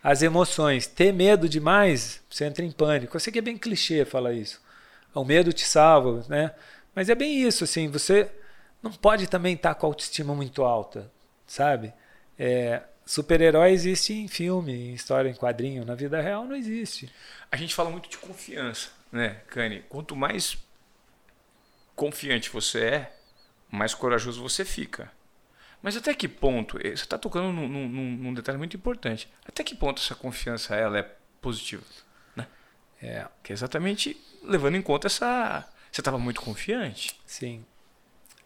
as 0.03 0.22
emoções. 0.22 0.87
Ter 0.87 1.12
medo 1.12 1.49
demais, 1.49 2.22
você 2.30 2.45
entra 2.45 2.64
em 2.64 2.70
pânico. 2.70 3.16
Eu 3.16 3.20
sei 3.20 3.32
que 3.32 3.39
é 3.39 3.43
bem 3.43 3.59
clichê 3.59 4.05
falar 4.05 4.32
isso. 4.32 4.61
O 5.12 5.24
medo 5.24 5.53
te 5.53 5.66
salva, 5.66 6.24
né? 6.28 6.55
Mas 6.95 7.09
é 7.09 7.14
bem 7.14 7.43
isso, 7.43 7.64
assim, 7.64 7.89
você 7.89 8.30
não 8.82 8.93
pode 8.93 9.26
também 9.26 9.55
estar 9.55 9.74
com 9.74 9.87
a 9.87 9.89
autoestima 9.89 10.34
muito 10.34 10.62
alta, 10.62 11.11
sabe? 11.47 11.93
É, 12.39 12.82
Super-herói 13.05 13.70
existe 13.70 14.12
em 14.12 14.28
filme, 14.28 14.91
em 14.91 14.95
história, 14.95 15.28
em 15.28 15.34
quadrinho. 15.34 15.84
Na 15.84 15.95
vida 15.95 16.20
real 16.20 16.45
não 16.45 16.57
existe. 16.57 17.12
A 17.51 17.57
gente 17.57 17.74
fala 17.74 17.89
muito 17.89 18.09
de 18.09 18.18
confiança, 18.18 18.91
né, 19.12 19.37
Kanye? 19.49 19.84
Quanto 19.89 20.16
mais 20.16 20.59
confiante 21.97 22.51
você 22.51 22.84
é, 22.84 23.16
mais 23.70 23.94
corajoso 23.94 24.42
você 24.42 24.64
fica. 24.64 25.11
Mas 25.82 25.97
até 25.97 26.14
que 26.14 26.28
ponto, 26.28 26.78
eh, 26.78 26.90
você 26.90 27.05
está 27.05 27.18
tocando 27.18 27.53
num, 27.53 27.68
num, 27.68 27.88
num, 27.88 28.34
detalhe 28.34 28.59
muito 28.59 28.76
importante, 28.76 29.28
até 29.44 29.64
que 29.64 29.74
ponto 29.74 30.01
essa 30.01 30.14
confiança 30.14 30.74
ela 30.74 30.99
é 30.99 31.11
positiva? 31.40 31.84
Né? 32.34 32.47
É. 33.03 33.26
Que 33.42 33.53
é 33.53 33.55
exatamente 33.55 34.20
levando 34.42 34.76
em 34.76 34.82
conta 34.82 35.07
essa. 35.07 35.66
Você 35.90 36.01
estava 36.01 36.18
muito 36.18 36.40
confiante? 36.40 37.18
Sim. 37.24 37.64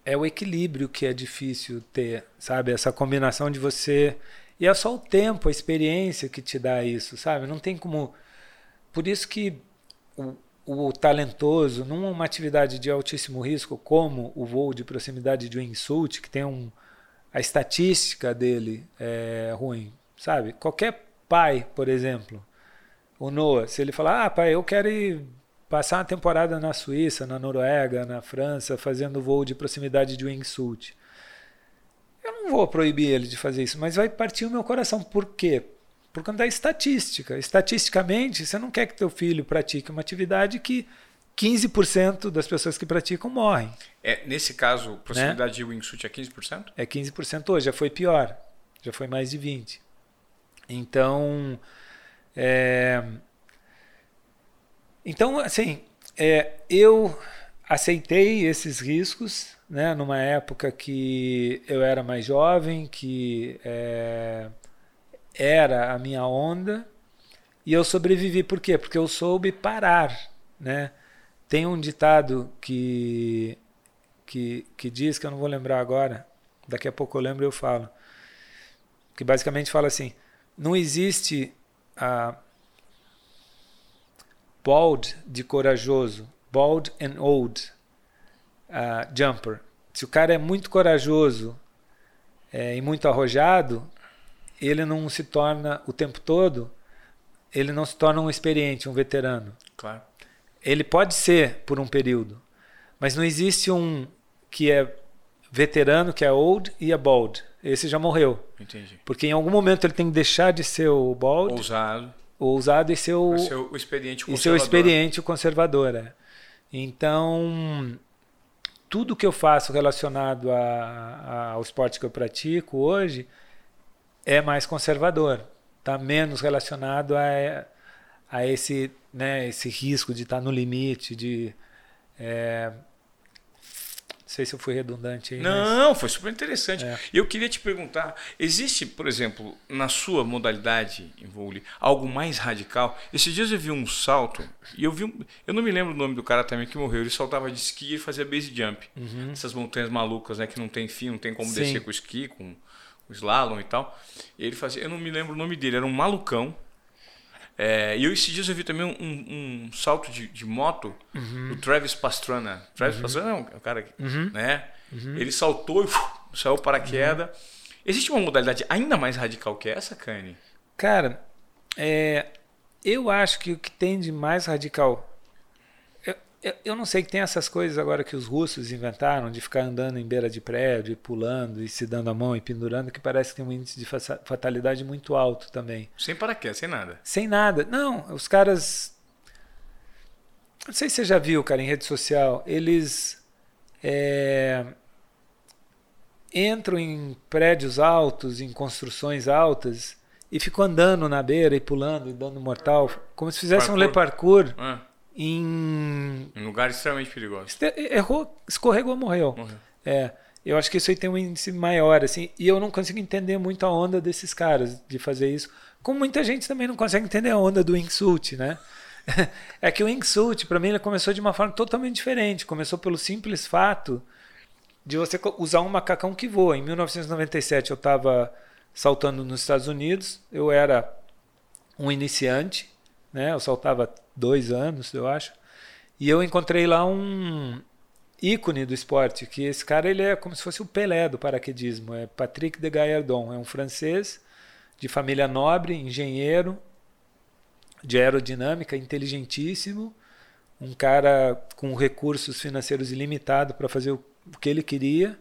É 0.05 0.17
o 0.17 0.25
equilíbrio 0.25 0.89
que 0.89 1.07
é 1.07 1.13
difícil 1.13 1.83
ter, 1.93 2.25
sabe? 2.39 2.73
Essa 2.73 2.93
combinação 2.93 3.51
de 3.51 3.59
você. 3.59 4.17
E 4.59 4.67
é 4.67 4.75
só 4.75 4.95
o 4.95 4.99
tempo, 4.99 5.49
a 5.49 5.51
experiência 5.51 6.29
que 6.29 6.43
te 6.43 6.59
dá 6.59 6.85
isso, 6.85 7.17
sabe? 7.17 7.47
Não 7.47 7.59
tem 7.59 7.77
como. 7.77 8.15
Por 8.93 9.09
isso 9.09 9.27
que 9.29 9.59
o, 10.17 10.37
o 10.67 10.93
talentoso, 10.93 11.85
numa 11.85 12.25
atividade 12.25 12.79
de 12.79 12.91
altíssimo 12.91 13.41
risco, 13.41 13.77
como 13.79 14.33
o 14.35 14.45
voo 14.45 14.73
de 14.73 14.85
proximidade 14.85 15.49
de 15.49 15.59
um 15.59 15.63
insult, 15.63 16.21
que 16.21 16.31
tem 16.31 16.45
um, 16.45 16.71
a 17.33 17.41
estatística 17.41 18.35
dele 18.35 18.87
é 18.99 19.53
ruim, 19.57 19.93
sabe? 20.17 20.53
Qualquer 20.53 21.07
pai, 21.29 21.67
por 21.75 21.89
exemplo, 21.89 22.45
o 23.19 23.31
Noah, 23.31 23.67
se 23.67 23.83
ele 23.83 23.93
falar, 23.93 24.25
ah, 24.25 24.31
pai, 24.31 24.55
eu 24.55 24.63
quero 24.63 24.89
ir 24.89 25.25
passar 25.69 25.99
uma 25.99 26.05
temporada 26.05 26.59
na 26.59 26.73
Suíça, 26.73 27.27
na 27.27 27.39
Noruega, 27.39 28.05
na 28.05 28.21
França, 28.21 28.77
fazendo 28.77 29.23
voo 29.23 29.45
de 29.45 29.55
proximidade 29.55 30.17
de 30.17 30.25
wingsuit. 30.25 30.97
Eu 32.23 32.33
não 32.33 32.51
vou 32.51 32.67
proibir 32.67 33.09
ele 33.11 33.27
de 33.27 33.37
fazer 33.37 33.63
isso, 33.63 33.79
mas 33.79 33.97
vai 33.97 34.09
partir 34.09 34.45
o 34.45 34.51
meu 34.51 34.65
coração. 34.65 35.03
Por 35.03 35.27
quê? 35.27 35.65
Por 36.13 36.23
conta 36.23 36.39
da 36.39 36.47
estatística. 36.47 37.39
Estatisticamente, 37.39 38.45
você 38.45 38.59
não 38.59 38.71
quer 38.71 38.87
que 38.87 38.97
teu 38.97 39.09
filho 39.09 39.45
pratique 39.45 39.91
uma 39.91 40.01
atividade 40.01 40.59
que 40.59 40.87
15% 41.37 42.31
das 42.31 42.47
pessoas 42.47 42.77
que 42.77 42.85
praticam 42.85 43.31
morrem. 43.31 43.73
É, 44.03 44.27
nesse 44.27 44.55
caso, 44.55 44.97
proximidade 45.05 45.53
né? 45.53 45.57
de 45.57 45.65
wingsuit 45.65 46.05
é 46.05 46.09
15%? 46.09 46.73
É 46.77 46.85
15% 46.85 47.49
hoje, 47.51 47.67
já 47.67 47.73
foi 47.73 47.89
pior. 47.89 48.37
Já 48.83 48.93
foi 48.93 49.07
mais 49.07 49.31
de 49.31 49.39
20%. 49.39 49.79
Então, 50.69 51.59
é... 52.37 53.03
então 55.05 55.39
assim, 55.41 55.83
é, 56.17 56.53
eu 56.69 57.19
aceitei 57.69 58.47
esses 58.47 58.79
riscos, 58.79 59.57
né, 59.69 59.95
numa 59.95 60.19
época 60.19 60.71
que 60.71 61.63
eu 61.67 61.83
era 61.83 62.03
mais 62.03 62.25
jovem, 62.25 62.87
que 62.87 63.61
é, 63.65 64.49
era 65.41 65.95
a 65.95 65.99
minha 65.99 66.27
onda, 66.27 66.87
e 67.65 67.73
eu 67.73 67.83
sobrevivi. 67.83 68.43
Por 68.43 68.61
quê? 68.61 68.77
Porque 68.77 68.99
eu 68.99 69.09
soube 69.09 69.51
parar, 69.51 70.31
né? 70.59 70.93
Tem 71.49 71.67
um 71.67 71.81
ditado 71.81 72.53
que, 72.61 73.57
que, 74.27 74.67
que 74.77 74.91
diz, 74.91 75.19
que 75.19 75.27
eu 75.27 75.31
não 75.31 75.39
vou 75.39 75.49
lembrar 75.49 75.81
agora, 75.81 76.27
daqui 76.69 76.87
a 76.87 76.93
pouco 76.93 77.17
eu 77.17 77.23
lembro 77.23 77.45
e 77.45 77.47
eu 77.47 77.53
falo, 77.53 77.89
que 79.17 79.25
basicamente 79.25 79.71
fala 79.71 79.87
assim: 79.87 80.13
não 80.57 80.77
existe 80.77 81.53
a 81.97 82.37
bold 84.63 85.17
de 85.27 85.43
corajoso, 85.43 86.29
bold 86.53 86.93
and 87.01 87.19
old 87.19 87.73
jumper. 89.15 89.61
Se 89.93 90.05
o 90.05 90.09
cara 90.09 90.35
é 90.35 90.39
muito 90.39 90.71
corajoso 90.71 91.59
é, 92.53 92.77
e 92.77 92.81
muito 92.81 93.09
arrojado, 93.09 93.91
ele 94.61 94.85
não 94.85 95.09
se 95.09 95.25
torna 95.25 95.81
o 95.87 95.93
tempo 95.93 96.21
todo, 96.21 96.71
ele 97.55 97.73
não 97.73 97.85
se 97.85 97.97
torna 97.97 98.21
um 98.21 98.31
experiente, 98.31 98.89
um 98.89 98.93
veterano. 98.93 99.57
Claro. 99.77 100.03
Ele 100.63 100.85
pode 100.85 101.15
ser 101.15 101.63
por 101.65 101.81
um 101.81 101.87
período, 101.87 102.41
mas 102.99 103.17
não 103.17 103.25
existe 103.25 103.71
um 103.71 104.07
que 104.51 104.71
é 104.71 104.95
veterano, 105.51 106.13
que 106.13 106.25
é 106.25 106.31
old 106.31 106.73
e 106.79 106.93
é 106.93 106.97
bold. 106.99 107.43
Esse 107.63 107.89
já 107.89 107.99
morreu. 107.99 108.39
Entendi. 108.59 108.99
Porque 109.05 109.27
em 109.27 109.33
algum 109.33 109.51
momento 109.51 109.87
ele 109.87 109.93
tem 109.93 110.07
que 110.07 110.13
deixar 110.13 110.53
de 110.53 110.63
ser 110.63 110.89
o 110.89 111.15
bold. 111.15 111.55
Ousado. 111.55 112.15
Ousado 112.39 112.93
e 112.93 112.97
ser 112.97 113.15
o, 113.15 113.37
ser 113.39 113.55
o 113.55 113.77
experiente 113.77 114.25
conservador. 114.25 114.39
E 114.39 114.43
ser 114.43 114.51
o 114.51 114.57
experiente 114.57 115.21
o 115.21 115.23
conservador. 115.23 115.95
É. 115.95 116.15
Então, 116.73 117.99
tudo 118.89 119.17
que 119.17 119.27
eu 119.27 119.33
faço 119.33 119.73
relacionado 119.73 120.51
a, 120.51 120.57
a, 120.57 121.51
ao 121.53 121.63
esporte 121.63 122.01
que 122.01 122.07
eu 122.07 122.11
pratico 122.11 122.79
hoje 122.79 123.29
é 124.25 124.41
mais 124.41 124.67
conservador. 124.67 125.45
Está 125.79 125.97
menos 125.97 126.41
relacionado 126.41 127.17
a, 127.17 127.67
a 128.31 128.47
esse 128.47 128.91
né, 129.13 129.49
esse 129.49 129.69
risco 129.69 130.15
de 130.15 130.23
estar 130.23 130.41
no 130.41 130.51
limite, 130.51 131.15
de. 131.17 131.53
É, 132.19 132.71
não 132.71 134.35
sei 134.37 134.47
se 134.47 134.55
eu 134.55 134.59
fui 134.61 134.75
redundante 134.75 135.35
aí. 135.35 135.41
Não, 135.41 135.89
mas... 135.89 135.99
foi 135.99 136.09
super 136.09 136.31
interessante. 136.31 136.85
É. 136.85 136.99
Eu 137.13 137.27
queria 137.27 137.49
te 137.49 137.59
perguntar: 137.59 138.15
existe, 138.39 138.87
por 138.87 139.09
exemplo, 139.09 139.57
na 139.69 139.89
sua 139.89 140.23
modalidade 140.23 141.13
em 141.21 141.27
vôlei, 141.27 141.63
algo 141.81 142.09
mais 142.09 142.39
radical? 142.39 142.97
Esses 143.13 143.35
dias 143.35 143.51
eu 143.51 143.59
vi 143.59 143.73
um 143.73 143.87
salto, 143.87 144.49
e 144.79 144.85
eu 144.85 144.93
vi 144.93 145.05
um, 145.05 145.25
Eu 145.47 145.53
não 145.53 145.63
me 145.63 145.73
lembro 145.73 145.93
o 145.93 145.97
nome 145.97 146.15
do 146.15 146.23
cara 146.23 146.45
também 146.45 146.67
que 146.67 146.79
morreu. 146.79 147.01
Ele 147.01 147.11
saltava 147.11 147.51
de 147.51 147.59
esqui 147.59 147.95
e 147.95 147.99
fazia 147.99 148.25
base 148.25 148.55
jump. 148.55 148.89
Uhum. 148.97 149.33
Essas 149.33 149.53
montanhas 149.53 149.91
malucas, 149.91 150.39
né? 150.39 150.47
Que 150.47 150.61
não 150.61 150.69
tem 150.69 150.87
fim, 150.87 151.11
não 151.11 151.19
tem 151.19 151.35
como 151.35 151.49
Sim. 151.49 151.61
descer 151.61 151.81
com 151.81 151.89
o 151.89 151.91
esqui, 151.91 152.29
com 152.29 152.55
o 153.11 153.13
slalom 153.13 153.61
e 153.61 153.65
tal. 153.65 153.99
E 154.39 154.47
ele 154.47 154.57
fazia. 154.57 154.83
Eu 154.83 154.89
não 154.89 154.99
me 154.99 155.11
lembro 155.11 155.35
o 155.35 155.37
nome 155.37 155.57
dele, 155.57 155.77
era 155.77 155.87
um 155.87 155.93
malucão. 155.93 156.55
É, 157.59 157.99
e 157.99 158.05
eu, 158.05 158.13
esses 158.13 158.33
dias 158.33 158.49
eu 158.49 158.55
vi 158.55 158.65
também 158.65 158.87
um, 158.87 159.67
um 159.67 159.73
salto 159.73 160.11
de, 160.11 160.29
de 160.29 160.47
moto 160.47 160.95
uhum. 161.15 161.49
do 161.49 161.57
Travis 161.57 161.95
Pastrana. 161.95 162.67
Travis 162.75 162.97
uhum. 162.97 163.03
Pastrana 163.03 163.31
é 163.31 163.35
um, 163.35 163.47
é 163.55 163.61
cara, 163.61 163.87
uhum. 163.99 164.31
né? 164.31 164.67
Uhum. 164.91 165.17
Ele 165.17 165.31
saltou 165.31 165.83
e 165.83 165.85
uf, 165.85 165.99
saiu 166.33 166.57
paraquedas. 166.57 167.29
Uhum. 167.29 167.35
Existe 167.85 168.11
uma 168.11 168.21
modalidade 168.21 168.65
ainda 168.69 168.97
mais 168.97 169.17
radical 169.17 169.57
que 169.57 169.69
essa, 169.69 169.95
Kanye? 169.95 170.37
Cara, 170.77 171.23
é, 171.77 172.29
eu 172.85 173.11
acho 173.11 173.39
que 173.39 173.53
o 173.53 173.59
que 173.59 173.71
tem 173.71 174.01
de 174.01 174.11
mais 174.11 174.47
radical. 174.47 175.10
Eu, 176.43 176.55
eu, 176.65 176.77
não 176.77 176.87
sei 176.87 177.03
que 177.03 177.11
tem 177.11 177.21
essas 177.21 177.51
coisas 177.51 177.77
agora 177.77 178.03
que 178.03 178.17
os 178.17 178.27
russos 178.27 178.73
inventaram 178.73 179.31
de 179.31 179.43
ficar 179.43 179.61
andando 179.61 179.99
em 179.99 180.07
beira 180.07 180.31
de 180.31 180.41
prédio, 180.41 180.93
e 180.93 180.97
pulando 180.97 181.63
e 181.63 181.69
se 181.69 181.87
dando 181.87 182.09
a 182.09 182.15
mão 182.15 182.35
e 182.35 182.41
pendurando, 182.41 182.91
que 182.91 182.99
parece 182.99 183.31
que 183.31 183.37
tem 183.37 183.45
um 183.45 183.53
índice 183.53 183.79
de 183.79 183.85
fatalidade 183.85 184.83
muito 184.83 185.15
alto 185.15 185.53
também. 185.53 185.91
Sem 185.99 186.17
paraquedas, 186.17 186.57
sem 186.57 186.69
nada. 186.69 186.99
Sem 187.05 187.29
nada. 187.29 187.65
Não, 187.65 188.07
os 188.15 188.27
caras. 188.27 188.97
Não 190.67 190.73
sei 190.73 190.89
se 190.89 190.97
você 190.97 191.05
já 191.05 191.19
viu, 191.19 191.45
cara, 191.45 191.61
em 191.61 191.67
rede 191.67 191.85
social. 191.85 192.43
Eles. 192.47 193.23
É, 193.83 194.65
entram 196.33 196.79
em 196.79 197.17
prédios 197.29 197.79
altos, 197.79 198.41
em 198.41 198.53
construções 198.53 199.29
altas 199.29 199.97
e 200.31 200.39
ficou 200.39 200.65
andando 200.65 201.09
na 201.09 201.23
beira 201.23 201.57
e 201.57 201.61
pulando 201.61 202.09
e 202.09 202.13
dando 202.13 202.41
mortal, 202.41 202.91
como 203.17 203.33
se 203.33 203.41
fizesse 203.41 203.67
parkour. 203.67 203.75
um 203.75 203.87
le 203.87 203.93
parkour 203.93 204.55
ah. 204.57 204.79
Em... 205.15 206.31
em 206.35 206.45
lugar 206.45 206.71
extremamente 206.71 207.11
perigoso. 207.11 207.57
Errou, 207.91 208.37
escorregou, 208.49 208.97
morreu. 208.97 209.35
morreu. 209.37 209.57
É, 209.85 210.13
eu 210.45 210.57
acho 210.57 210.71
que 210.71 210.79
isso 210.79 210.91
aí 210.91 210.97
tem 210.97 211.11
um 211.11 211.19
índice 211.19 211.53
maior, 211.53 212.03
assim, 212.05 212.31
e 212.39 212.49
eu 212.49 212.59
não 212.59 212.71
consigo 212.71 212.99
entender 212.99 213.39
muito 213.39 213.65
a 213.67 213.73
onda 213.73 214.01
desses 214.01 214.33
caras 214.33 214.81
de 214.89 214.99
fazer 214.99 215.31
isso. 215.31 215.51
Como 215.83 215.99
muita 215.99 216.25
gente 216.25 216.49
também 216.49 216.69
não 216.69 216.77
consegue 216.77 217.05
entender 217.05 217.31
a 217.31 217.39
onda 217.39 217.63
do 217.63 217.77
insult, 217.77 218.37
né? 218.37 218.59
é 219.61 219.71
que 219.71 219.83
o 219.83 219.89
insult, 219.89 220.47
para 220.47 220.59
mim, 220.59 220.69
ele 220.69 220.79
começou 220.79 221.13
de 221.13 221.21
uma 221.21 221.33
forma 221.33 221.53
totalmente 221.53 221.97
diferente. 221.97 222.47
Começou 222.47 222.79
pelo 222.79 222.99
simples 222.99 223.47
fato 223.47 224.03
de 224.85 224.97
você 224.97 225.21
usar 225.39 225.61
um 225.61 225.69
macacão 225.69 226.15
que 226.15 226.29
voa. 226.29 226.57
Em 226.57 226.63
1997 226.63 227.71
eu 227.71 227.75
estava 227.75 228.33
saltando 228.73 229.25
nos 229.25 229.41
Estados 229.41 229.69
Unidos. 229.69 230.21
Eu 230.33 230.51
era 230.51 230.91
um 231.79 231.91
iniciante, 231.91 232.71
né? 233.13 233.33
Eu 233.33 233.41
saltava 233.41 233.93
dois 234.21 234.53
anos, 234.53 234.93
eu 234.95 235.09
acho. 235.09 235.33
E 235.99 236.09
eu 236.09 236.23
encontrei 236.23 236.67
lá 236.67 236.87
um 236.87 237.61
ícone 238.23 238.67
do 238.67 238.75
esporte, 238.75 239.27
que 239.27 239.45
esse 239.45 239.65
cara 239.65 239.89
ele 239.91 240.03
é 240.03 240.15
como 240.15 240.37
se 240.37 240.43
fosse 240.43 240.63
o 240.63 240.67
Pelé 240.67 241.09
do 241.09 241.19
paraquedismo. 241.19 241.95
É 241.95 242.07
Patrick 242.07 242.61
de 242.61 242.71
Gaillardon, 242.71 243.33
é 243.33 243.39
um 243.39 243.45
francês 243.45 244.21
de 244.79 244.89
família 244.89 245.27
nobre, 245.29 245.75
engenheiro 245.75 246.59
de 247.83 247.99
aerodinâmica, 247.99 248.77
inteligentíssimo, 248.77 249.95
um 250.61 250.75
cara 250.75 251.43
com 251.57 251.75
recursos 251.75 252.41
financeiros 252.41 252.93
ilimitados 252.93 253.57
para 253.57 253.69
fazer 253.69 253.91
o 253.93 254.05
que 254.41 254.49
ele 254.51 254.63
queria 254.63 255.19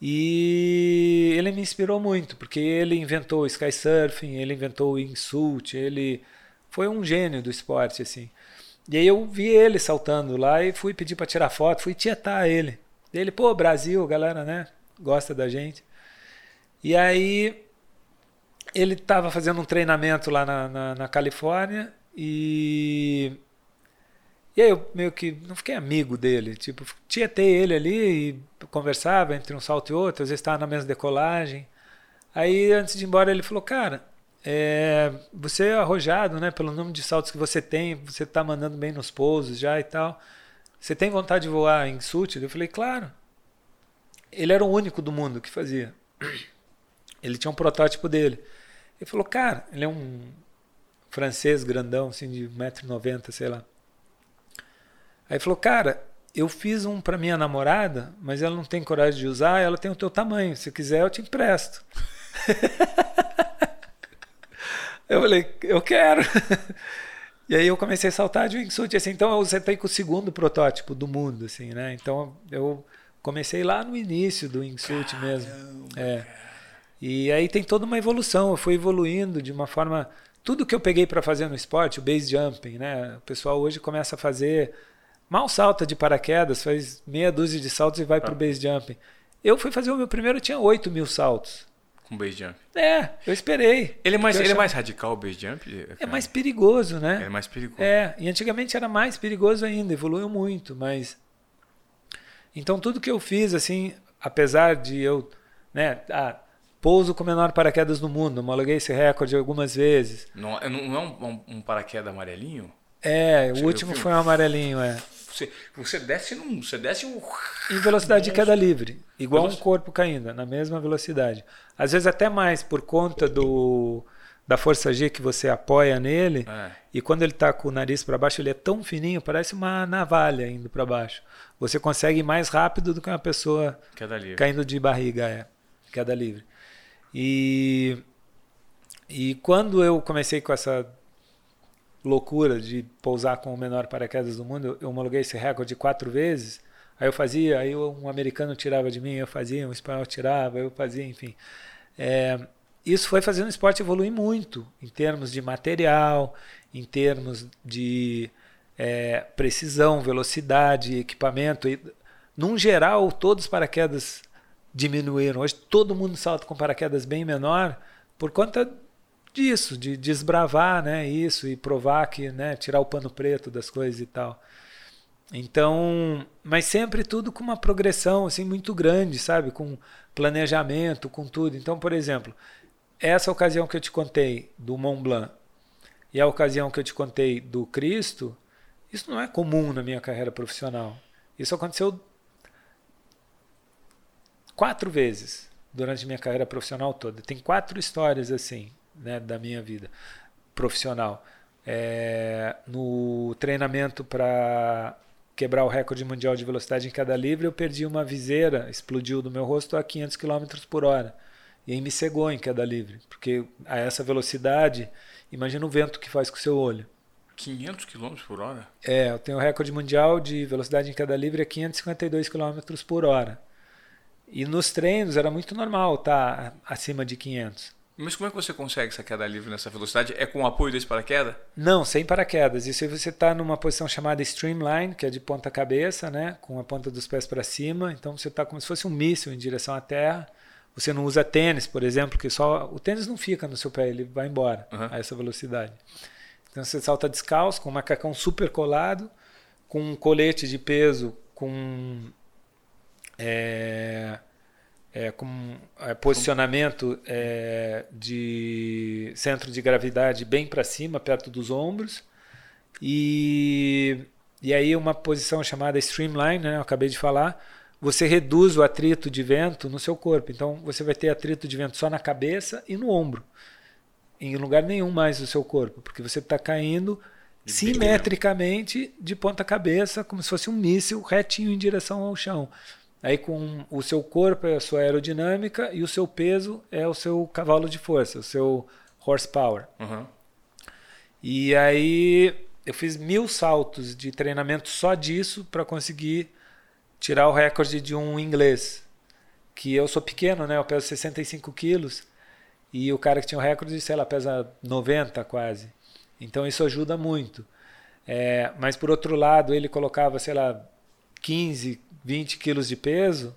e 0.00 1.34
ele 1.36 1.50
me 1.50 1.60
inspirou 1.60 1.98
muito, 1.98 2.36
porque 2.36 2.60
ele 2.60 2.94
inventou 2.96 3.42
o 3.42 3.46
sky 3.46 3.72
surfing, 3.72 4.36
ele 4.36 4.54
inventou 4.54 4.94
o 4.94 4.98
insult, 4.98 5.74
ele 5.74 6.22
foi 6.70 6.88
um 6.88 7.04
gênio 7.04 7.42
do 7.42 7.50
esporte 7.50 8.02
assim. 8.02 8.30
E 8.88 8.96
aí 8.96 9.06
eu 9.06 9.26
vi 9.26 9.46
ele 9.48 9.78
saltando 9.78 10.36
lá 10.36 10.62
e 10.64 10.72
fui 10.72 10.94
pedir 10.94 11.16
para 11.16 11.26
tirar 11.26 11.50
foto, 11.50 11.82
fui 11.82 11.94
tietar 11.94 12.48
ele. 12.48 12.78
Ele, 13.12 13.30
pô, 13.30 13.54
Brasil, 13.54 14.06
galera, 14.06 14.44
né? 14.44 14.68
Gosta 15.00 15.34
da 15.34 15.48
gente. 15.48 15.84
E 16.82 16.96
aí 16.96 17.64
ele 18.74 18.94
estava 18.94 19.30
fazendo 19.30 19.60
um 19.60 19.64
treinamento 19.64 20.30
lá 20.30 20.44
na, 20.46 20.68
na, 20.68 20.94
na 20.94 21.08
Califórnia 21.08 21.92
e 22.16 23.32
e 24.56 24.62
aí 24.62 24.70
eu 24.70 24.90
meio 24.92 25.12
que 25.12 25.32
não 25.46 25.54
fiquei 25.54 25.76
amigo 25.76 26.16
dele, 26.18 26.56
tipo, 26.56 26.84
tietei 27.06 27.48
ele 27.48 27.74
ali 27.74 28.30
e 28.30 28.66
conversava 28.72 29.36
entre 29.36 29.54
um 29.54 29.60
salto 29.60 29.90
e 29.90 29.94
outro, 29.94 30.24
às 30.24 30.30
vezes 30.30 30.40
estava 30.40 30.58
na 30.58 30.66
mesma 30.66 30.86
decolagem. 30.88 31.64
Aí 32.34 32.72
antes 32.72 32.96
de 32.96 33.04
ir 33.04 33.06
embora 33.06 33.30
ele 33.30 33.42
falou, 33.42 33.62
cara, 33.62 34.04
é, 34.50 35.12
você 35.30 35.66
é 35.66 35.74
arrojado, 35.74 36.40
né, 36.40 36.50
pelo 36.50 36.72
número 36.72 36.90
de 36.90 37.02
saltos 37.02 37.30
que 37.30 37.36
você 37.36 37.60
tem, 37.60 37.96
você 37.96 38.22
está 38.22 38.42
mandando 38.42 38.78
bem 38.78 38.90
nos 38.90 39.10
pousos 39.10 39.58
já 39.58 39.78
e 39.78 39.84
tal. 39.84 40.18
Você 40.80 40.94
tem 40.94 41.10
vontade 41.10 41.42
de 41.42 41.50
voar 41.50 41.86
em 41.86 42.00
Sult? 42.00 42.40
Eu 42.40 42.48
falei, 42.48 42.66
claro. 42.66 43.12
Ele 44.32 44.50
era 44.50 44.64
o 44.64 44.70
único 44.70 45.02
do 45.02 45.12
mundo 45.12 45.38
que 45.38 45.50
fazia. 45.50 45.94
Ele 47.22 47.36
tinha 47.36 47.50
um 47.50 47.54
protótipo 47.54 48.08
dele. 48.08 48.42
Ele 48.98 49.10
falou, 49.10 49.26
cara, 49.26 49.66
ele 49.72 49.84
é 49.84 49.88
um 49.88 50.22
francês 51.10 51.64
grandão, 51.64 52.08
assim, 52.08 52.30
de 52.30 52.48
1,90m, 52.48 53.30
sei 53.32 53.48
lá. 53.48 53.64
Aí 55.28 55.38
falou, 55.40 55.56
cara, 55.56 56.02
eu 56.34 56.48
fiz 56.48 56.84
um 56.84 57.00
para 57.00 57.18
minha 57.18 57.36
namorada, 57.36 58.14
mas 58.20 58.40
ela 58.40 58.54
não 58.54 58.64
tem 58.64 58.84
coragem 58.84 59.18
de 59.18 59.26
usar, 59.26 59.58
ela 59.60 59.76
tem 59.76 59.90
o 59.90 59.96
teu 59.96 60.08
tamanho. 60.08 60.56
Se 60.56 60.70
quiser, 60.70 61.02
eu 61.02 61.10
te 61.10 61.20
empresto. 61.20 61.84
eu 65.08 65.20
falei, 65.20 65.46
eu 65.62 65.80
quero. 65.80 66.22
e 67.48 67.56
aí 67.56 67.66
eu 67.66 67.76
comecei 67.76 68.08
a 68.08 68.12
saltar 68.12 68.48
de 68.48 68.58
wingsuit, 68.58 68.96
assim, 68.96 69.10
então 69.10 69.30
eu 69.30 69.44
sentei 69.44 69.76
com 69.76 69.86
o 69.86 69.90
segundo 69.90 70.30
protótipo 70.30 70.94
do 70.94 71.08
mundo, 71.08 71.46
assim, 71.46 71.70
né? 71.70 71.94
Então 71.94 72.36
eu 72.50 72.84
comecei 73.22 73.62
lá 73.62 73.82
no 73.84 73.96
início 73.96 74.48
do 74.48 74.60
wingsuit 74.60 75.12
Caramba, 75.12 75.26
mesmo. 75.26 75.88
É. 75.96 76.24
E 77.00 77.30
aí 77.30 77.48
tem 77.48 77.62
toda 77.62 77.86
uma 77.86 77.96
evolução, 77.96 78.50
eu 78.50 78.56
fui 78.56 78.74
evoluindo 78.74 79.40
de 79.40 79.52
uma 79.52 79.66
forma 79.66 80.10
tudo 80.42 80.64
que 80.66 80.74
eu 80.74 80.80
peguei 80.80 81.06
para 81.06 81.22
fazer 81.22 81.46
no 81.48 81.54
esporte, 81.54 81.98
o 81.98 82.02
base 82.02 82.30
jumping, 82.30 82.78
né? 82.78 83.16
O 83.18 83.20
pessoal 83.20 83.60
hoje 83.60 83.78
começa 83.78 84.16
a 84.16 84.18
fazer 84.18 84.72
mal 85.28 85.48
salta 85.48 85.86
de 85.86 85.94
paraquedas, 85.94 86.62
faz 86.62 87.02
meia 87.06 87.30
dúzia 87.30 87.60
de 87.60 87.68
saltos 87.68 88.00
e 88.00 88.04
vai 88.04 88.18
ah. 88.18 88.22
pro 88.22 88.34
base 88.34 88.60
jumping. 88.60 88.96
Eu 89.44 89.56
fui 89.56 89.70
fazer 89.70 89.90
o 89.90 89.96
meu 89.96 90.08
primeiro, 90.08 90.40
tinha 90.40 90.58
8 90.58 90.90
mil 90.90 91.06
saltos. 91.06 91.67
Com 92.08 92.16
base 92.16 92.32
jump? 92.32 92.54
É, 92.74 93.10
eu 93.26 93.34
esperei. 93.34 94.00
Ele 94.02 94.16
é 94.16 94.18
mais, 94.18 94.40
ele 94.40 94.52
é 94.52 94.54
mais 94.54 94.72
radical 94.72 95.12
o 95.12 95.16
base 95.16 95.38
jump? 95.38 95.86
É 96.00 96.06
mais 96.06 96.26
perigoso, 96.26 96.98
né? 96.98 97.24
É 97.24 97.28
mais 97.28 97.46
perigoso. 97.46 97.82
É, 97.82 98.14
e 98.18 98.28
antigamente 98.28 98.76
era 98.76 98.88
mais 98.88 99.18
perigoso 99.18 99.64
ainda, 99.66 99.92
evoluiu 99.92 100.28
muito, 100.28 100.74
mas. 100.74 101.18
Então 102.56 102.78
tudo 102.78 103.00
que 103.00 103.10
eu 103.10 103.20
fiz, 103.20 103.52
assim, 103.52 103.94
apesar 104.20 104.74
de 104.76 104.98
eu. 104.98 105.30
Né, 105.74 105.98
ah, 106.10 106.36
pouso 106.80 107.14
com 107.14 107.22
o 107.22 107.26
menor 107.26 107.52
paraquedas 107.52 108.00
do 108.00 108.08
mundo, 108.08 108.38
homologuei 108.38 108.76
esse 108.76 108.92
recorde 108.92 109.36
algumas 109.36 109.74
vezes. 109.74 110.26
Não, 110.34 110.58
não 110.60 110.96
é 110.96 110.98
um, 110.98 111.26
um, 111.26 111.40
um 111.56 111.60
paraquedas 111.60 112.12
amarelinho? 112.12 112.72
É, 113.02 113.52
o 113.52 113.64
último 113.64 113.94
foi 113.94 114.12
um 114.12 114.16
amarelinho, 114.16 114.80
é. 114.80 114.96
Você, 115.38 115.52
você 115.76 115.98
desce 116.00 116.34
num. 116.34 116.62
Você 116.62 116.76
desce 116.76 117.06
um. 117.06 117.20
Em 117.70 117.78
velocidade 117.78 118.24
de 118.24 118.32
queda 118.32 118.54
livre. 118.54 119.00
Igual 119.18 119.46
um 119.46 119.54
corpo 119.56 119.92
caindo, 119.92 120.32
na 120.34 120.44
mesma 120.44 120.80
velocidade. 120.80 121.44
Às 121.76 121.92
vezes 121.92 122.06
até 122.06 122.28
mais, 122.28 122.62
por 122.62 122.82
conta 122.82 123.28
do 123.28 124.04
da 124.46 124.56
força 124.56 124.94
G 124.94 125.10
que 125.10 125.20
você 125.20 125.48
apoia 125.48 126.00
nele. 126.00 126.46
É. 126.48 126.70
E 126.94 127.02
quando 127.02 127.22
ele 127.22 127.32
está 127.32 127.52
com 127.52 127.68
o 127.68 127.70
nariz 127.70 128.02
para 128.02 128.16
baixo, 128.16 128.40
ele 128.40 128.48
é 128.48 128.54
tão 128.54 128.82
fininho, 128.82 129.20
parece 129.20 129.52
uma 129.52 129.84
navalha 129.86 130.48
indo 130.48 130.70
para 130.70 130.86
baixo. 130.86 131.22
Você 131.60 131.78
consegue 131.78 132.20
ir 132.20 132.22
mais 132.22 132.48
rápido 132.48 132.94
do 132.94 133.02
que 133.02 133.10
uma 133.10 133.18
pessoa 133.18 133.78
caindo 134.36 134.64
de 134.64 134.80
barriga, 134.80 135.28
é. 135.28 135.46
Queda 135.92 136.14
livre. 136.14 136.44
E, 137.14 137.98
e 139.08 139.34
quando 139.36 139.84
eu 139.84 140.00
comecei 140.00 140.40
com 140.40 140.52
essa 140.52 140.86
loucura 142.04 142.60
de 142.60 142.84
pousar 143.02 143.38
com 143.38 143.52
o 143.52 143.56
menor 143.56 143.86
paraquedas 143.86 144.36
do 144.36 144.44
mundo, 144.44 144.78
eu 144.80 144.88
homologuei 144.88 145.20
esse 145.20 145.36
recorde 145.36 145.74
quatro 145.74 146.10
vezes. 146.10 146.60
Aí 146.98 147.06
eu 147.06 147.12
fazia, 147.12 147.58
aí 147.58 147.76
um 147.76 148.08
americano 148.08 148.56
tirava 148.56 148.90
de 148.90 149.00
mim, 149.00 149.14
eu 149.14 149.26
fazia, 149.26 149.68
um 149.68 149.72
espanhol 149.72 150.04
tirava, 150.04 150.58
eu 150.58 150.70
fazia, 150.70 151.04
enfim. 151.04 151.34
É, 151.98 152.38
isso 152.84 153.08
foi 153.08 153.20
fazendo 153.20 153.46
o 153.46 153.50
esporte 153.50 153.82
evoluir 153.82 154.10
muito 154.10 154.66
em 154.82 154.88
termos 154.88 155.30
de 155.30 155.40
material, 155.42 156.34
em 156.72 156.84
termos 156.84 157.46
de 157.64 158.30
é, 158.76 159.20
precisão, 159.36 160.00
velocidade, 160.00 160.98
equipamento. 160.98 161.68
E, 161.68 161.78
num 162.36 162.56
geral, 162.56 163.12
todos 163.12 163.44
os 163.44 163.50
paraquedas 163.50 164.22
diminuíram. 164.74 165.40
Hoje 165.40 165.54
todo 165.54 165.94
mundo 165.94 166.16
salta 166.16 166.46
com 166.46 166.54
paraquedas 166.56 167.04
bem 167.04 167.24
menor 167.24 167.76
por 168.18 168.30
conta 168.30 168.68
disso, 169.38 169.78
de 169.78 169.96
desbravar, 169.96 170.82
né, 170.82 171.08
isso 171.08 171.46
e 171.46 171.56
provar 171.56 172.04
que, 172.08 172.32
né, 172.32 172.56
tirar 172.56 172.80
o 172.80 172.84
pano 172.84 173.08
preto 173.08 173.50
das 173.50 173.70
coisas 173.70 174.00
e 174.00 174.06
tal. 174.06 174.42
Então, 175.32 176.26
mas 176.42 176.64
sempre 176.64 177.04
tudo 177.04 177.30
com 177.30 177.44
uma 177.44 177.56
progressão 177.56 178.26
assim 178.26 178.44
muito 178.44 178.74
grande, 178.74 179.18
sabe, 179.18 179.52
com 179.52 179.78
planejamento, 180.14 181.08
com 181.08 181.26
tudo. 181.28 181.56
Então, 181.56 181.78
por 181.78 181.92
exemplo, 181.92 182.34
essa 182.98 183.30
ocasião 183.30 183.66
que 183.66 183.76
eu 183.76 183.80
te 183.80 183.92
contei 183.92 184.50
do 184.58 184.76
Mont 184.76 185.02
Blanc 185.02 185.32
e 186.12 186.20
a 186.20 186.26
ocasião 186.26 186.70
que 186.70 186.80
eu 186.80 186.84
te 186.84 186.94
contei 186.94 187.40
do 187.40 187.64
Cristo, 187.66 188.36
isso 188.92 189.10
não 189.10 189.20
é 189.20 189.28
comum 189.28 189.72
na 189.72 189.82
minha 189.82 190.00
carreira 190.00 190.32
profissional. 190.32 190.98
Isso 191.38 191.54
aconteceu 191.54 192.00
quatro 194.56 194.90
vezes 194.90 195.48
durante 195.72 196.06
minha 196.06 196.18
carreira 196.18 196.46
profissional 196.46 196.92
toda. 196.92 197.22
Tem 197.22 197.38
quatro 197.38 197.78
histórias 197.78 198.32
assim 198.32 198.72
né, 199.00 199.20
da 199.20 199.38
minha 199.38 199.62
vida 199.62 199.90
profissional. 200.54 201.24
É, 201.66 202.56
no 202.66 203.34
treinamento 203.38 204.02
para 204.02 204.96
quebrar 205.36 205.64
o 205.64 205.68
recorde 205.68 206.04
mundial 206.04 206.34
de 206.34 206.44
velocidade 206.44 206.88
em 206.88 206.90
queda 206.90 207.16
livre, 207.16 207.46
eu 207.46 207.52
perdi 207.52 207.86
uma 207.86 208.04
viseira, 208.04 208.68
explodiu 208.68 209.22
do 209.22 209.30
meu 209.30 209.44
rosto 209.44 209.76
a 209.76 209.84
500 209.84 210.16
km 210.16 210.44
por 210.68 210.84
hora. 210.84 211.14
E 211.66 211.72
aí 211.72 211.80
me 211.80 211.90
cegou 211.90 212.30
em 212.30 212.38
queda 212.38 212.64
livre, 212.64 212.98
porque 213.08 213.44
a 213.66 213.76
essa 213.76 214.02
velocidade, 214.02 214.88
imagina 215.30 215.64
o 215.64 215.68
vento 215.68 216.00
que 216.00 216.10
faz 216.10 216.30
com 216.30 216.36
o 216.36 216.40
seu 216.40 216.56
olho. 216.56 216.86
500 217.36 217.84
km 217.84 218.14
por 218.26 218.40
hora? 218.40 218.66
É, 218.82 219.10
eu 219.10 219.18
tenho 219.18 219.38
o 219.38 219.40
recorde 219.40 219.70
mundial 219.70 220.18
de 220.18 220.44
velocidade 220.44 220.90
em 220.90 220.94
queda 220.94 221.14
livre 221.16 221.40
a 221.40 221.46
552 221.46 222.28
km 222.28 222.58
por 222.86 223.04
hora. 223.04 223.40
E 224.26 224.44
nos 224.44 224.72
treinos 224.72 225.16
era 225.16 225.30
muito 225.30 225.54
normal 225.54 225.94
estar 225.94 226.56
acima 226.66 227.04
de 227.04 227.16
500. 227.16 227.77
Mas 228.00 228.14
como 228.14 228.28
é 228.28 228.30
que 228.30 228.36
você 228.36 228.52
consegue 228.52 228.92
essa 228.92 229.02
queda 229.02 229.26
livre 229.26 229.50
nessa 229.50 229.68
velocidade? 229.68 230.14
É 230.16 230.24
com 230.24 230.42
o 230.42 230.46
apoio 230.46 230.72
desse 230.72 230.86
paraquedas? 230.86 231.34
Não, 231.56 231.84
sem 231.84 232.04
paraquedas. 232.04 232.68
Isso 232.68 232.84
aí 232.84 232.90
você 232.90 233.08
está 233.08 233.34
numa 233.34 233.56
posição 233.56 233.88
chamada 233.88 234.22
streamline, 234.22 234.94
que 234.94 235.04
é 235.04 235.10
de 235.10 235.18
ponta 235.18 235.50
cabeça, 235.50 236.08
né? 236.08 236.38
com 236.40 236.60
a 236.60 236.64
ponta 236.64 236.92
dos 236.92 237.08
pés 237.08 237.26
para 237.26 237.42
cima. 237.42 237.92
Então 237.92 238.16
você 238.16 238.28
está 238.28 238.46
como 238.46 238.60
se 238.60 238.68
fosse 238.68 238.86
um 238.86 238.90
míssil 238.90 239.32
em 239.32 239.36
direção 239.36 239.74
à 239.74 239.80
terra. 239.80 240.28
Você 240.76 240.92
não 240.92 241.04
usa 241.04 241.24
tênis, 241.24 241.66
por 241.66 241.82
exemplo, 241.82 242.16
que 242.16 242.30
só 242.30 242.70
o 242.72 242.78
tênis 242.78 243.08
não 243.08 243.16
fica 243.16 243.48
no 243.48 243.56
seu 243.56 243.68
pé, 243.68 243.88
ele 243.88 244.04
vai 244.04 244.28
embora 244.28 244.68
uhum. 244.72 244.88
a 244.92 244.98
essa 245.00 245.16
velocidade. 245.16 245.72
Então 246.52 246.64
você 246.64 246.80
salta 246.80 247.08
descalço, 247.08 247.60
com 247.60 247.68
um 247.68 247.72
macacão 247.72 248.14
super 248.14 248.48
colado, 248.48 249.10
com 249.66 249.82
um 249.82 249.96
colete 249.96 250.46
de 250.46 250.56
peso, 250.56 251.16
com 251.34 252.12
é, 253.18 254.20
é, 254.98 255.12
com 255.12 255.54
é, 255.78 255.94
posicionamento 255.94 256.98
é, 257.06 257.84
de 257.92 259.12
centro 259.14 259.48
de 259.48 259.62
gravidade 259.62 260.24
bem 260.24 260.44
para 260.44 260.64
cima, 260.64 260.98
perto 260.98 261.30
dos 261.30 261.52
ombros. 261.52 262.02
E, 262.82 264.00
e 264.42 264.52
aí 264.52 264.74
uma 264.74 264.92
posição 264.92 265.42
chamada 265.44 265.78
streamline, 265.78 266.42
né, 266.42 266.56
eu 266.56 266.60
acabei 266.60 266.88
de 266.88 266.98
falar, 266.98 267.40
você 267.80 268.08
reduz 268.08 268.56
o 268.56 268.62
atrito 268.64 269.08
de 269.08 269.22
vento 269.22 269.68
no 269.68 269.78
seu 269.78 269.94
corpo. 269.94 270.32
Então 270.32 270.56
você 270.64 270.82
vai 270.82 270.96
ter 270.96 271.10
atrito 271.10 271.46
de 271.46 271.56
vento 271.56 271.76
só 271.76 271.88
na 271.88 272.00
cabeça 272.00 272.64
e 272.66 272.76
no 272.76 272.90
ombro, 272.90 273.22
em 274.20 274.34
lugar 274.34 274.64
nenhum 274.64 274.90
mais 274.90 275.20
do 275.20 275.28
seu 275.28 275.44
corpo, 275.44 275.80
porque 275.80 276.02
você 276.02 276.18
está 276.18 276.40
caindo 276.40 277.00
simetricamente 277.46 278.92
de 279.00 279.14
ponta 279.14 279.44
cabeça, 279.44 280.02
como 280.02 280.24
se 280.24 280.28
fosse 280.28 280.50
um 280.50 280.54
míssil 280.54 281.00
retinho 281.02 281.52
em 281.52 281.56
direção 281.56 282.02
ao 282.02 282.16
chão. 282.16 282.48
Aí 283.02 283.16
com 283.16 283.64
o 283.70 283.82
seu 283.82 284.02
corpo 284.02 284.46
é 284.46 284.56
a 284.56 284.60
sua 284.60 284.80
aerodinâmica 284.80 285.72
e 285.72 285.82
o 285.82 285.88
seu 285.88 286.06
peso 286.06 286.62
é 286.70 286.86
o 286.86 286.94
seu 286.94 287.26
cavalo 287.28 287.68
de 287.68 287.78
força, 287.78 288.18
o 288.18 288.22
seu 288.22 288.66
horsepower. 289.06 289.66
Uhum. 289.78 290.06
E 291.22 291.54
aí 291.54 292.34
eu 292.66 292.74
fiz 292.74 292.96
mil 292.96 293.28
saltos 293.28 293.96
de 293.96 294.10
treinamento 294.10 294.68
só 294.68 294.94
disso 294.94 295.46
para 295.50 295.64
conseguir 295.64 296.28
tirar 296.98 297.28
o 297.28 297.32
recorde 297.32 297.80
de 297.80 297.94
um 297.94 298.18
inglês. 298.18 298.84
Que 299.54 299.74
eu 299.74 299.88
sou 299.88 300.02
pequeno, 300.02 300.46
né? 300.46 300.56
Eu 300.56 300.64
peso 300.64 300.86
65 300.86 301.52
quilos 301.52 302.04
e 302.72 302.92
o 302.92 302.98
cara 302.98 303.20
que 303.20 303.26
tinha 303.26 303.38
o 303.38 303.42
recorde, 303.42 303.80
sei 303.80 303.96
lá, 303.96 304.04
pesa 304.04 304.50
90 304.62 305.24
quase. 305.24 305.72
Então 306.20 306.46
isso 306.46 306.64
ajuda 306.64 306.96
muito. 306.96 307.44
É, 308.06 308.52
mas 308.58 308.76
por 308.76 308.90
outro 308.90 309.14
lado, 309.16 309.54
ele 309.54 309.68
colocava, 309.68 310.18
sei 310.18 310.34
lá, 310.34 310.64
15, 311.20 311.80
20 312.04 312.38
quilos 312.38 312.68
de 312.68 312.76
peso 312.76 313.36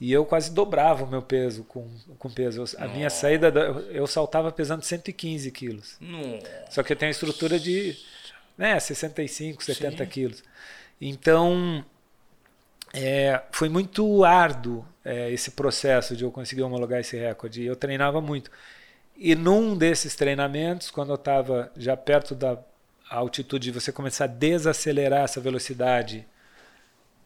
e 0.00 0.12
eu 0.12 0.24
quase 0.24 0.50
dobrava 0.50 1.04
o 1.04 1.06
meu 1.06 1.22
peso 1.22 1.64
com, 1.64 1.88
com 2.18 2.30
peso. 2.30 2.62
Eu, 2.62 2.84
a 2.84 2.88
minha 2.88 3.08
saída, 3.08 3.48
eu 3.90 4.06
saltava 4.06 4.50
pesando 4.50 4.82
115 4.82 5.50
quilos. 5.50 5.96
Nossa. 6.00 6.64
Só 6.70 6.82
que 6.82 6.92
eu 6.92 6.96
tenho 6.96 7.08
a 7.08 7.12
estrutura 7.12 7.58
de 7.58 7.96
né, 8.58 8.78
65, 8.78 9.62
70 9.62 10.04
Sim. 10.04 10.10
quilos. 10.10 10.44
Então, 11.00 11.84
é, 12.92 13.40
foi 13.50 13.68
muito 13.68 14.24
árduo 14.24 14.84
é, 15.04 15.30
esse 15.30 15.50
processo 15.52 16.16
de 16.16 16.24
eu 16.24 16.30
conseguir 16.30 16.62
homologar 16.62 17.00
esse 17.00 17.16
recorde. 17.16 17.64
Eu 17.64 17.76
treinava 17.76 18.20
muito. 18.20 18.50
E 19.16 19.34
num 19.34 19.76
desses 19.76 20.16
treinamentos, 20.16 20.90
quando 20.90 21.10
eu 21.10 21.16
estava 21.16 21.70
já 21.76 21.96
perto 21.96 22.34
da 22.34 22.58
altitude 23.08 23.70
de 23.70 23.80
você 23.80 23.92
começar 23.92 24.24
a 24.24 24.28
desacelerar 24.28 25.24
essa 25.24 25.40
velocidade 25.40 26.26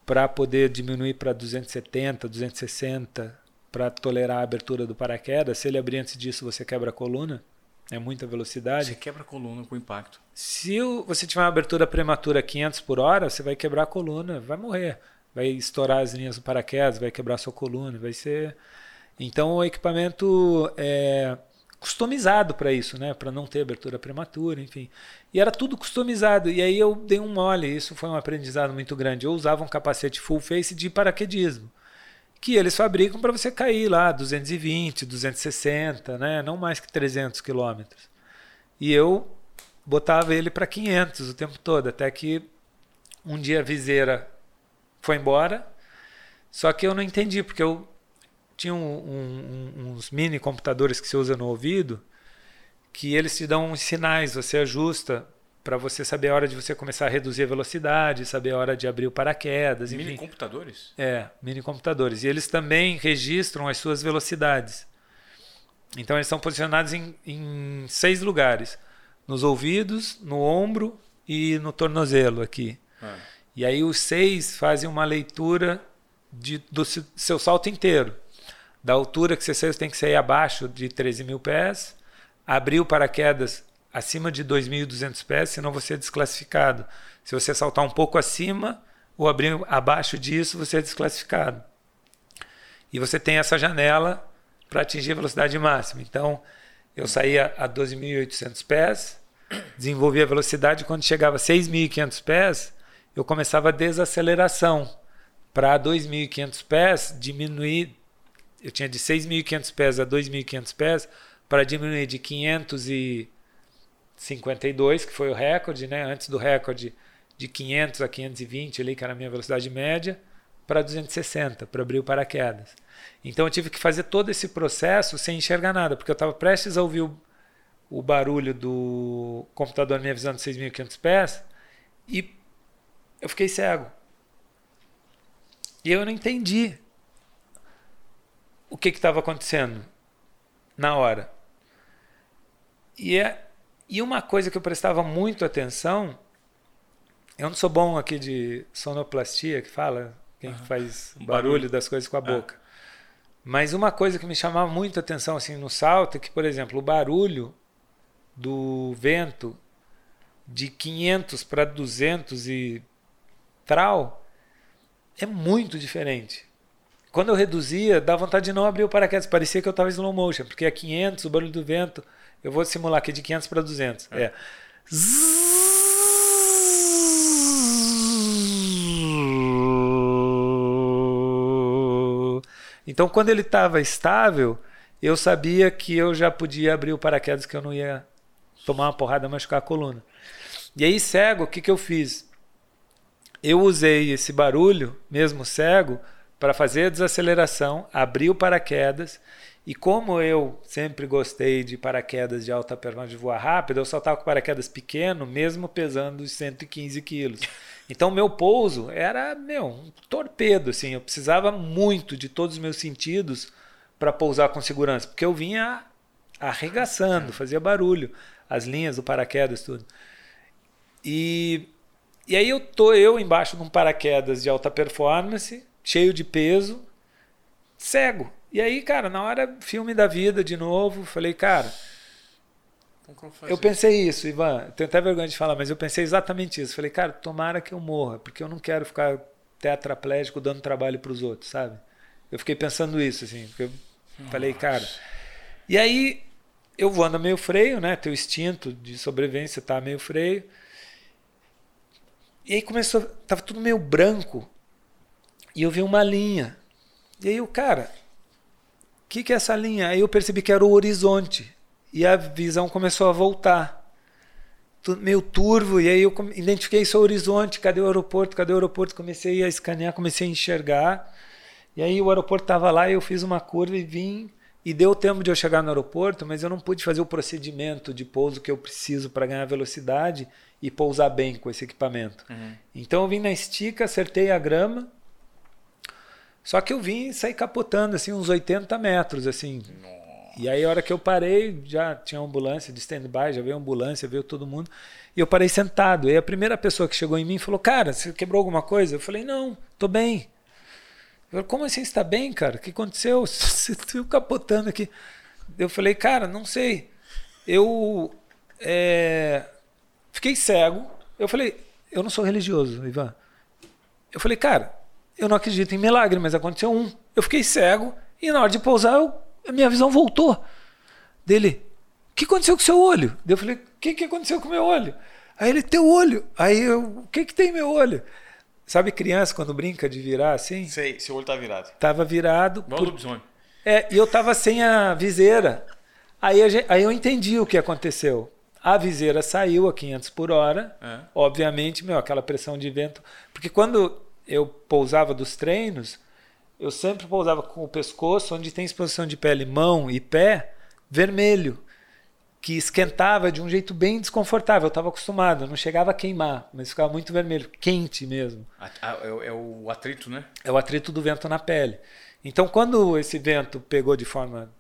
para 0.09 0.27
poder 0.27 0.71
diminuir 0.71 1.13
para 1.13 1.35
270, 1.35 2.27
260, 2.31 3.39
para 3.71 3.91
tolerar 3.91 4.39
a 4.39 4.43
abertura 4.43 4.87
do 4.87 4.95
paraquedas. 4.95 5.59
Se 5.59 5.69
ele 5.69 5.77
abrir 5.77 5.99
antes 5.99 6.17
disso, 6.17 6.47
você 6.47 6.65
quebra 6.65 6.89
a 6.89 6.93
coluna. 6.95 7.45
É 7.91 7.99
muita 7.99 8.27
velocidade. 8.27 8.87
Você 8.87 8.95
quebra 8.95 9.21
a 9.21 9.25
coluna 9.25 9.67
com 9.67 9.77
impacto. 9.77 10.19
Se 10.33 10.81
você 11.07 11.27
tiver 11.27 11.43
uma 11.43 11.49
abertura 11.49 11.87
prematura 11.87 12.43
500 12.43 12.81
por 12.81 12.99
hora, 12.99 13.29
você 13.29 13.43
vai 13.43 13.55
quebrar 13.55 13.83
a 13.83 13.87
coluna, 13.87 14.41
vai 14.41 14.57
morrer. 14.57 14.99
Vai 15.35 15.49
estourar 15.49 15.99
as 15.99 16.15
linhas 16.15 16.37
do 16.37 16.43
paraquedas, 16.43 16.99
vai 16.99 17.11
quebrar 17.11 17.35
a 17.35 17.39
sua 17.39 17.53
coluna, 17.53 17.99
vai 17.99 18.15
ser. 18.15 18.57
Então 19.21 19.57
o 19.57 19.65
equipamento 19.65 20.73
é, 20.79 21.37
customizado 21.81 22.55
para 22.55 22.73
isso, 22.73 22.99
né? 22.99 23.15
Para 23.15 23.31
não 23.31 23.47
ter 23.47 23.63
abertura 23.63 23.99
prematura, 23.99 24.61
enfim. 24.61 24.91
E 25.33 25.41
era 25.41 25.51
tudo 25.51 25.77
customizado. 25.77 26.51
E 26.51 26.61
aí 26.61 26.79
eu 26.79 26.95
dei 26.95 27.21
um 27.21 27.29
mole, 27.29 27.69
isso 27.75 27.95
foi 27.95 28.09
um 28.09 28.17
aprendizado 28.17 28.73
muito 28.73 28.97
grande. 28.97 29.27
Eu 29.27 29.33
usava 29.33 29.63
um 29.63 29.69
capacete 29.69 30.21
full 30.21 30.41
face 30.41 30.75
de 30.75 30.91
paraquedismo, 30.91 31.71
que 32.41 32.57
eles 32.57 32.77
fabricam 32.77 33.21
para 33.21 33.33
você 33.33 33.51
cair 33.51 33.89
lá 33.89 34.13
220, 34.13 35.07
260, 35.07 36.19
né? 36.19 36.43
Não 36.43 36.57
mais 36.57 36.81
que 36.81 36.91
300 36.93 37.41
quilômetros. 37.41 38.09
E 38.81 38.93
eu 38.93 39.29
botava 39.85 40.35
ele 40.35 40.51
para 40.51 40.67
500 40.67 41.31
o 41.31 41.35
tempo 41.35 41.59
todo, 41.59 41.89
até 41.89 42.11
que 42.11 42.43
um 43.25 43.39
dia 43.39 43.61
a 43.61 43.63
viseira 43.63 44.29
foi 45.01 45.17
embora. 45.17 45.67
Só 46.51 46.73
que 46.73 46.87
eu 46.87 46.95
não 46.95 47.03
entendi, 47.03 47.43
porque 47.43 47.63
eu 47.63 47.89
tinha 48.59 48.75
um, 48.75 49.73
um, 49.79 49.93
uns 49.93 50.11
mini 50.11 50.39
computadores 50.39 51.01
que 51.01 51.09
você 51.09 51.17
usa 51.17 51.37
no 51.37 51.47
ouvido 51.47 52.03
que 52.93 53.15
eles 53.15 53.37
te 53.37 53.47
dão 53.47 53.71
uns 53.71 53.81
sinais, 53.81 54.35
você 54.35 54.59
ajusta 54.59 55.25
para 55.63 55.77
você 55.77 56.05
saber 56.05 56.29
a 56.29 56.35
hora 56.35 56.49
de 56.49 56.57
você 56.57 56.75
começar 56.75 57.07
a 57.07 57.09
reduzir 57.09 57.45
a 57.45 57.47
velocidade, 57.47 58.27
saber 58.27 58.51
a 58.51 58.59
hora 58.59 58.77
de 58.77 58.89
abrir 58.89 59.07
o 59.07 59.11
paraquedas, 59.11 59.93
enfim. 59.93 60.05
Mini 60.05 60.19
computadores? 60.19 60.93
É, 60.99 61.29
mini 61.41 61.63
computadores. 61.63 62.25
E 62.25 62.27
eles 62.27 62.49
também 62.49 62.97
registram 62.97 63.69
as 63.69 63.77
suas 63.79 64.03
velocidades. 64.03 64.85
Então 65.97 66.17
eles 66.17 66.27
estão 66.27 66.41
posicionados 66.41 66.93
em, 66.93 67.15
em 67.25 67.87
seis 67.87 68.21
lugares: 68.21 68.77
nos 69.29 69.45
ouvidos, 69.45 70.19
no 70.21 70.41
ombro 70.41 70.99
e 71.29 71.61
no 71.61 71.73
tornozelo 71.73 72.43
aqui. 72.43 72.77
Ah. 73.01 73.17
E 73.55 73.65
aí 73.65 73.85
os 73.85 73.99
seis 73.99 74.57
fazem 74.57 74.91
uma 74.91 75.05
leitura 75.05 75.81
de, 76.33 76.59
do 76.73 76.85
seu 76.85 77.39
salto 77.39 77.69
inteiro 77.69 78.13
da 78.83 78.93
altura 78.93 79.37
que 79.37 79.45
você 79.45 79.55
saiu, 79.55 79.73
você 79.73 79.79
tem 79.79 79.91
que 79.91 79.97
sair 79.97 80.17
abaixo 80.17 80.69
de 80.69 80.89
13 80.89 81.25
mil 81.25 81.39
pés, 81.39 81.97
abrir 82.47 82.81
o 82.81 82.87
paraquedas 82.87 83.65
acima 83.93 84.31
de 84.31 84.45
2.200 84.45 85.25
pés, 85.25 85.51
senão 85.51 85.73
você 85.73 85.95
é 85.95 85.97
desclassificado. 85.97 86.87
Se 87.25 87.35
você 87.35 87.55
saltar 87.55 87.85
um 87.85 87.91
pouco 87.91 88.17
acima 88.17 88.83
ou 89.17 89.29
abrir 89.29 89.59
abaixo 89.69 90.19
disso, 90.19 90.57
você 90.59 90.79
é 90.79 90.83
desclassificado. 90.83 91.63
E 92.93 92.99
você 92.99 93.19
tem 93.19 93.39
essa 93.39 93.59
janela 93.59 94.27
para 94.71 94.83
atingir 94.83 95.13
a 95.13 95.17
velocidade 95.17 95.59
máxima. 95.59 96.03
Então, 96.03 96.41
eu 96.97 97.07
saía 97.07 97.55
a 97.57 97.69
12.800 97.69 98.65
pés, 98.65 99.21
desenvolvia 99.77 100.25
a 100.25 100.27
velocidade, 100.27 100.85
quando 100.85 101.03
chegava 101.03 101.37
a 101.37 101.41
6.500 101.41 102.23
pés, 102.23 102.75
eu 103.15 103.25
começava 103.25 103.71
a 103.71 103.73
desaceleração 103.73 104.89
para 105.53 105.79
2.500 105.79 106.65
pés, 106.65 107.17
diminuir 107.19 107.98
eu 108.63 108.71
tinha 108.71 108.89
de 108.89 108.99
6.500 108.99 109.75
pés 109.75 110.01
a 110.01 110.07
2.500 110.07 110.75
pés 110.75 111.07
para 111.49 111.65
diminuir 111.65 112.07
de 112.07 112.19
552, 112.19 115.05
que 115.05 115.13
foi 115.13 115.29
o 115.31 115.35
recorde, 115.35 115.87
né? 115.87 116.03
antes 116.05 116.29
do 116.29 116.37
recorde 116.37 116.93
de 117.37 117.47
500 117.49 118.01
a 118.03 118.09
520, 118.09 118.83
ali, 118.83 118.97
que 118.97 119.05
era 119.05 119.13
a 119.13 119.17
minha 119.17 119.31
velocidade 119.31 119.71
média, 119.71 120.21
para 120.67 120.83
260, 120.83 121.67
para 121.67 121.83
abrir 121.83 122.01
o 122.01 122.05
paraquedas. 122.05 122.75
Então 123.25 123.47
eu 123.47 123.51
tive 123.51 123.71
que 123.71 123.79
fazer 123.79 124.03
todo 124.05 124.31
esse 124.31 124.49
processo 124.49 125.17
sem 125.17 125.39
enxergar 125.39 125.73
nada, 125.73 125.97
porque 125.97 126.11
eu 126.11 126.15
estava 126.15 126.33
prestes 126.33 126.77
a 126.77 126.83
ouvir 126.83 127.03
o, 127.03 127.17
o 127.89 128.03
barulho 128.03 128.53
do 128.53 129.47
computador 129.55 130.01
me 130.01 130.11
avisando 130.11 130.39
6.500 130.39 130.99
pés 131.01 131.45
e 132.07 132.35
eu 133.21 133.29
fiquei 133.29 133.49
cego. 133.49 133.91
E 135.85 135.93
eu 135.93 136.05
não 136.05 136.13
entendi 136.13 136.77
o 138.71 138.77
que 138.77 138.89
estava 138.89 139.21
acontecendo 139.21 139.85
na 140.77 140.97
hora. 140.97 141.31
E, 142.97 143.19
é, 143.19 143.47
e 143.89 144.03
uma 144.03 144.21
coisa 144.21 144.51
que 144.51 144.57
eu 144.57 144.63
prestava 144.63 145.03
muito 145.03 145.45
atenção, 145.45 146.19
eu 147.37 147.49
não 147.49 147.57
sou 147.57 147.71
bom 147.71 147.97
aqui 147.97 148.19
de 148.19 148.67
sonoplastia, 148.73 149.63
que 149.63 149.71
fala, 149.71 150.17
quem 150.41 150.51
uhum. 150.51 150.59
faz 150.59 151.15
barulho, 151.17 151.27
barulho, 151.27 151.71
das 151.71 151.89
coisas 151.89 152.09
com 152.09 152.17
a 152.17 152.21
é. 152.21 152.23
boca. 152.23 152.61
Mas 153.45 153.73
uma 153.73 153.91
coisa 153.91 154.19
que 154.19 154.27
me 154.27 154.35
chamava 154.35 154.71
muito 154.71 155.01
atenção 155.01 155.37
assim 155.37 155.57
no 155.57 155.71
salto 155.71 156.17
é 156.17 156.21
que, 156.21 156.31
por 156.31 156.45
exemplo, 156.45 156.79
o 156.79 156.83
barulho 156.83 157.55
do 158.37 158.93
vento 158.95 159.57
de 160.47 160.69
500 160.69 161.45
para 161.45 161.65
200 161.65 162.47
e 162.49 162.83
central 163.69 164.25
é 165.19 165.27
muito 165.27 165.79
diferente. 165.79 166.48
Quando 167.11 167.31
eu 167.31 167.35
reduzia, 167.35 168.01
dá 168.01 168.15
vontade 168.17 168.47
de 168.47 168.53
não 168.53 168.65
abrir 168.65 168.85
o 168.85 168.89
paraquedas. 168.89 169.27
Parecia 169.27 169.63
que 169.63 169.69
eu 169.69 169.71
estava 169.71 169.89
em 169.89 169.93
slow 169.93 170.13
motion, 170.13 170.45
porque 170.45 170.65
é 170.65 170.71
500, 170.71 171.25
o 171.25 171.31
barulho 171.31 171.51
do 171.51 171.65
vento. 171.65 172.05
Eu 172.45 172.53
vou 172.53 172.65
simular 172.65 172.99
aqui 172.99 173.13
de 173.13 173.23
500 173.23 173.47
para 173.47 173.63
200. 173.63 174.09
É. 174.13 174.25
é. 174.25 174.33
Então, 182.87 183.09
quando 183.09 183.29
ele 183.31 183.43
estava 183.43 183.81
estável, 183.81 184.59
eu 185.01 185.17
sabia 185.17 185.71
que 185.71 185.97
eu 185.97 186.15
já 186.15 186.31
podia 186.31 186.75
abrir 186.75 186.93
o 186.93 186.99
paraquedas, 186.99 187.47
que 187.47 187.57
eu 187.57 187.63
não 187.63 187.73
ia 187.73 188.07
tomar 188.65 188.87
uma 188.87 188.93
porrada 188.93 189.29
machucar 189.29 189.59
a 189.59 189.63
coluna. 189.63 190.03
E 190.77 190.85
aí, 190.85 191.01
cego, 191.01 191.45
o 191.45 191.47
que, 191.47 191.61
que 191.61 191.71
eu 191.71 191.77
fiz? 191.77 192.29
Eu 193.43 193.61
usei 193.61 194.11
esse 194.11 194.33
barulho, 194.33 194.97
mesmo 195.11 195.45
cego, 195.45 196.01
para 196.39 196.55
fazer 196.55 196.87
a 196.87 196.91
desaceleração, 196.91 197.87
abrir 197.93 198.31
o 198.31 198.35
paraquedas. 198.35 199.21
E 199.67 199.75
como 199.75 200.23
eu 200.23 200.59
sempre 200.65 201.07
gostei 201.07 201.63
de 201.63 201.77
paraquedas 201.77 202.45
de 202.45 202.51
alta 202.51 202.77
performance 202.77 203.11
de 203.11 203.17
voar 203.17 203.39
rápido, 203.39 203.79
eu 203.79 203.85
só 203.85 203.99
estava 203.99 204.17
com 204.17 204.25
paraquedas 204.25 204.67
pequeno, 204.67 205.27
mesmo 205.27 205.69
pesando 205.69 206.27
115 206.27 207.03
quilos. 207.03 207.41
Então, 207.91 208.11
meu 208.11 208.31
pouso 208.31 208.91
era, 208.91 209.35
meu, 209.35 209.67
um 209.67 209.93
torpedo, 210.09 210.71
assim. 210.71 210.95
Eu 210.95 211.01
precisava 211.01 211.53
muito 211.53 212.17
de 212.17 212.29
todos 212.29 212.57
os 212.57 212.63
meus 212.63 212.77
sentidos 212.77 213.53
para 213.99 214.13
pousar 214.13 214.51
com 214.51 214.61
segurança, 214.61 215.07
porque 215.07 215.25
eu 215.25 215.35
vinha 215.35 215.85
arregaçando, 216.41 217.33
fazia 217.33 217.59
barulho, 217.59 218.11
as 218.49 218.65
linhas 218.65 218.97
do 218.97 219.03
paraquedas, 219.03 219.63
tudo. 219.63 219.85
E, 221.05 221.69
e 222.27 222.37
aí 222.37 222.49
eu 222.49 222.61
tô 222.61 222.95
eu 222.95 223.19
embaixo 223.19 223.57
de 223.57 223.63
um 223.63 223.69
paraquedas 223.69 224.43
de 224.43 224.49
alta 224.49 224.71
performance, 224.71 225.67
cheio 225.89 226.13
de 226.13 226.23
peso, 226.23 226.85
cego. 227.79 228.31
E 228.53 228.61
aí, 228.61 228.83
cara, 228.83 229.09
na 229.09 229.23
hora, 229.23 229.57
filme 229.61 229.95
da 229.95 230.07
vida 230.07 230.45
de 230.45 230.55
novo, 230.55 231.03
falei, 231.07 231.33
cara. 231.33 231.73
Eu 233.49 233.57
pensei 233.57 234.07
isso, 234.07 234.29
Ivan. 234.29 234.71
Tenho 234.77 234.87
até 234.87 235.01
vergonha 235.01 235.27
de 235.27 235.37
falar, 235.37 235.57
mas 235.57 235.71
eu 235.71 235.77
pensei 235.77 236.05
exatamente 236.05 236.61
isso. 236.61 236.75
Falei, 236.75 236.91
cara, 236.91 237.11
tomara 237.11 237.63
que 237.63 237.73
eu 237.73 237.81
morra, 237.81 238.19
porque 238.19 238.43
eu 238.43 238.49
não 238.49 238.59
quero 238.59 238.85
ficar 238.85 239.19
tetraplégico 239.59 240.43
dando 240.43 240.61
trabalho 240.61 240.99
para 240.99 241.11
os 241.11 241.23
outros, 241.23 241.51
sabe? 241.51 241.81
Eu 242.31 242.39
fiquei 242.39 242.55
pensando 242.55 243.01
isso, 243.01 243.25
assim. 243.25 243.49
Eu 243.59 243.71
Nossa. 244.19 244.31
falei, 244.31 244.53
cara. 244.53 244.87
E 245.67 245.79
aí, 245.79 246.23
eu 246.77 246.91
vou 246.91 247.03
andar 247.03 247.19
meio 247.19 247.39
freio, 247.39 247.81
né? 247.81 247.97
Teu 247.97 248.13
instinto 248.13 248.75
de 248.75 248.99
sobrevivência 248.99 249.63
tá 249.63 249.81
meio 249.81 249.99
freio. 249.99 250.45
E 252.45 252.57
aí 252.57 252.61
começou, 252.61 253.01
tava 253.27 253.41
tudo 253.41 253.59
meio 253.59 253.79
branco. 253.79 254.47
E 255.59 255.63
eu 255.63 255.73
vi 255.73 255.83
uma 255.83 256.05
linha. 256.05 256.57
E 257.21 257.29
aí 257.29 257.41
o 257.41 257.47
cara, 257.49 257.91
o 259.05 259.09
que, 259.09 259.25
que 259.25 259.33
é 259.33 259.37
essa 259.37 259.57
linha? 259.57 259.89
Aí 259.89 259.99
eu 259.99 260.07
percebi 260.07 260.41
que 260.41 260.53
era 260.53 260.65
o 260.65 260.71
horizonte. 260.71 261.53
E 261.93 262.07
a 262.07 262.15
visão 262.15 262.69
começou 262.69 263.09
a 263.09 263.13
voltar. 263.13 263.93
Tudo 264.81 265.03
meio 265.03 265.21
turvo. 265.21 265.81
E 265.81 265.89
aí 265.89 266.01
eu 266.01 266.15
identifiquei 266.37 266.83
esse 266.83 266.97
horizonte. 266.97 267.59
Cadê 267.59 267.81
o 267.81 267.87
aeroporto? 267.87 268.37
Cadê 268.37 268.53
o 268.53 268.55
aeroporto? 268.55 268.95
Comecei 268.95 269.43
a 269.43 269.49
escanear, 269.49 269.93
comecei 269.93 270.29
a 270.29 270.31
enxergar. 270.31 271.13
E 271.77 271.83
aí 271.83 272.01
o 272.01 272.09
aeroporto 272.09 272.45
estava 272.45 272.71
lá, 272.71 272.89
eu 272.89 273.01
fiz 273.01 273.25
uma 273.25 273.41
curva 273.41 273.77
e 273.77 273.83
vim. 273.83 274.31
E 274.65 274.73
deu 274.73 274.95
tempo 274.95 275.25
de 275.25 275.31
eu 275.33 275.35
chegar 275.35 275.61
no 275.61 275.71
aeroporto, 275.71 276.25
mas 276.25 276.45
eu 276.45 276.49
não 276.49 276.61
pude 276.61 276.85
fazer 276.85 277.01
o 277.01 277.07
procedimento 277.07 277.93
de 277.93 278.05
pouso 278.05 278.41
que 278.41 278.51
eu 278.53 278.57
preciso 278.57 279.11
para 279.11 279.27
ganhar 279.27 279.45
velocidade 279.45 280.29
e 280.63 280.71
pousar 280.71 281.09
bem 281.09 281.35
com 281.35 281.51
esse 281.51 281.65
equipamento. 281.65 282.25
Uhum. 282.31 282.53
Então 282.77 283.03
eu 283.03 283.09
vim 283.09 283.19
na 283.19 283.33
estica, 283.33 283.87
acertei 283.87 284.31
a 284.31 284.39
grama 284.39 284.97
só 286.49 286.63
que 286.63 286.73
eu 286.73 286.81
vim 286.81 287.13
sair 287.13 287.35
capotando 287.35 287.95
assim 287.95 288.11
uns 288.11 288.31
80 288.31 288.79
metros 288.79 289.27
assim. 289.27 289.61
Nossa. 289.83 290.33
E 290.39 290.49
aí 290.49 290.65
a 290.65 290.71
hora 290.71 290.81
que 290.81 290.91
eu 290.91 290.99
parei, 290.99 291.61
já 291.67 291.95
tinha 291.95 292.23
ambulância 292.23 292.73
de 292.73 292.79
stand-by, 292.79 293.35
já 293.35 293.43
veio 293.43 293.55
ambulância, 293.55 294.09
veio 294.09 294.23
todo 294.23 294.47
mundo. 294.47 294.71
E 295.15 295.21
eu 295.21 295.27
parei 295.27 295.47
sentado. 295.47 296.09
E 296.09 296.17
a 296.17 296.23
primeira 296.23 296.57
pessoa 296.57 296.89
que 296.89 296.97
chegou 296.97 297.19
em 297.19 297.25
mim 297.27 297.37
falou: 297.37 297.61
"Cara, 297.61 297.93
você 297.93 298.15
quebrou 298.15 298.39
alguma 298.39 298.63
coisa?" 298.63 298.97
Eu 298.97 299.01
falei: 299.01 299.25
"Não, 299.25 299.59
tô 299.79 299.87
bem." 299.87 300.27
Eu 301.25 301.33
falei, 301.33 301.45
Como 301.45 301.65
assim 301.65 301.83
está 301.83 302.03
bem, 302.03 302.33
cara? 302.33 302.57
O 302.57 302.59
que 302.59 302.71
aconteceu? 302.71 303.21
Você 303.29 303.77
viu 303.93 304.07
capotando 304.07 304.71
aqui. 304.71 304.89
Eu 305.59 305.69
falei: 305.69 305.95
"Cara, 305.95 306.27
não 306.27 306.47
sei. 306.47 306.91
Eu 307.47 308.11
é, 308.59 309.45
fiquei 310.13 310.35
cego." 310.35 310.87
Eu 311.19 311.29
falei: 311.29 311.61
"Eu 311.93 312.03
não 312.03 312.09
sou 312.09 312.25
religioso, 312.25 312.87
Ivan." 312.87 313.15
Eu 314.11 314.19
falei: 314.19 314.39
"Cara, 314.39 314.78
eu 315.19 315.29
não 315.29 315.37
acredito 315.37 315.75
em 315.75 315.79
milagre, 315.79 316.19
mas 316.19 316.35
aconteceu 316.35 316.73
um. 316.73 316.91
Eu 317.15 317.23
fiquei 317.23 317.43
cego 317.43 317.95
e 318.23 318.31
na 318.31 318.41
hora 318.41 318.51
de 318.51 318.59
pousar 318.59 318.95
eu, 318.95 319.13
a 319.47 319.53
minha 319.53 319.69
visão 319.69 319.91
voltou. 319.91 320.43
Dele, 321.27 321.63
o 322.13 322.15
que 322.15 322.25
aconteceu 322.25 322.57
com 322.57 322.63
o 322.63 322.65
seu 322.65 322.81
olho? 322.81 323.17
Eu 323.29 323.37
falei, 323.37 323.57
o 323.57 323.61
que, 323.81 323.95
que 323.95 324.05
aconteceu 324.05 324.41
com 324.41 324.49
o 324.49 324.51
meu 324.51 324.65
olho? 324.65 324.95
Aí 325.39 325.51
ele, 325.51 325.63
teu 325.63 325.87
olho. 325.89 326.25
Aí 326.37 326.61
eu, 326.61 326.85
o 326.85 327.07
que 327.09 327.25
que 327.25 327.35
tem 327.35 327.53
meu 327.53 327.71
olho? 327.71 328.03
Sabe 328.67 328.93
criança 328.93 329.35
quando 329.35 329.55
brinca 329.55 329.89
de 329.89 330.01
virar 330.01 330.35
assim? 330.35 330.69
Sei, 330.69 331.01
seu 331.01 331.17
olho 331.17 331.25
tá 331.25 331.35
virado. 331.37 331.71
Tava 331.79 332.05
virado. 332.05 332.65
Igual 332.67 332.79
por... 332.79 332.89
lobisomem. 332.89 333.23
É, 333.65 333.87
e 333.91 333.97
eu 333.97 334.07
tava 334.07 334.35
sem 334.35 334.63
a 334.63 334.95
viseira. 334.95 335.67
Aí, 336.21 336.49
gente, 336.51 336.67
aí 336.69 336.83
eu 336.83 336.93
entendi 336.93 337.39
o 337.39 337.47
que 337.47 337.59
aconteceu. 337.59 338.33
A 338.63 338.77
viseira 338.77 339.23
saiu 339.23 339.69
a 339.69 339.73
500 339.73 340.11
por 340.11 340.31
hora. 340.31 340.77
É. 340.83 340.99
Obviamente, 341.15 341.85
meu, 341.85 341.97
aquela 341.97 342.23
pressão 342.23 342.59
de 342.59 342.69
vento. 342.71 343.03
Porque 343.33 343.49
quando 343.49 344.01
eu 344.29 344.47
pousava 344.47 345.15
dos 345.15 345.35
treinos, 345.35 345.99
eu 346.61 346.71
sempre 346.71 347.07
pousava 347.07 347.43
com 347.43 347.65
o 347.65 347.69
pescoço, 347.69 348.35
onde 348.35 348.53
tem 348.53 348.65
exposição 348.65 349.07
de 349.07 349.17
pele, 349.17 349.47
mão 349.47 349.91
e 349.91 349.99
pé, 349.99 350.55
vermelho, 350.91 351.59
que 352.41 352.57
esquentava 352.57 353.33
de 353.33 353.41
um 353.41 353.49
jeito 353.49 353.73
bem 353.73 354.01
desconfortável. 354.01 354.67
Eu 354.67 354.69
estava 354.69 354.89
acostumado, 354.89 355.47
não 355.47 355.57
chegava 355.57 355.91
a 355.91 355.95
queimar, 355.95 356.49
mas 356.53 356.71
ficava 356.71 356.93
muito 356.93 357.13
vermelho, 357.13 357.49
quente 357.61 358.07
mesmo. 358.07 358.47
É, 359.03 359.29
é 359.29 359.33
o 359.33 359.71
atrito, 359.71 360.11
né? 360.11 360.25
É 360.45 360.53
o 360.53 360.57
atrito 360.57 360.93
do 360.93 361.01
vento 361.01 361.29
na 361.29 361.39
pele. 361.39 361.79
Então, 362.25 362.47
quando 362.47 362.99
esse 362.99 363.19
vento 363.19 363.61
pegou 363.61 363.97
de 363.97 364.05
forma 364.05 364.53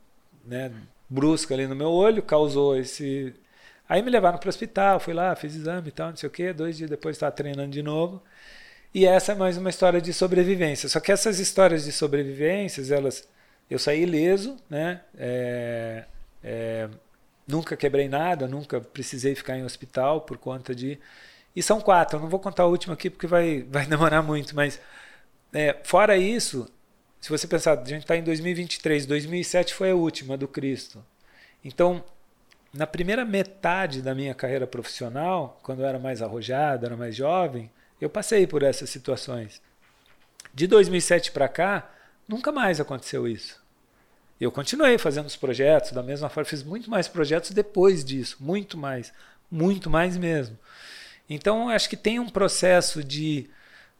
né, 0.44 0.72
brusca 1.08 1.54
ali 1.54 1.66
no 1.66 1.74
meu 1.74 1.90
olho, 1.90 2.22
causou 2.22 2.76
esse. 2.76 3.34
Aí 3.88 4.02
me 4.02 4.10
levaram 4.10 4.38
para 4.38 4.46
o 4.46 4.50
hospital, 4.50 5.00
fui 5.00 5.14
lá, 5.14 5.34
fiz 5.34 5.54
exame 5.54 5.88
e 5.88 5.92
tal, 5.92 6.10
não 6.10 6.16
sei 6.16 6.28
o 6.28 6.32
quê. 6.32 6.52
Dois 6.52 6.76
dias 6.76 6.90
depois 6.90 7.16
estava 7.16 7.32
treinando 7.32 7.70
de 7.70 7.82
novo. 7.82 8.22
E 8.95 9.07
essa 9.07 9.32
é 9.32 9.34
mais 9.34 9.57
uma 9.57 9.68
história 9.70 10.01
de 10.01 10.12
sobrevivência. 10.12 10.89
Só 10.89 10.99
que 11.01 11.12
essas 11.12 11.39
histórias 11.39 11.84
de 11.84 11.93
sobrevivências, 11.93 12.91
elas, 12.91 13.28
eu 13.70 13.78
saí 13.78 14.03
ileso, 14.03 14.57
né? 14.68 15.03
É, 15.16 16.05
é, 16.43 16.89
nunca 17.47 17.76
quebrei 17.76 18.09
nada, 18.09 18.49
nunca 18.49 18.80
precisei 18.80 19.34
ficar 19.34 19.57
em 19.59 19.64
hospital 19.64 20.22
por 20.22 20.39
conta 20.39 20.74
de. 20.74 20.99
E 21.55 21.62
são 21.62 21.80
quatro. 21.80 22.16
Eu 22.16 22.22
não 22.22 22.28
vou 22.28 22.41
contar 22.41 22.62
a 22.64 22.66
última 22.66 22.95
aqui 22.95 23.11
porque 23.11 23.26
vai, 23.26 23.62
vai 23.70 23.86
demorar 23.86 24.22
muito, 24.22 24.57
mas 24.57 24.80
é, 25.53 25.76
fora 25.84 26.16
isso, 26.16 26.66
se 27.20 27.30
você 27.30 27.47
pensar, 27.47 27.78
a 27.78 27.84
gente 27.84 28.03
está 28.03 28.16
em 28.16 28.22
2023, 28.22 29.07
2007 29.07 29.74
foi 29.74 29.91
a 29.91 29.95
última 29.95 30.36
do 30.36 30.49
Cristo. 30.49 31.05
Então, 31.64 32.03
na 32.72 32.86
primeira 32.86 33.24
metade 33.24 34.03
da 34.03 34.14
minha 34.14 34.34
carreira 34.34 34.66
profissional, 34.66 35.59
quando 35.62 35.80
eu 35.80 35.86
era 35.86 35.99
mais 35.99 36.22
arrojado, 36.22 36.86
era 36.86 36.97
mais 36.97 37.16
jovem, 37.16 37.70
eu 38.01 38.09
passei 38.09 38.46
por 38.46 38.62
essas 38.62 38.90
situações. 38.90 39.61
De 40.55 40.66
2007 40.66 41.32
para 41.32 41.49
cá, 41.49 41.90
nunca 42.26 42.53
mais 42.53 42.80
aconteceu 42.80 43.26
isso. 43.26 43.61
Eu 44.40 44.53
continuei 44.53 44.99
fazendo 44.99 45.26
os 45.26 45.36
projetos 45.36 45.92
da 45.92 46.03
mesma 46.03 46.28
forma, 46.28 46.49
fiz 46.49 46.62
muito 46.62 46.88
mais 46.88 47.09
projetos 47.09 47.51
depois 47.51 48.05
disso, 48.05 48.36
muito 48.38 48.78
mais, 48.78 49.12
muito 49.51 49.90
mais 49.90 50.16
mesmo. 50.16 50.57
Então, 51.28 51.68
acho 51.68 51.90
que 51.90 51.96
tem 51.96 52.18
um 52.20 52.28
processo 52.28 53.03
de 53.03 53.51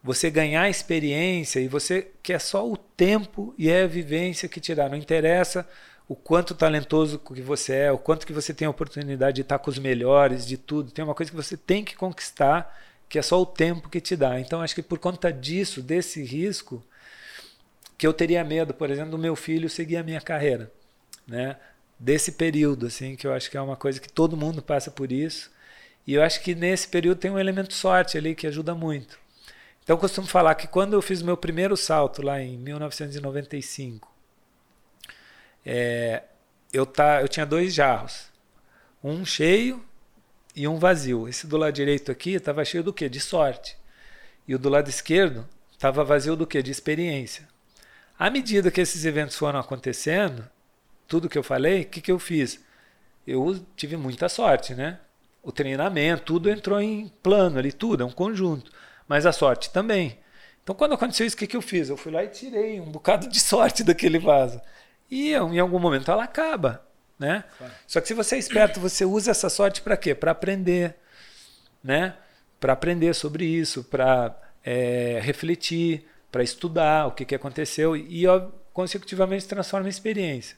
você 0.03 0.31
ganhar 0.31 0.71
experiência 0.71 1.61
e 1.61 1.69
você 1.69 2.11
quer 2.23 2.41
só 2.41 2.67
o 2.67 2.77
tempo 2.77 3.53
e 3.59 3.69
é 3.69 3.83
a 3.83 3.89
vivência 3.89 4.49
que 4.49 4.61
te 4.61 4.75
dá. 4.75 4.89
Não 4.89 4.97
interessa 4.97 5.69
o 6.09 6.15
quanto 6.15 6.55
talentoso 6.55 7.19
que 7.19 7.43
você 7.43 7.75
é, 7.75 7.93
o 7.93 7.99
quanto 7.99 8.27
que 8.27 8.33
você 8.33 8.55
tem 8.55 8.67
a 8.67 8.71
oportunidade 8.71 9.37
de 9.37 9.43
estar 9.43 9.59
com 9.59 9.71
os 9.71 9.79
melhores, 9.79 10.47
de 10.47 10.57
tudo. 10.57 10.93
Tem 10.93 11.05
uma 11.05 11.15
coisa 11.15 11.31
que 11.31 11.37
você 11.37 11.57
tem 11.57 11.85
que 11.85 11.97
conquistar 11.97 12.75
que 13.09 13.19
é 13.19 13.23
só 13.23 13.41
o 13.41 13.47
tempo 13.47 13.89
que 13.89 14.01
te 14.01 14.15
dá. 14.15 14.39
Então, 14.39 14.61
acho 14.61 14.75
que 14.75 14.83
por 14.83 14.99
conta 14.99 15.33
disso, 15.33 15.83
desse 15.83 16.23
risco, 16.23 16.85
que 17.97 18.07
eu 18.07 18.13
teria 18.13 18.45
medo, 18.45 18.75
por 18.75 18.91
exemplo, 18.91 19.13
do 19.13 19.19
meu 19.19 19.35
filho 19.35 19.69
seguir 19.69 19.97
a 19.97 20.03
minha 20.03 20.21
carreira, 20.21 20.71
né? 21.27 21.57
Desse 21.99 22.33
período, 22.33 22.87
assim, 22.87 23.17
que 23.17 23.27
eu 23.27 23.33
acho 23.33 23.51
que 23.51 23.57
é 23.57 23.61
uma 23.61 23.77
coisa 23.77 24.01
que 24.01 24.13
todo 24.13 24.37
mundo 24.37 24.63
passa 24.63 24.91
por 24.91 25.11
isso. 25.11 25.51
E 26.07 26.15
eu 26.15 26.23
acho 26.23 26.41
que 26.43 26.55
nesse 26.55 26.87
período 26.89 27.19
tem 27.19 27.31
um 27.31 27.39
elemento 27.39 27.75
sorte 27.75 28.17
ali 28.17 28.35
que 28.35 28.47
ajuda 28.47 28.75
muito. 28.75 29.19
Então, 29.83 29.97
eu 29.97 30.01
costumo 30.01 30.27
falar 30.27 30.55
que 30.55 30.69
quando 30.69 30.93
eu 30.93 31.03
fiz 31.03 31.23
meu 31.23 31.37
primeiro 31.37 31.77
salto 31.77 32.23
lá 32.23 32.41
em 32.41 32.57
1995, 32.59 34.15
é, 35.65 36.23
eu, 36.73 36.87
tá, 36.87 37.21
eu 37.21 37.29
tinha 37.29 37.47
dois 37.47 37.75
jarros, 37.75 38.29
um 39.03 39.25
cheio 39.25 39.85
e 40.59 40.67
um 40.67 40.77
vazio. 40.77 41.29
Esse 41.29 41.47
do 41.47 41.57
lado 41.57 41.73
direito 41.73 42.11
aqui 42.11 42.35
estava 42.35 42.65
cheio 42.65 42.83
do 42.83 42.93
quê? 42.93 43.09
De 43.09 43.21
sorte. 43.21 43.77
E 44.47 44.57
o 44.57 44.59
do 44.59 44.69
lado 44.69 44.91
esquerdo 44.91 45.47
estava 45.71 46.03
vazio 46.03 46.35
do 46.35 46.47
que? 46.47 46.61
De 46.61 46.73
experiência. 46.73 47.49
À 48.19 48.29
medida 48.29 48.69
que 48.69 48.81
esses 48.81 49.05
eventos 49.05 49.37
foram 49.37 49.61
acontecendo, 49.61 50.45
tudo 51.07 51.29
que 51.29 51.39
eu 51.39 51.45
falei, 51.45 51.83
o 51.83 51.85
que, 51.85 52.01
que 52.01 52.11
eu 52.11 52.19
fiz? 52.19 52.61
Eu 53.25 53.65
tive 53.77 53.97
muita 53.97 54.29
sorte, 54.29 54.75
né? 54.75 54.99
O 55.45 55.53
treinamento, 55.53 56.25
tudo 56.25 56.51
entrou 56.51 56.81
em 56.81 57.07
plano 57.23 57.61
ali, 57.61 57.71
tudo, 57.71 58.03
é 58.03 58.07
um 58.07 58.11
conjunto. 58.11 58.73
Mas 59.07 59.27
a 59.27 59.33
sorte 59.33 59.71
também. 59.71 60.19
Então, 60.65 60.75
quando 60.75 60.95
aconteceu 60.95 61.25
isso, 61.25 61.37
o 61.37 61.39
que, 61.39 61.47
que 61.47 61.57
eu 61.57 61.63
fiz? 61.63 61.89
Eu 61.89 61.97
fui 61.97 62.11
lá 62.11 62.25
e 62.25 62.29
tirei 62.29 62.81
um 62.81 62.91
bocado 62.91 63.29
de 63.29 63.39
sorte 63.39 63.85
daquele 63.85 64.19
vaso. 64.19 64.61
E 65.09 65.33
em 65.33 65.61
algum 65.61 65.79
momento 65.79 66.11
ela 66.11 66.25
acaba. 66.25 66.85
Né? 67.19 67.45
Claro. 67.57 67.73
Só 67.87 68.01
que 68.01 68.09
se 68.09 68.15
você 68.15 68.37
é 68.37 68.39
esperto, 68.39 68.79
você 68.79 69.05
usa 69.05 69.33
essa 69.33 69.49
sorte 69.49 69.83
para 69.83 69.97
quê? 69.97 70.15
Para 70.15 70.31
aprender. 70.31 70.97
Né? 71.83 72.15
Para 72.61 72.73
aprender 72.73 73.15
sobre 73.15 73.45
isso, 73.45 73.85
para 73.85 74.37
é, 74.65 75.19
refletir, 75.23 76.07
para 76.31 76.43
estudar 76.43 77.07
o 77.07 77.13
que, 77.13 77.25
que 77.25 77.35
aconteceu 77.35 77.97
e, 77.97 78.27
ó, 78.27 78.49
consecutivamente 78.73 79.47
transforma 79.49 79.87
em 79.87 79.91
experiência. 79.91 80.57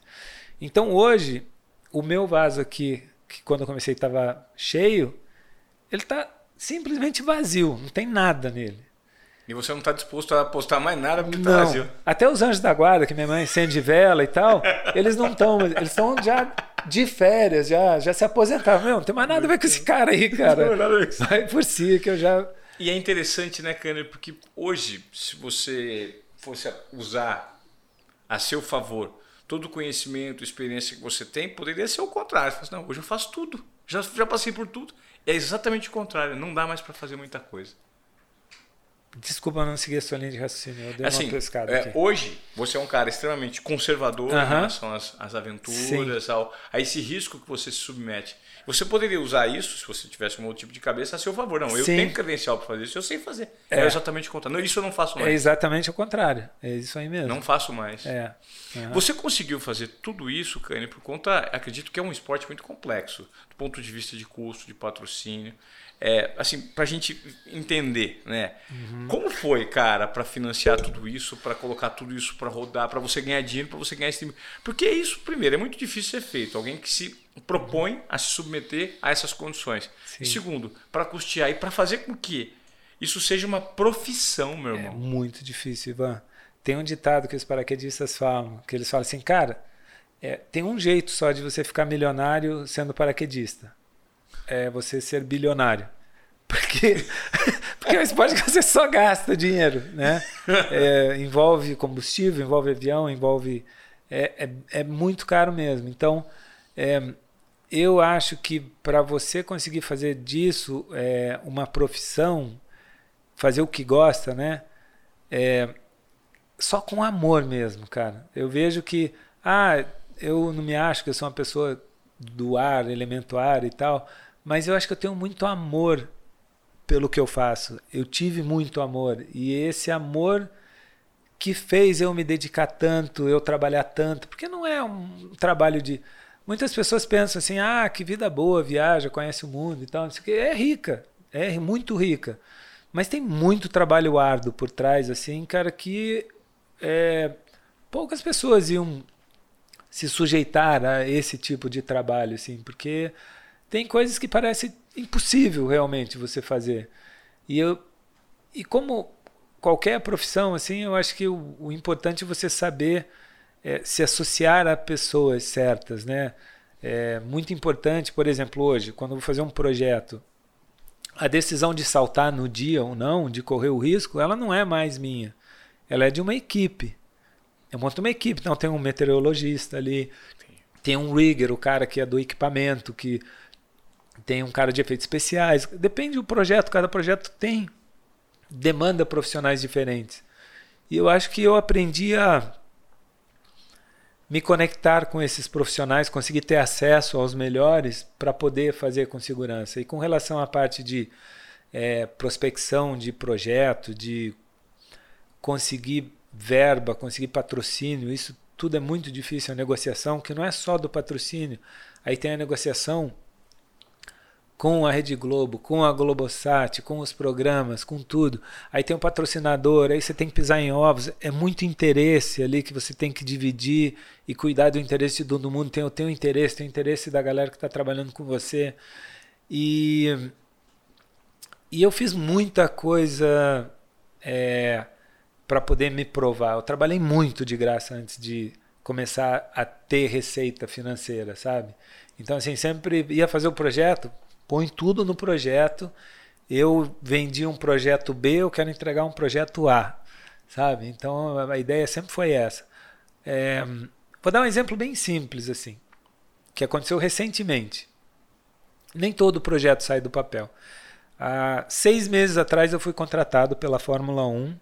Então 0.60 0.92
hoje, 0.92 1.46
o 1.92 2.02
meu 2.02 2.26
vaso 2.26 2.60
aqui, 2.60 3.02
que 3.28 3.42
quando 3.42 3.60
eu 3.60 3.66
comecei 3.66 3.94
estava 3.94 4.46
cheio, 4.56 5.18
ele 5.90 6.02
está 6.02 6.28
simplesmente 6.56 7.22
vazio, 7.22 7.78
não 7.80 7.88
tem 7.88 8.06
nada 8.06 8.50
nele. 8.50 8.89
E 9.50 9.52
você 9.52 9.72
não 9.72 9.80
está 9.80 9.90
disposto 9.90 10.32
a 10.32 10.42
apostar 10.42 10.80
mais 10.80 10.96
nada 10.96 11.24
porque 11.24 11.36
está 11.36 11.64
vazio. 11.64 11.90
Até 12.06 12.30
os 12.30 12.40
anjos 12.40 12.60
da 12.60 12.72
guarda, 12.72 13.04
que 13.04 13.12
minha 13.12 13.26
mãe 13.26 13.42
acende 13.42 13.80
vela 13.80 14.22
e 14.22 14.28
tal, 14.28 14.62
eles 14.94 15.16
não 15.16 15.26
estão, 15.26 15.60
eles 15.62 15.88
estão 15.88 16.14
já 16.22 16.54
de 16.86 17.04
férias, 17.04 17.66
já, 17.66 17.98
já 17.98 18.12
se 18.12 18.24
aposentaram. 18.24 18.80
Meu, 18.84 18.96
não 18.98 19.02
tem 19.02 19.12
mais 19.12 19.28
nada 19.28 19.44
a 19.44 19.48
ver 19.48 19.58
com 19.58 19.66
esse 19.66 19.82
cara 19.82 20.12
aí, 20.12 20.30
cara. 20.30 20.76
Vai 21.28 21.48
por 21.48 21.64
si, 21.64 21.98
que 21.98 22.10
eu 22.10 22.16
já. 22.16 22.46
E 22.78 22.90
é 22.90 22.96
interessante, 22.96 23.60
né, 23.60 23.74
Kanner, 23.74 24.08
porque 24.08 24.36
hoje, 24.54 25.04
se 25.12 25.34
você 25.34 26.20
fosse 26.36 26.72
usar 26.92 27.60
a 28.28 28.38
seu 28.38 28.62
favor 28.62 29.20
todo 29.48 29.64
o 29.64 29.68
conhecimento, 29.68 30.44
experiência 30.44 30.94
que 30.94 31.02
você 31.02 31.24
tem, 31.24 31.48
poderia 31.48 31.88
ser 31.88 32.02
o 32.02 32.06
contrário. 32.06 32.52
Você 32.52 32.66
fala, 32.66 32.82
não, 32.82 32.88
hoje 32.88 33.00
eu 33.00 33.04
faço 33.04 33.32
tudo, 33.32 33.64
já, 33.84 34.00
já 34.00 34.24
passei 34.24 34.52
por 34.52 34.68
tudo. 34.68 34.94
É 35.26 35.34
exatamente 35.34 35.88
o 35.88 35.92
contrário, 35.92 36.36
não 36.36 36.54
dá 36.54 36.68
mais 36.68 36.80
para 36.80 36.94
fazer 36.94 37.16
muita 37.16 37.40
coisa. 37.40 37.72
Desculpa 39.16 39.64
não 39.66 39.76
seguir 39.76 39.96
a 39.96 40.00
sua 40.00 40.18
linha 40.18 40.30
de 40.30 40.38
raciocínio. 40.38 40.86
Eu 40.86 40.94
dei 40.94 41.06
assim, 41.06 41.24
uma 41.24 41.32
pescada 41.32 41.72
é, 41.72 41.92
Hoje, 41.94 42.40
você 42.54 42.76
é 42.76 42.80
um 42.80 42.86
cara 42.86 43.08
extremamente 43.08 43.60
conservador 43.60 44.30
uh 44.30 44.34
-huh. 44.34 44.44
em 44.44 44.48
relação 44.48 44.94
às, 44.94 45.16
às 45.18 45.34
aventuras, 45.34 46.30
ao, 46.30 46.54
a 46.72 46.78
esse 46.78 47.00
risco 47.00 47.40
que 47.40 47.48
você 47.48 47.72
se 47.72 47.78
submete. 47.78 48.36
Você 48.66 48.84
poderia 48.84 49.20
usar 49.20 49.48
isso, 49.48 49.78
se 49.78 49.86
você 49.86 50.06
tivesse 50.06 50.40
um 50.40 50.46
outro 50.46 50.60
tipo 50.60 50.72
de 50.72 50.78
cabeça, 50.78 51.16
a 51.16 51.18
seu 51.18 51.34
favor. 51.34 51.58
Não, 51.58 51.76
eu 51.76 51.84
Sim. 51.84 51.96
tenho 51.96 52.12
credencial 52.12 52.56
para 52.56 52.68
fazer 52.68 52.84
isso, 52.84 52.98
eu 52.98 53.02
sei 53.02 53.18
fazer. 53.18 53.48
É, 53.68 53.80
é 53.80 53.86
exatamente 53.86 54.28
o 54.28 54.32
contrário. 54.32 54.56
Não, 54.56 54.64
isso 54.64 54.78
eu 54.78 54.82
não 54.82 54.92
faço 54.92 55.18
mais. 55.18 55.28
É 55.28 55.32
exatamente 55.32 55.90
o 55.90 55.92
contrário. 55.92 56.48
É 56.62 56.70
isso 56.76 56.96
aí 56.96 57.08
mesmo. 57.08 57.26
Não 57.26 57.42
faço 57.42 57.72
mais. 57.72 58.06
É. 58.06 58.32
Uhum. 58.76 58.92
Você 58.92 59.12
conseguiu 59.12 59.58
fazer 59.58 59.88
tudo 59.88 60.30
isso, 60.30 60.60
Kanye, 60.60 60.86
por 60.86 61.00
conta, 61.00 61.38
acredito 61.38 61.90
que 61.90 61.98
é 61.98 62.02
um 62.02 62.12
esporte 62.12 62.46
muito 62.46 62.62
complexo, 62.62 63.22
do 63.48 63.56
ponto 63.56 63.82
de 63.82 63.90
vista 63.90 64.16
de 64.16 64.24
custo, 64.24 64.66
de 64.66 64.74
patrocínio 64.74 65.52
é, 66.00 66.32
assim, 66.38 66.62
para 66.62 66.84
a 66.84 66.86
gente 66.86 67.20
entender, 67.46 68.22
né? 68.24 68.54
Uhum. 68.70 69.06
Como 69.06 69.28
foi, 69.28 69.66
cara, 69.66 70.08
para 70.08 70.24
financiar 70.24 70.80
tudo 70.80 71.06
isso, 71.06 71.36
para 71.36 71.54
colocar 71.54 71.90
tudo 71.90 72.16
isso 72.16 72.36
para 72.36 72.48
rodar, 72.48 72.88
para 72.88 72.98
você 72.98 73.20
ganhar 73.20 73.42
dinheiro, 73.42 73.68
para 73.68 73.78
você 73.78 73.94
ganhar 73.94 74.08
esse 74.08 74.32
Porque 74.64 74.88
isso, 74.88 75.20
primeiro, 75.20 75.56
é 75.56 75.58
muito 75.58 75.78
difícil 75.78 76.18
ser 76.18 76.26
feito. 76.26 76.56
Alguém 76.56 76.78
que 76.78 76.88
se 76.88 77.20
propõe 77.46 78.00
a 78.08 78.16
se 78.16 78.30
submeter 78.30 78.96
a 79.02 79.10
essas 79.10 79.34
condições. 79.34 79.90
Sim. 80.06 80.24
E 80.24 80.26
segundo, 80.26 80.74
para 80.90 81.04
custear 81.04 81.50
e 81.50 81.54
para 81.54 81.70
fazer 81.70 81.98
com 81.98 82.16
que 82.16 82.54
isso 82.98 83.20
seja 83.20 83.46
uma 83.46 83.60
profissão, 83.60 84.56
meu 84.56 84.76
é 84.76 84.78
irmão. 84.78 84.92
É 84.92 84.96
muito 84.96 85.44
difícil, 85.44 85.90
Ivan. 85.90 86.22
Tem 86.64 86.76
um 86.76 86.82
ditado 86.82 87.28
que 87.28 87.36
os 87.36 87.44
paraquedistas 87.44 88.16
falam, 88.16 88.62
que 88.66 88.74
eles 88.74 88.88
falam 88.88 89.02
assim, 89.02 89.20
cara, 89.20 89.62
é, 90.22 90.36
tem 90.36 90.62
um 90.62 90.78
jeito 90.78 91.10
só 91.10 91.30
de 91.30 91.42
você 91.42 91.62
ficar 91.62 91.84
milionário 91.84 92.66
sendo 92.66 92.94
paraquedista 92.94 93.78
é 94.50 94.68
você 94.68 95.00
ser 95.00 95.22
bilionário. 95.24 95.88
Porque, 96.46 96.96
porque 97.78 97.96
é 97.96 98.00
um 98.00 98.02
esporte 98.02 98.34
que 98.34 98.50
você 98.50 98.60
só 98.60 98.88
gasta 98.88 99.36
dinheiro, 99.36 99.80
né? 99.94 100.22
É, 100.70 101.16
envolve 101.16 101.76
combustível, 101.76 102.44
envolve 102.44 102.70
avião, 102.70 103.08
envolve... 103.08 103.64
É, 104.10 104.44
é, 104.72 104.80
é 104.80 104.84
muito 104.84 105.24
caro 105.24 105.52
mesmo. 105.52 105.88
Então, 105.88 106.26
é, 106.76 107.14
eu 107.70 108.00
acho 108.00 108.36
que 108.36 108.58
para 108.82 109.00
você 109.00 109.42
conseguir 109.42 109.80
fazer 109.80 110.16
disso 110.16 110.84
é, 110.92 111.38
uma 111.44 111.66
profissão, 111.66 112.60
fazer 113.36 113.62
o 113.62 113.66
que 113.66 113.84
gosta, 113.84 114.34
né? 114.34 114.62
É, 115.30 115.68
só 116.58 116.80
com 116.80 117.02
amor 117.02 117.44
mesmo, 117.44 117.86
cara. 117.86 118.28
Eu 118.34 118.48
vejo 118.48 118.82
que, 118.82 119.14
ah, 119.44 119.84
eu 120.20 120.52
não 120.52 120.62
me 120.62 120.74
acho 120.74 121.04
que 121.04 121.10
eu 121.10 121.14
sou 121.14 121.28
uma 121.28 121.34
pessoa 121.34 121.80
do 122.18 122.58
ar, 122.58 122.90
elemento 122.90 123.38
ar 123.38 123.64
e 123.64 123.70
tal, 123.70 124.06
mas 124.50 124.66
eu 124.66 124.74
acho 124.74 124.88
que 124.88 124.92
eu 124.92 124.96
tenho 124.96 125.14
muito 125.14 125.46
amor 125.46 126.08
pelo 126.84 127.08
que 127.08 127.20
eu 127.20 127.26
faço. 127.26 127.78
Eu 127.94 128.04
tive 128.04 128.42
muito 128.42 128.80
amor 128.80 129.24
e 129.32 129.52
esse 129.52 129.92
amor 129.92 130.50
que 131.38 131.54
fez 131.54 132.00
eu 132.00 132.12
me 132.12 132.24
dedicar 132.24 132.66
tanto, 132.66 133.28
eu 133.28 133.40
trabalhar 133.40 133.84
tanto, 133.84 134.26
porque 134.26 134.48
não 134.48 134.66
é 134.66 134.82
um 134.82 135.30
trabalho 135.38 135.80
de 135.80 136.00
muitas 136.44 136.74
pessoas 136.74 137.06
pensam 137.06 137.38
assim: 137.38 137.60
"Ah, 137.60 137.88
que 137.88 138.02
vida 138.02 138.28
boa, 138.28 138.60
viaja, 138.60 139.08
conhece 139.08 139.44
o 139.44 139.48
mundo 139.48 139.84
e 139.84 139.86
tal". 139.86 140.08
É 140.26 140.52
rica, 140.52 141.04
é 141.32 141.56
muito 141.60 141.94
rica. 141.94 142.36
Mas 142.92 143.06
tem 143.06 143.20
muito 143.20 143.68
trabalho 143.68 144.18
árduo 144.18 144.52
por 144.52 144.68
trás 144.68 145.08
assim, 145.10 145.44
cara, 145.46 145.70
que 145.70 146.26
é, 146.82 147.30
poucas 147.88 148.20
pessoas 148.20 148.68
iam 148.68 149.04
se 149.88 150.08
sujeitar 150.08 150.84
a 150.84 151.08
esse 151.08 151.38
tipo 151.38 151.70
de 151.70 151.82
trabalho 151.82 152.34
assim, 152.34 152.60
porque 152.64 153.12
tem 153.70 153.86
coisas 153.86 154.18
que 154.18 154.28
parece 154.28 154.74
impossível 154.96 155.66
realmente 155.66 156.18
você 156.18 156.42
fazer. 156.42 156.90
E 157.48 157.58
eu 157.58 157.78
e 158.54 158.64
como 158.64 159.08
qualquer 159.60 160.00
profissão 160.00 160.54
assim, 160.54 160.82
eu 160.82 160.96
acho 160.96 161.14
que 161.14 161.28
o, 161.28 161.56
o 161.60 161.70
importante 161.70 162.24
é 162.24 162.26
você 162.26 162.50
saber 162.50 163.06
é, 163.62 163.80
se 163.84 164.02
associar 164.02 164.66
a 164.66 164.76
pessoas 164.76 165.44
certas, 165.44 166.04
né? 166.04 166.34
É 166.82 167.20
muito 167.20 167.52
importante, 167.52 168.12
por 168.12 168.26
exemplo, 168.26 168.64
hoje, 168.64 168.90
quando 168.90 169.12
eu 169.12 169.16
vou 169.18 169.22
fazer 169.22 169.42
um 169.42 169.50
projeto, 169.50 170.22
a 171.14 171.28
decisão 171.28 171.74
de 171.74 171.84
saltar 171.84 172.32
no 172.32 172.48
dia 172.48 172.82
ou 172.82 172.94
não, 172.94 173.28
de 173.28 173.42
correr 173.42 173.68
o 173.68 173.78
risco, 173.78 174.18
ela 174.18 174.34
não 174.34 174.52
é 174.52 174.64
mais 174.64 174.96
minha. 174.96 175.34
Ela 175.88 176.06
é 176.06 176.10
de 176.10 176.20
uma 176.22 176.34
equipe. 176.34 176.96
Eu 177.70 177.78
monto 177.78 178.00
uma 178.00 178.10
equipe, 178.10 178.40
então 178.40 178.56
tem 178.56 178.70
um 178.70 178.78
meteorologista 178.78 179.76
ali, 179.76 180.10
tem 180.82 180.96
um 180.96 181.14
rigger, 181.14 181.52
o 181.52 181.56
cara 181.56 181.86
que 181.86 182.00
é 182.00 182.06
do 182.06 182.18
equipamento, 182.18 182.94
que 182.94 183.20
tem 184.26 184.42
um 184.42 184.50
cara 184.50 184.72
de 184.72 184.80
efeitos 184.80 185.04
especiais. 185.04 185.66
Depende 185.66 186.16
do 186.16 186.24
projeto, 186.24 186.70
cada 186.70 186.88
projeto 186.88 187.30
tem 187.38 187.68
demanda 188.50 189.06
profissionais 189.06 189.60
diferentes. 189.60 190.22
E 190.90 190.96
eu 190.96 191.08
acho 191.08 191.30
que 191.30 191.42
eu 191.42 191.54
aprendi 191.54 192.16
a 192.16 192.52
me 194.28 194.40
conectar 194.40 195.06
com 195.06 195.20
esses 195.20 195.48
profissionais, 195.48 196.08
conseguir 196.08 196.42
ter 196.42 196.56
acesso 196.56 197.18
aos 197.18 197.34
melhores 197.34 198.06
para 198.18 198.32
poder 198.32 198.72
fazer 198.72 199.06
com 199.06 199.18
segurança. 199.18 199.80
E 199.80 199.84
com 199.84 199.98
relação 199.98 200.38
à 200.38 200.46
parte 200.46 200.84
de 200.84 201.08
é, 201.72 202.06
prospecção 202.06 202.96
de 202.96 203.12
projeto, 203.12 203.92
de 203.92 204.32
conseguir 205.40 206.12
verba, 206.32 206.94
conseguir 206.94 207.28
patrocínio, 207.28 208.12
isso 208.12 208.36
tudo 208.56 208.76
é 208.76 208.80
muito 208.80 209.10
difícil. 209.10 209.52
A 209.52 209.56
negociação, 209.56 210.20
que 210.20 210.34
não 210.34 210.44
é 210.44 210.52
só 210.52 210.78
do 210.78 210.88
patrocínio, 210.88 211.58
aí 212.04 212.16
tem 212.16 212.32
a 212.32 212.36
negociação 212.36 213.12
com 214.60 214.86
a 214.86 214.92
Rede 214.92 215.16
Globo, 215.16 215.58
com 215.58 215.82
a 215.82 215.90
Globosat, 215.90 216.82
com 216.82 216.98
os 216.98 217.14
programas, 217.14 217.82
com 217.82 218.02
tudo. 218.02 218.42
Aí 218.70 218.84
tem 218.84 218.94
um 218.94 218.98
patrocinador, 218.98 219.90
aí 219.90 220.02
você 220.02 220.12
tem 220.12 220.28
que 220.28 220.34
pisar 220.34 220.60
em 220.60 220.70
ovos. 220.70 221.10
É 221.18 221.30
muito 221.30 221.64
interesse 221.64 222.42
ali 222.42 222.62
que 222.62 222.74
você 222.74 222.92
tem 222.92 223.10
que 223.10 223.24
dividir 223.24 223.94
e 224.28 224.34
cuidar 224.34 224.68
do 224.68 224.78
interesse 224.78 225.22
de 225.22 225.30
todo 225.30 225.50
mundo. 225.50 225.70
Tem 225.70 225.82
o 225.82 225.88
teu 225.88 226.10
interesse, 226.10 226.56
tem 226.56 226.66
o 226.66 226.68
interesse 226.68 227.10
da 227.10 227.22
galera 227.22 227.48
que 227.48 227.56
está 227.56 227.70
trabalhando 227.70 228.12
com 228.12 228.22
você. 228.22 228.74
E, 229.50 230.30
e 231.72 231.82
eu 231.82 231.90
fiz 231.90 232.12
muita 232.12 232.68
coisa 232.68 233.70
é, 234.22 234.84
para 235.48 235.62
poder 235.62 235.90
me 235.90 236.04
provar. 236.04 236.56
Eu 236.56 236.62
trabalhei 236.62 237.00
muito 237.00 237.46
de 237.46 237.56
graça 237.56 237.94
antes 237.94 238.18
de 238.20 238.52
começar 238.82 239.50
a 239.54 239.64
ter 239.64 240.08
receita 240.08 240.68
financeira, 240.68 241.34
sabe? 241.34 241.74
Então, 242.18 242.36
assim, 242.36 242.54
sempre 242.56 243.06
ia 243.08 243.26
fazer 243.26 243.48
o 243.48 243.52
projeto, 243.52 244.12
põe 244.50 244.66
tudo 244.66 245.04
no 245.04 245.14
projeto. 245.14 245.88
Eu 246.50 246.96
vendi 247.00 247.46
um 247.46 247.56
projeto 247.56 248.12
B, 248.12 248.38
eu 248.38 248.50
quero 248.50 248.68
entregar 248.68 249.04
um 249.04 249.12
projeto 249.12 249.68
A, 249.68 249.96
sabe? 250.48 250.88
Então 250.88 251.38
a 251.48 251.56
ideia 251.56 251.86
sempre 251.86 252.10
foi 252.10 252.32
essa. 252.32 252.66
É, 253.24 253.64
vou 254.20 254.32
dar 254.32 254.40
um 254.40 254.44
exemplo 254.44 254.76
bem 254.76 254.96
simples 254.96 255.48
assim, 255.48 255.78
que 256.52 256.64
aconteceu 256.64 256.98
recentemente. 256.98 257.88
Nem 258.92 259.12
todo 259.12 259.40
projeto 259.40 259.82
sai 259.82 260.00
do 260.00 260.10
papel. 260.10 260.50
Há 261.16 261.64
seis 261.68 262.08
meses 262.08 262.36
atrás 262.36 262.72
eu 262.72 262.80
fui 262.80 262.92
contratado 262.92 263.54
pela 263.54 263.78
Fórmula 263.78 264.26
1 264.26 264.58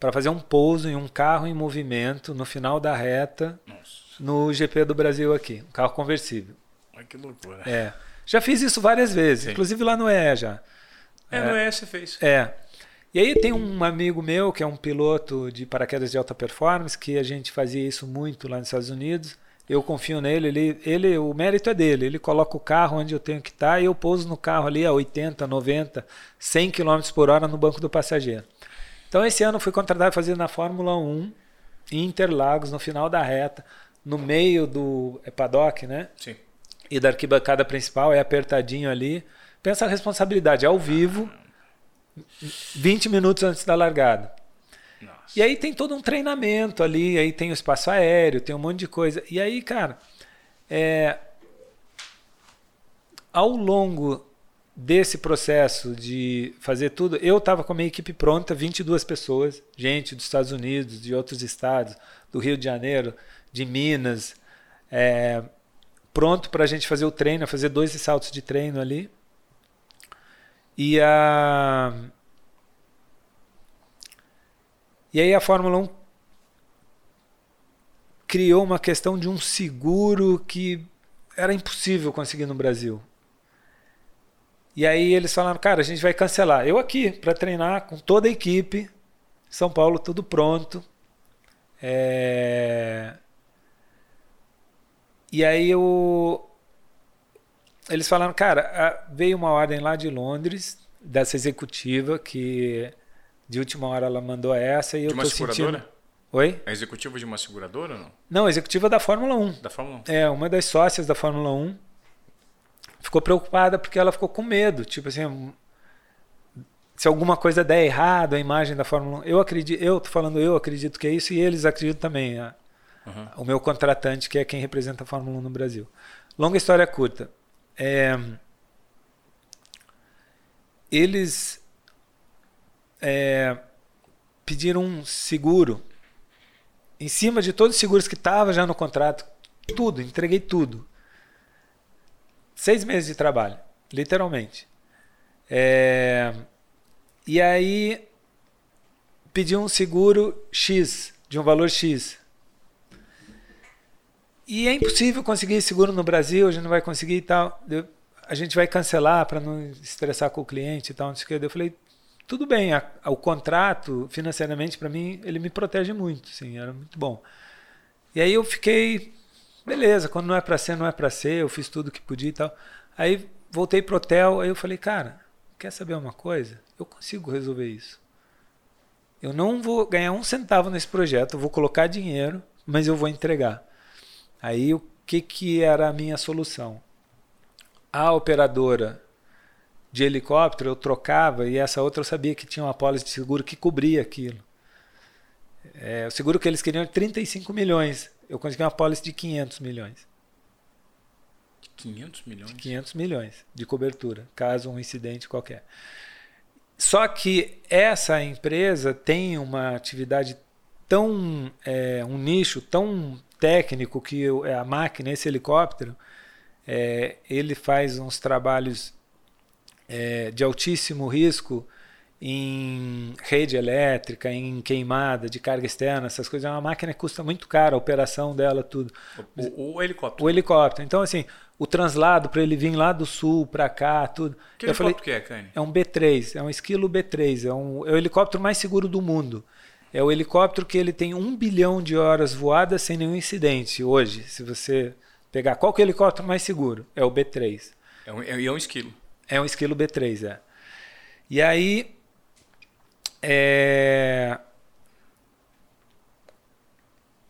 para 0.00 0.10
fazer 0.10 0.30
um 0.30 0.40
pouso 0.40 0.88
em 0.88 0.96
um 0.96 1.06
carro 1.06 1.46
em 1.46 1.52
movimento 1.52 2.32
no 2.32 2.46
final 2.46 2.80
da 2.80 2.96
reta 2.96 3.60
Nossa. 3.66 3.82
no 4.18 4.50
GP 4.54 4.86
do 4.86 4.94
Brasil 4.94 5.34
aqui, 5.34 5.62
um 5.68 5.72
carro 5.72 5.90
conversível. 5.90 6.54
Ai, 6.96 7.04
que 7.04 7.18
loucura. 7.18 7.62
É. 7.68 7.92
Já 8.28 8.42
fiz 8.42 8.60
isso 8.60 8.78
várias 8.78 9.14
vezes, 9.14 9.44
Sim. 9.44 9.52
inclusive 9.52 9.82
lá 9.82 9.96
no 9.96 10.06
EE 10.06 10.36
já. 10.36 10.60
É, 11.30 11.38
é, 11.38 11.42
no 11.42 11.56
EE 11.56 11.72
você 11.72 11.86
fez. 11.86 12.18
É. 12.20 12.52
E 13.14 13.18
aí 13.18 13.34
tem 13.34 13.54
um 13.54 13.82
amigo 13.82 14.20
meu 14.20 14.52
que 14.52 14.62
é 14.62 14.66
um 14.66 14.76
piloto 14.76 15.50
de 15.50 15.64
paraquedas 15.64 16.10
de 16.10 16.18
alta 16.18 16.34
performance, 16.34 16.96
que 16.96 17.16
a 17.16 17.22
gente 17.22 17.50
fazia 17.50 17.88
isso 17.88 18.06
muito 18.06 18.46
lá 18.46 18.58
nos 18.58 18.66
Estados 18.66 18.90
Unidos. 18.90 19.34
Eu 19.66 19.82
confio 19.82 20.20
nele, 20.20 20.48
ele, 20.48 20.80
ele, 20.84 21.16
o 21.16 21.32
mérito 21.32 21.70
é 21.70 21.74
dele. 21.74 22.04
Ele 22.04 22.18
coloca 22.18 22.54
o 22.54 22.60
carro 22.60 22.98
onde 22.98 23.14
eu 23.14 23.18
tenho 23.18 23.40
que 23.40 23.48
estar 23.48 23.80
e 23.80 23.86
eu 23.86 23.94
pouso 23.94 24.28
no 24.28 24.36
carro 24.36 24.66
ali 24.66 24.84
a 24.84 24.92
80, 24.92 25.46
90, 25.46 26.06
100 26.38 26.70
km 26.70 27.00
por 27.14 27.30
hora 27.30 27.48
no 27.48 27.56
banco 27.56 27.80
do 27.80 27.88
passageiro. 27.88 28.44
Então 29.08 29.24
esse 29.24 29.42
ano 29.42 29.58
fui 29.58 29.72
contratado 29.72 30.10
a 30.10 30.12
fazer 30.12 30.36
na 30.36 30.48
Fórmula 30.48 30.94
1 30.98 31.32
em 31.92 32.04
Interlagos, 32.04 32.70
no 32.70 32.78
final 32.78 33.08
da 33.08 33.22
reta, 33.22 33.64
no 34.04 34.18
meio 34.18 34.66
do 34.66 35.18
é 35.24 35.30
paddock, 35.30 35.86
né? 35.86 36.10
Sim. 36.14 36.36
E 36.90 36.98
da 36.98 37.08
arquibancada 37.08 37.64
principal, 37.64 38.12
é 38.12 38.20
apertadinho 38.20 38.90
ali. 38.90 39.24
Pensa 39.62 39.84
a 39.84 39.88
responsabilidade, 39.88 40.64
ao 40.64 40.78
vivo, 40.78 41.30
20 42.74 43.08
minutos 43.08 43.42
antes 43.42 43.64
da 43.64 43.74
largada. 43.74 44.32
Nossa. 45.00 45.18
E 45.36 45.42
aí 45.42 45.56
tem 45.56 45.72
todo 45.72 45.94
um 45.94 46.00
treinamento 46.00 46.82
ali, 46.82 47.18
aí 47.18 47.32
tem 47.32 47.50
o 47.50 47.54
espaço 47.54 47.90
aéreo, 47.90 48.40
tem 48.40 48.54
um 48.54 48.58
monte 48.58 48.80
de 48.80 48.88
coisa. 48.88 49.22
E 49.30 49.40
aí, 49.40 49.60
cara, 49.62 49.98
é, 50.70 51.18
ao 53.32 53.50
longo 53.50 54.26
desse 54.74 55.18
processo 55.18 55.94
de 55.94 56.54
fazer 56.60 56.90
tudo, 56.90 57.16
eu 57.16 57.38
estava 57.38 57.64
com 57.64 57.72
a 57.72 57.76
minha 57.76 57.88
equipe 57.88 58.12
pronta, 58.12 58.54
22 58.54 59.02
pessoas, 59.02 59.62
gente 59.76 60.14
dos 60.14 60.24
Estados 60.24 60.52
Unidos, 60.52 61.02
de 61.02 61.14
outros 61.14 61.42
estados, 61.42 61.96
do 62.30 62.38
Rio 62.38 62.56
de 62.56 62.64
Janeiro, 62.64 63.12
de 63.52 63.64
Minas, 63.64 64.36
é, 64.90 65.42
pronto 66.18 66.50
para 66.50 66.64
a 66.64 66.66
gente 66.66 66.88
fazer 66.88 67.04
o 67.04 67.12
treino, 67.12 67.46
fazer 67.46 67.68
dois 67.68 67.92
saltos 67.92 68.32
de 68.32 68.42
treino 68.42 68.80
ali. 68.80 69.08
E 70.76 71.00
a 71.00 71.94
e 75.12 75.20
aí 75.20 75.32
a 75.32 75.40
Fórmula 75.40 75.78
1 75.78 75.88
criou 78.26 78.64
uma 78.64 78.80
questão 78.80 79.16
de 79.16 79.28
um 79.28 79.38
seguro 79.38 80.44
que 80.44 80.84
era 81.36 81.54
impossível 81.54 82.12
conseguir 82.12 82.46
no 82.46 82.54
Brasil. 82.54 83.00
E 84.74 84.84
aí 84.84 85.14
eles 85.14 85.32
falaram, 85.32 85.60
cara, 85.60 85.82
a 85.82 85.84
gente 85.84 86.02
vai 86.02 86.12
cancelar. 86.12 86.66
Eu 86.66 86.78
aqui, 86.78 87.12
para 87.12 87.32
treinar 87.32 87.82
com 87.86 87.96
toda 87.96 88.26
a 88.26 88.30
equipe, 88.32 88.90
São 89.48 89.70
Paulo 89.70 90.00
tudo 90.00 90.24
pronto. 90.24 90.82
É... 91.80 93.14
E 95.30 95.44
aí 95.44 95.70
eu... 95.70 96.48
eles 97.88 98.08
falaram, 98.08 98.32
cara, 98.32 99.06
veio 99.12 99.36
uma 99.36 99.50
ordem 99.50 99.80
lá 99.80 99.96
de 99.96 100.08
Londres, 100.08 100.78
dessa 101.00 101.36
executiva, 101.36 102.18
que 102.18 102.92
de 103.48 103.58
última 103.58 103.86
hora 103.88 104.06
ela 104.06 104.20
mandou 104.20 104.54
essa 104.54 104.96
e 104.98 105.02
de 105.02 105.06
eu 105.08 105.12
uma 105.12 105.22
tô 105.22 105.30
seguradora? 105.30 105.78
sentindo... 105.78 105.98
Oi? 106.30 106.60
É 106.66 106.72
executiva 106.72 107.18
de 107.18 107.24
uma 107.24 107.38
seguradora 107.38 107.94
ou 107.94 108.00
não? 108.00 108.10
Não, 108.28 108.48
executiva 108.48 108.88
da 108.88 109.00
Fórmula 109.00 109.34
1. 109.34 109.62
Da 109.62 109.70
Fórmula 109.70 110.02
1. 110.06 110.12
É, 110.12 110.28
uma 110.28 110.48
das 110.48 110.66
sócias 110.66 111.06
da 111.06 111.14
Fórmula 111.14 111.50
1 111.50 111.74
ficou 113.00 113.22
preocupada 113.22 113.78
porque 113.78 113.98
ela 113.98 114.12
ficou 114.12 114.28
com 114.28 114.42
medo. 114.42 114.84
Tipo 114.84 115.08
assim, 115.08 115.52
se 116.94 117.08
alguma 117.08 117.36
coisa 117.36 117.64
der 117.64 117.84
errado, 117.84 118.34
a 118.34 118.38
imagem 118.38 118.76
da 118.76 118.84
Fórmula 118.84 119.20
1. 119.20 119.24
Eu 119.24 119.40
acredito, 119.40 119.82
eu 119.82 119.98
tô 120.00 120.10
falando 120.10 120.38
eu 120.38 120.54
acredito 120.54 120.98
que 120.98 121.06
é 121.06 121.10
isso 121.10 121.32
e 121.32 121.40
eles 121.40 121.64
acreditam 121.64 122.10
também. 122.10 122.36
Uhum. 123.08 123.42
O 123.42 123.44
meu 123.44 123.60
contratante, 123.60 124.28
que 124.28 124.38
é 124.38 124.44
quem 124.44 124.60
representa 124.60 125.04
a 125.04 125.06
Fórmula 125.06 125.38
1 125.38 125.40
no 125.42 125.50
Brasil. 125.50 125.88
Longa 126.38 126.56
história 126.56 126.86
curta. 126.86 127.30
É, 127.76 128.18
eles 130.90 131.62
é, 133.00 133.58
pediram 134.44 134.82
um 134.82 135.04
seguro 135.04 135.82
em 137.00 137.08
cima 137.08 137.40
de 137.40 137.52
todos 137.52 137.76
os 137.76 137.80
seguros 137.80 138.08
que 138.08 138.14
estavam 138.14 138.52
já 138.52 138.66
no 138.66 138.74
contrato. 138.74 139.24
Tudo, 139.76 140.00
entreguei 140.00 140.40
tudo. 140.40 140.88
Seis 142.54 142.82
meses 142.82 143.08
de 143.08 143.14
trabalho, 143.14 143.58
literalmente. 143.92 144.66
É... 145.48 146.34
E 147.26 147.40
aí 147.40 148.08
pedi 149.32 149.56
um 149.56 149.68
seguro 149.68 150.44
X, 150.50 151.14
de 151.28 151.38
um 151.38 151.42
valor 151.42 151.70
X. 151.70 152.18
E 154.48 154.66
é 154.66 154.72
impossível 154.72 155.22
conseguir 155.22 155.60
seguro 155.62 155.92
no 155.92 156.02
Brasil, 156.02 156.48
a 156.48 156.50
gente 156.50 156.62
não 156.62 156.70
vai 156.70 156.80
conseguir 156.80 157.16
e 157.16 157.22
tal. 157.22 157.62
Eu, 157.68 157.86
a 158.26 158.34
gente 158.34 158.56
vai 158.56 158.66
cancelar 158.66 159.24
para 159.26 159.40
não 159.40 159.70
estressar 159.70 160.30
com 160.30 160.40
o 160.40 160.44
cliente 160.44 160.92
e 160.92 160.94
tal. 160.94 161.08
Não 161.08 161.14
sei 161.14 161.24
o 161.24 161.28
que. 161.40 161.44
Eu 161.44 161.50
falei, 161.50 161.74
tudo 162.26 162.46
bem, 162.46 162.72
a, 162.72 162.82
a, 163.04 163.10
o 163.10 163.16
contrato, 163.16 164.08
financeiramente, 164.10 164.78
para 164.78 164.88
mim, 164.88 165.20
ele 165.22 165.38
me 165.38 165.50
protege 165.50 165.92
muito, 165.92 166.28
sim, 166.30 166.58
era 166.58 166.72
muito 166.72 166.98
bom. 166.98 167.22
E 168.14 168.20
aí 168.20 168.32
eu 168.32 168.42
fiquei 168.42 169.12
Beleza, 169.68 170.08
quando 170.08 170.28
não 170.28 170.34
é 170.34 170.40
para 170.40 170.56
ser, 170.56 170.76
não 170.78 170.86
é 170.86 170.92
para 170.92 171.10
ser, 171.10 171.42
eu 171.42 171.48
fiz 171.48 171.68
tudo 171.68 171.90
que 171.90 172.00
podia 172.00 172.30
e 172.30 172.32
tal. 172.32 172.56
Aí 172.96 173.28
voltei 173.50 173.82
pro 173.82 173.96
hotel, 173.96 174.40
aí 174.40 174.48
eu 174.48 174.54
falei, 174.54 174.78
cara, 174.78 175.20
quer 175.58 175.70
saber 175.70 175.92
uma 175.92 176.12
coisa? 176.12 176.58
Eu 176.78 176.86
consigo 176.86 177.30
resolver 177.30 177.66
isso. 177.66 178.00
Eu 179.20 179.34
não 179.34 179.60
vou 179.60 179.84
ganhar 179.86 180.12
um 180.12 180.22
centavo 180.22 180.70
nesse 180.70 180.88
projeto, 180.88 181.34
eu 181.34 181.38
vou 181.38 181.50
colocar 181.50 181.86
dinheiro, 181.86 182.42
mas 182.64 182.86
eu 182.86 182.96
vou 182.96 183.08
entregar. 183.08 183.62
Aí 184.40 184.72
o 184.74 184.82
que, 185.06 185.20
que 185.20 185.62
era 185.62 185.88
a 185.88 185.92
minha 185.92 186.16
solução? 186.16 186.80
A 187.92 188.12
operadora 188.12 189.02
de 189.90 190.04
helicóptero 190.04 190.70
eu 190.70 190.76
trocava 190.76 191.48
e 191.48 191.56
essa 191.56 191.82
outra 191.82 192.00
eu 192.00 192.04
sabia 192.04 192.34
que 192.34 192.46
tinha 192.46 192.64
uma 192.64 192.74
pólice 192.74 193.04
de 193.04 193.10
seguro 193.10 193.42
que 193.42 193.56
cobria 193.56 194.02
aquilo. 194.02 194.38
É, 195.74 196.06
o 196.06 196.10
seguro 196.10 196.38
que 196.38 196.46
eles 196.46 196.62
queriam 196.62 196.82
era 196.82 196.90
35 196.90 197.52
milhões 197.52 198.10
eu 198.28 198.38
consegui 198.38 198.62
uma 198.62 198.70
pólice 198.70 199.02
de 199.02 199.12
500 199.12 199.60
milhões. 199.60 200.06
De 201.60 201.70
500 201.70 202.22
milhões? 202.26 202.50
De 202.50 202.56
500 202.56 202.94
milhões 202.94 203.46
de 203.54 203.66
cobertura, 203.66 204.28
caso 204.36 204.70
um 204.70 204.78
incidente 204.78 205.28
qualquer. 205.28 205.64
Só 206.76 207.08
que 207.08 207.58
essa 207.68 208.22
empresa 208.22 208.92
tem 208.92 209.38
uma 209.38 209.74
atividade 209.74 210.36
tão. 210.86 211.50
É, 211.64 212.04
um 212.04 212.18
nicho 212.18 212.60
tão 212.60 213.20
técnico 213.38 214.00
que 214.00 214.24
é 214.44 214.54
a 214.54 214.64
máquina, 214.64 215.10
esse 215.10 215.28
helicóptero, 215.28 215.96
é, 216.66 217.16
ele 217.28 217.54
faz 217.54 217.98
uns 217.98 218.18
trabalhos 218.18 218.92
é, 219.88 220.30
de 220.30 220.44
altíssimo 220.44 221.06
risco 221.06 221.66
em 222.20 223.14
rede 223.22 223.56
elétrica, 223.56 224.30
em 224.30 224.60
queimada 224.60 225.28
de 225.28 225.38
carga 225.38 225.64
externa, 225.64 226.08
essas 226.08 226.28
coisas. 226.28 226.48
É 226.48 226.50
uma 226.52 226.60
máquina 226.60 226.92
que 226.92 226.98
custa 226.98 227.22
muito 227.22 227.46
caro, 227.46 227.76
a 227.76 227.78
operação 227.78 228.34
dela, 228.34 228.62
tudo. 228.62 228.92
O, 229.36 229.76
o 229.76 229.82
helicóptero. 229.82 230.26
O 230.26 230.28
helicóptero. 230.28 230.84
Então, 230.84 231.00
assim, 231.00 231.24
o 231.58 231.66
translado 231.66 232.28
para 232.28 232.42
ele 232.42 232.56
vir 232.56 232.74
lá 232.74 232.92
do 232.92 233.06
sul 233.06 233.46
para 233.46 233.68
cá, 233.68 234.06
tudo. 234.08 234.36
Que 234.58 234.66
eu 234.66 234.70
helicóptero 234.70 234.74
falei, 234.74 234.94
que 234.94 235.10
é, 235.10 235.20
Kanye? 235.20 235.50
É 235.54 235.60
um 235.60 235.72
B3, 235.72 236.36
é 236.36 236.42
um 236.42 236.50
esquilo 236.50 236.90
B3, 236.90 237.48
é, 237.48 237.54
um, 237.54 237.86
é 237.86 237.92
o 237.92 237.96
helicóptero 237.96 238.42
mais 238.42 238.58
seguro 238.58 238.88
do 238.88 239.00
mundo. 239.00 239.44
É 239.92 240.02
o 240.02 240.12
helicóptero 240.12 240.66
que 240.66 240.76
ele 240.76 240.92
tem 240.92 241.14
um 241.14 241.36
bilhão 241.36 241.82
de 241.82 241.96
horas 241.96 242.34
voadas 242.34 242.82
sem 242.82 242.96
nenhum 242.96 243.16
incidente 243.16 243.82
hoje. 243.82 244.22
Se 244.24 244.42
você 244.42 244.94
pegar 245.32 245.56
qual 245.56 245.72
que 245.72 245.80
é 245.80 245.84
o 245.84 245.86
helicóptero 245.86 246.26
mais 246.26 246.42
seguro, 246.42 246.86
é 246.94 247.04
o 247.04 247.10
B3. 247.10 247.72
É 248.04 248.12
um, 248.12 248.22
é, 248.22 248.44
é 248.44 248.52
um 248.52 248.56
esquilo. 248.56 248.92
É 249.26 249.40
um 249.40 249.44
esquilo 249.44 249.74
B3, 249.76 250.28
é. 250.28 250.40
E 251.30 251.40
aí 251.40 251.94
é... 253.22 254.38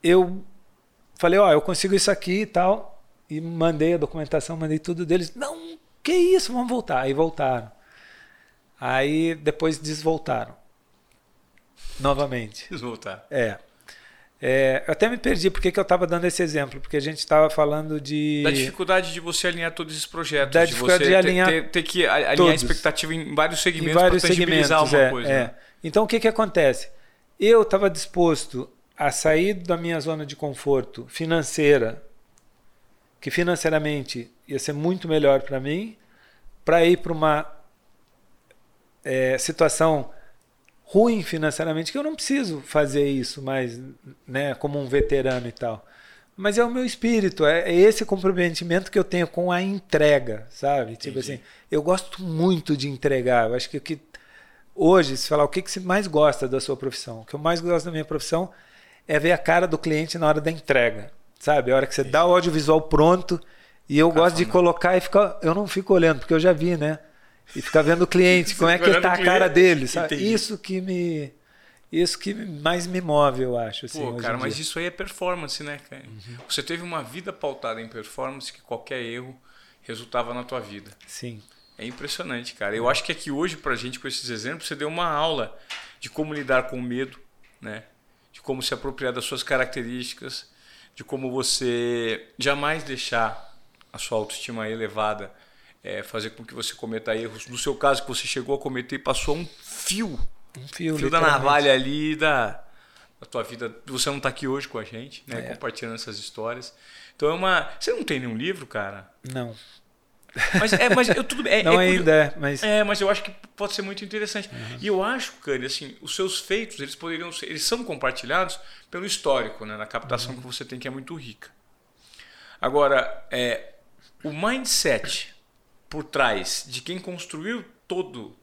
Eu 0.03 0.45
falei, 1.19 1.39
ó, 1.39 1.51
eu 1.51 1.61
consigo 1.61 1.95
isso 1.95 2.11
aqui 2.11 2.43
e 2.43 2.47
tal. 2.47 3.03
E 3.29 3.41
mandei 3.41 3.95
a 3.95 3.99
documentação, 3.99 4.57
mandei 4.57 4.79
tudo 4.79 5.05
deles. 5.05 5.35
Não, 5.35 5.79
que 6.03 6.13
isso, 6.13 6.53
vamos 6.53 6.69
voltar. 6.69 7.01
Aí 7.01 7.13
voltaram. 7.13 7.71
Aí 8.81 9.35
depois 9.35 9.79
desvoltaram. 9.79 10.57
Novamente. 12.01 12.67
Desvoltar. 12.71 13.27
É. 13.31 13.59
É, 14.41 14.85
eu 14.87 14.93
até 14.93 15.09
me 15.09 15.17
perdi 15.17 15.51
porque 15.51 15.73
que 15.73 15.81
eu 15.81 15.83
estava 15.83 16.07
dando 16.07 16.25
esse 16.25 16.41
exemplo, 16.43 16.81
porque 16.81 16.97
a 16.97 17.01
gente 17.01 17.19
estava 17.19 17.51
falando 17.51 18.01
de. 18.01 18.43
Da 18.45 18.51
dificuldade 18.53 19.13
de 19.13 19.19
você 19.19 19.49
alinhar 19.49 19.73
todos 19.73 19.93
esses 19.93 20.07
projetos. 20.07 20.55
Da 20.55 20.65
dificuldade 20.65 21.03
de, 21.03 21.11
de 21.11 21.17
alinhar. 21.17 21.49
Ter, 21.49 21.63
ter, 21.63 21.71
ter 21.71 21.83
que 21.83 22.07
alinhar 22.07 22.37
todos. 22.37 22.53
a 22.53 22.55
expectativa 22.55 23.15
em 23.15 23.35
vários 23.35 23.61
segmentos 23.61 24.01
para 24.01 24.21
tangibilizar 24.21 24.85
uma 24.85 24.99
é, 24.99 25.11
coisa. 25.11 25.29
É. 25.29 25.45
Né? 25.45 25.55
Então 25.83 26.05
o 26.05 26.07
que, 26.07 26.21
que 26.21 26.29
acontece? 26.29 26.89
Eu 27.39 27.63
estava 27.63 27.91
disposto 27.91 28.71
a 28.97 29.11
sair 29.11 29.55
da 29.55 29.77
minha 29.77 29.99
zona 30.01 30.25
de 30.25 30.37
conforto 30.37 31.07
financeira, 31.09 32.03
que 33.21 33.31
financeiramente 33.33 34.31
ia 34.47 34.59
ser 34.59 34.73
muito 34.73 35.09
melhor 35.09 35.43
para 35.43 35.59
mim, 35.59 35.97
para 36.65 36.85
ir 36.85 36.99
para 36.99 37.13
uma 37.13 37.47
é, 39.05 39.37
situação 39.39 40.11
ruim 40.89 41.23
financeiramente 41.23 41.93
que 41.93 41.99
eu 41.99 42.03
não 42.03 42.15
preciso 42.15 42.63
fazer 42.63 43.07
isso 43.07 43.43
mais, 43.43 43.79
né, 44.27 44.55
como 44.55 44.81
um 44.81 44.87
veterano 44.87 45.47
e 45.47 45.53
tal. 45.53 45.87
Mas 46.35 46.57
é 46.57 46.65
o 46.65 46.71
meu 46.71 46.85
espírito, 46.85 47.45
é, 47.45 47.69
é 47.71 47.75
esse 47.75 48.07
comprometimento 48.07 48.91
que 48.91 48.99
eu 48.99 49.05
tenho 49.05 49.27
com 49.27 49.53
a 49.53 49.61
entrega, 49.61 50.47
sabe? 50.51 50.97
Tipo 50.97 51.19
Entendi. 51.19 51.35
assim, 51.35 51.43
eu 51.71 51.83
gosto 51.83 52.23
muito 52.23 52.77
de 52.77 52.89
entregar. 52.89 53.51
Eu 53.51 53.57
acho 53.57 53.69
que, 53.69 53.79
que 53.81 54.01
hoje, 54.75 55.17
se 55.17 55.29
falar 55.29 55.45
o 55.45 55.49
que, 55.49 55.61
que 55.61 55.71
você 55.71 55.81
mais 55.81 56.07
gosta 56.07 56.49
da 56.49 56.61
sua 56.61 56.77
profissão, 56.77 57.21
o 57.21 57.25
que 57.25 57.35
eu 57.35 57.41
mais 57.41 57.61
gosto 57.61 57.87
da 57.87 57.91
minha 57.91 58.05
profissão 58.05 58.51
é 59.07 59.19
ver 59.19 59.33
a 59.33 59.39
cara 59.39 59.67
do 59.67 59.77
cliente 59.77 60.17
na 60.17 60.27
hora 60.27 60.41
da 60.41 60.51
entrega, 60.51 61.11
sabe? 61.39 61.71
A 61.71 61.77
hora 61.77 61.87
que 61.87 61.95
você 61.95 62.01
Entendi. 62.01 62.13
dá 62.13 62.25
o 62.25 62.33
audiovisual 62.33 62.81
pronto 62.83 63.39
e 63.89 63.99
eu 63.99 64.11
gosto 64.11 64.37
de 64.37 64.47
colocar 64.47 64.97
e 64.97 65.01
ficar, 65.01 65.39
eu 65.43 65.55
não 65.55 65.67
fico 65.67 65.93
olhando 65.93 66.21
porque 66.21 66.33
eu 66.33 66.41
já 66.41 66.53
vi, 66.53 66.77
né? 66.79 66.99
E 67.57 67.63
ficar 67.63 67.83
vendo 67.83 68.03
o 68.03 68.07
cliente, 68.07 68.55
como 68.57 68.71
é 68.71 68.79
que 68.79 68.89
está 68.89 69.13
a 69.13 69.23
cara 69.23 69.49
dele, 69.49 69.87
sabe? 69.87 70.17
Isso 70.17 70.59
que 70.59 70.81
me 70.81 71.33
isso 71.91 72.19
que 72.19 72.35
mais 72.35 72.87
me 72.87 73.01
move, 73.01 73.43
eu 73.43 73.57
acho. 73.59 73.87
Assim, 73.87 74.01
Pô, 74.01 74.15
cara, 74.17 74.37
mas 74.37 74.59
isso 74.59 74.79
aí 74.79 74.85
é 74.85 74.91
performance, 74.91 75.63
né, 75.63 75.81
cara? 75.89 76.05
Uhum. 76.07 76.37
Você 76.47 76.63
teve 76.63 76.83
uma 76.83 77.03
vida 77.03 77.33
pautada 77.33 77.81
em 77.81 77.89
performance 77.89 78.53
que 78.53 78.61
qualquer 78.61 79.03
erro 79.03 79.35
resultava 79.83 80.35
na 80.35 80.45
tua 80.45 80.61
vida. 80.61 80.91
Sim. 81.07 81.43
É 81.79 81.87
impressionante, 81.87 82.55
cara. 82.55 82.77
Eu 82.77 82.89
acho 82.89 83.03
que 83.03 83.11
aqui 83.11 83.31
hoje, 83.31 83.57
pra 83.57 83.75
gente, 83.75 83.99
com 83.99 84.07
esses 84.07 84.29
exemplos, 84.29 84.69
você 84.69 84.75
deu 84.75 84.89
uma 84.89 85.07
aula 85.07 85.59
de 85.99 86.11
como 86.11 86.35
lidar 86.35 86.65
com 86.65 86.79
o 86.79 86.83
medo, 86.83 87.19
né? 87.61 87.85
De 88.33 88.43
como 88.43 88.63
se 88.63 88.75
apropriar 88.75 89.13
das 89.13 89.25
suas 89.25 89.43
características, 89.43 90.51
de 90.95 91.03
como 91.03 91.31
você 91.31 92.29
jamais 92.39 92.83
deixar 92.83 93.57
a 93.91 93.99
sua 93.99 94.19
autoestima 94.19 94.69
elevada 94.69 95.33
é, 95.83 96.03
fazer 96.03 96.31
com 96.31 96.45
que 96.45 96.55
você 96.55 96.75
cometa 96.75 97.15
erros. 97.17 97.47
No 97.47 97.59
seu 97.59 97.75
caso, 97.75 98.03
que 98.03 98.09
você 98.09 98.27
chegou 98.27 98.55
a 98.55 98.59
cometer 98.59 98.97
e 98.97 98.99
passou 98.99 99.37
um 99.37 99.47
fio 99.47 100.19
um 100.57 100.69
fio, 100.69 100.97
fio 100.97 101.11
da 101.11 101.21
navalha 101.21 101.73
ali 101.73 102.17
da, 102.17 102.63
da 103.21 103.27
tua 103.27 103.43
vida. 103.43 103.75
Você 103.87 104.09
não 104.11 104.17
está 104.17 104.29
aqui 104.29 104.47
hoje 104.47 104.67
com 104.69 104.79
a 104.79 104.85
gente, 104.85 105.23
né? 105.27 105.41
É. 105.41 105.43
Compartilhando 105.43 105.95
essas 105.95 106.19
histórias. 106.19 106.75
Então 107.17 107.29
é 107.29 107.33
uma. 107.33 107.71
Você 107.79 107.93
não 107.93 108.03
tem 108.03 108.21
nenhum 108.21 108.37
livro, 108.37 108.67
cara? 108.67 109.11
Não. 109.33 109.55
Mas, 110.61 110.73
é, 110.75 110.89
mas 110.95 111.09
eu 111.09 111.25
tudo 111.25 111.49
é, 111.49 111.63
Não 111.63 111.81
é 111.81 111.87
ainda, 111.87 112.13
é, 112.13 112.35
mas. 112.37 112.63
É, 112.63 112.85
mas 112.85 113.01
eu 113.01 113.11
acho 113.11 113.23
que 113.23 113.33
pode 113.57 113.73
ser 113.73 113.83
muito 113.83 114.05
interessante. 114.05 114.49
Uhum. 114.49 114.79
E 114.81 114.87
eu 114.87 115.03
acho, 115.03 115.33
Cani, 115.43 115.67
assim, 115.67 115.97
os 116.01 116.15
seus 116.15 116.39
feitos, 116.39 116.79
eles 116.79 116.95
poderiam 116.95 117.33
ser, 117.33 117.47
eles 117.47 117.65
são 117.65 117.83
compartilhados 117.83 118.61
pelo 118.91 119.07
histórico, 119.07 119.65
né? 119.65 119.77
Na 119.77 119.87
captação 119.87 120.33
uhum. 120.33 120.41
que 120.41 120.47
você 120.47 120.65
tem, 120.65 120.79
que 120.79 120.87
é 120.87 120.91
muito 120.91 121.15
rica. 121.15 121.51
Agora, 122.61 123.27
é, 123.31 123.75
o 124.23 124.31
mindset 124.31 125.35
por 125.89 126.05
trás 126.05 126.65
de 126.69 126.81
quem 126.83 126.99
construiu 126.99 127.65
todo 127.87 128.37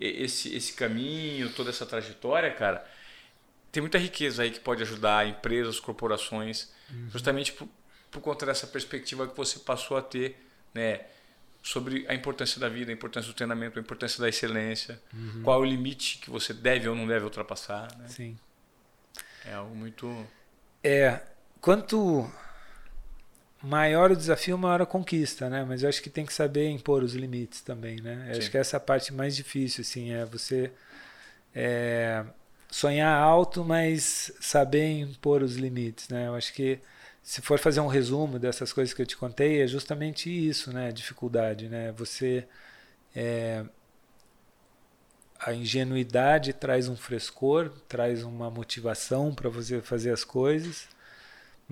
esse, 0.00 0.54
esse 0.54 0.72
caminho, 0.72 1.52
toda 1.52 1.70
essa 1.70 1.86
trajetória, 1.86 2.50
cara, 2.52 2.84
tem 3.70 3.80
muita 3.80 3.98
riqueza 3.98 4.42
aí 4.42 4.50
que 4.50 4.60
pode 4.60 4.82
ajudar 4.82 5.26
empresas, 5.26 5.78
corporações, 5.78 6.72
uhum. 6.90 7.08
justamente 7.10 7.52
por, 7.52 7.68
por 8.10 8.20
conta 8.20 8.46
dessa 8.46 8.66
perspectiva 8.66 9.26
que 9.26 9.36
você 9.36 9.58
passou 9.58 9.96
a 9.96 10.02
ter, 10.02 10.36
né? 10.74 11.06
Sobre 11.62 12.04
a 12.08 12.14
importância 12.14 12.60
da 12.60 12.68
vida, 12.68 12.90
a 12.90 12.94
importância 12.94 13.30
do 13.32 13.36
treinamento, 13.36 13.78
a 13.78 13.82
importância 13.82 14.20
da 14.20 14.28
excelência, 14.28 15.00
uhum. 15.14 15.42
qual 15.44 15.60
é 15.60 15.62
o 15.62 15.64
limite 15.64 16.18
que 16.18 16.28
você 16.28 16.52
deve 16.52 16.88
ou 16.88 16.96
não 16.96 17.06
deve 17.06 17.24
ultrapassar. 17.24 17.96
Né? 17.98 18.08
Sim. 18.08 18.38
É 19.44 19.54
algo 19.54 19.74
muito. 19.74 20.26
É. 20.82 21.20
Quanto 21.60 22.28
maior 23.62 24.10
o 24.10 24.16
desafio, 24.16 24.58
maior 24.58 24.82
a 24.82 24.86
conquista, 24.86 25.48
né? 25.48 25.64
Mas 25.64 25.82
eu 25.82 25.88
acho 25.88 26.02
que 26.02 26.10
tem 26.10 26.26
que 26.26 26.32
saber 26.32 26.68
impor 26.68 27.02
os 27.02 27.14
limites 27.14 27.60
também, 27.60 27.96
né? 28.00 28.30
Eu 28.32 28.38
acho 28.38 28.50
que 28.50 28.58
essa 28.58 28.76
é 28.76 28.78
a 28.78 28.80
parte 28.80 29.12
mais 29.12 29.36
difícil, 29.36 29.82
assim, 29.82 30.12
é 30.12 30.24
você 30.24 30.72
é, 31.54 32.24
sonhar 32.70 33.16
alto, 33.16 33.64
mas 33.64 34.32
saber 34.40 35.00
impor 35.00 35.42
os 35.42 35.56
limites, 35.56 36.08
né? 36.08 36.26
Eu 36.26 36.34
acho 36.34 36.52
que 36.52 36.80
se 37.22 37.40
for 37.40 37.58
fazer 37.58 37.80
um 37.80 37.86
resumo 37.86 38.38
dessas 38.38 38.72
coisas 38.72 38.92
que 38.92 39.02
eu 39.02 39.06
te 39.06 39.16
contei, 39.16 39.62
é 39.62 39.66
justamente 39.66 40.28
isso, 40.28 40.72
né? 40.72 40.88
A 40.88 40.92
dificuldade, 40.92 41.68
né? 41.68 41.92
Você 41.92 42.46
é, 43.14 43.64
a 45.38 45.52
ingenuidade 45.52 46.52
traz 46.52 46.88
um 46.88 46.96
frescor, 46.96 47.70
traz 47.88 48.22
uma 48.24 48.50
motivação 48.50 49.34
para 49.34 49.48
você 49.48 49.80
fazer 49.80 50.12
as 50.12 50.24
coisas 50.24 50.88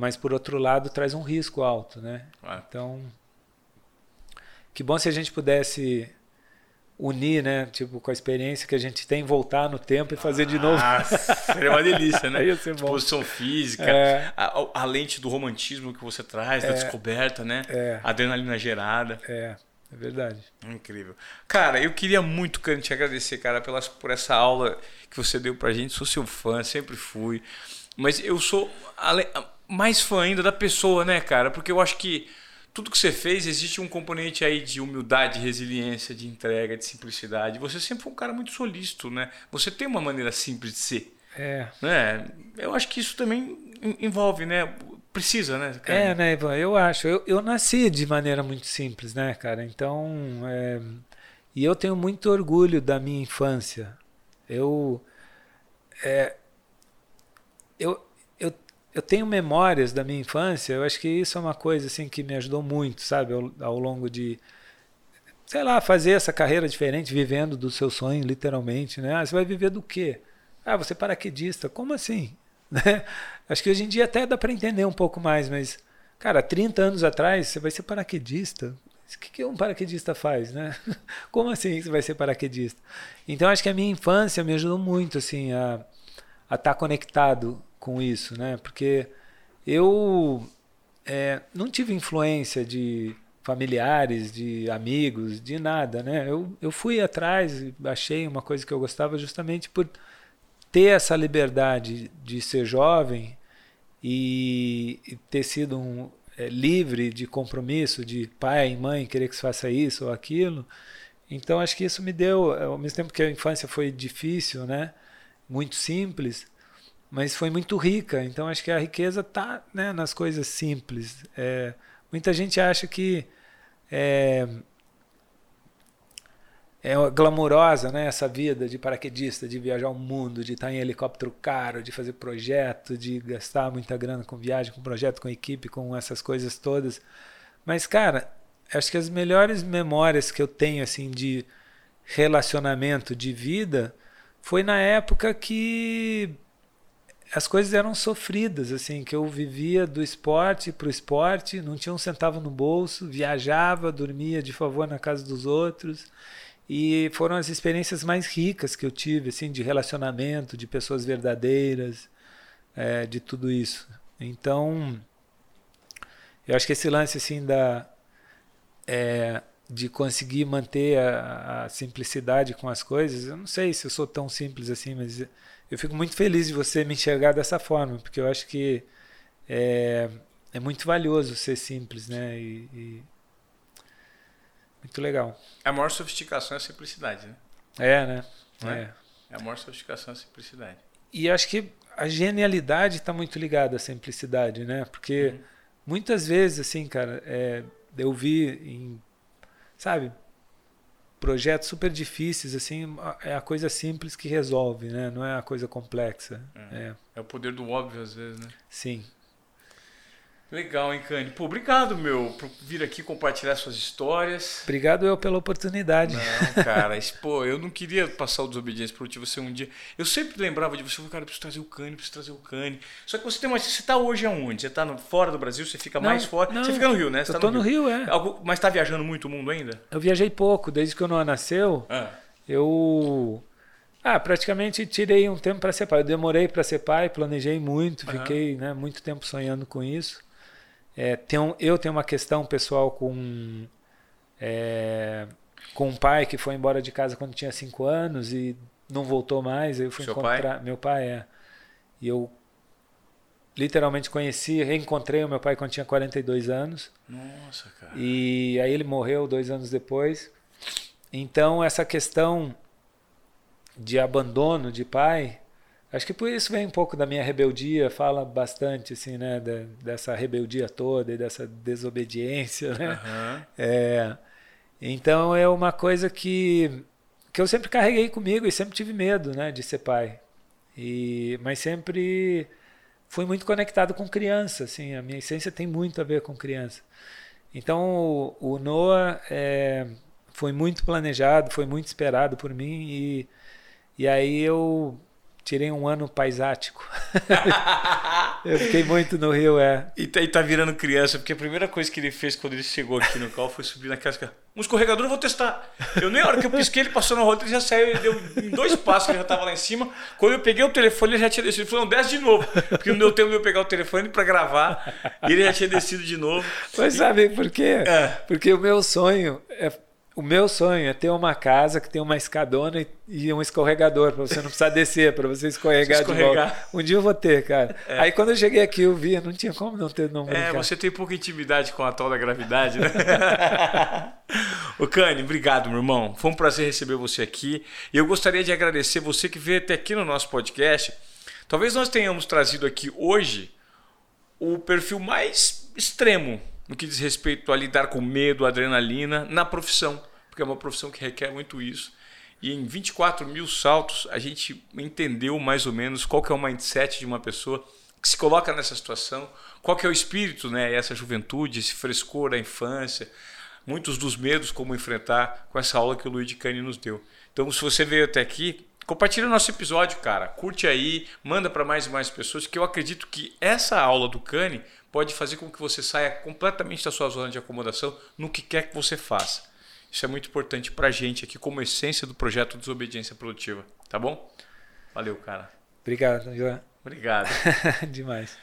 mas 0.01 0.17
por 0.17 0.33
outro 0.33 0.57
lado 0.57 0.89
traz 0.89 1.13
um 1.13 1.21
risco 1.21 1.63
alto, 1.63 2.01
né? 2.01 2.23
Ah. 2.43 2.63
Então, 2.67 3.03
que 4.73 4.83
bom 4.83 4.99
se 4.99 5.11
a 5.11 5.13
gente 5.13 5.31
pudesse 5.31 6.09
unir, 6.99 7.43
né? 7.43 7.67
Tipo, 7.67 8.01
com 8.01 8.11
a 8.11 8.13
experiência 8.13 8.67
que 8.67 8.75
a 8.75 8.79
gente 8.79 9.07
tem, 9.07 9.23
voltar 9.23 9.69
no 9.69 9.79
tempo 9.79 10.15
e 10.15 10.17
fazer 10.17 10.47
de 10.47 10.59
novo. 10.59 10.83
Ah, 10.83 11.05
seria 11.05 11.71
uma 11.71 11.83
delícia, 11.83 12.31
né? 12.31 12.43
Exposição 12.49 13.23
física, 13.23 13.91
é. 13.91 14.33
a, 14.35 14.69
a, 14.73 14.85
lente 14.87 15.21
do 15.21 15.29
romantismo 15.29 15.93
que 15.93 16.03
você 16.03 16.23
traz, 16.23 16.65
é. 16.65 16.69
da 16.69 16.73
descoberta, 16.73 17.45
né? 17.45 17.61
É. 17.69 18.01
Adrenalina 18.03 18.59
gerada. 18.59 19.19
É, 19.29 19.55
é 19.93 19.97
verdade. 19.97 20.39
Incrível. 20.67 21.15
Cara, 21.47 21.79
eu 21.79 21.93
queria 21.93 22.23
muito, 22.23 22.61
cara, 22.61 22.81
te 22.81 22.95
agradecer, 22.95 23.37
cara, 23.37 23.61
pelas, 23.61 23.87
por 23.87 24.11
essa 24.11 24.35
aula 24.35 24.79
que 25.11 25.17
você 25.19 25.39
deu 25.39 25.55
pra 25.55 25.75
gente. 25.75 25.93
Sou 25.93 26.07
seu 26.07 26.27
fã, 26.27 26.65
sempre 26.65 26.97
fui. 26.97 27.43
Mas 27.99 28.19
eu 28.25 28.39
sou 28.39 28.71
mais 29.71 30.01
fã 30.01 30.23
ainda 30.23 30.43
da 30.43 30.53
pessoa, 30.53 31.05
né, 31.05 31.21
cara? 31.21 31.51
Porque 31.51 31.71
eu 31.71 31.81
acho 31.81 31.97
que 31.97 32.29
tudo 32.75 32.91
que 32.91 32.99
você 32.99 33.13
fez 33.13 33.47
existe 33.47 33.81
um 33.81 33.89
componente 33.89 34.45
aí 34.45 34.61
de 34.61 34.81
humildade, 34.81 35.39
de 35.39 35.45
resiliência, 35.45 36.15
de 36.15 36.27
entrega, 36.27 36.77
de 36.77 36.85
simplicidade. 36.85 37.59
Você 37.59 37.79
sempre 37.79 38.03
foi 38.03 38.13
um 38.13 38.17
cara 38.17 38.33
muito 38.33 38.53
solícito, 38.53 39.11
né? 39.11 39.31
Você 39.51 39.71
tem 39.71 39.87
uma 39.87 40.01
maneira 40.01 40.33
simples 40.33 40.73
de 40.73 40.79
ser. 40.79 41.17
É. 41.37 41.69
Né? 41.81 42.27
Eu 42.59 42.75
acho 42.75 42.89
que 42.89 43.01
isso 43.01 43.17
também 43.17 43.57
envolve, 44.01 44.45
né? 44.45 44.75
Precisa, 45.13 45.59
né? 45.59 45.73
Cara? 45.83 45.99
É, 45.99 46.15
né, 46.15 46.33
Ivan? 46.33 46.57
Eu 46.57 46.77
acho. 46.77 47.09
Eu, 47.09 47.23
eu 47.27 47.41
nasci 47.41 47.91
de 47.91 48.07
maneira 48.07 48.43
muito 48.43 48.67
simples, 48.67 49.15
né, 49.15 49.35
cara? 49.35 49.65
Então, 49.65 50.43
é... 50.47 50.81
e 51.55 51.65
eu 51.65 51.75
tenho 51.75 51.97
muito 51.97 52.31
orgulho 52.31 52.81
da 52.81 53.01
minha 53.01 53.23
infância. 53.23 53.97
Eu, 54.49 55.05
é... 56.05 56.37
eu, 57.79 58.05
eu 58.95 59.03
tenho 59.03 59.27
memórias 59.27 59.93
da 59.93 60.03
minha 60.03 60.21
infância, 60.21 60.75
eu 60.75 60.85
acho 60.85 60.99
que 61.01 61.09
isso 61.09 61.39
é 61.39 61.41
uma 61.41 61.55
coisa 61.55 61.87
assim 61.87 62.09
que 62.09 62.23
me 62.23 62.35
ajudou 62.35 62.63
muito, 62.63 63.03
sabe, 63.03 63.33
ao, 63.33 63.53
ao, 63.61 63.79
longo 63.79 64.11
de 64.11 64.39
sei 65.47 65.65
lá, 65.65 65.81
fazer 65.81 66.13
essa 66.13 66.33
carreira 66.33 66.69
diferente, 66.69 67.13
vivendo 67.13 67.57
do 67.57 67.71
seu 67.71 67.91
sonho, 67.91 68.23
literalmente, 68.23 69.01
né? 69.01 69.15
Ah, 69.15 69.27
você 69.27 69.35
vai 69.35 69.45
viver 69.45 69.71
do 69.71 69.83
quê? 69.83 70.21
Ah, 70.65 70.77
você 70.77 70.93
é 70.93 70.97
paraquedista. 70.97 71.69
Como 71.69 71.93
assim? 71.93 72.37
Né? 72.71 73.05
Acho 73.49 73.65
que 73.65 73.71
hoje 73.71 73.83
em 73.83 73.89
dia 73.89 74.05
até 74.05 74.25
dá 74.25 74.39
para 74.39 74.53
entender 74.53 74.85
um 74.85 74.93
pouco 74.93 75.19
mais, 75.19 75.49
mas 75.49 75.77
cara, 76.21 76.41
30 76.41 76.83
anos 76.83 77.03
atrás 77.03 77.49
você 77.49 77.59
vai 77.59 77.69
ser 77.69 77.83
paraquedista. 77.83 78.77
O 79.13 79.19
que, 79.19 79.45
um 79.45 79.57
paraquedista 79.57 80.15
faz, 80.15 80.53
né? 80.53 80.77
Como 81.33 81.51
assim 81.51 81.83
você 81.83 81.91
vai 81.91 82.01
ser 82.01 82.15
paraquedista? 82.15 82.81
Então 83.27 83.49
acho 83.49 83.61
que 83.61 83.69
a 83.69 83.75
minha 83.75 83.91
infância 83.91 84.45
me 84.45 84.55
ajudou 84.55 84.79
muito 84.79 85.19
assim 85.19 85.53
a 85.53 85.85
estar 86.45 86.59
tá 86.59 86.75
conectado 86.75 87.61
com 87.81 88.01
isso, 88.01 88.39
né? 88.39 88.59
Porque 88.59 89.09
eu 89.67 90.47
é, 91.05 91.41
não 91.55 91.69
tive 91.69 91.93
influência 91.95 92.65
de 92.65 93.17
familiares, 93.43 94.31
de 94.31 94.71
amigos, 94.71 95.41
de 95.41 95.59
nada, 95.59 96.03
né? 96.03 96.29
Eu, 96.31 96.57
eu 96.61 96.71
fui 96.71 97.01
atrás 97.01 97.61
e 97.63 97.75
achei 97.85 98.29
uma 98.29 98.43
coisa 98.43 98.65
que 98.65 98.73
eu 98.73 98.79
gostava 98.79 99.19
justamente 99.19 99.69
por 99.69 99.89
ter 100.71 100.97
essa 100.97 101.17
liberdade 101.17 102.11
de 102.23 102.41
ser 102.41 102.65
jovem 102.65 103.37
e, 104.03 105.01
e 105.07 105.17
ter 105.31 105.43
sido 105.43 105.79
um, 105.79 106.11
é, 106.39 106.49
livre 106.49 107.11
de 107.11 107.27
compromisso, 107.27 108.05
de 108.05 108.27
pai 108.39 108.73
e 108.73 108.77
mãe 108.77 109.07
querer 109.07 109.29
que 109.29 109.35
se 109.35 109.43
faça 109.43 109.71
isso 109.71 110.07
ou 110.07 110.13
aquilo. 110.13 110.67
Então 111.31 111.61
acho 111.61 111.77
que 111.77 111.85
isso 111.85 112.03
me 112.03 112.13
deu, 112.13 112.53
ao 112.53 112.79
mesmo 112.79 112.97
tempo 112.97 113.13
que 113.13 113.23
a 113.23 113.31
infância 113.31 113.69
foi 113.69 113.91
difícil, 113.91 114.67
né? 114.67 114.95
Muito 115.49 115.75
simples, 115.77 116.47
mas 117.11 117.35
foi 117.35 117.51
muito 117.51 117.77
rica. 117.77 118.23
Então 118.25 118.49
acho 118.49 118.63
que 118.63 118.71
a 118.71 118.79
riqueza 118.79 119.21
está 119.21 119.65
né, 119.75 119.93
nas 119.93 120.15
coisas 120.15 120.47
simples. 120.47 121.25
É, 121.37 121.75
muita 122.13 122.33
gente 122.33 122.61
acha 122.61 122.87
que 122.87 123.27
é, 123.91 124.47
é 126.83 126.95
glamourosa 127.11 127.91
né, 127.91 128.07
essa 128.07 128.29
vida 128.29 128.69
de 128.69 128.79
paraquedista, 128.79 129.49
de 129.49 129.59
viajar 129.59 129.89
o 129.89 129.95
mundo, 129.95 130.45
de 130.45 130.53
estar 130.53 130.73
em 130.73 130.79
helicóptero 130.79 131.35
caro, 131.43 131.83
de 131.83 131.91
fazer 131.91 132.13
projeto, 132.13 132.97
de 132.97 133.19
gastar 133.19 133.71
muita 133.73 133.97
grana 133.97 134.23
com 134.25 134.37
viagem, 134.37 134.73
com 134.73 134.81
projeto, 134.81 135.21
com 135.21 135.29
equipe, 135.29 135.69
com 135.69 135.97
essas 135.97 136.23
coisas 136.23 136.59
todas. 136.59 137.01
Mas, 137.67 137.87
cara, 137.87 138.33
acho 138.73 138.91
que 138.91 138.97
as 138.97 139.09
melhores 139.09 139.63
memórias 139.65 140.31
que 140.31 140.41
eu 140.41 140.49
tenho 140.49 140.83
assim 140.85 141.11
de 141.11 141.45
relacionamento, 142.05 143.15
de 143.15 143.33
vida, 143.33 143.95
foi 144.41 144.63
na 144.63 144.79
época 144.79 145.35
que 145.35 146.35
as 147.33 147.47
coisas 147.47 147.75
eram 147.75 147.95
sofridas, 147.95 148.73
assim, 148.73 149.05
que 149.05 149.15
eu 149.15 149.25
vivia 149.27 149.87
do 149.87 150.03
esporte 150.03 150.73
para 150.73 150.89
o 150.89 150.91
esporte, 150.91 151.63
não 151.63 151.77
tinha 151.77 151.93
um 151.93 151.99
centavo 151.99 152.41
no 152.41 152.51
bolso, 152.51 153.09
viajava, 153.09 153.93
dormia 153.93 154.43
de 154.43 154.53
favor 154.53 154.89
na 154.89 154.99
casa 154.99 155.25
dos 155.25 155.47
outros 155.47 156.11
E 156.69 157.11
foram 157.15 157.37
as 157.37 157.49
experiências 157.49 158.05
mais 158.05 158.27
ricas 158.27 158.77
que 158.77 158.87
eu 158.87 158.91
tive, 158.91 159.31
assim, 159.31 159.51
de 159.53 159.63
relacionamento, 159.63 160.57
de 160.57 160.67
pessoas 160.67 161.05
verdadeiras, 161.05 162.09
é, 162.77 163.07
de 163.07 163.21
tudo 163.21 163.51
isso. 163.51 163.89
Então, 164.21 165.01
eu 166.47 166.57
acho 166.57 166.67
que 166.67 166.73
esse 166.73 166.91
lance, 166.91 167.19
assim, 167.19 167.45
da... 167.45 167.89
É, 168.87 169.43
de 169.69 169.89
conseguir 169.89 170.45
manter 170.45 170.99
a, 170.99 171.65
a, 171.65 171.69
simplicidade 171.69 172.55
com 172.55 172.69
as 172.69 172.83
coisas, 172.83 173.27
eu 173.27 173.37
não 173.37 173.47
sei 173.47 173.73
se 173.73 173.87
eu 173.87 173.91
sou 173.91 174.07
tão 174.07 174.29
simples 174.29 174.69
assim, 174.69 174.97
mas 174.97 175.23
eu 175.71 175.79
fico 175.79 175.95
muito 175.95 176.17
feliz 176.17 176.49
de 176.49 176.53
você 176.53 176.85
me 176.85 176.95
enxergar 176.95 177.33
dessa 177.33 177.59
forma, 177.59 177.99
porque 177.99 178.21
eu 178.21 178.29
acho 178.29 178.47
que 178.47 178.83
é, 179.49 180.09
é 180.53 180.61
muito 180.61 180.87
valioso 180.87 181.37
ser 181.37 181.57
simples, 181.57 182.09
né? 182.09 182.39
E, 182.39 182.69
e 182.73 183.03
muito 184.83 185.01
legal. 185.01 185.41
A 185.65 185.73
maior 185.73 185.91
sofisticação 185.91 186.55
é 186.55 186.59
a 186.59 186.61
simplicidade, 186.61 187.27
né? 187.27 187.37
É, 187.79 188.07
né? 188.07 188.25
É. 188.65 188.69
é. 188.69 189.37
A 189.37 189.39
maior 189.41 189.57
sofisticação 189.57 190.13
é 190.13 190.17
a 190.17 190.21
simplicidade. 190.21 190.79
E 191.13 191.31
acho 191.31 191.49
que 191.49 191.71
a 191.97 192.09
genialidade 192.09 192.97
está 192.97 193.13
muito 193.13 193.39
ligada 193.39 193.77
à 193.77 193.79
simplicidade, 193.79 194.65
né? 194.65 194.85
Porque 194.87 195.29
uhum. 195.29 195.41
muitas 195.87 196.27
vezes, 196.27 196.61
assim, 196.67 196.89
cara, 196.89 197.23
é, 197.27 197.63
eu 197.97 198.13
vi 198.13 198.49
em, 198.49 199.03
sabe, 199.77 200.11
projetos 201.21 201.69
super 201.69 201.91
difíceis, 201.91 202.55
assim, 202.55 202.97
é 203.23 203.35
a 203.35 203.41
coisa 203.41 203.69
simples 203.69 204.17
que 204.17 204.27
resolve, 204.27 204.89
né? 204.89 205.11
Não 205.11 205.25
é 205.25 205.37
a 205.37 205.43
coisa 205.43 205.69
complexa. 205.69 206.43
É, 206.73 206.77
é. 206.77 206.95
é 207.17 207.21
o 207.21 207.25
poder 207.25 207.53
do 207.53 207.69
óbvio, 207.69 208.03
às 208.03 208.15
vezes, 208.15 208.41
né? 208.41 208.49
Sim. 208.69 209.05
Legal, 210.51 210.93
hein, 210.93 211.01
Cani? 211.07 211.31
Pô, 211.31 211.45
obrigado, 211.45 211.97
meu, 211.97 212.35
por 212.37 212.51
vir 212.63 212.83
aqui 212.83 213.05
compartilhar 213.05 213.55
suas 213.55 213.77
histórias. 213.77 214.63
Obrigado 214.65 215.07
eu 215.07 215.17
pela 215.17 215.39
oportunidade. 215.39 216.17
Não, 216.17 216.65
cara, 216.65 216.99
pô, 217.23 217.45
eu 217.45 217.57
não 217.57 217.71
queria 217.71 218.09
passar 218.09 218.43
o 218.43 218.49
desobediência 218.49 218.97
produtiva 218.97 219.25
você 219.25 219.39
um 219.39 219.53
dia. 219.53 219.69
Eu 219.97 220.05
sempre 220.05 220.43
lembrava 220.43 220.77
de 220.77 220.83
você, 220.83 221.01
cara, 221.03 221.25
preciso 221.25 221.43
trazer 221.43 221.61
o 221.61 221.65
Cani, 221.65 221.93
preciso 221.95 222.13
trazer 222.15 222.33
o 222.33 222.37
Cani. 222.37 222.81
Só 223.07 223.17
que 223.17 223.23
você 223.23 223.39
tem 223.39 223.49
uma. 223.49 223.61
Você 223.61 223.81
tá 223.83 223.97
hoje 223.97 224.27
aonde? 224.27 224.63
Você 224.63 224.71
tá 224.71 224.85
no, 224.85 224.99
fora 224.99 225.31
do 225.31 225.39
Brasil, 225.39 225.65
você 225.65 225.79
fica 225.79 226.01
não, 226.01 226.09
mais 226.09 226.25
fora. 226.25 226.53
Não, 226.53 226.65
você 226.65 226.73
fica 226.73 226.89
no 226.89 226.95
Rio, 226.95 227.11
né? 227.11 227.25
Você 227.25 227.31
eu 227.31 227.35
tá 227.35 227.41
tô 227.41 227.53
no 227.53 227.61
Rio, 227.61 227.87
Rio 227.87 227.89
é. 227.89 228.11
Algo, 228.11 228.41
mas 228.43 228.59
tá 228.59 228.69
viajando 228.69 229.05
muito 229.05 229.27
o 229.27 229.31
mundo 229.31 229.53
ainda? 229.53 229.81
Eu 229.89 230.01
viajei 230.01 230.29
pouco, 230.29 230.73
desde 230.73 230.97
que 230.97 231.05
o 231.05 231.09
Noah 231.09 231.25
nasceu. 231.25 231.87
Ah. 231.89 232.11
Eu. 232.49 233.41
Ah, 234.03 234.19
praticamente 234.19 234.85
tirei 234.85 235.29
um 235.29 235.37
tempo 235.37 235.61
para 235.61 235.71
ser 235.71 235.87
pai. 235.87 236.01
Eu 236.01 236.05
demorei 236.05 236.49
para 236.49 236.65
ser 236.65 236.81
pai, 236.81 237.09
planejei 237.09 237.61
muito, 237.61 238.05
uhum. 238.05 238.19
fiquei 238.19 238.57
né, 238.57 238.75
muito 238.75 239.01
tempo 239.01 239.25
sonhando 239.25 239.65
com 239.65 239.81
isso. 239.81 240.29
É, 241.03 241.19
eu 241.59 241.79
tenho 241.79 241.93
uma 241.93 242.05
questão 242.05 242.45
pessoal 242.45 242.91
com, 242.91 243.67
é, 244.39 245.27
com 245.73 245.89
um 245.89 245.97
pai 245.97 246.27
que 246.27 246.37
foi 246.37 246.55
embora 246.55 246.83
de 246.83 246.93
casa 246.93 247.17
quando 247.17 247.33
tinha 247.33 247.51
5 247.51 247.85
anos 247.85 248.35
e 248.35 248.55
não 248.87 249.03
voltou 249.03 249.41
mais. 249.41 249.81
Eu 249.81 249.91
fui 249.91 250.05
Seu 250.05 250.13
encontrar. 250.13 250.57
Pai? 250.57 250.63
Meu 250.63 250.77
pai 250.77 251.09
é. 251.09 251.25
E 252.03 252.09
eu 252.09 252.31
literalmente 253.57 254.11
conheci, 254.11 254.63
reencontrei 254.63 255.25
o 255.25 255.29
meu 255.29 255.41
pai 255.41 255.57
quando 255.57 255.71
tinha 255.71 255.87
42 255.87 256.51
anos. 256.51 256.91
Nossa, 257.09 257.71
cara. 257.81 257.93
E 257.97 258.61
aí 258.61 258.71
ele 258.71 258.85
morreu 258.85 259.27
dois 259.27 259.51
anos 259.51 259.71
depois. 259.71 260.31
Então, 261.11 261.65
essa 261.65 261.83
questão 261.83 262.55
de 263.75 263.99
abandono 263.99 264.71
de 264.71 264.85
pai 264.85 265.41
Acho 265.93 266.07
que 266.07 266.15
por 266.15 266.31
isso 266.31 266.53
vem 266.53 266.67
um 266.67 266.71
pouco 266.71 266.97
da 266.97 267.05
minha 267.05 267.23
rebeldia, 267.23 267.91
fala 267.91 268.25
bastante 268.25 268.93
assim, 268.93 269.19
né, 269.19 269.41
de, 269.41 269.65
dessa 269.83 270.15
rebeldia 270.15 270.69
toda 270.69 271.13
e 271.13 271.19
dessa 271.19 271.47
desobediência, 271.47 272.75
né? 272.75 272.91
Uhum. 272.93 273.43
É, 273.59 274.17
então 274.81 275.35
é 275.35 275.49
uma 275.49 275.73
coisa 275.73 276.09
que 276.09 276.85
que 277.33 277.41
eu 277.41 277.47
sempre 277.47 277.69
carreguei 277.69 278.09
comigo 278.09 278.47
e 278.47 278.53
sempre 278.53 278.75
tive 278.75 278.93
medo, 278.93 279.35
né, 279.37 279.53
de 279.53 279.63
ser 279.63 279.79
pai. 279.79 280.21
E 280.77 281.39
mas 281.43 281.59
sempre 281.59 282.47
fui 283.09 283.25
muito 283.27 283.45
conectado 283.45 283.93
com 283.95 284.09
criança, 284.09 284.65
assim, 284.65 284.95
a 284.95 285.03
minha 285.03 285.19
essência 285.19 285.51
tem 285.53 285.67
muito 285.67 286.01
a 286.01 286.05
ver 286.05 286.23
com 286.23 286.37
criança. 286.37 286.83
Então 287.55 288.37
o, 288.41 288.55
o 288.55 288.59
Noah 288.59 289.21
é, 289.31 289.87
foi 290.33 290.53
muito 290.53 290.85
planejado, 290.85 291.51
foi 291.53 291.67
muito 291.67 291.87
esperado 291.87 292.37
por 292.37 292.55
mim 292.55 292.89
e 292.89 293.29
e 293.99 294.09
aí 294.09 294.41
eu 294.41 294.99
tirei 295.45 295.71
um 295.71 295.89
ano 295.89 296.09
paisático. 296.09 296.87
eu 298.45 298.59
fiquei 298.59 298.85
muito 298.85 299.19
no 299.19 299.31
Rio, 299.31 299.59
é. 299.59 299.87
E 299.97 300.07
tá, 300.07 300.21
e 300.21 300.29
tá 300.29 300.43
virando 300.43 300.75
criança, 300.75 301.19
porque 301.19 301.33
a 301.33 301.37
primeira 301.37 301.67
coisa 301.67 301.91
que 301.91 302.01
ele 302.01 302.11
fez 302.11 302.37
quando 302.37 302.55
ele 302.55 302.63
chegou 302.63 302.99
aqui 302.99 303.19
no 303.19 303.31
carro 303.31 303.49
foi 303.49 303.65
subir 303.65 303.89
naquela. 303.89 304.33
Um 304.57 304.61
escorregador 304.61 305.05
eu 305.05 305.09
vou 305.09 305.19
testar. 305.19 305.73
Eu 306.01 306.11
nem 306.11 306.21
a 306.21 306.27
hora 306.27 306.41
que 306.41 306.47
eu 306.47 306.51
pisquei, 306.51 306.83
ele 306.83 306.91
passou 306.91 307.17
na 307.17 307.23
rota, 307.23 307.45
ele 307.45 307.53
já 307.53 307.61
saiu, 307.61 307.89
ele 307.89 307.99
deu 308.01 308.51
dois 308.51 308.75
passos, 308.75 309.09
ele 309.09 309.19
já 309.19 309.25
tava 309.25 309.45
lá 309.45 309.53
em 309.53 309.57
cima. 309.57 309.89
Quando 310.19 310.33
eu 310.33 310.41
peguei 310.41 310.65
o 310.65 310.71
telefone, 310.71 311.13
ele 311.13 311.21
já 311.21 311.31
tinha 311.31 311.45
descido. 311.45 311.63
Ele 311.63 311.71
falou, 311.71 311.85
não, 311.85 311.91
desce 311.91 312.11
de 312.11 312.19
novo. 312.19 312.47
Porque 312.69 312.91
não 312.91 312.99
deu 312.99 313.13
tempo 313.13 313.29
de 313.29 313.37
eu 313.37 313.43
pegar 313.43 313.61
o 313.61 313.65
telefone 313.65 314.09
para 314.09 314.25
gravar. 314.25 315.21
E 315.29 315.33
ele 315.33 315.45
já 315.45 315.53
tinha 315.53 315.69
descido 315.69 316.03
de 316.03 316.17
novo. 316.17 316.47
Mas 316.77 316.95
e... 316.95 316.99
sabe 316.99 317.29
por 317.29 317.49
quê? 317.49 317.85
É. 317.87 318.09
Porque 318.27 318.53
o 318.53 318.59
meu 318.59 318.83
sonho 318.83 319.41
é 319.51 319.71
o 320.21 320.23
meu 320.23 320.47
sonho 320.47 320.87
é 320.87 320.93
ter 320.93 321.09
uma 321.09 321.35
casa 321.35 321.81
que 321.81 321.89
tem 321.89 322.01
uma 322.01 322.15
escadona 322.15 322.87
e 323.09 323.33
um 323.33 323.41
escorregador 323.41 324.13
para 324.13 324.27
você 324.27 324.37
não 324.37 324.45
precisar 324.45 324.69
descer, 324.69 325.15
para 325.15 325.27
você 325.27 325.49
escorregar, 325.49 326.01
escorregar, 326.01 326.31
de 326.31 326.37
volta. 326.37 326.69
Um 326.75 326.83
dia 326.83 326.97
eu 326.97 327.01
vou 327.01 327.15
ter, 327.15 327.43
cara. 327.43 327.75
É. 327.89 328.01
Aí 328.01 328.13
quando 328.13 328.29
eu 328.29 328.37
cheguei 328.37 328.61
aqui 328.61 328.83
eu 328.83 328.95
vi, 328.95 329.19
não 329.19 329.33
tinha 329.33 329.55
como 329.55 329.79
não 329.79 329.89
ter 329.89 330.11
não 330.11 330.29
É, 330.29 330.53
você 330.53 330.77
tem 330.77 330.91
pouca 330.91 331.15
intimidade 331.15 331.73
com 331.73 331.83
a 331.83 331.91
tal 331.91 332.11
da 332.11 332.19
gravidade, 332.19 332.79
né? 332.79 332.89
Ô 334.79 334.87
Cani, 334.87 335.23
obrigado, 335.23 335.71
meu 335.71 335.79
irmão. 335.79 336.15
Foi 336.15 336.31
um 336.31 336.35
prazer 336.35 336.67
receber 336.67 336.97
você 336.97 337.23
aqui. 337.23 337.65
E 337.91 337.97
eu 337.97 338.05
gostaria 338.05 338.45
de 338.45 338.53
agradecer 338.53 339.01
você 339.01 339.27
que 339.27 339.39
veio 339.39 339.57
até 339.57 339.73
aqui 339.73 339.95
no 339.95 340.05
nosso 340.05 340.29
podcast. 340.29 340.93
Talvez 341.49 341.75
nós 341.75 341.89
tenhamos 341.89 342.27
trazido 342.27 342.67
aqui 342.67 342.93
hoje 342.95 343.51
o 344.39 344.59
perfil 344.59 344.99
mais 344.99 345.73
extremo 345.75 346.39
no 346.69 346.77
que 346.77 346.87
diz 346.87 346.99
respeito 346.99 347.51
a 347.51 347.57
lidar 347.57 347.87
com 347.87 348.03
medo, 348.03 348.45
adrenalina 348.45 349.25
na 349.25 349.47
profissão 349.47 350.10
porque 350.41 350.43
é 350.43 350.45
uma 350.45 350.57
profissão 350.57 350.91
que 350.91 351.01
requer 351.01 351.31
muito 351.31 351.61
isso. 351.61 351.93
E 352.41 352.53
em 352.53 352.65
24 352.65 353.27
mil 353.27 353.47
saltos, 353.47 354.09
a 354.11 354.19
gente 354.19 354.65
entendeu 354.75 355.39
mais 355.39 355.67
ou 355.67 355.73
menos 355.73 356.07
qual 356.07 356.23
que 356.23 356.33
é 356.33 356.35
o 356.35 356.41
mindset 356.41 356.99
de 356.99 357.05
uma 357.05 357.21
pessoa 357.21 357.63
que 358.01 358.09
se 358.09 358.17
coloca 358.17 358.51
nessa 358.55 358.75
situação, 358.75 359.29
qual 359.61 359.77
que 359.77 359.85
é 359.85 359.89
o 359.89 359.93
espírito, 359.93 360.51
né? 360.51 360.73
essa 360.73 360.95
juventude, 360.95 361.59
esse 361.59 361.75
frescor 361.75 362.31
da 362.31 362.39
infância, 362.39 363.11
muitos 363.67 363.99
dos 363.99 364.17
medos 364.17 364.51
como 364.51 364.75
enfrentar 364.75 365.49
com 365.51 365.59
essa 365.59 365.77
aula 365.77 365.95
que 365.95 366.09
o 366.09 366.11
Luiz 366.11 366.27
de 366.27 366.37
Cani 366.37 366.63
nos 366.63 366.79
deu. 366.79 367.05
Então, 367.31 367.51
se 367.53 367.61
você 367.61 367.85
veio 367.85 368.07
até 368.07 368.23
aqui, 368.23 368.67
compartilha 368.87 369.29
nosso 369.29 369.51
episódio, 369.51 369.99
cara. 369.99 370.27
Curte 370.27 370.67
aí, 370.67 371.07
manda 371.23 371.51
para 371.51 371.67
mais 371.67 371.85
e 371.85 371.91
mais 371.91 372.09
pessoas, 372.09 372.47
que 372.47 372.59
eu 372.59 372.65
acredito 372.65 373.07
que 373.09 373.37
essa 373.39 373.79
aula 373.79 374.09
do 374.09 374.19
Cani 374.19 374.63
pode 374.91 375.13
fazer 375.13 375.37
com 375.37 375.51
que 375.51 375.61
você 375.61 375.83
saia 375.83 376.11
completamente 376.11 376.83
da 376.83 376.91
sua 376.91 377.11
zona 377.11 377.29
de 377.29 377.37
acomodação 377.37 377.95
no 378.17 378.31
que 378.31 378.41
quer 378.41 378.71
que 378.71 378.75
você 378.75 378.97
faça. 378.97 379.50
Isso 379.91 380.05
é 380.05 380.09
muito 380.09 380.29
importante 380.29 380.71
para 380.71 380.89
a 380.89 380.91
gente 380.91 381.25
aqui 381.25 381.39
como 381.39 381.61
essência 381.61 382.07
do 382.07 382.15
projeto 382.15 382.57
Desobediência 382.57 383.15
Produtiva, 383.15 383.65
tá 383.89 383.99
bom? 383.99 384.31
Valeu, 384.95 385.17
cara. 385.17 385.51
Obrigado, 385.83 386.35
João. 386.35 386.61
Obrigado. 386.85 387.29
Demais. 387.91 388.39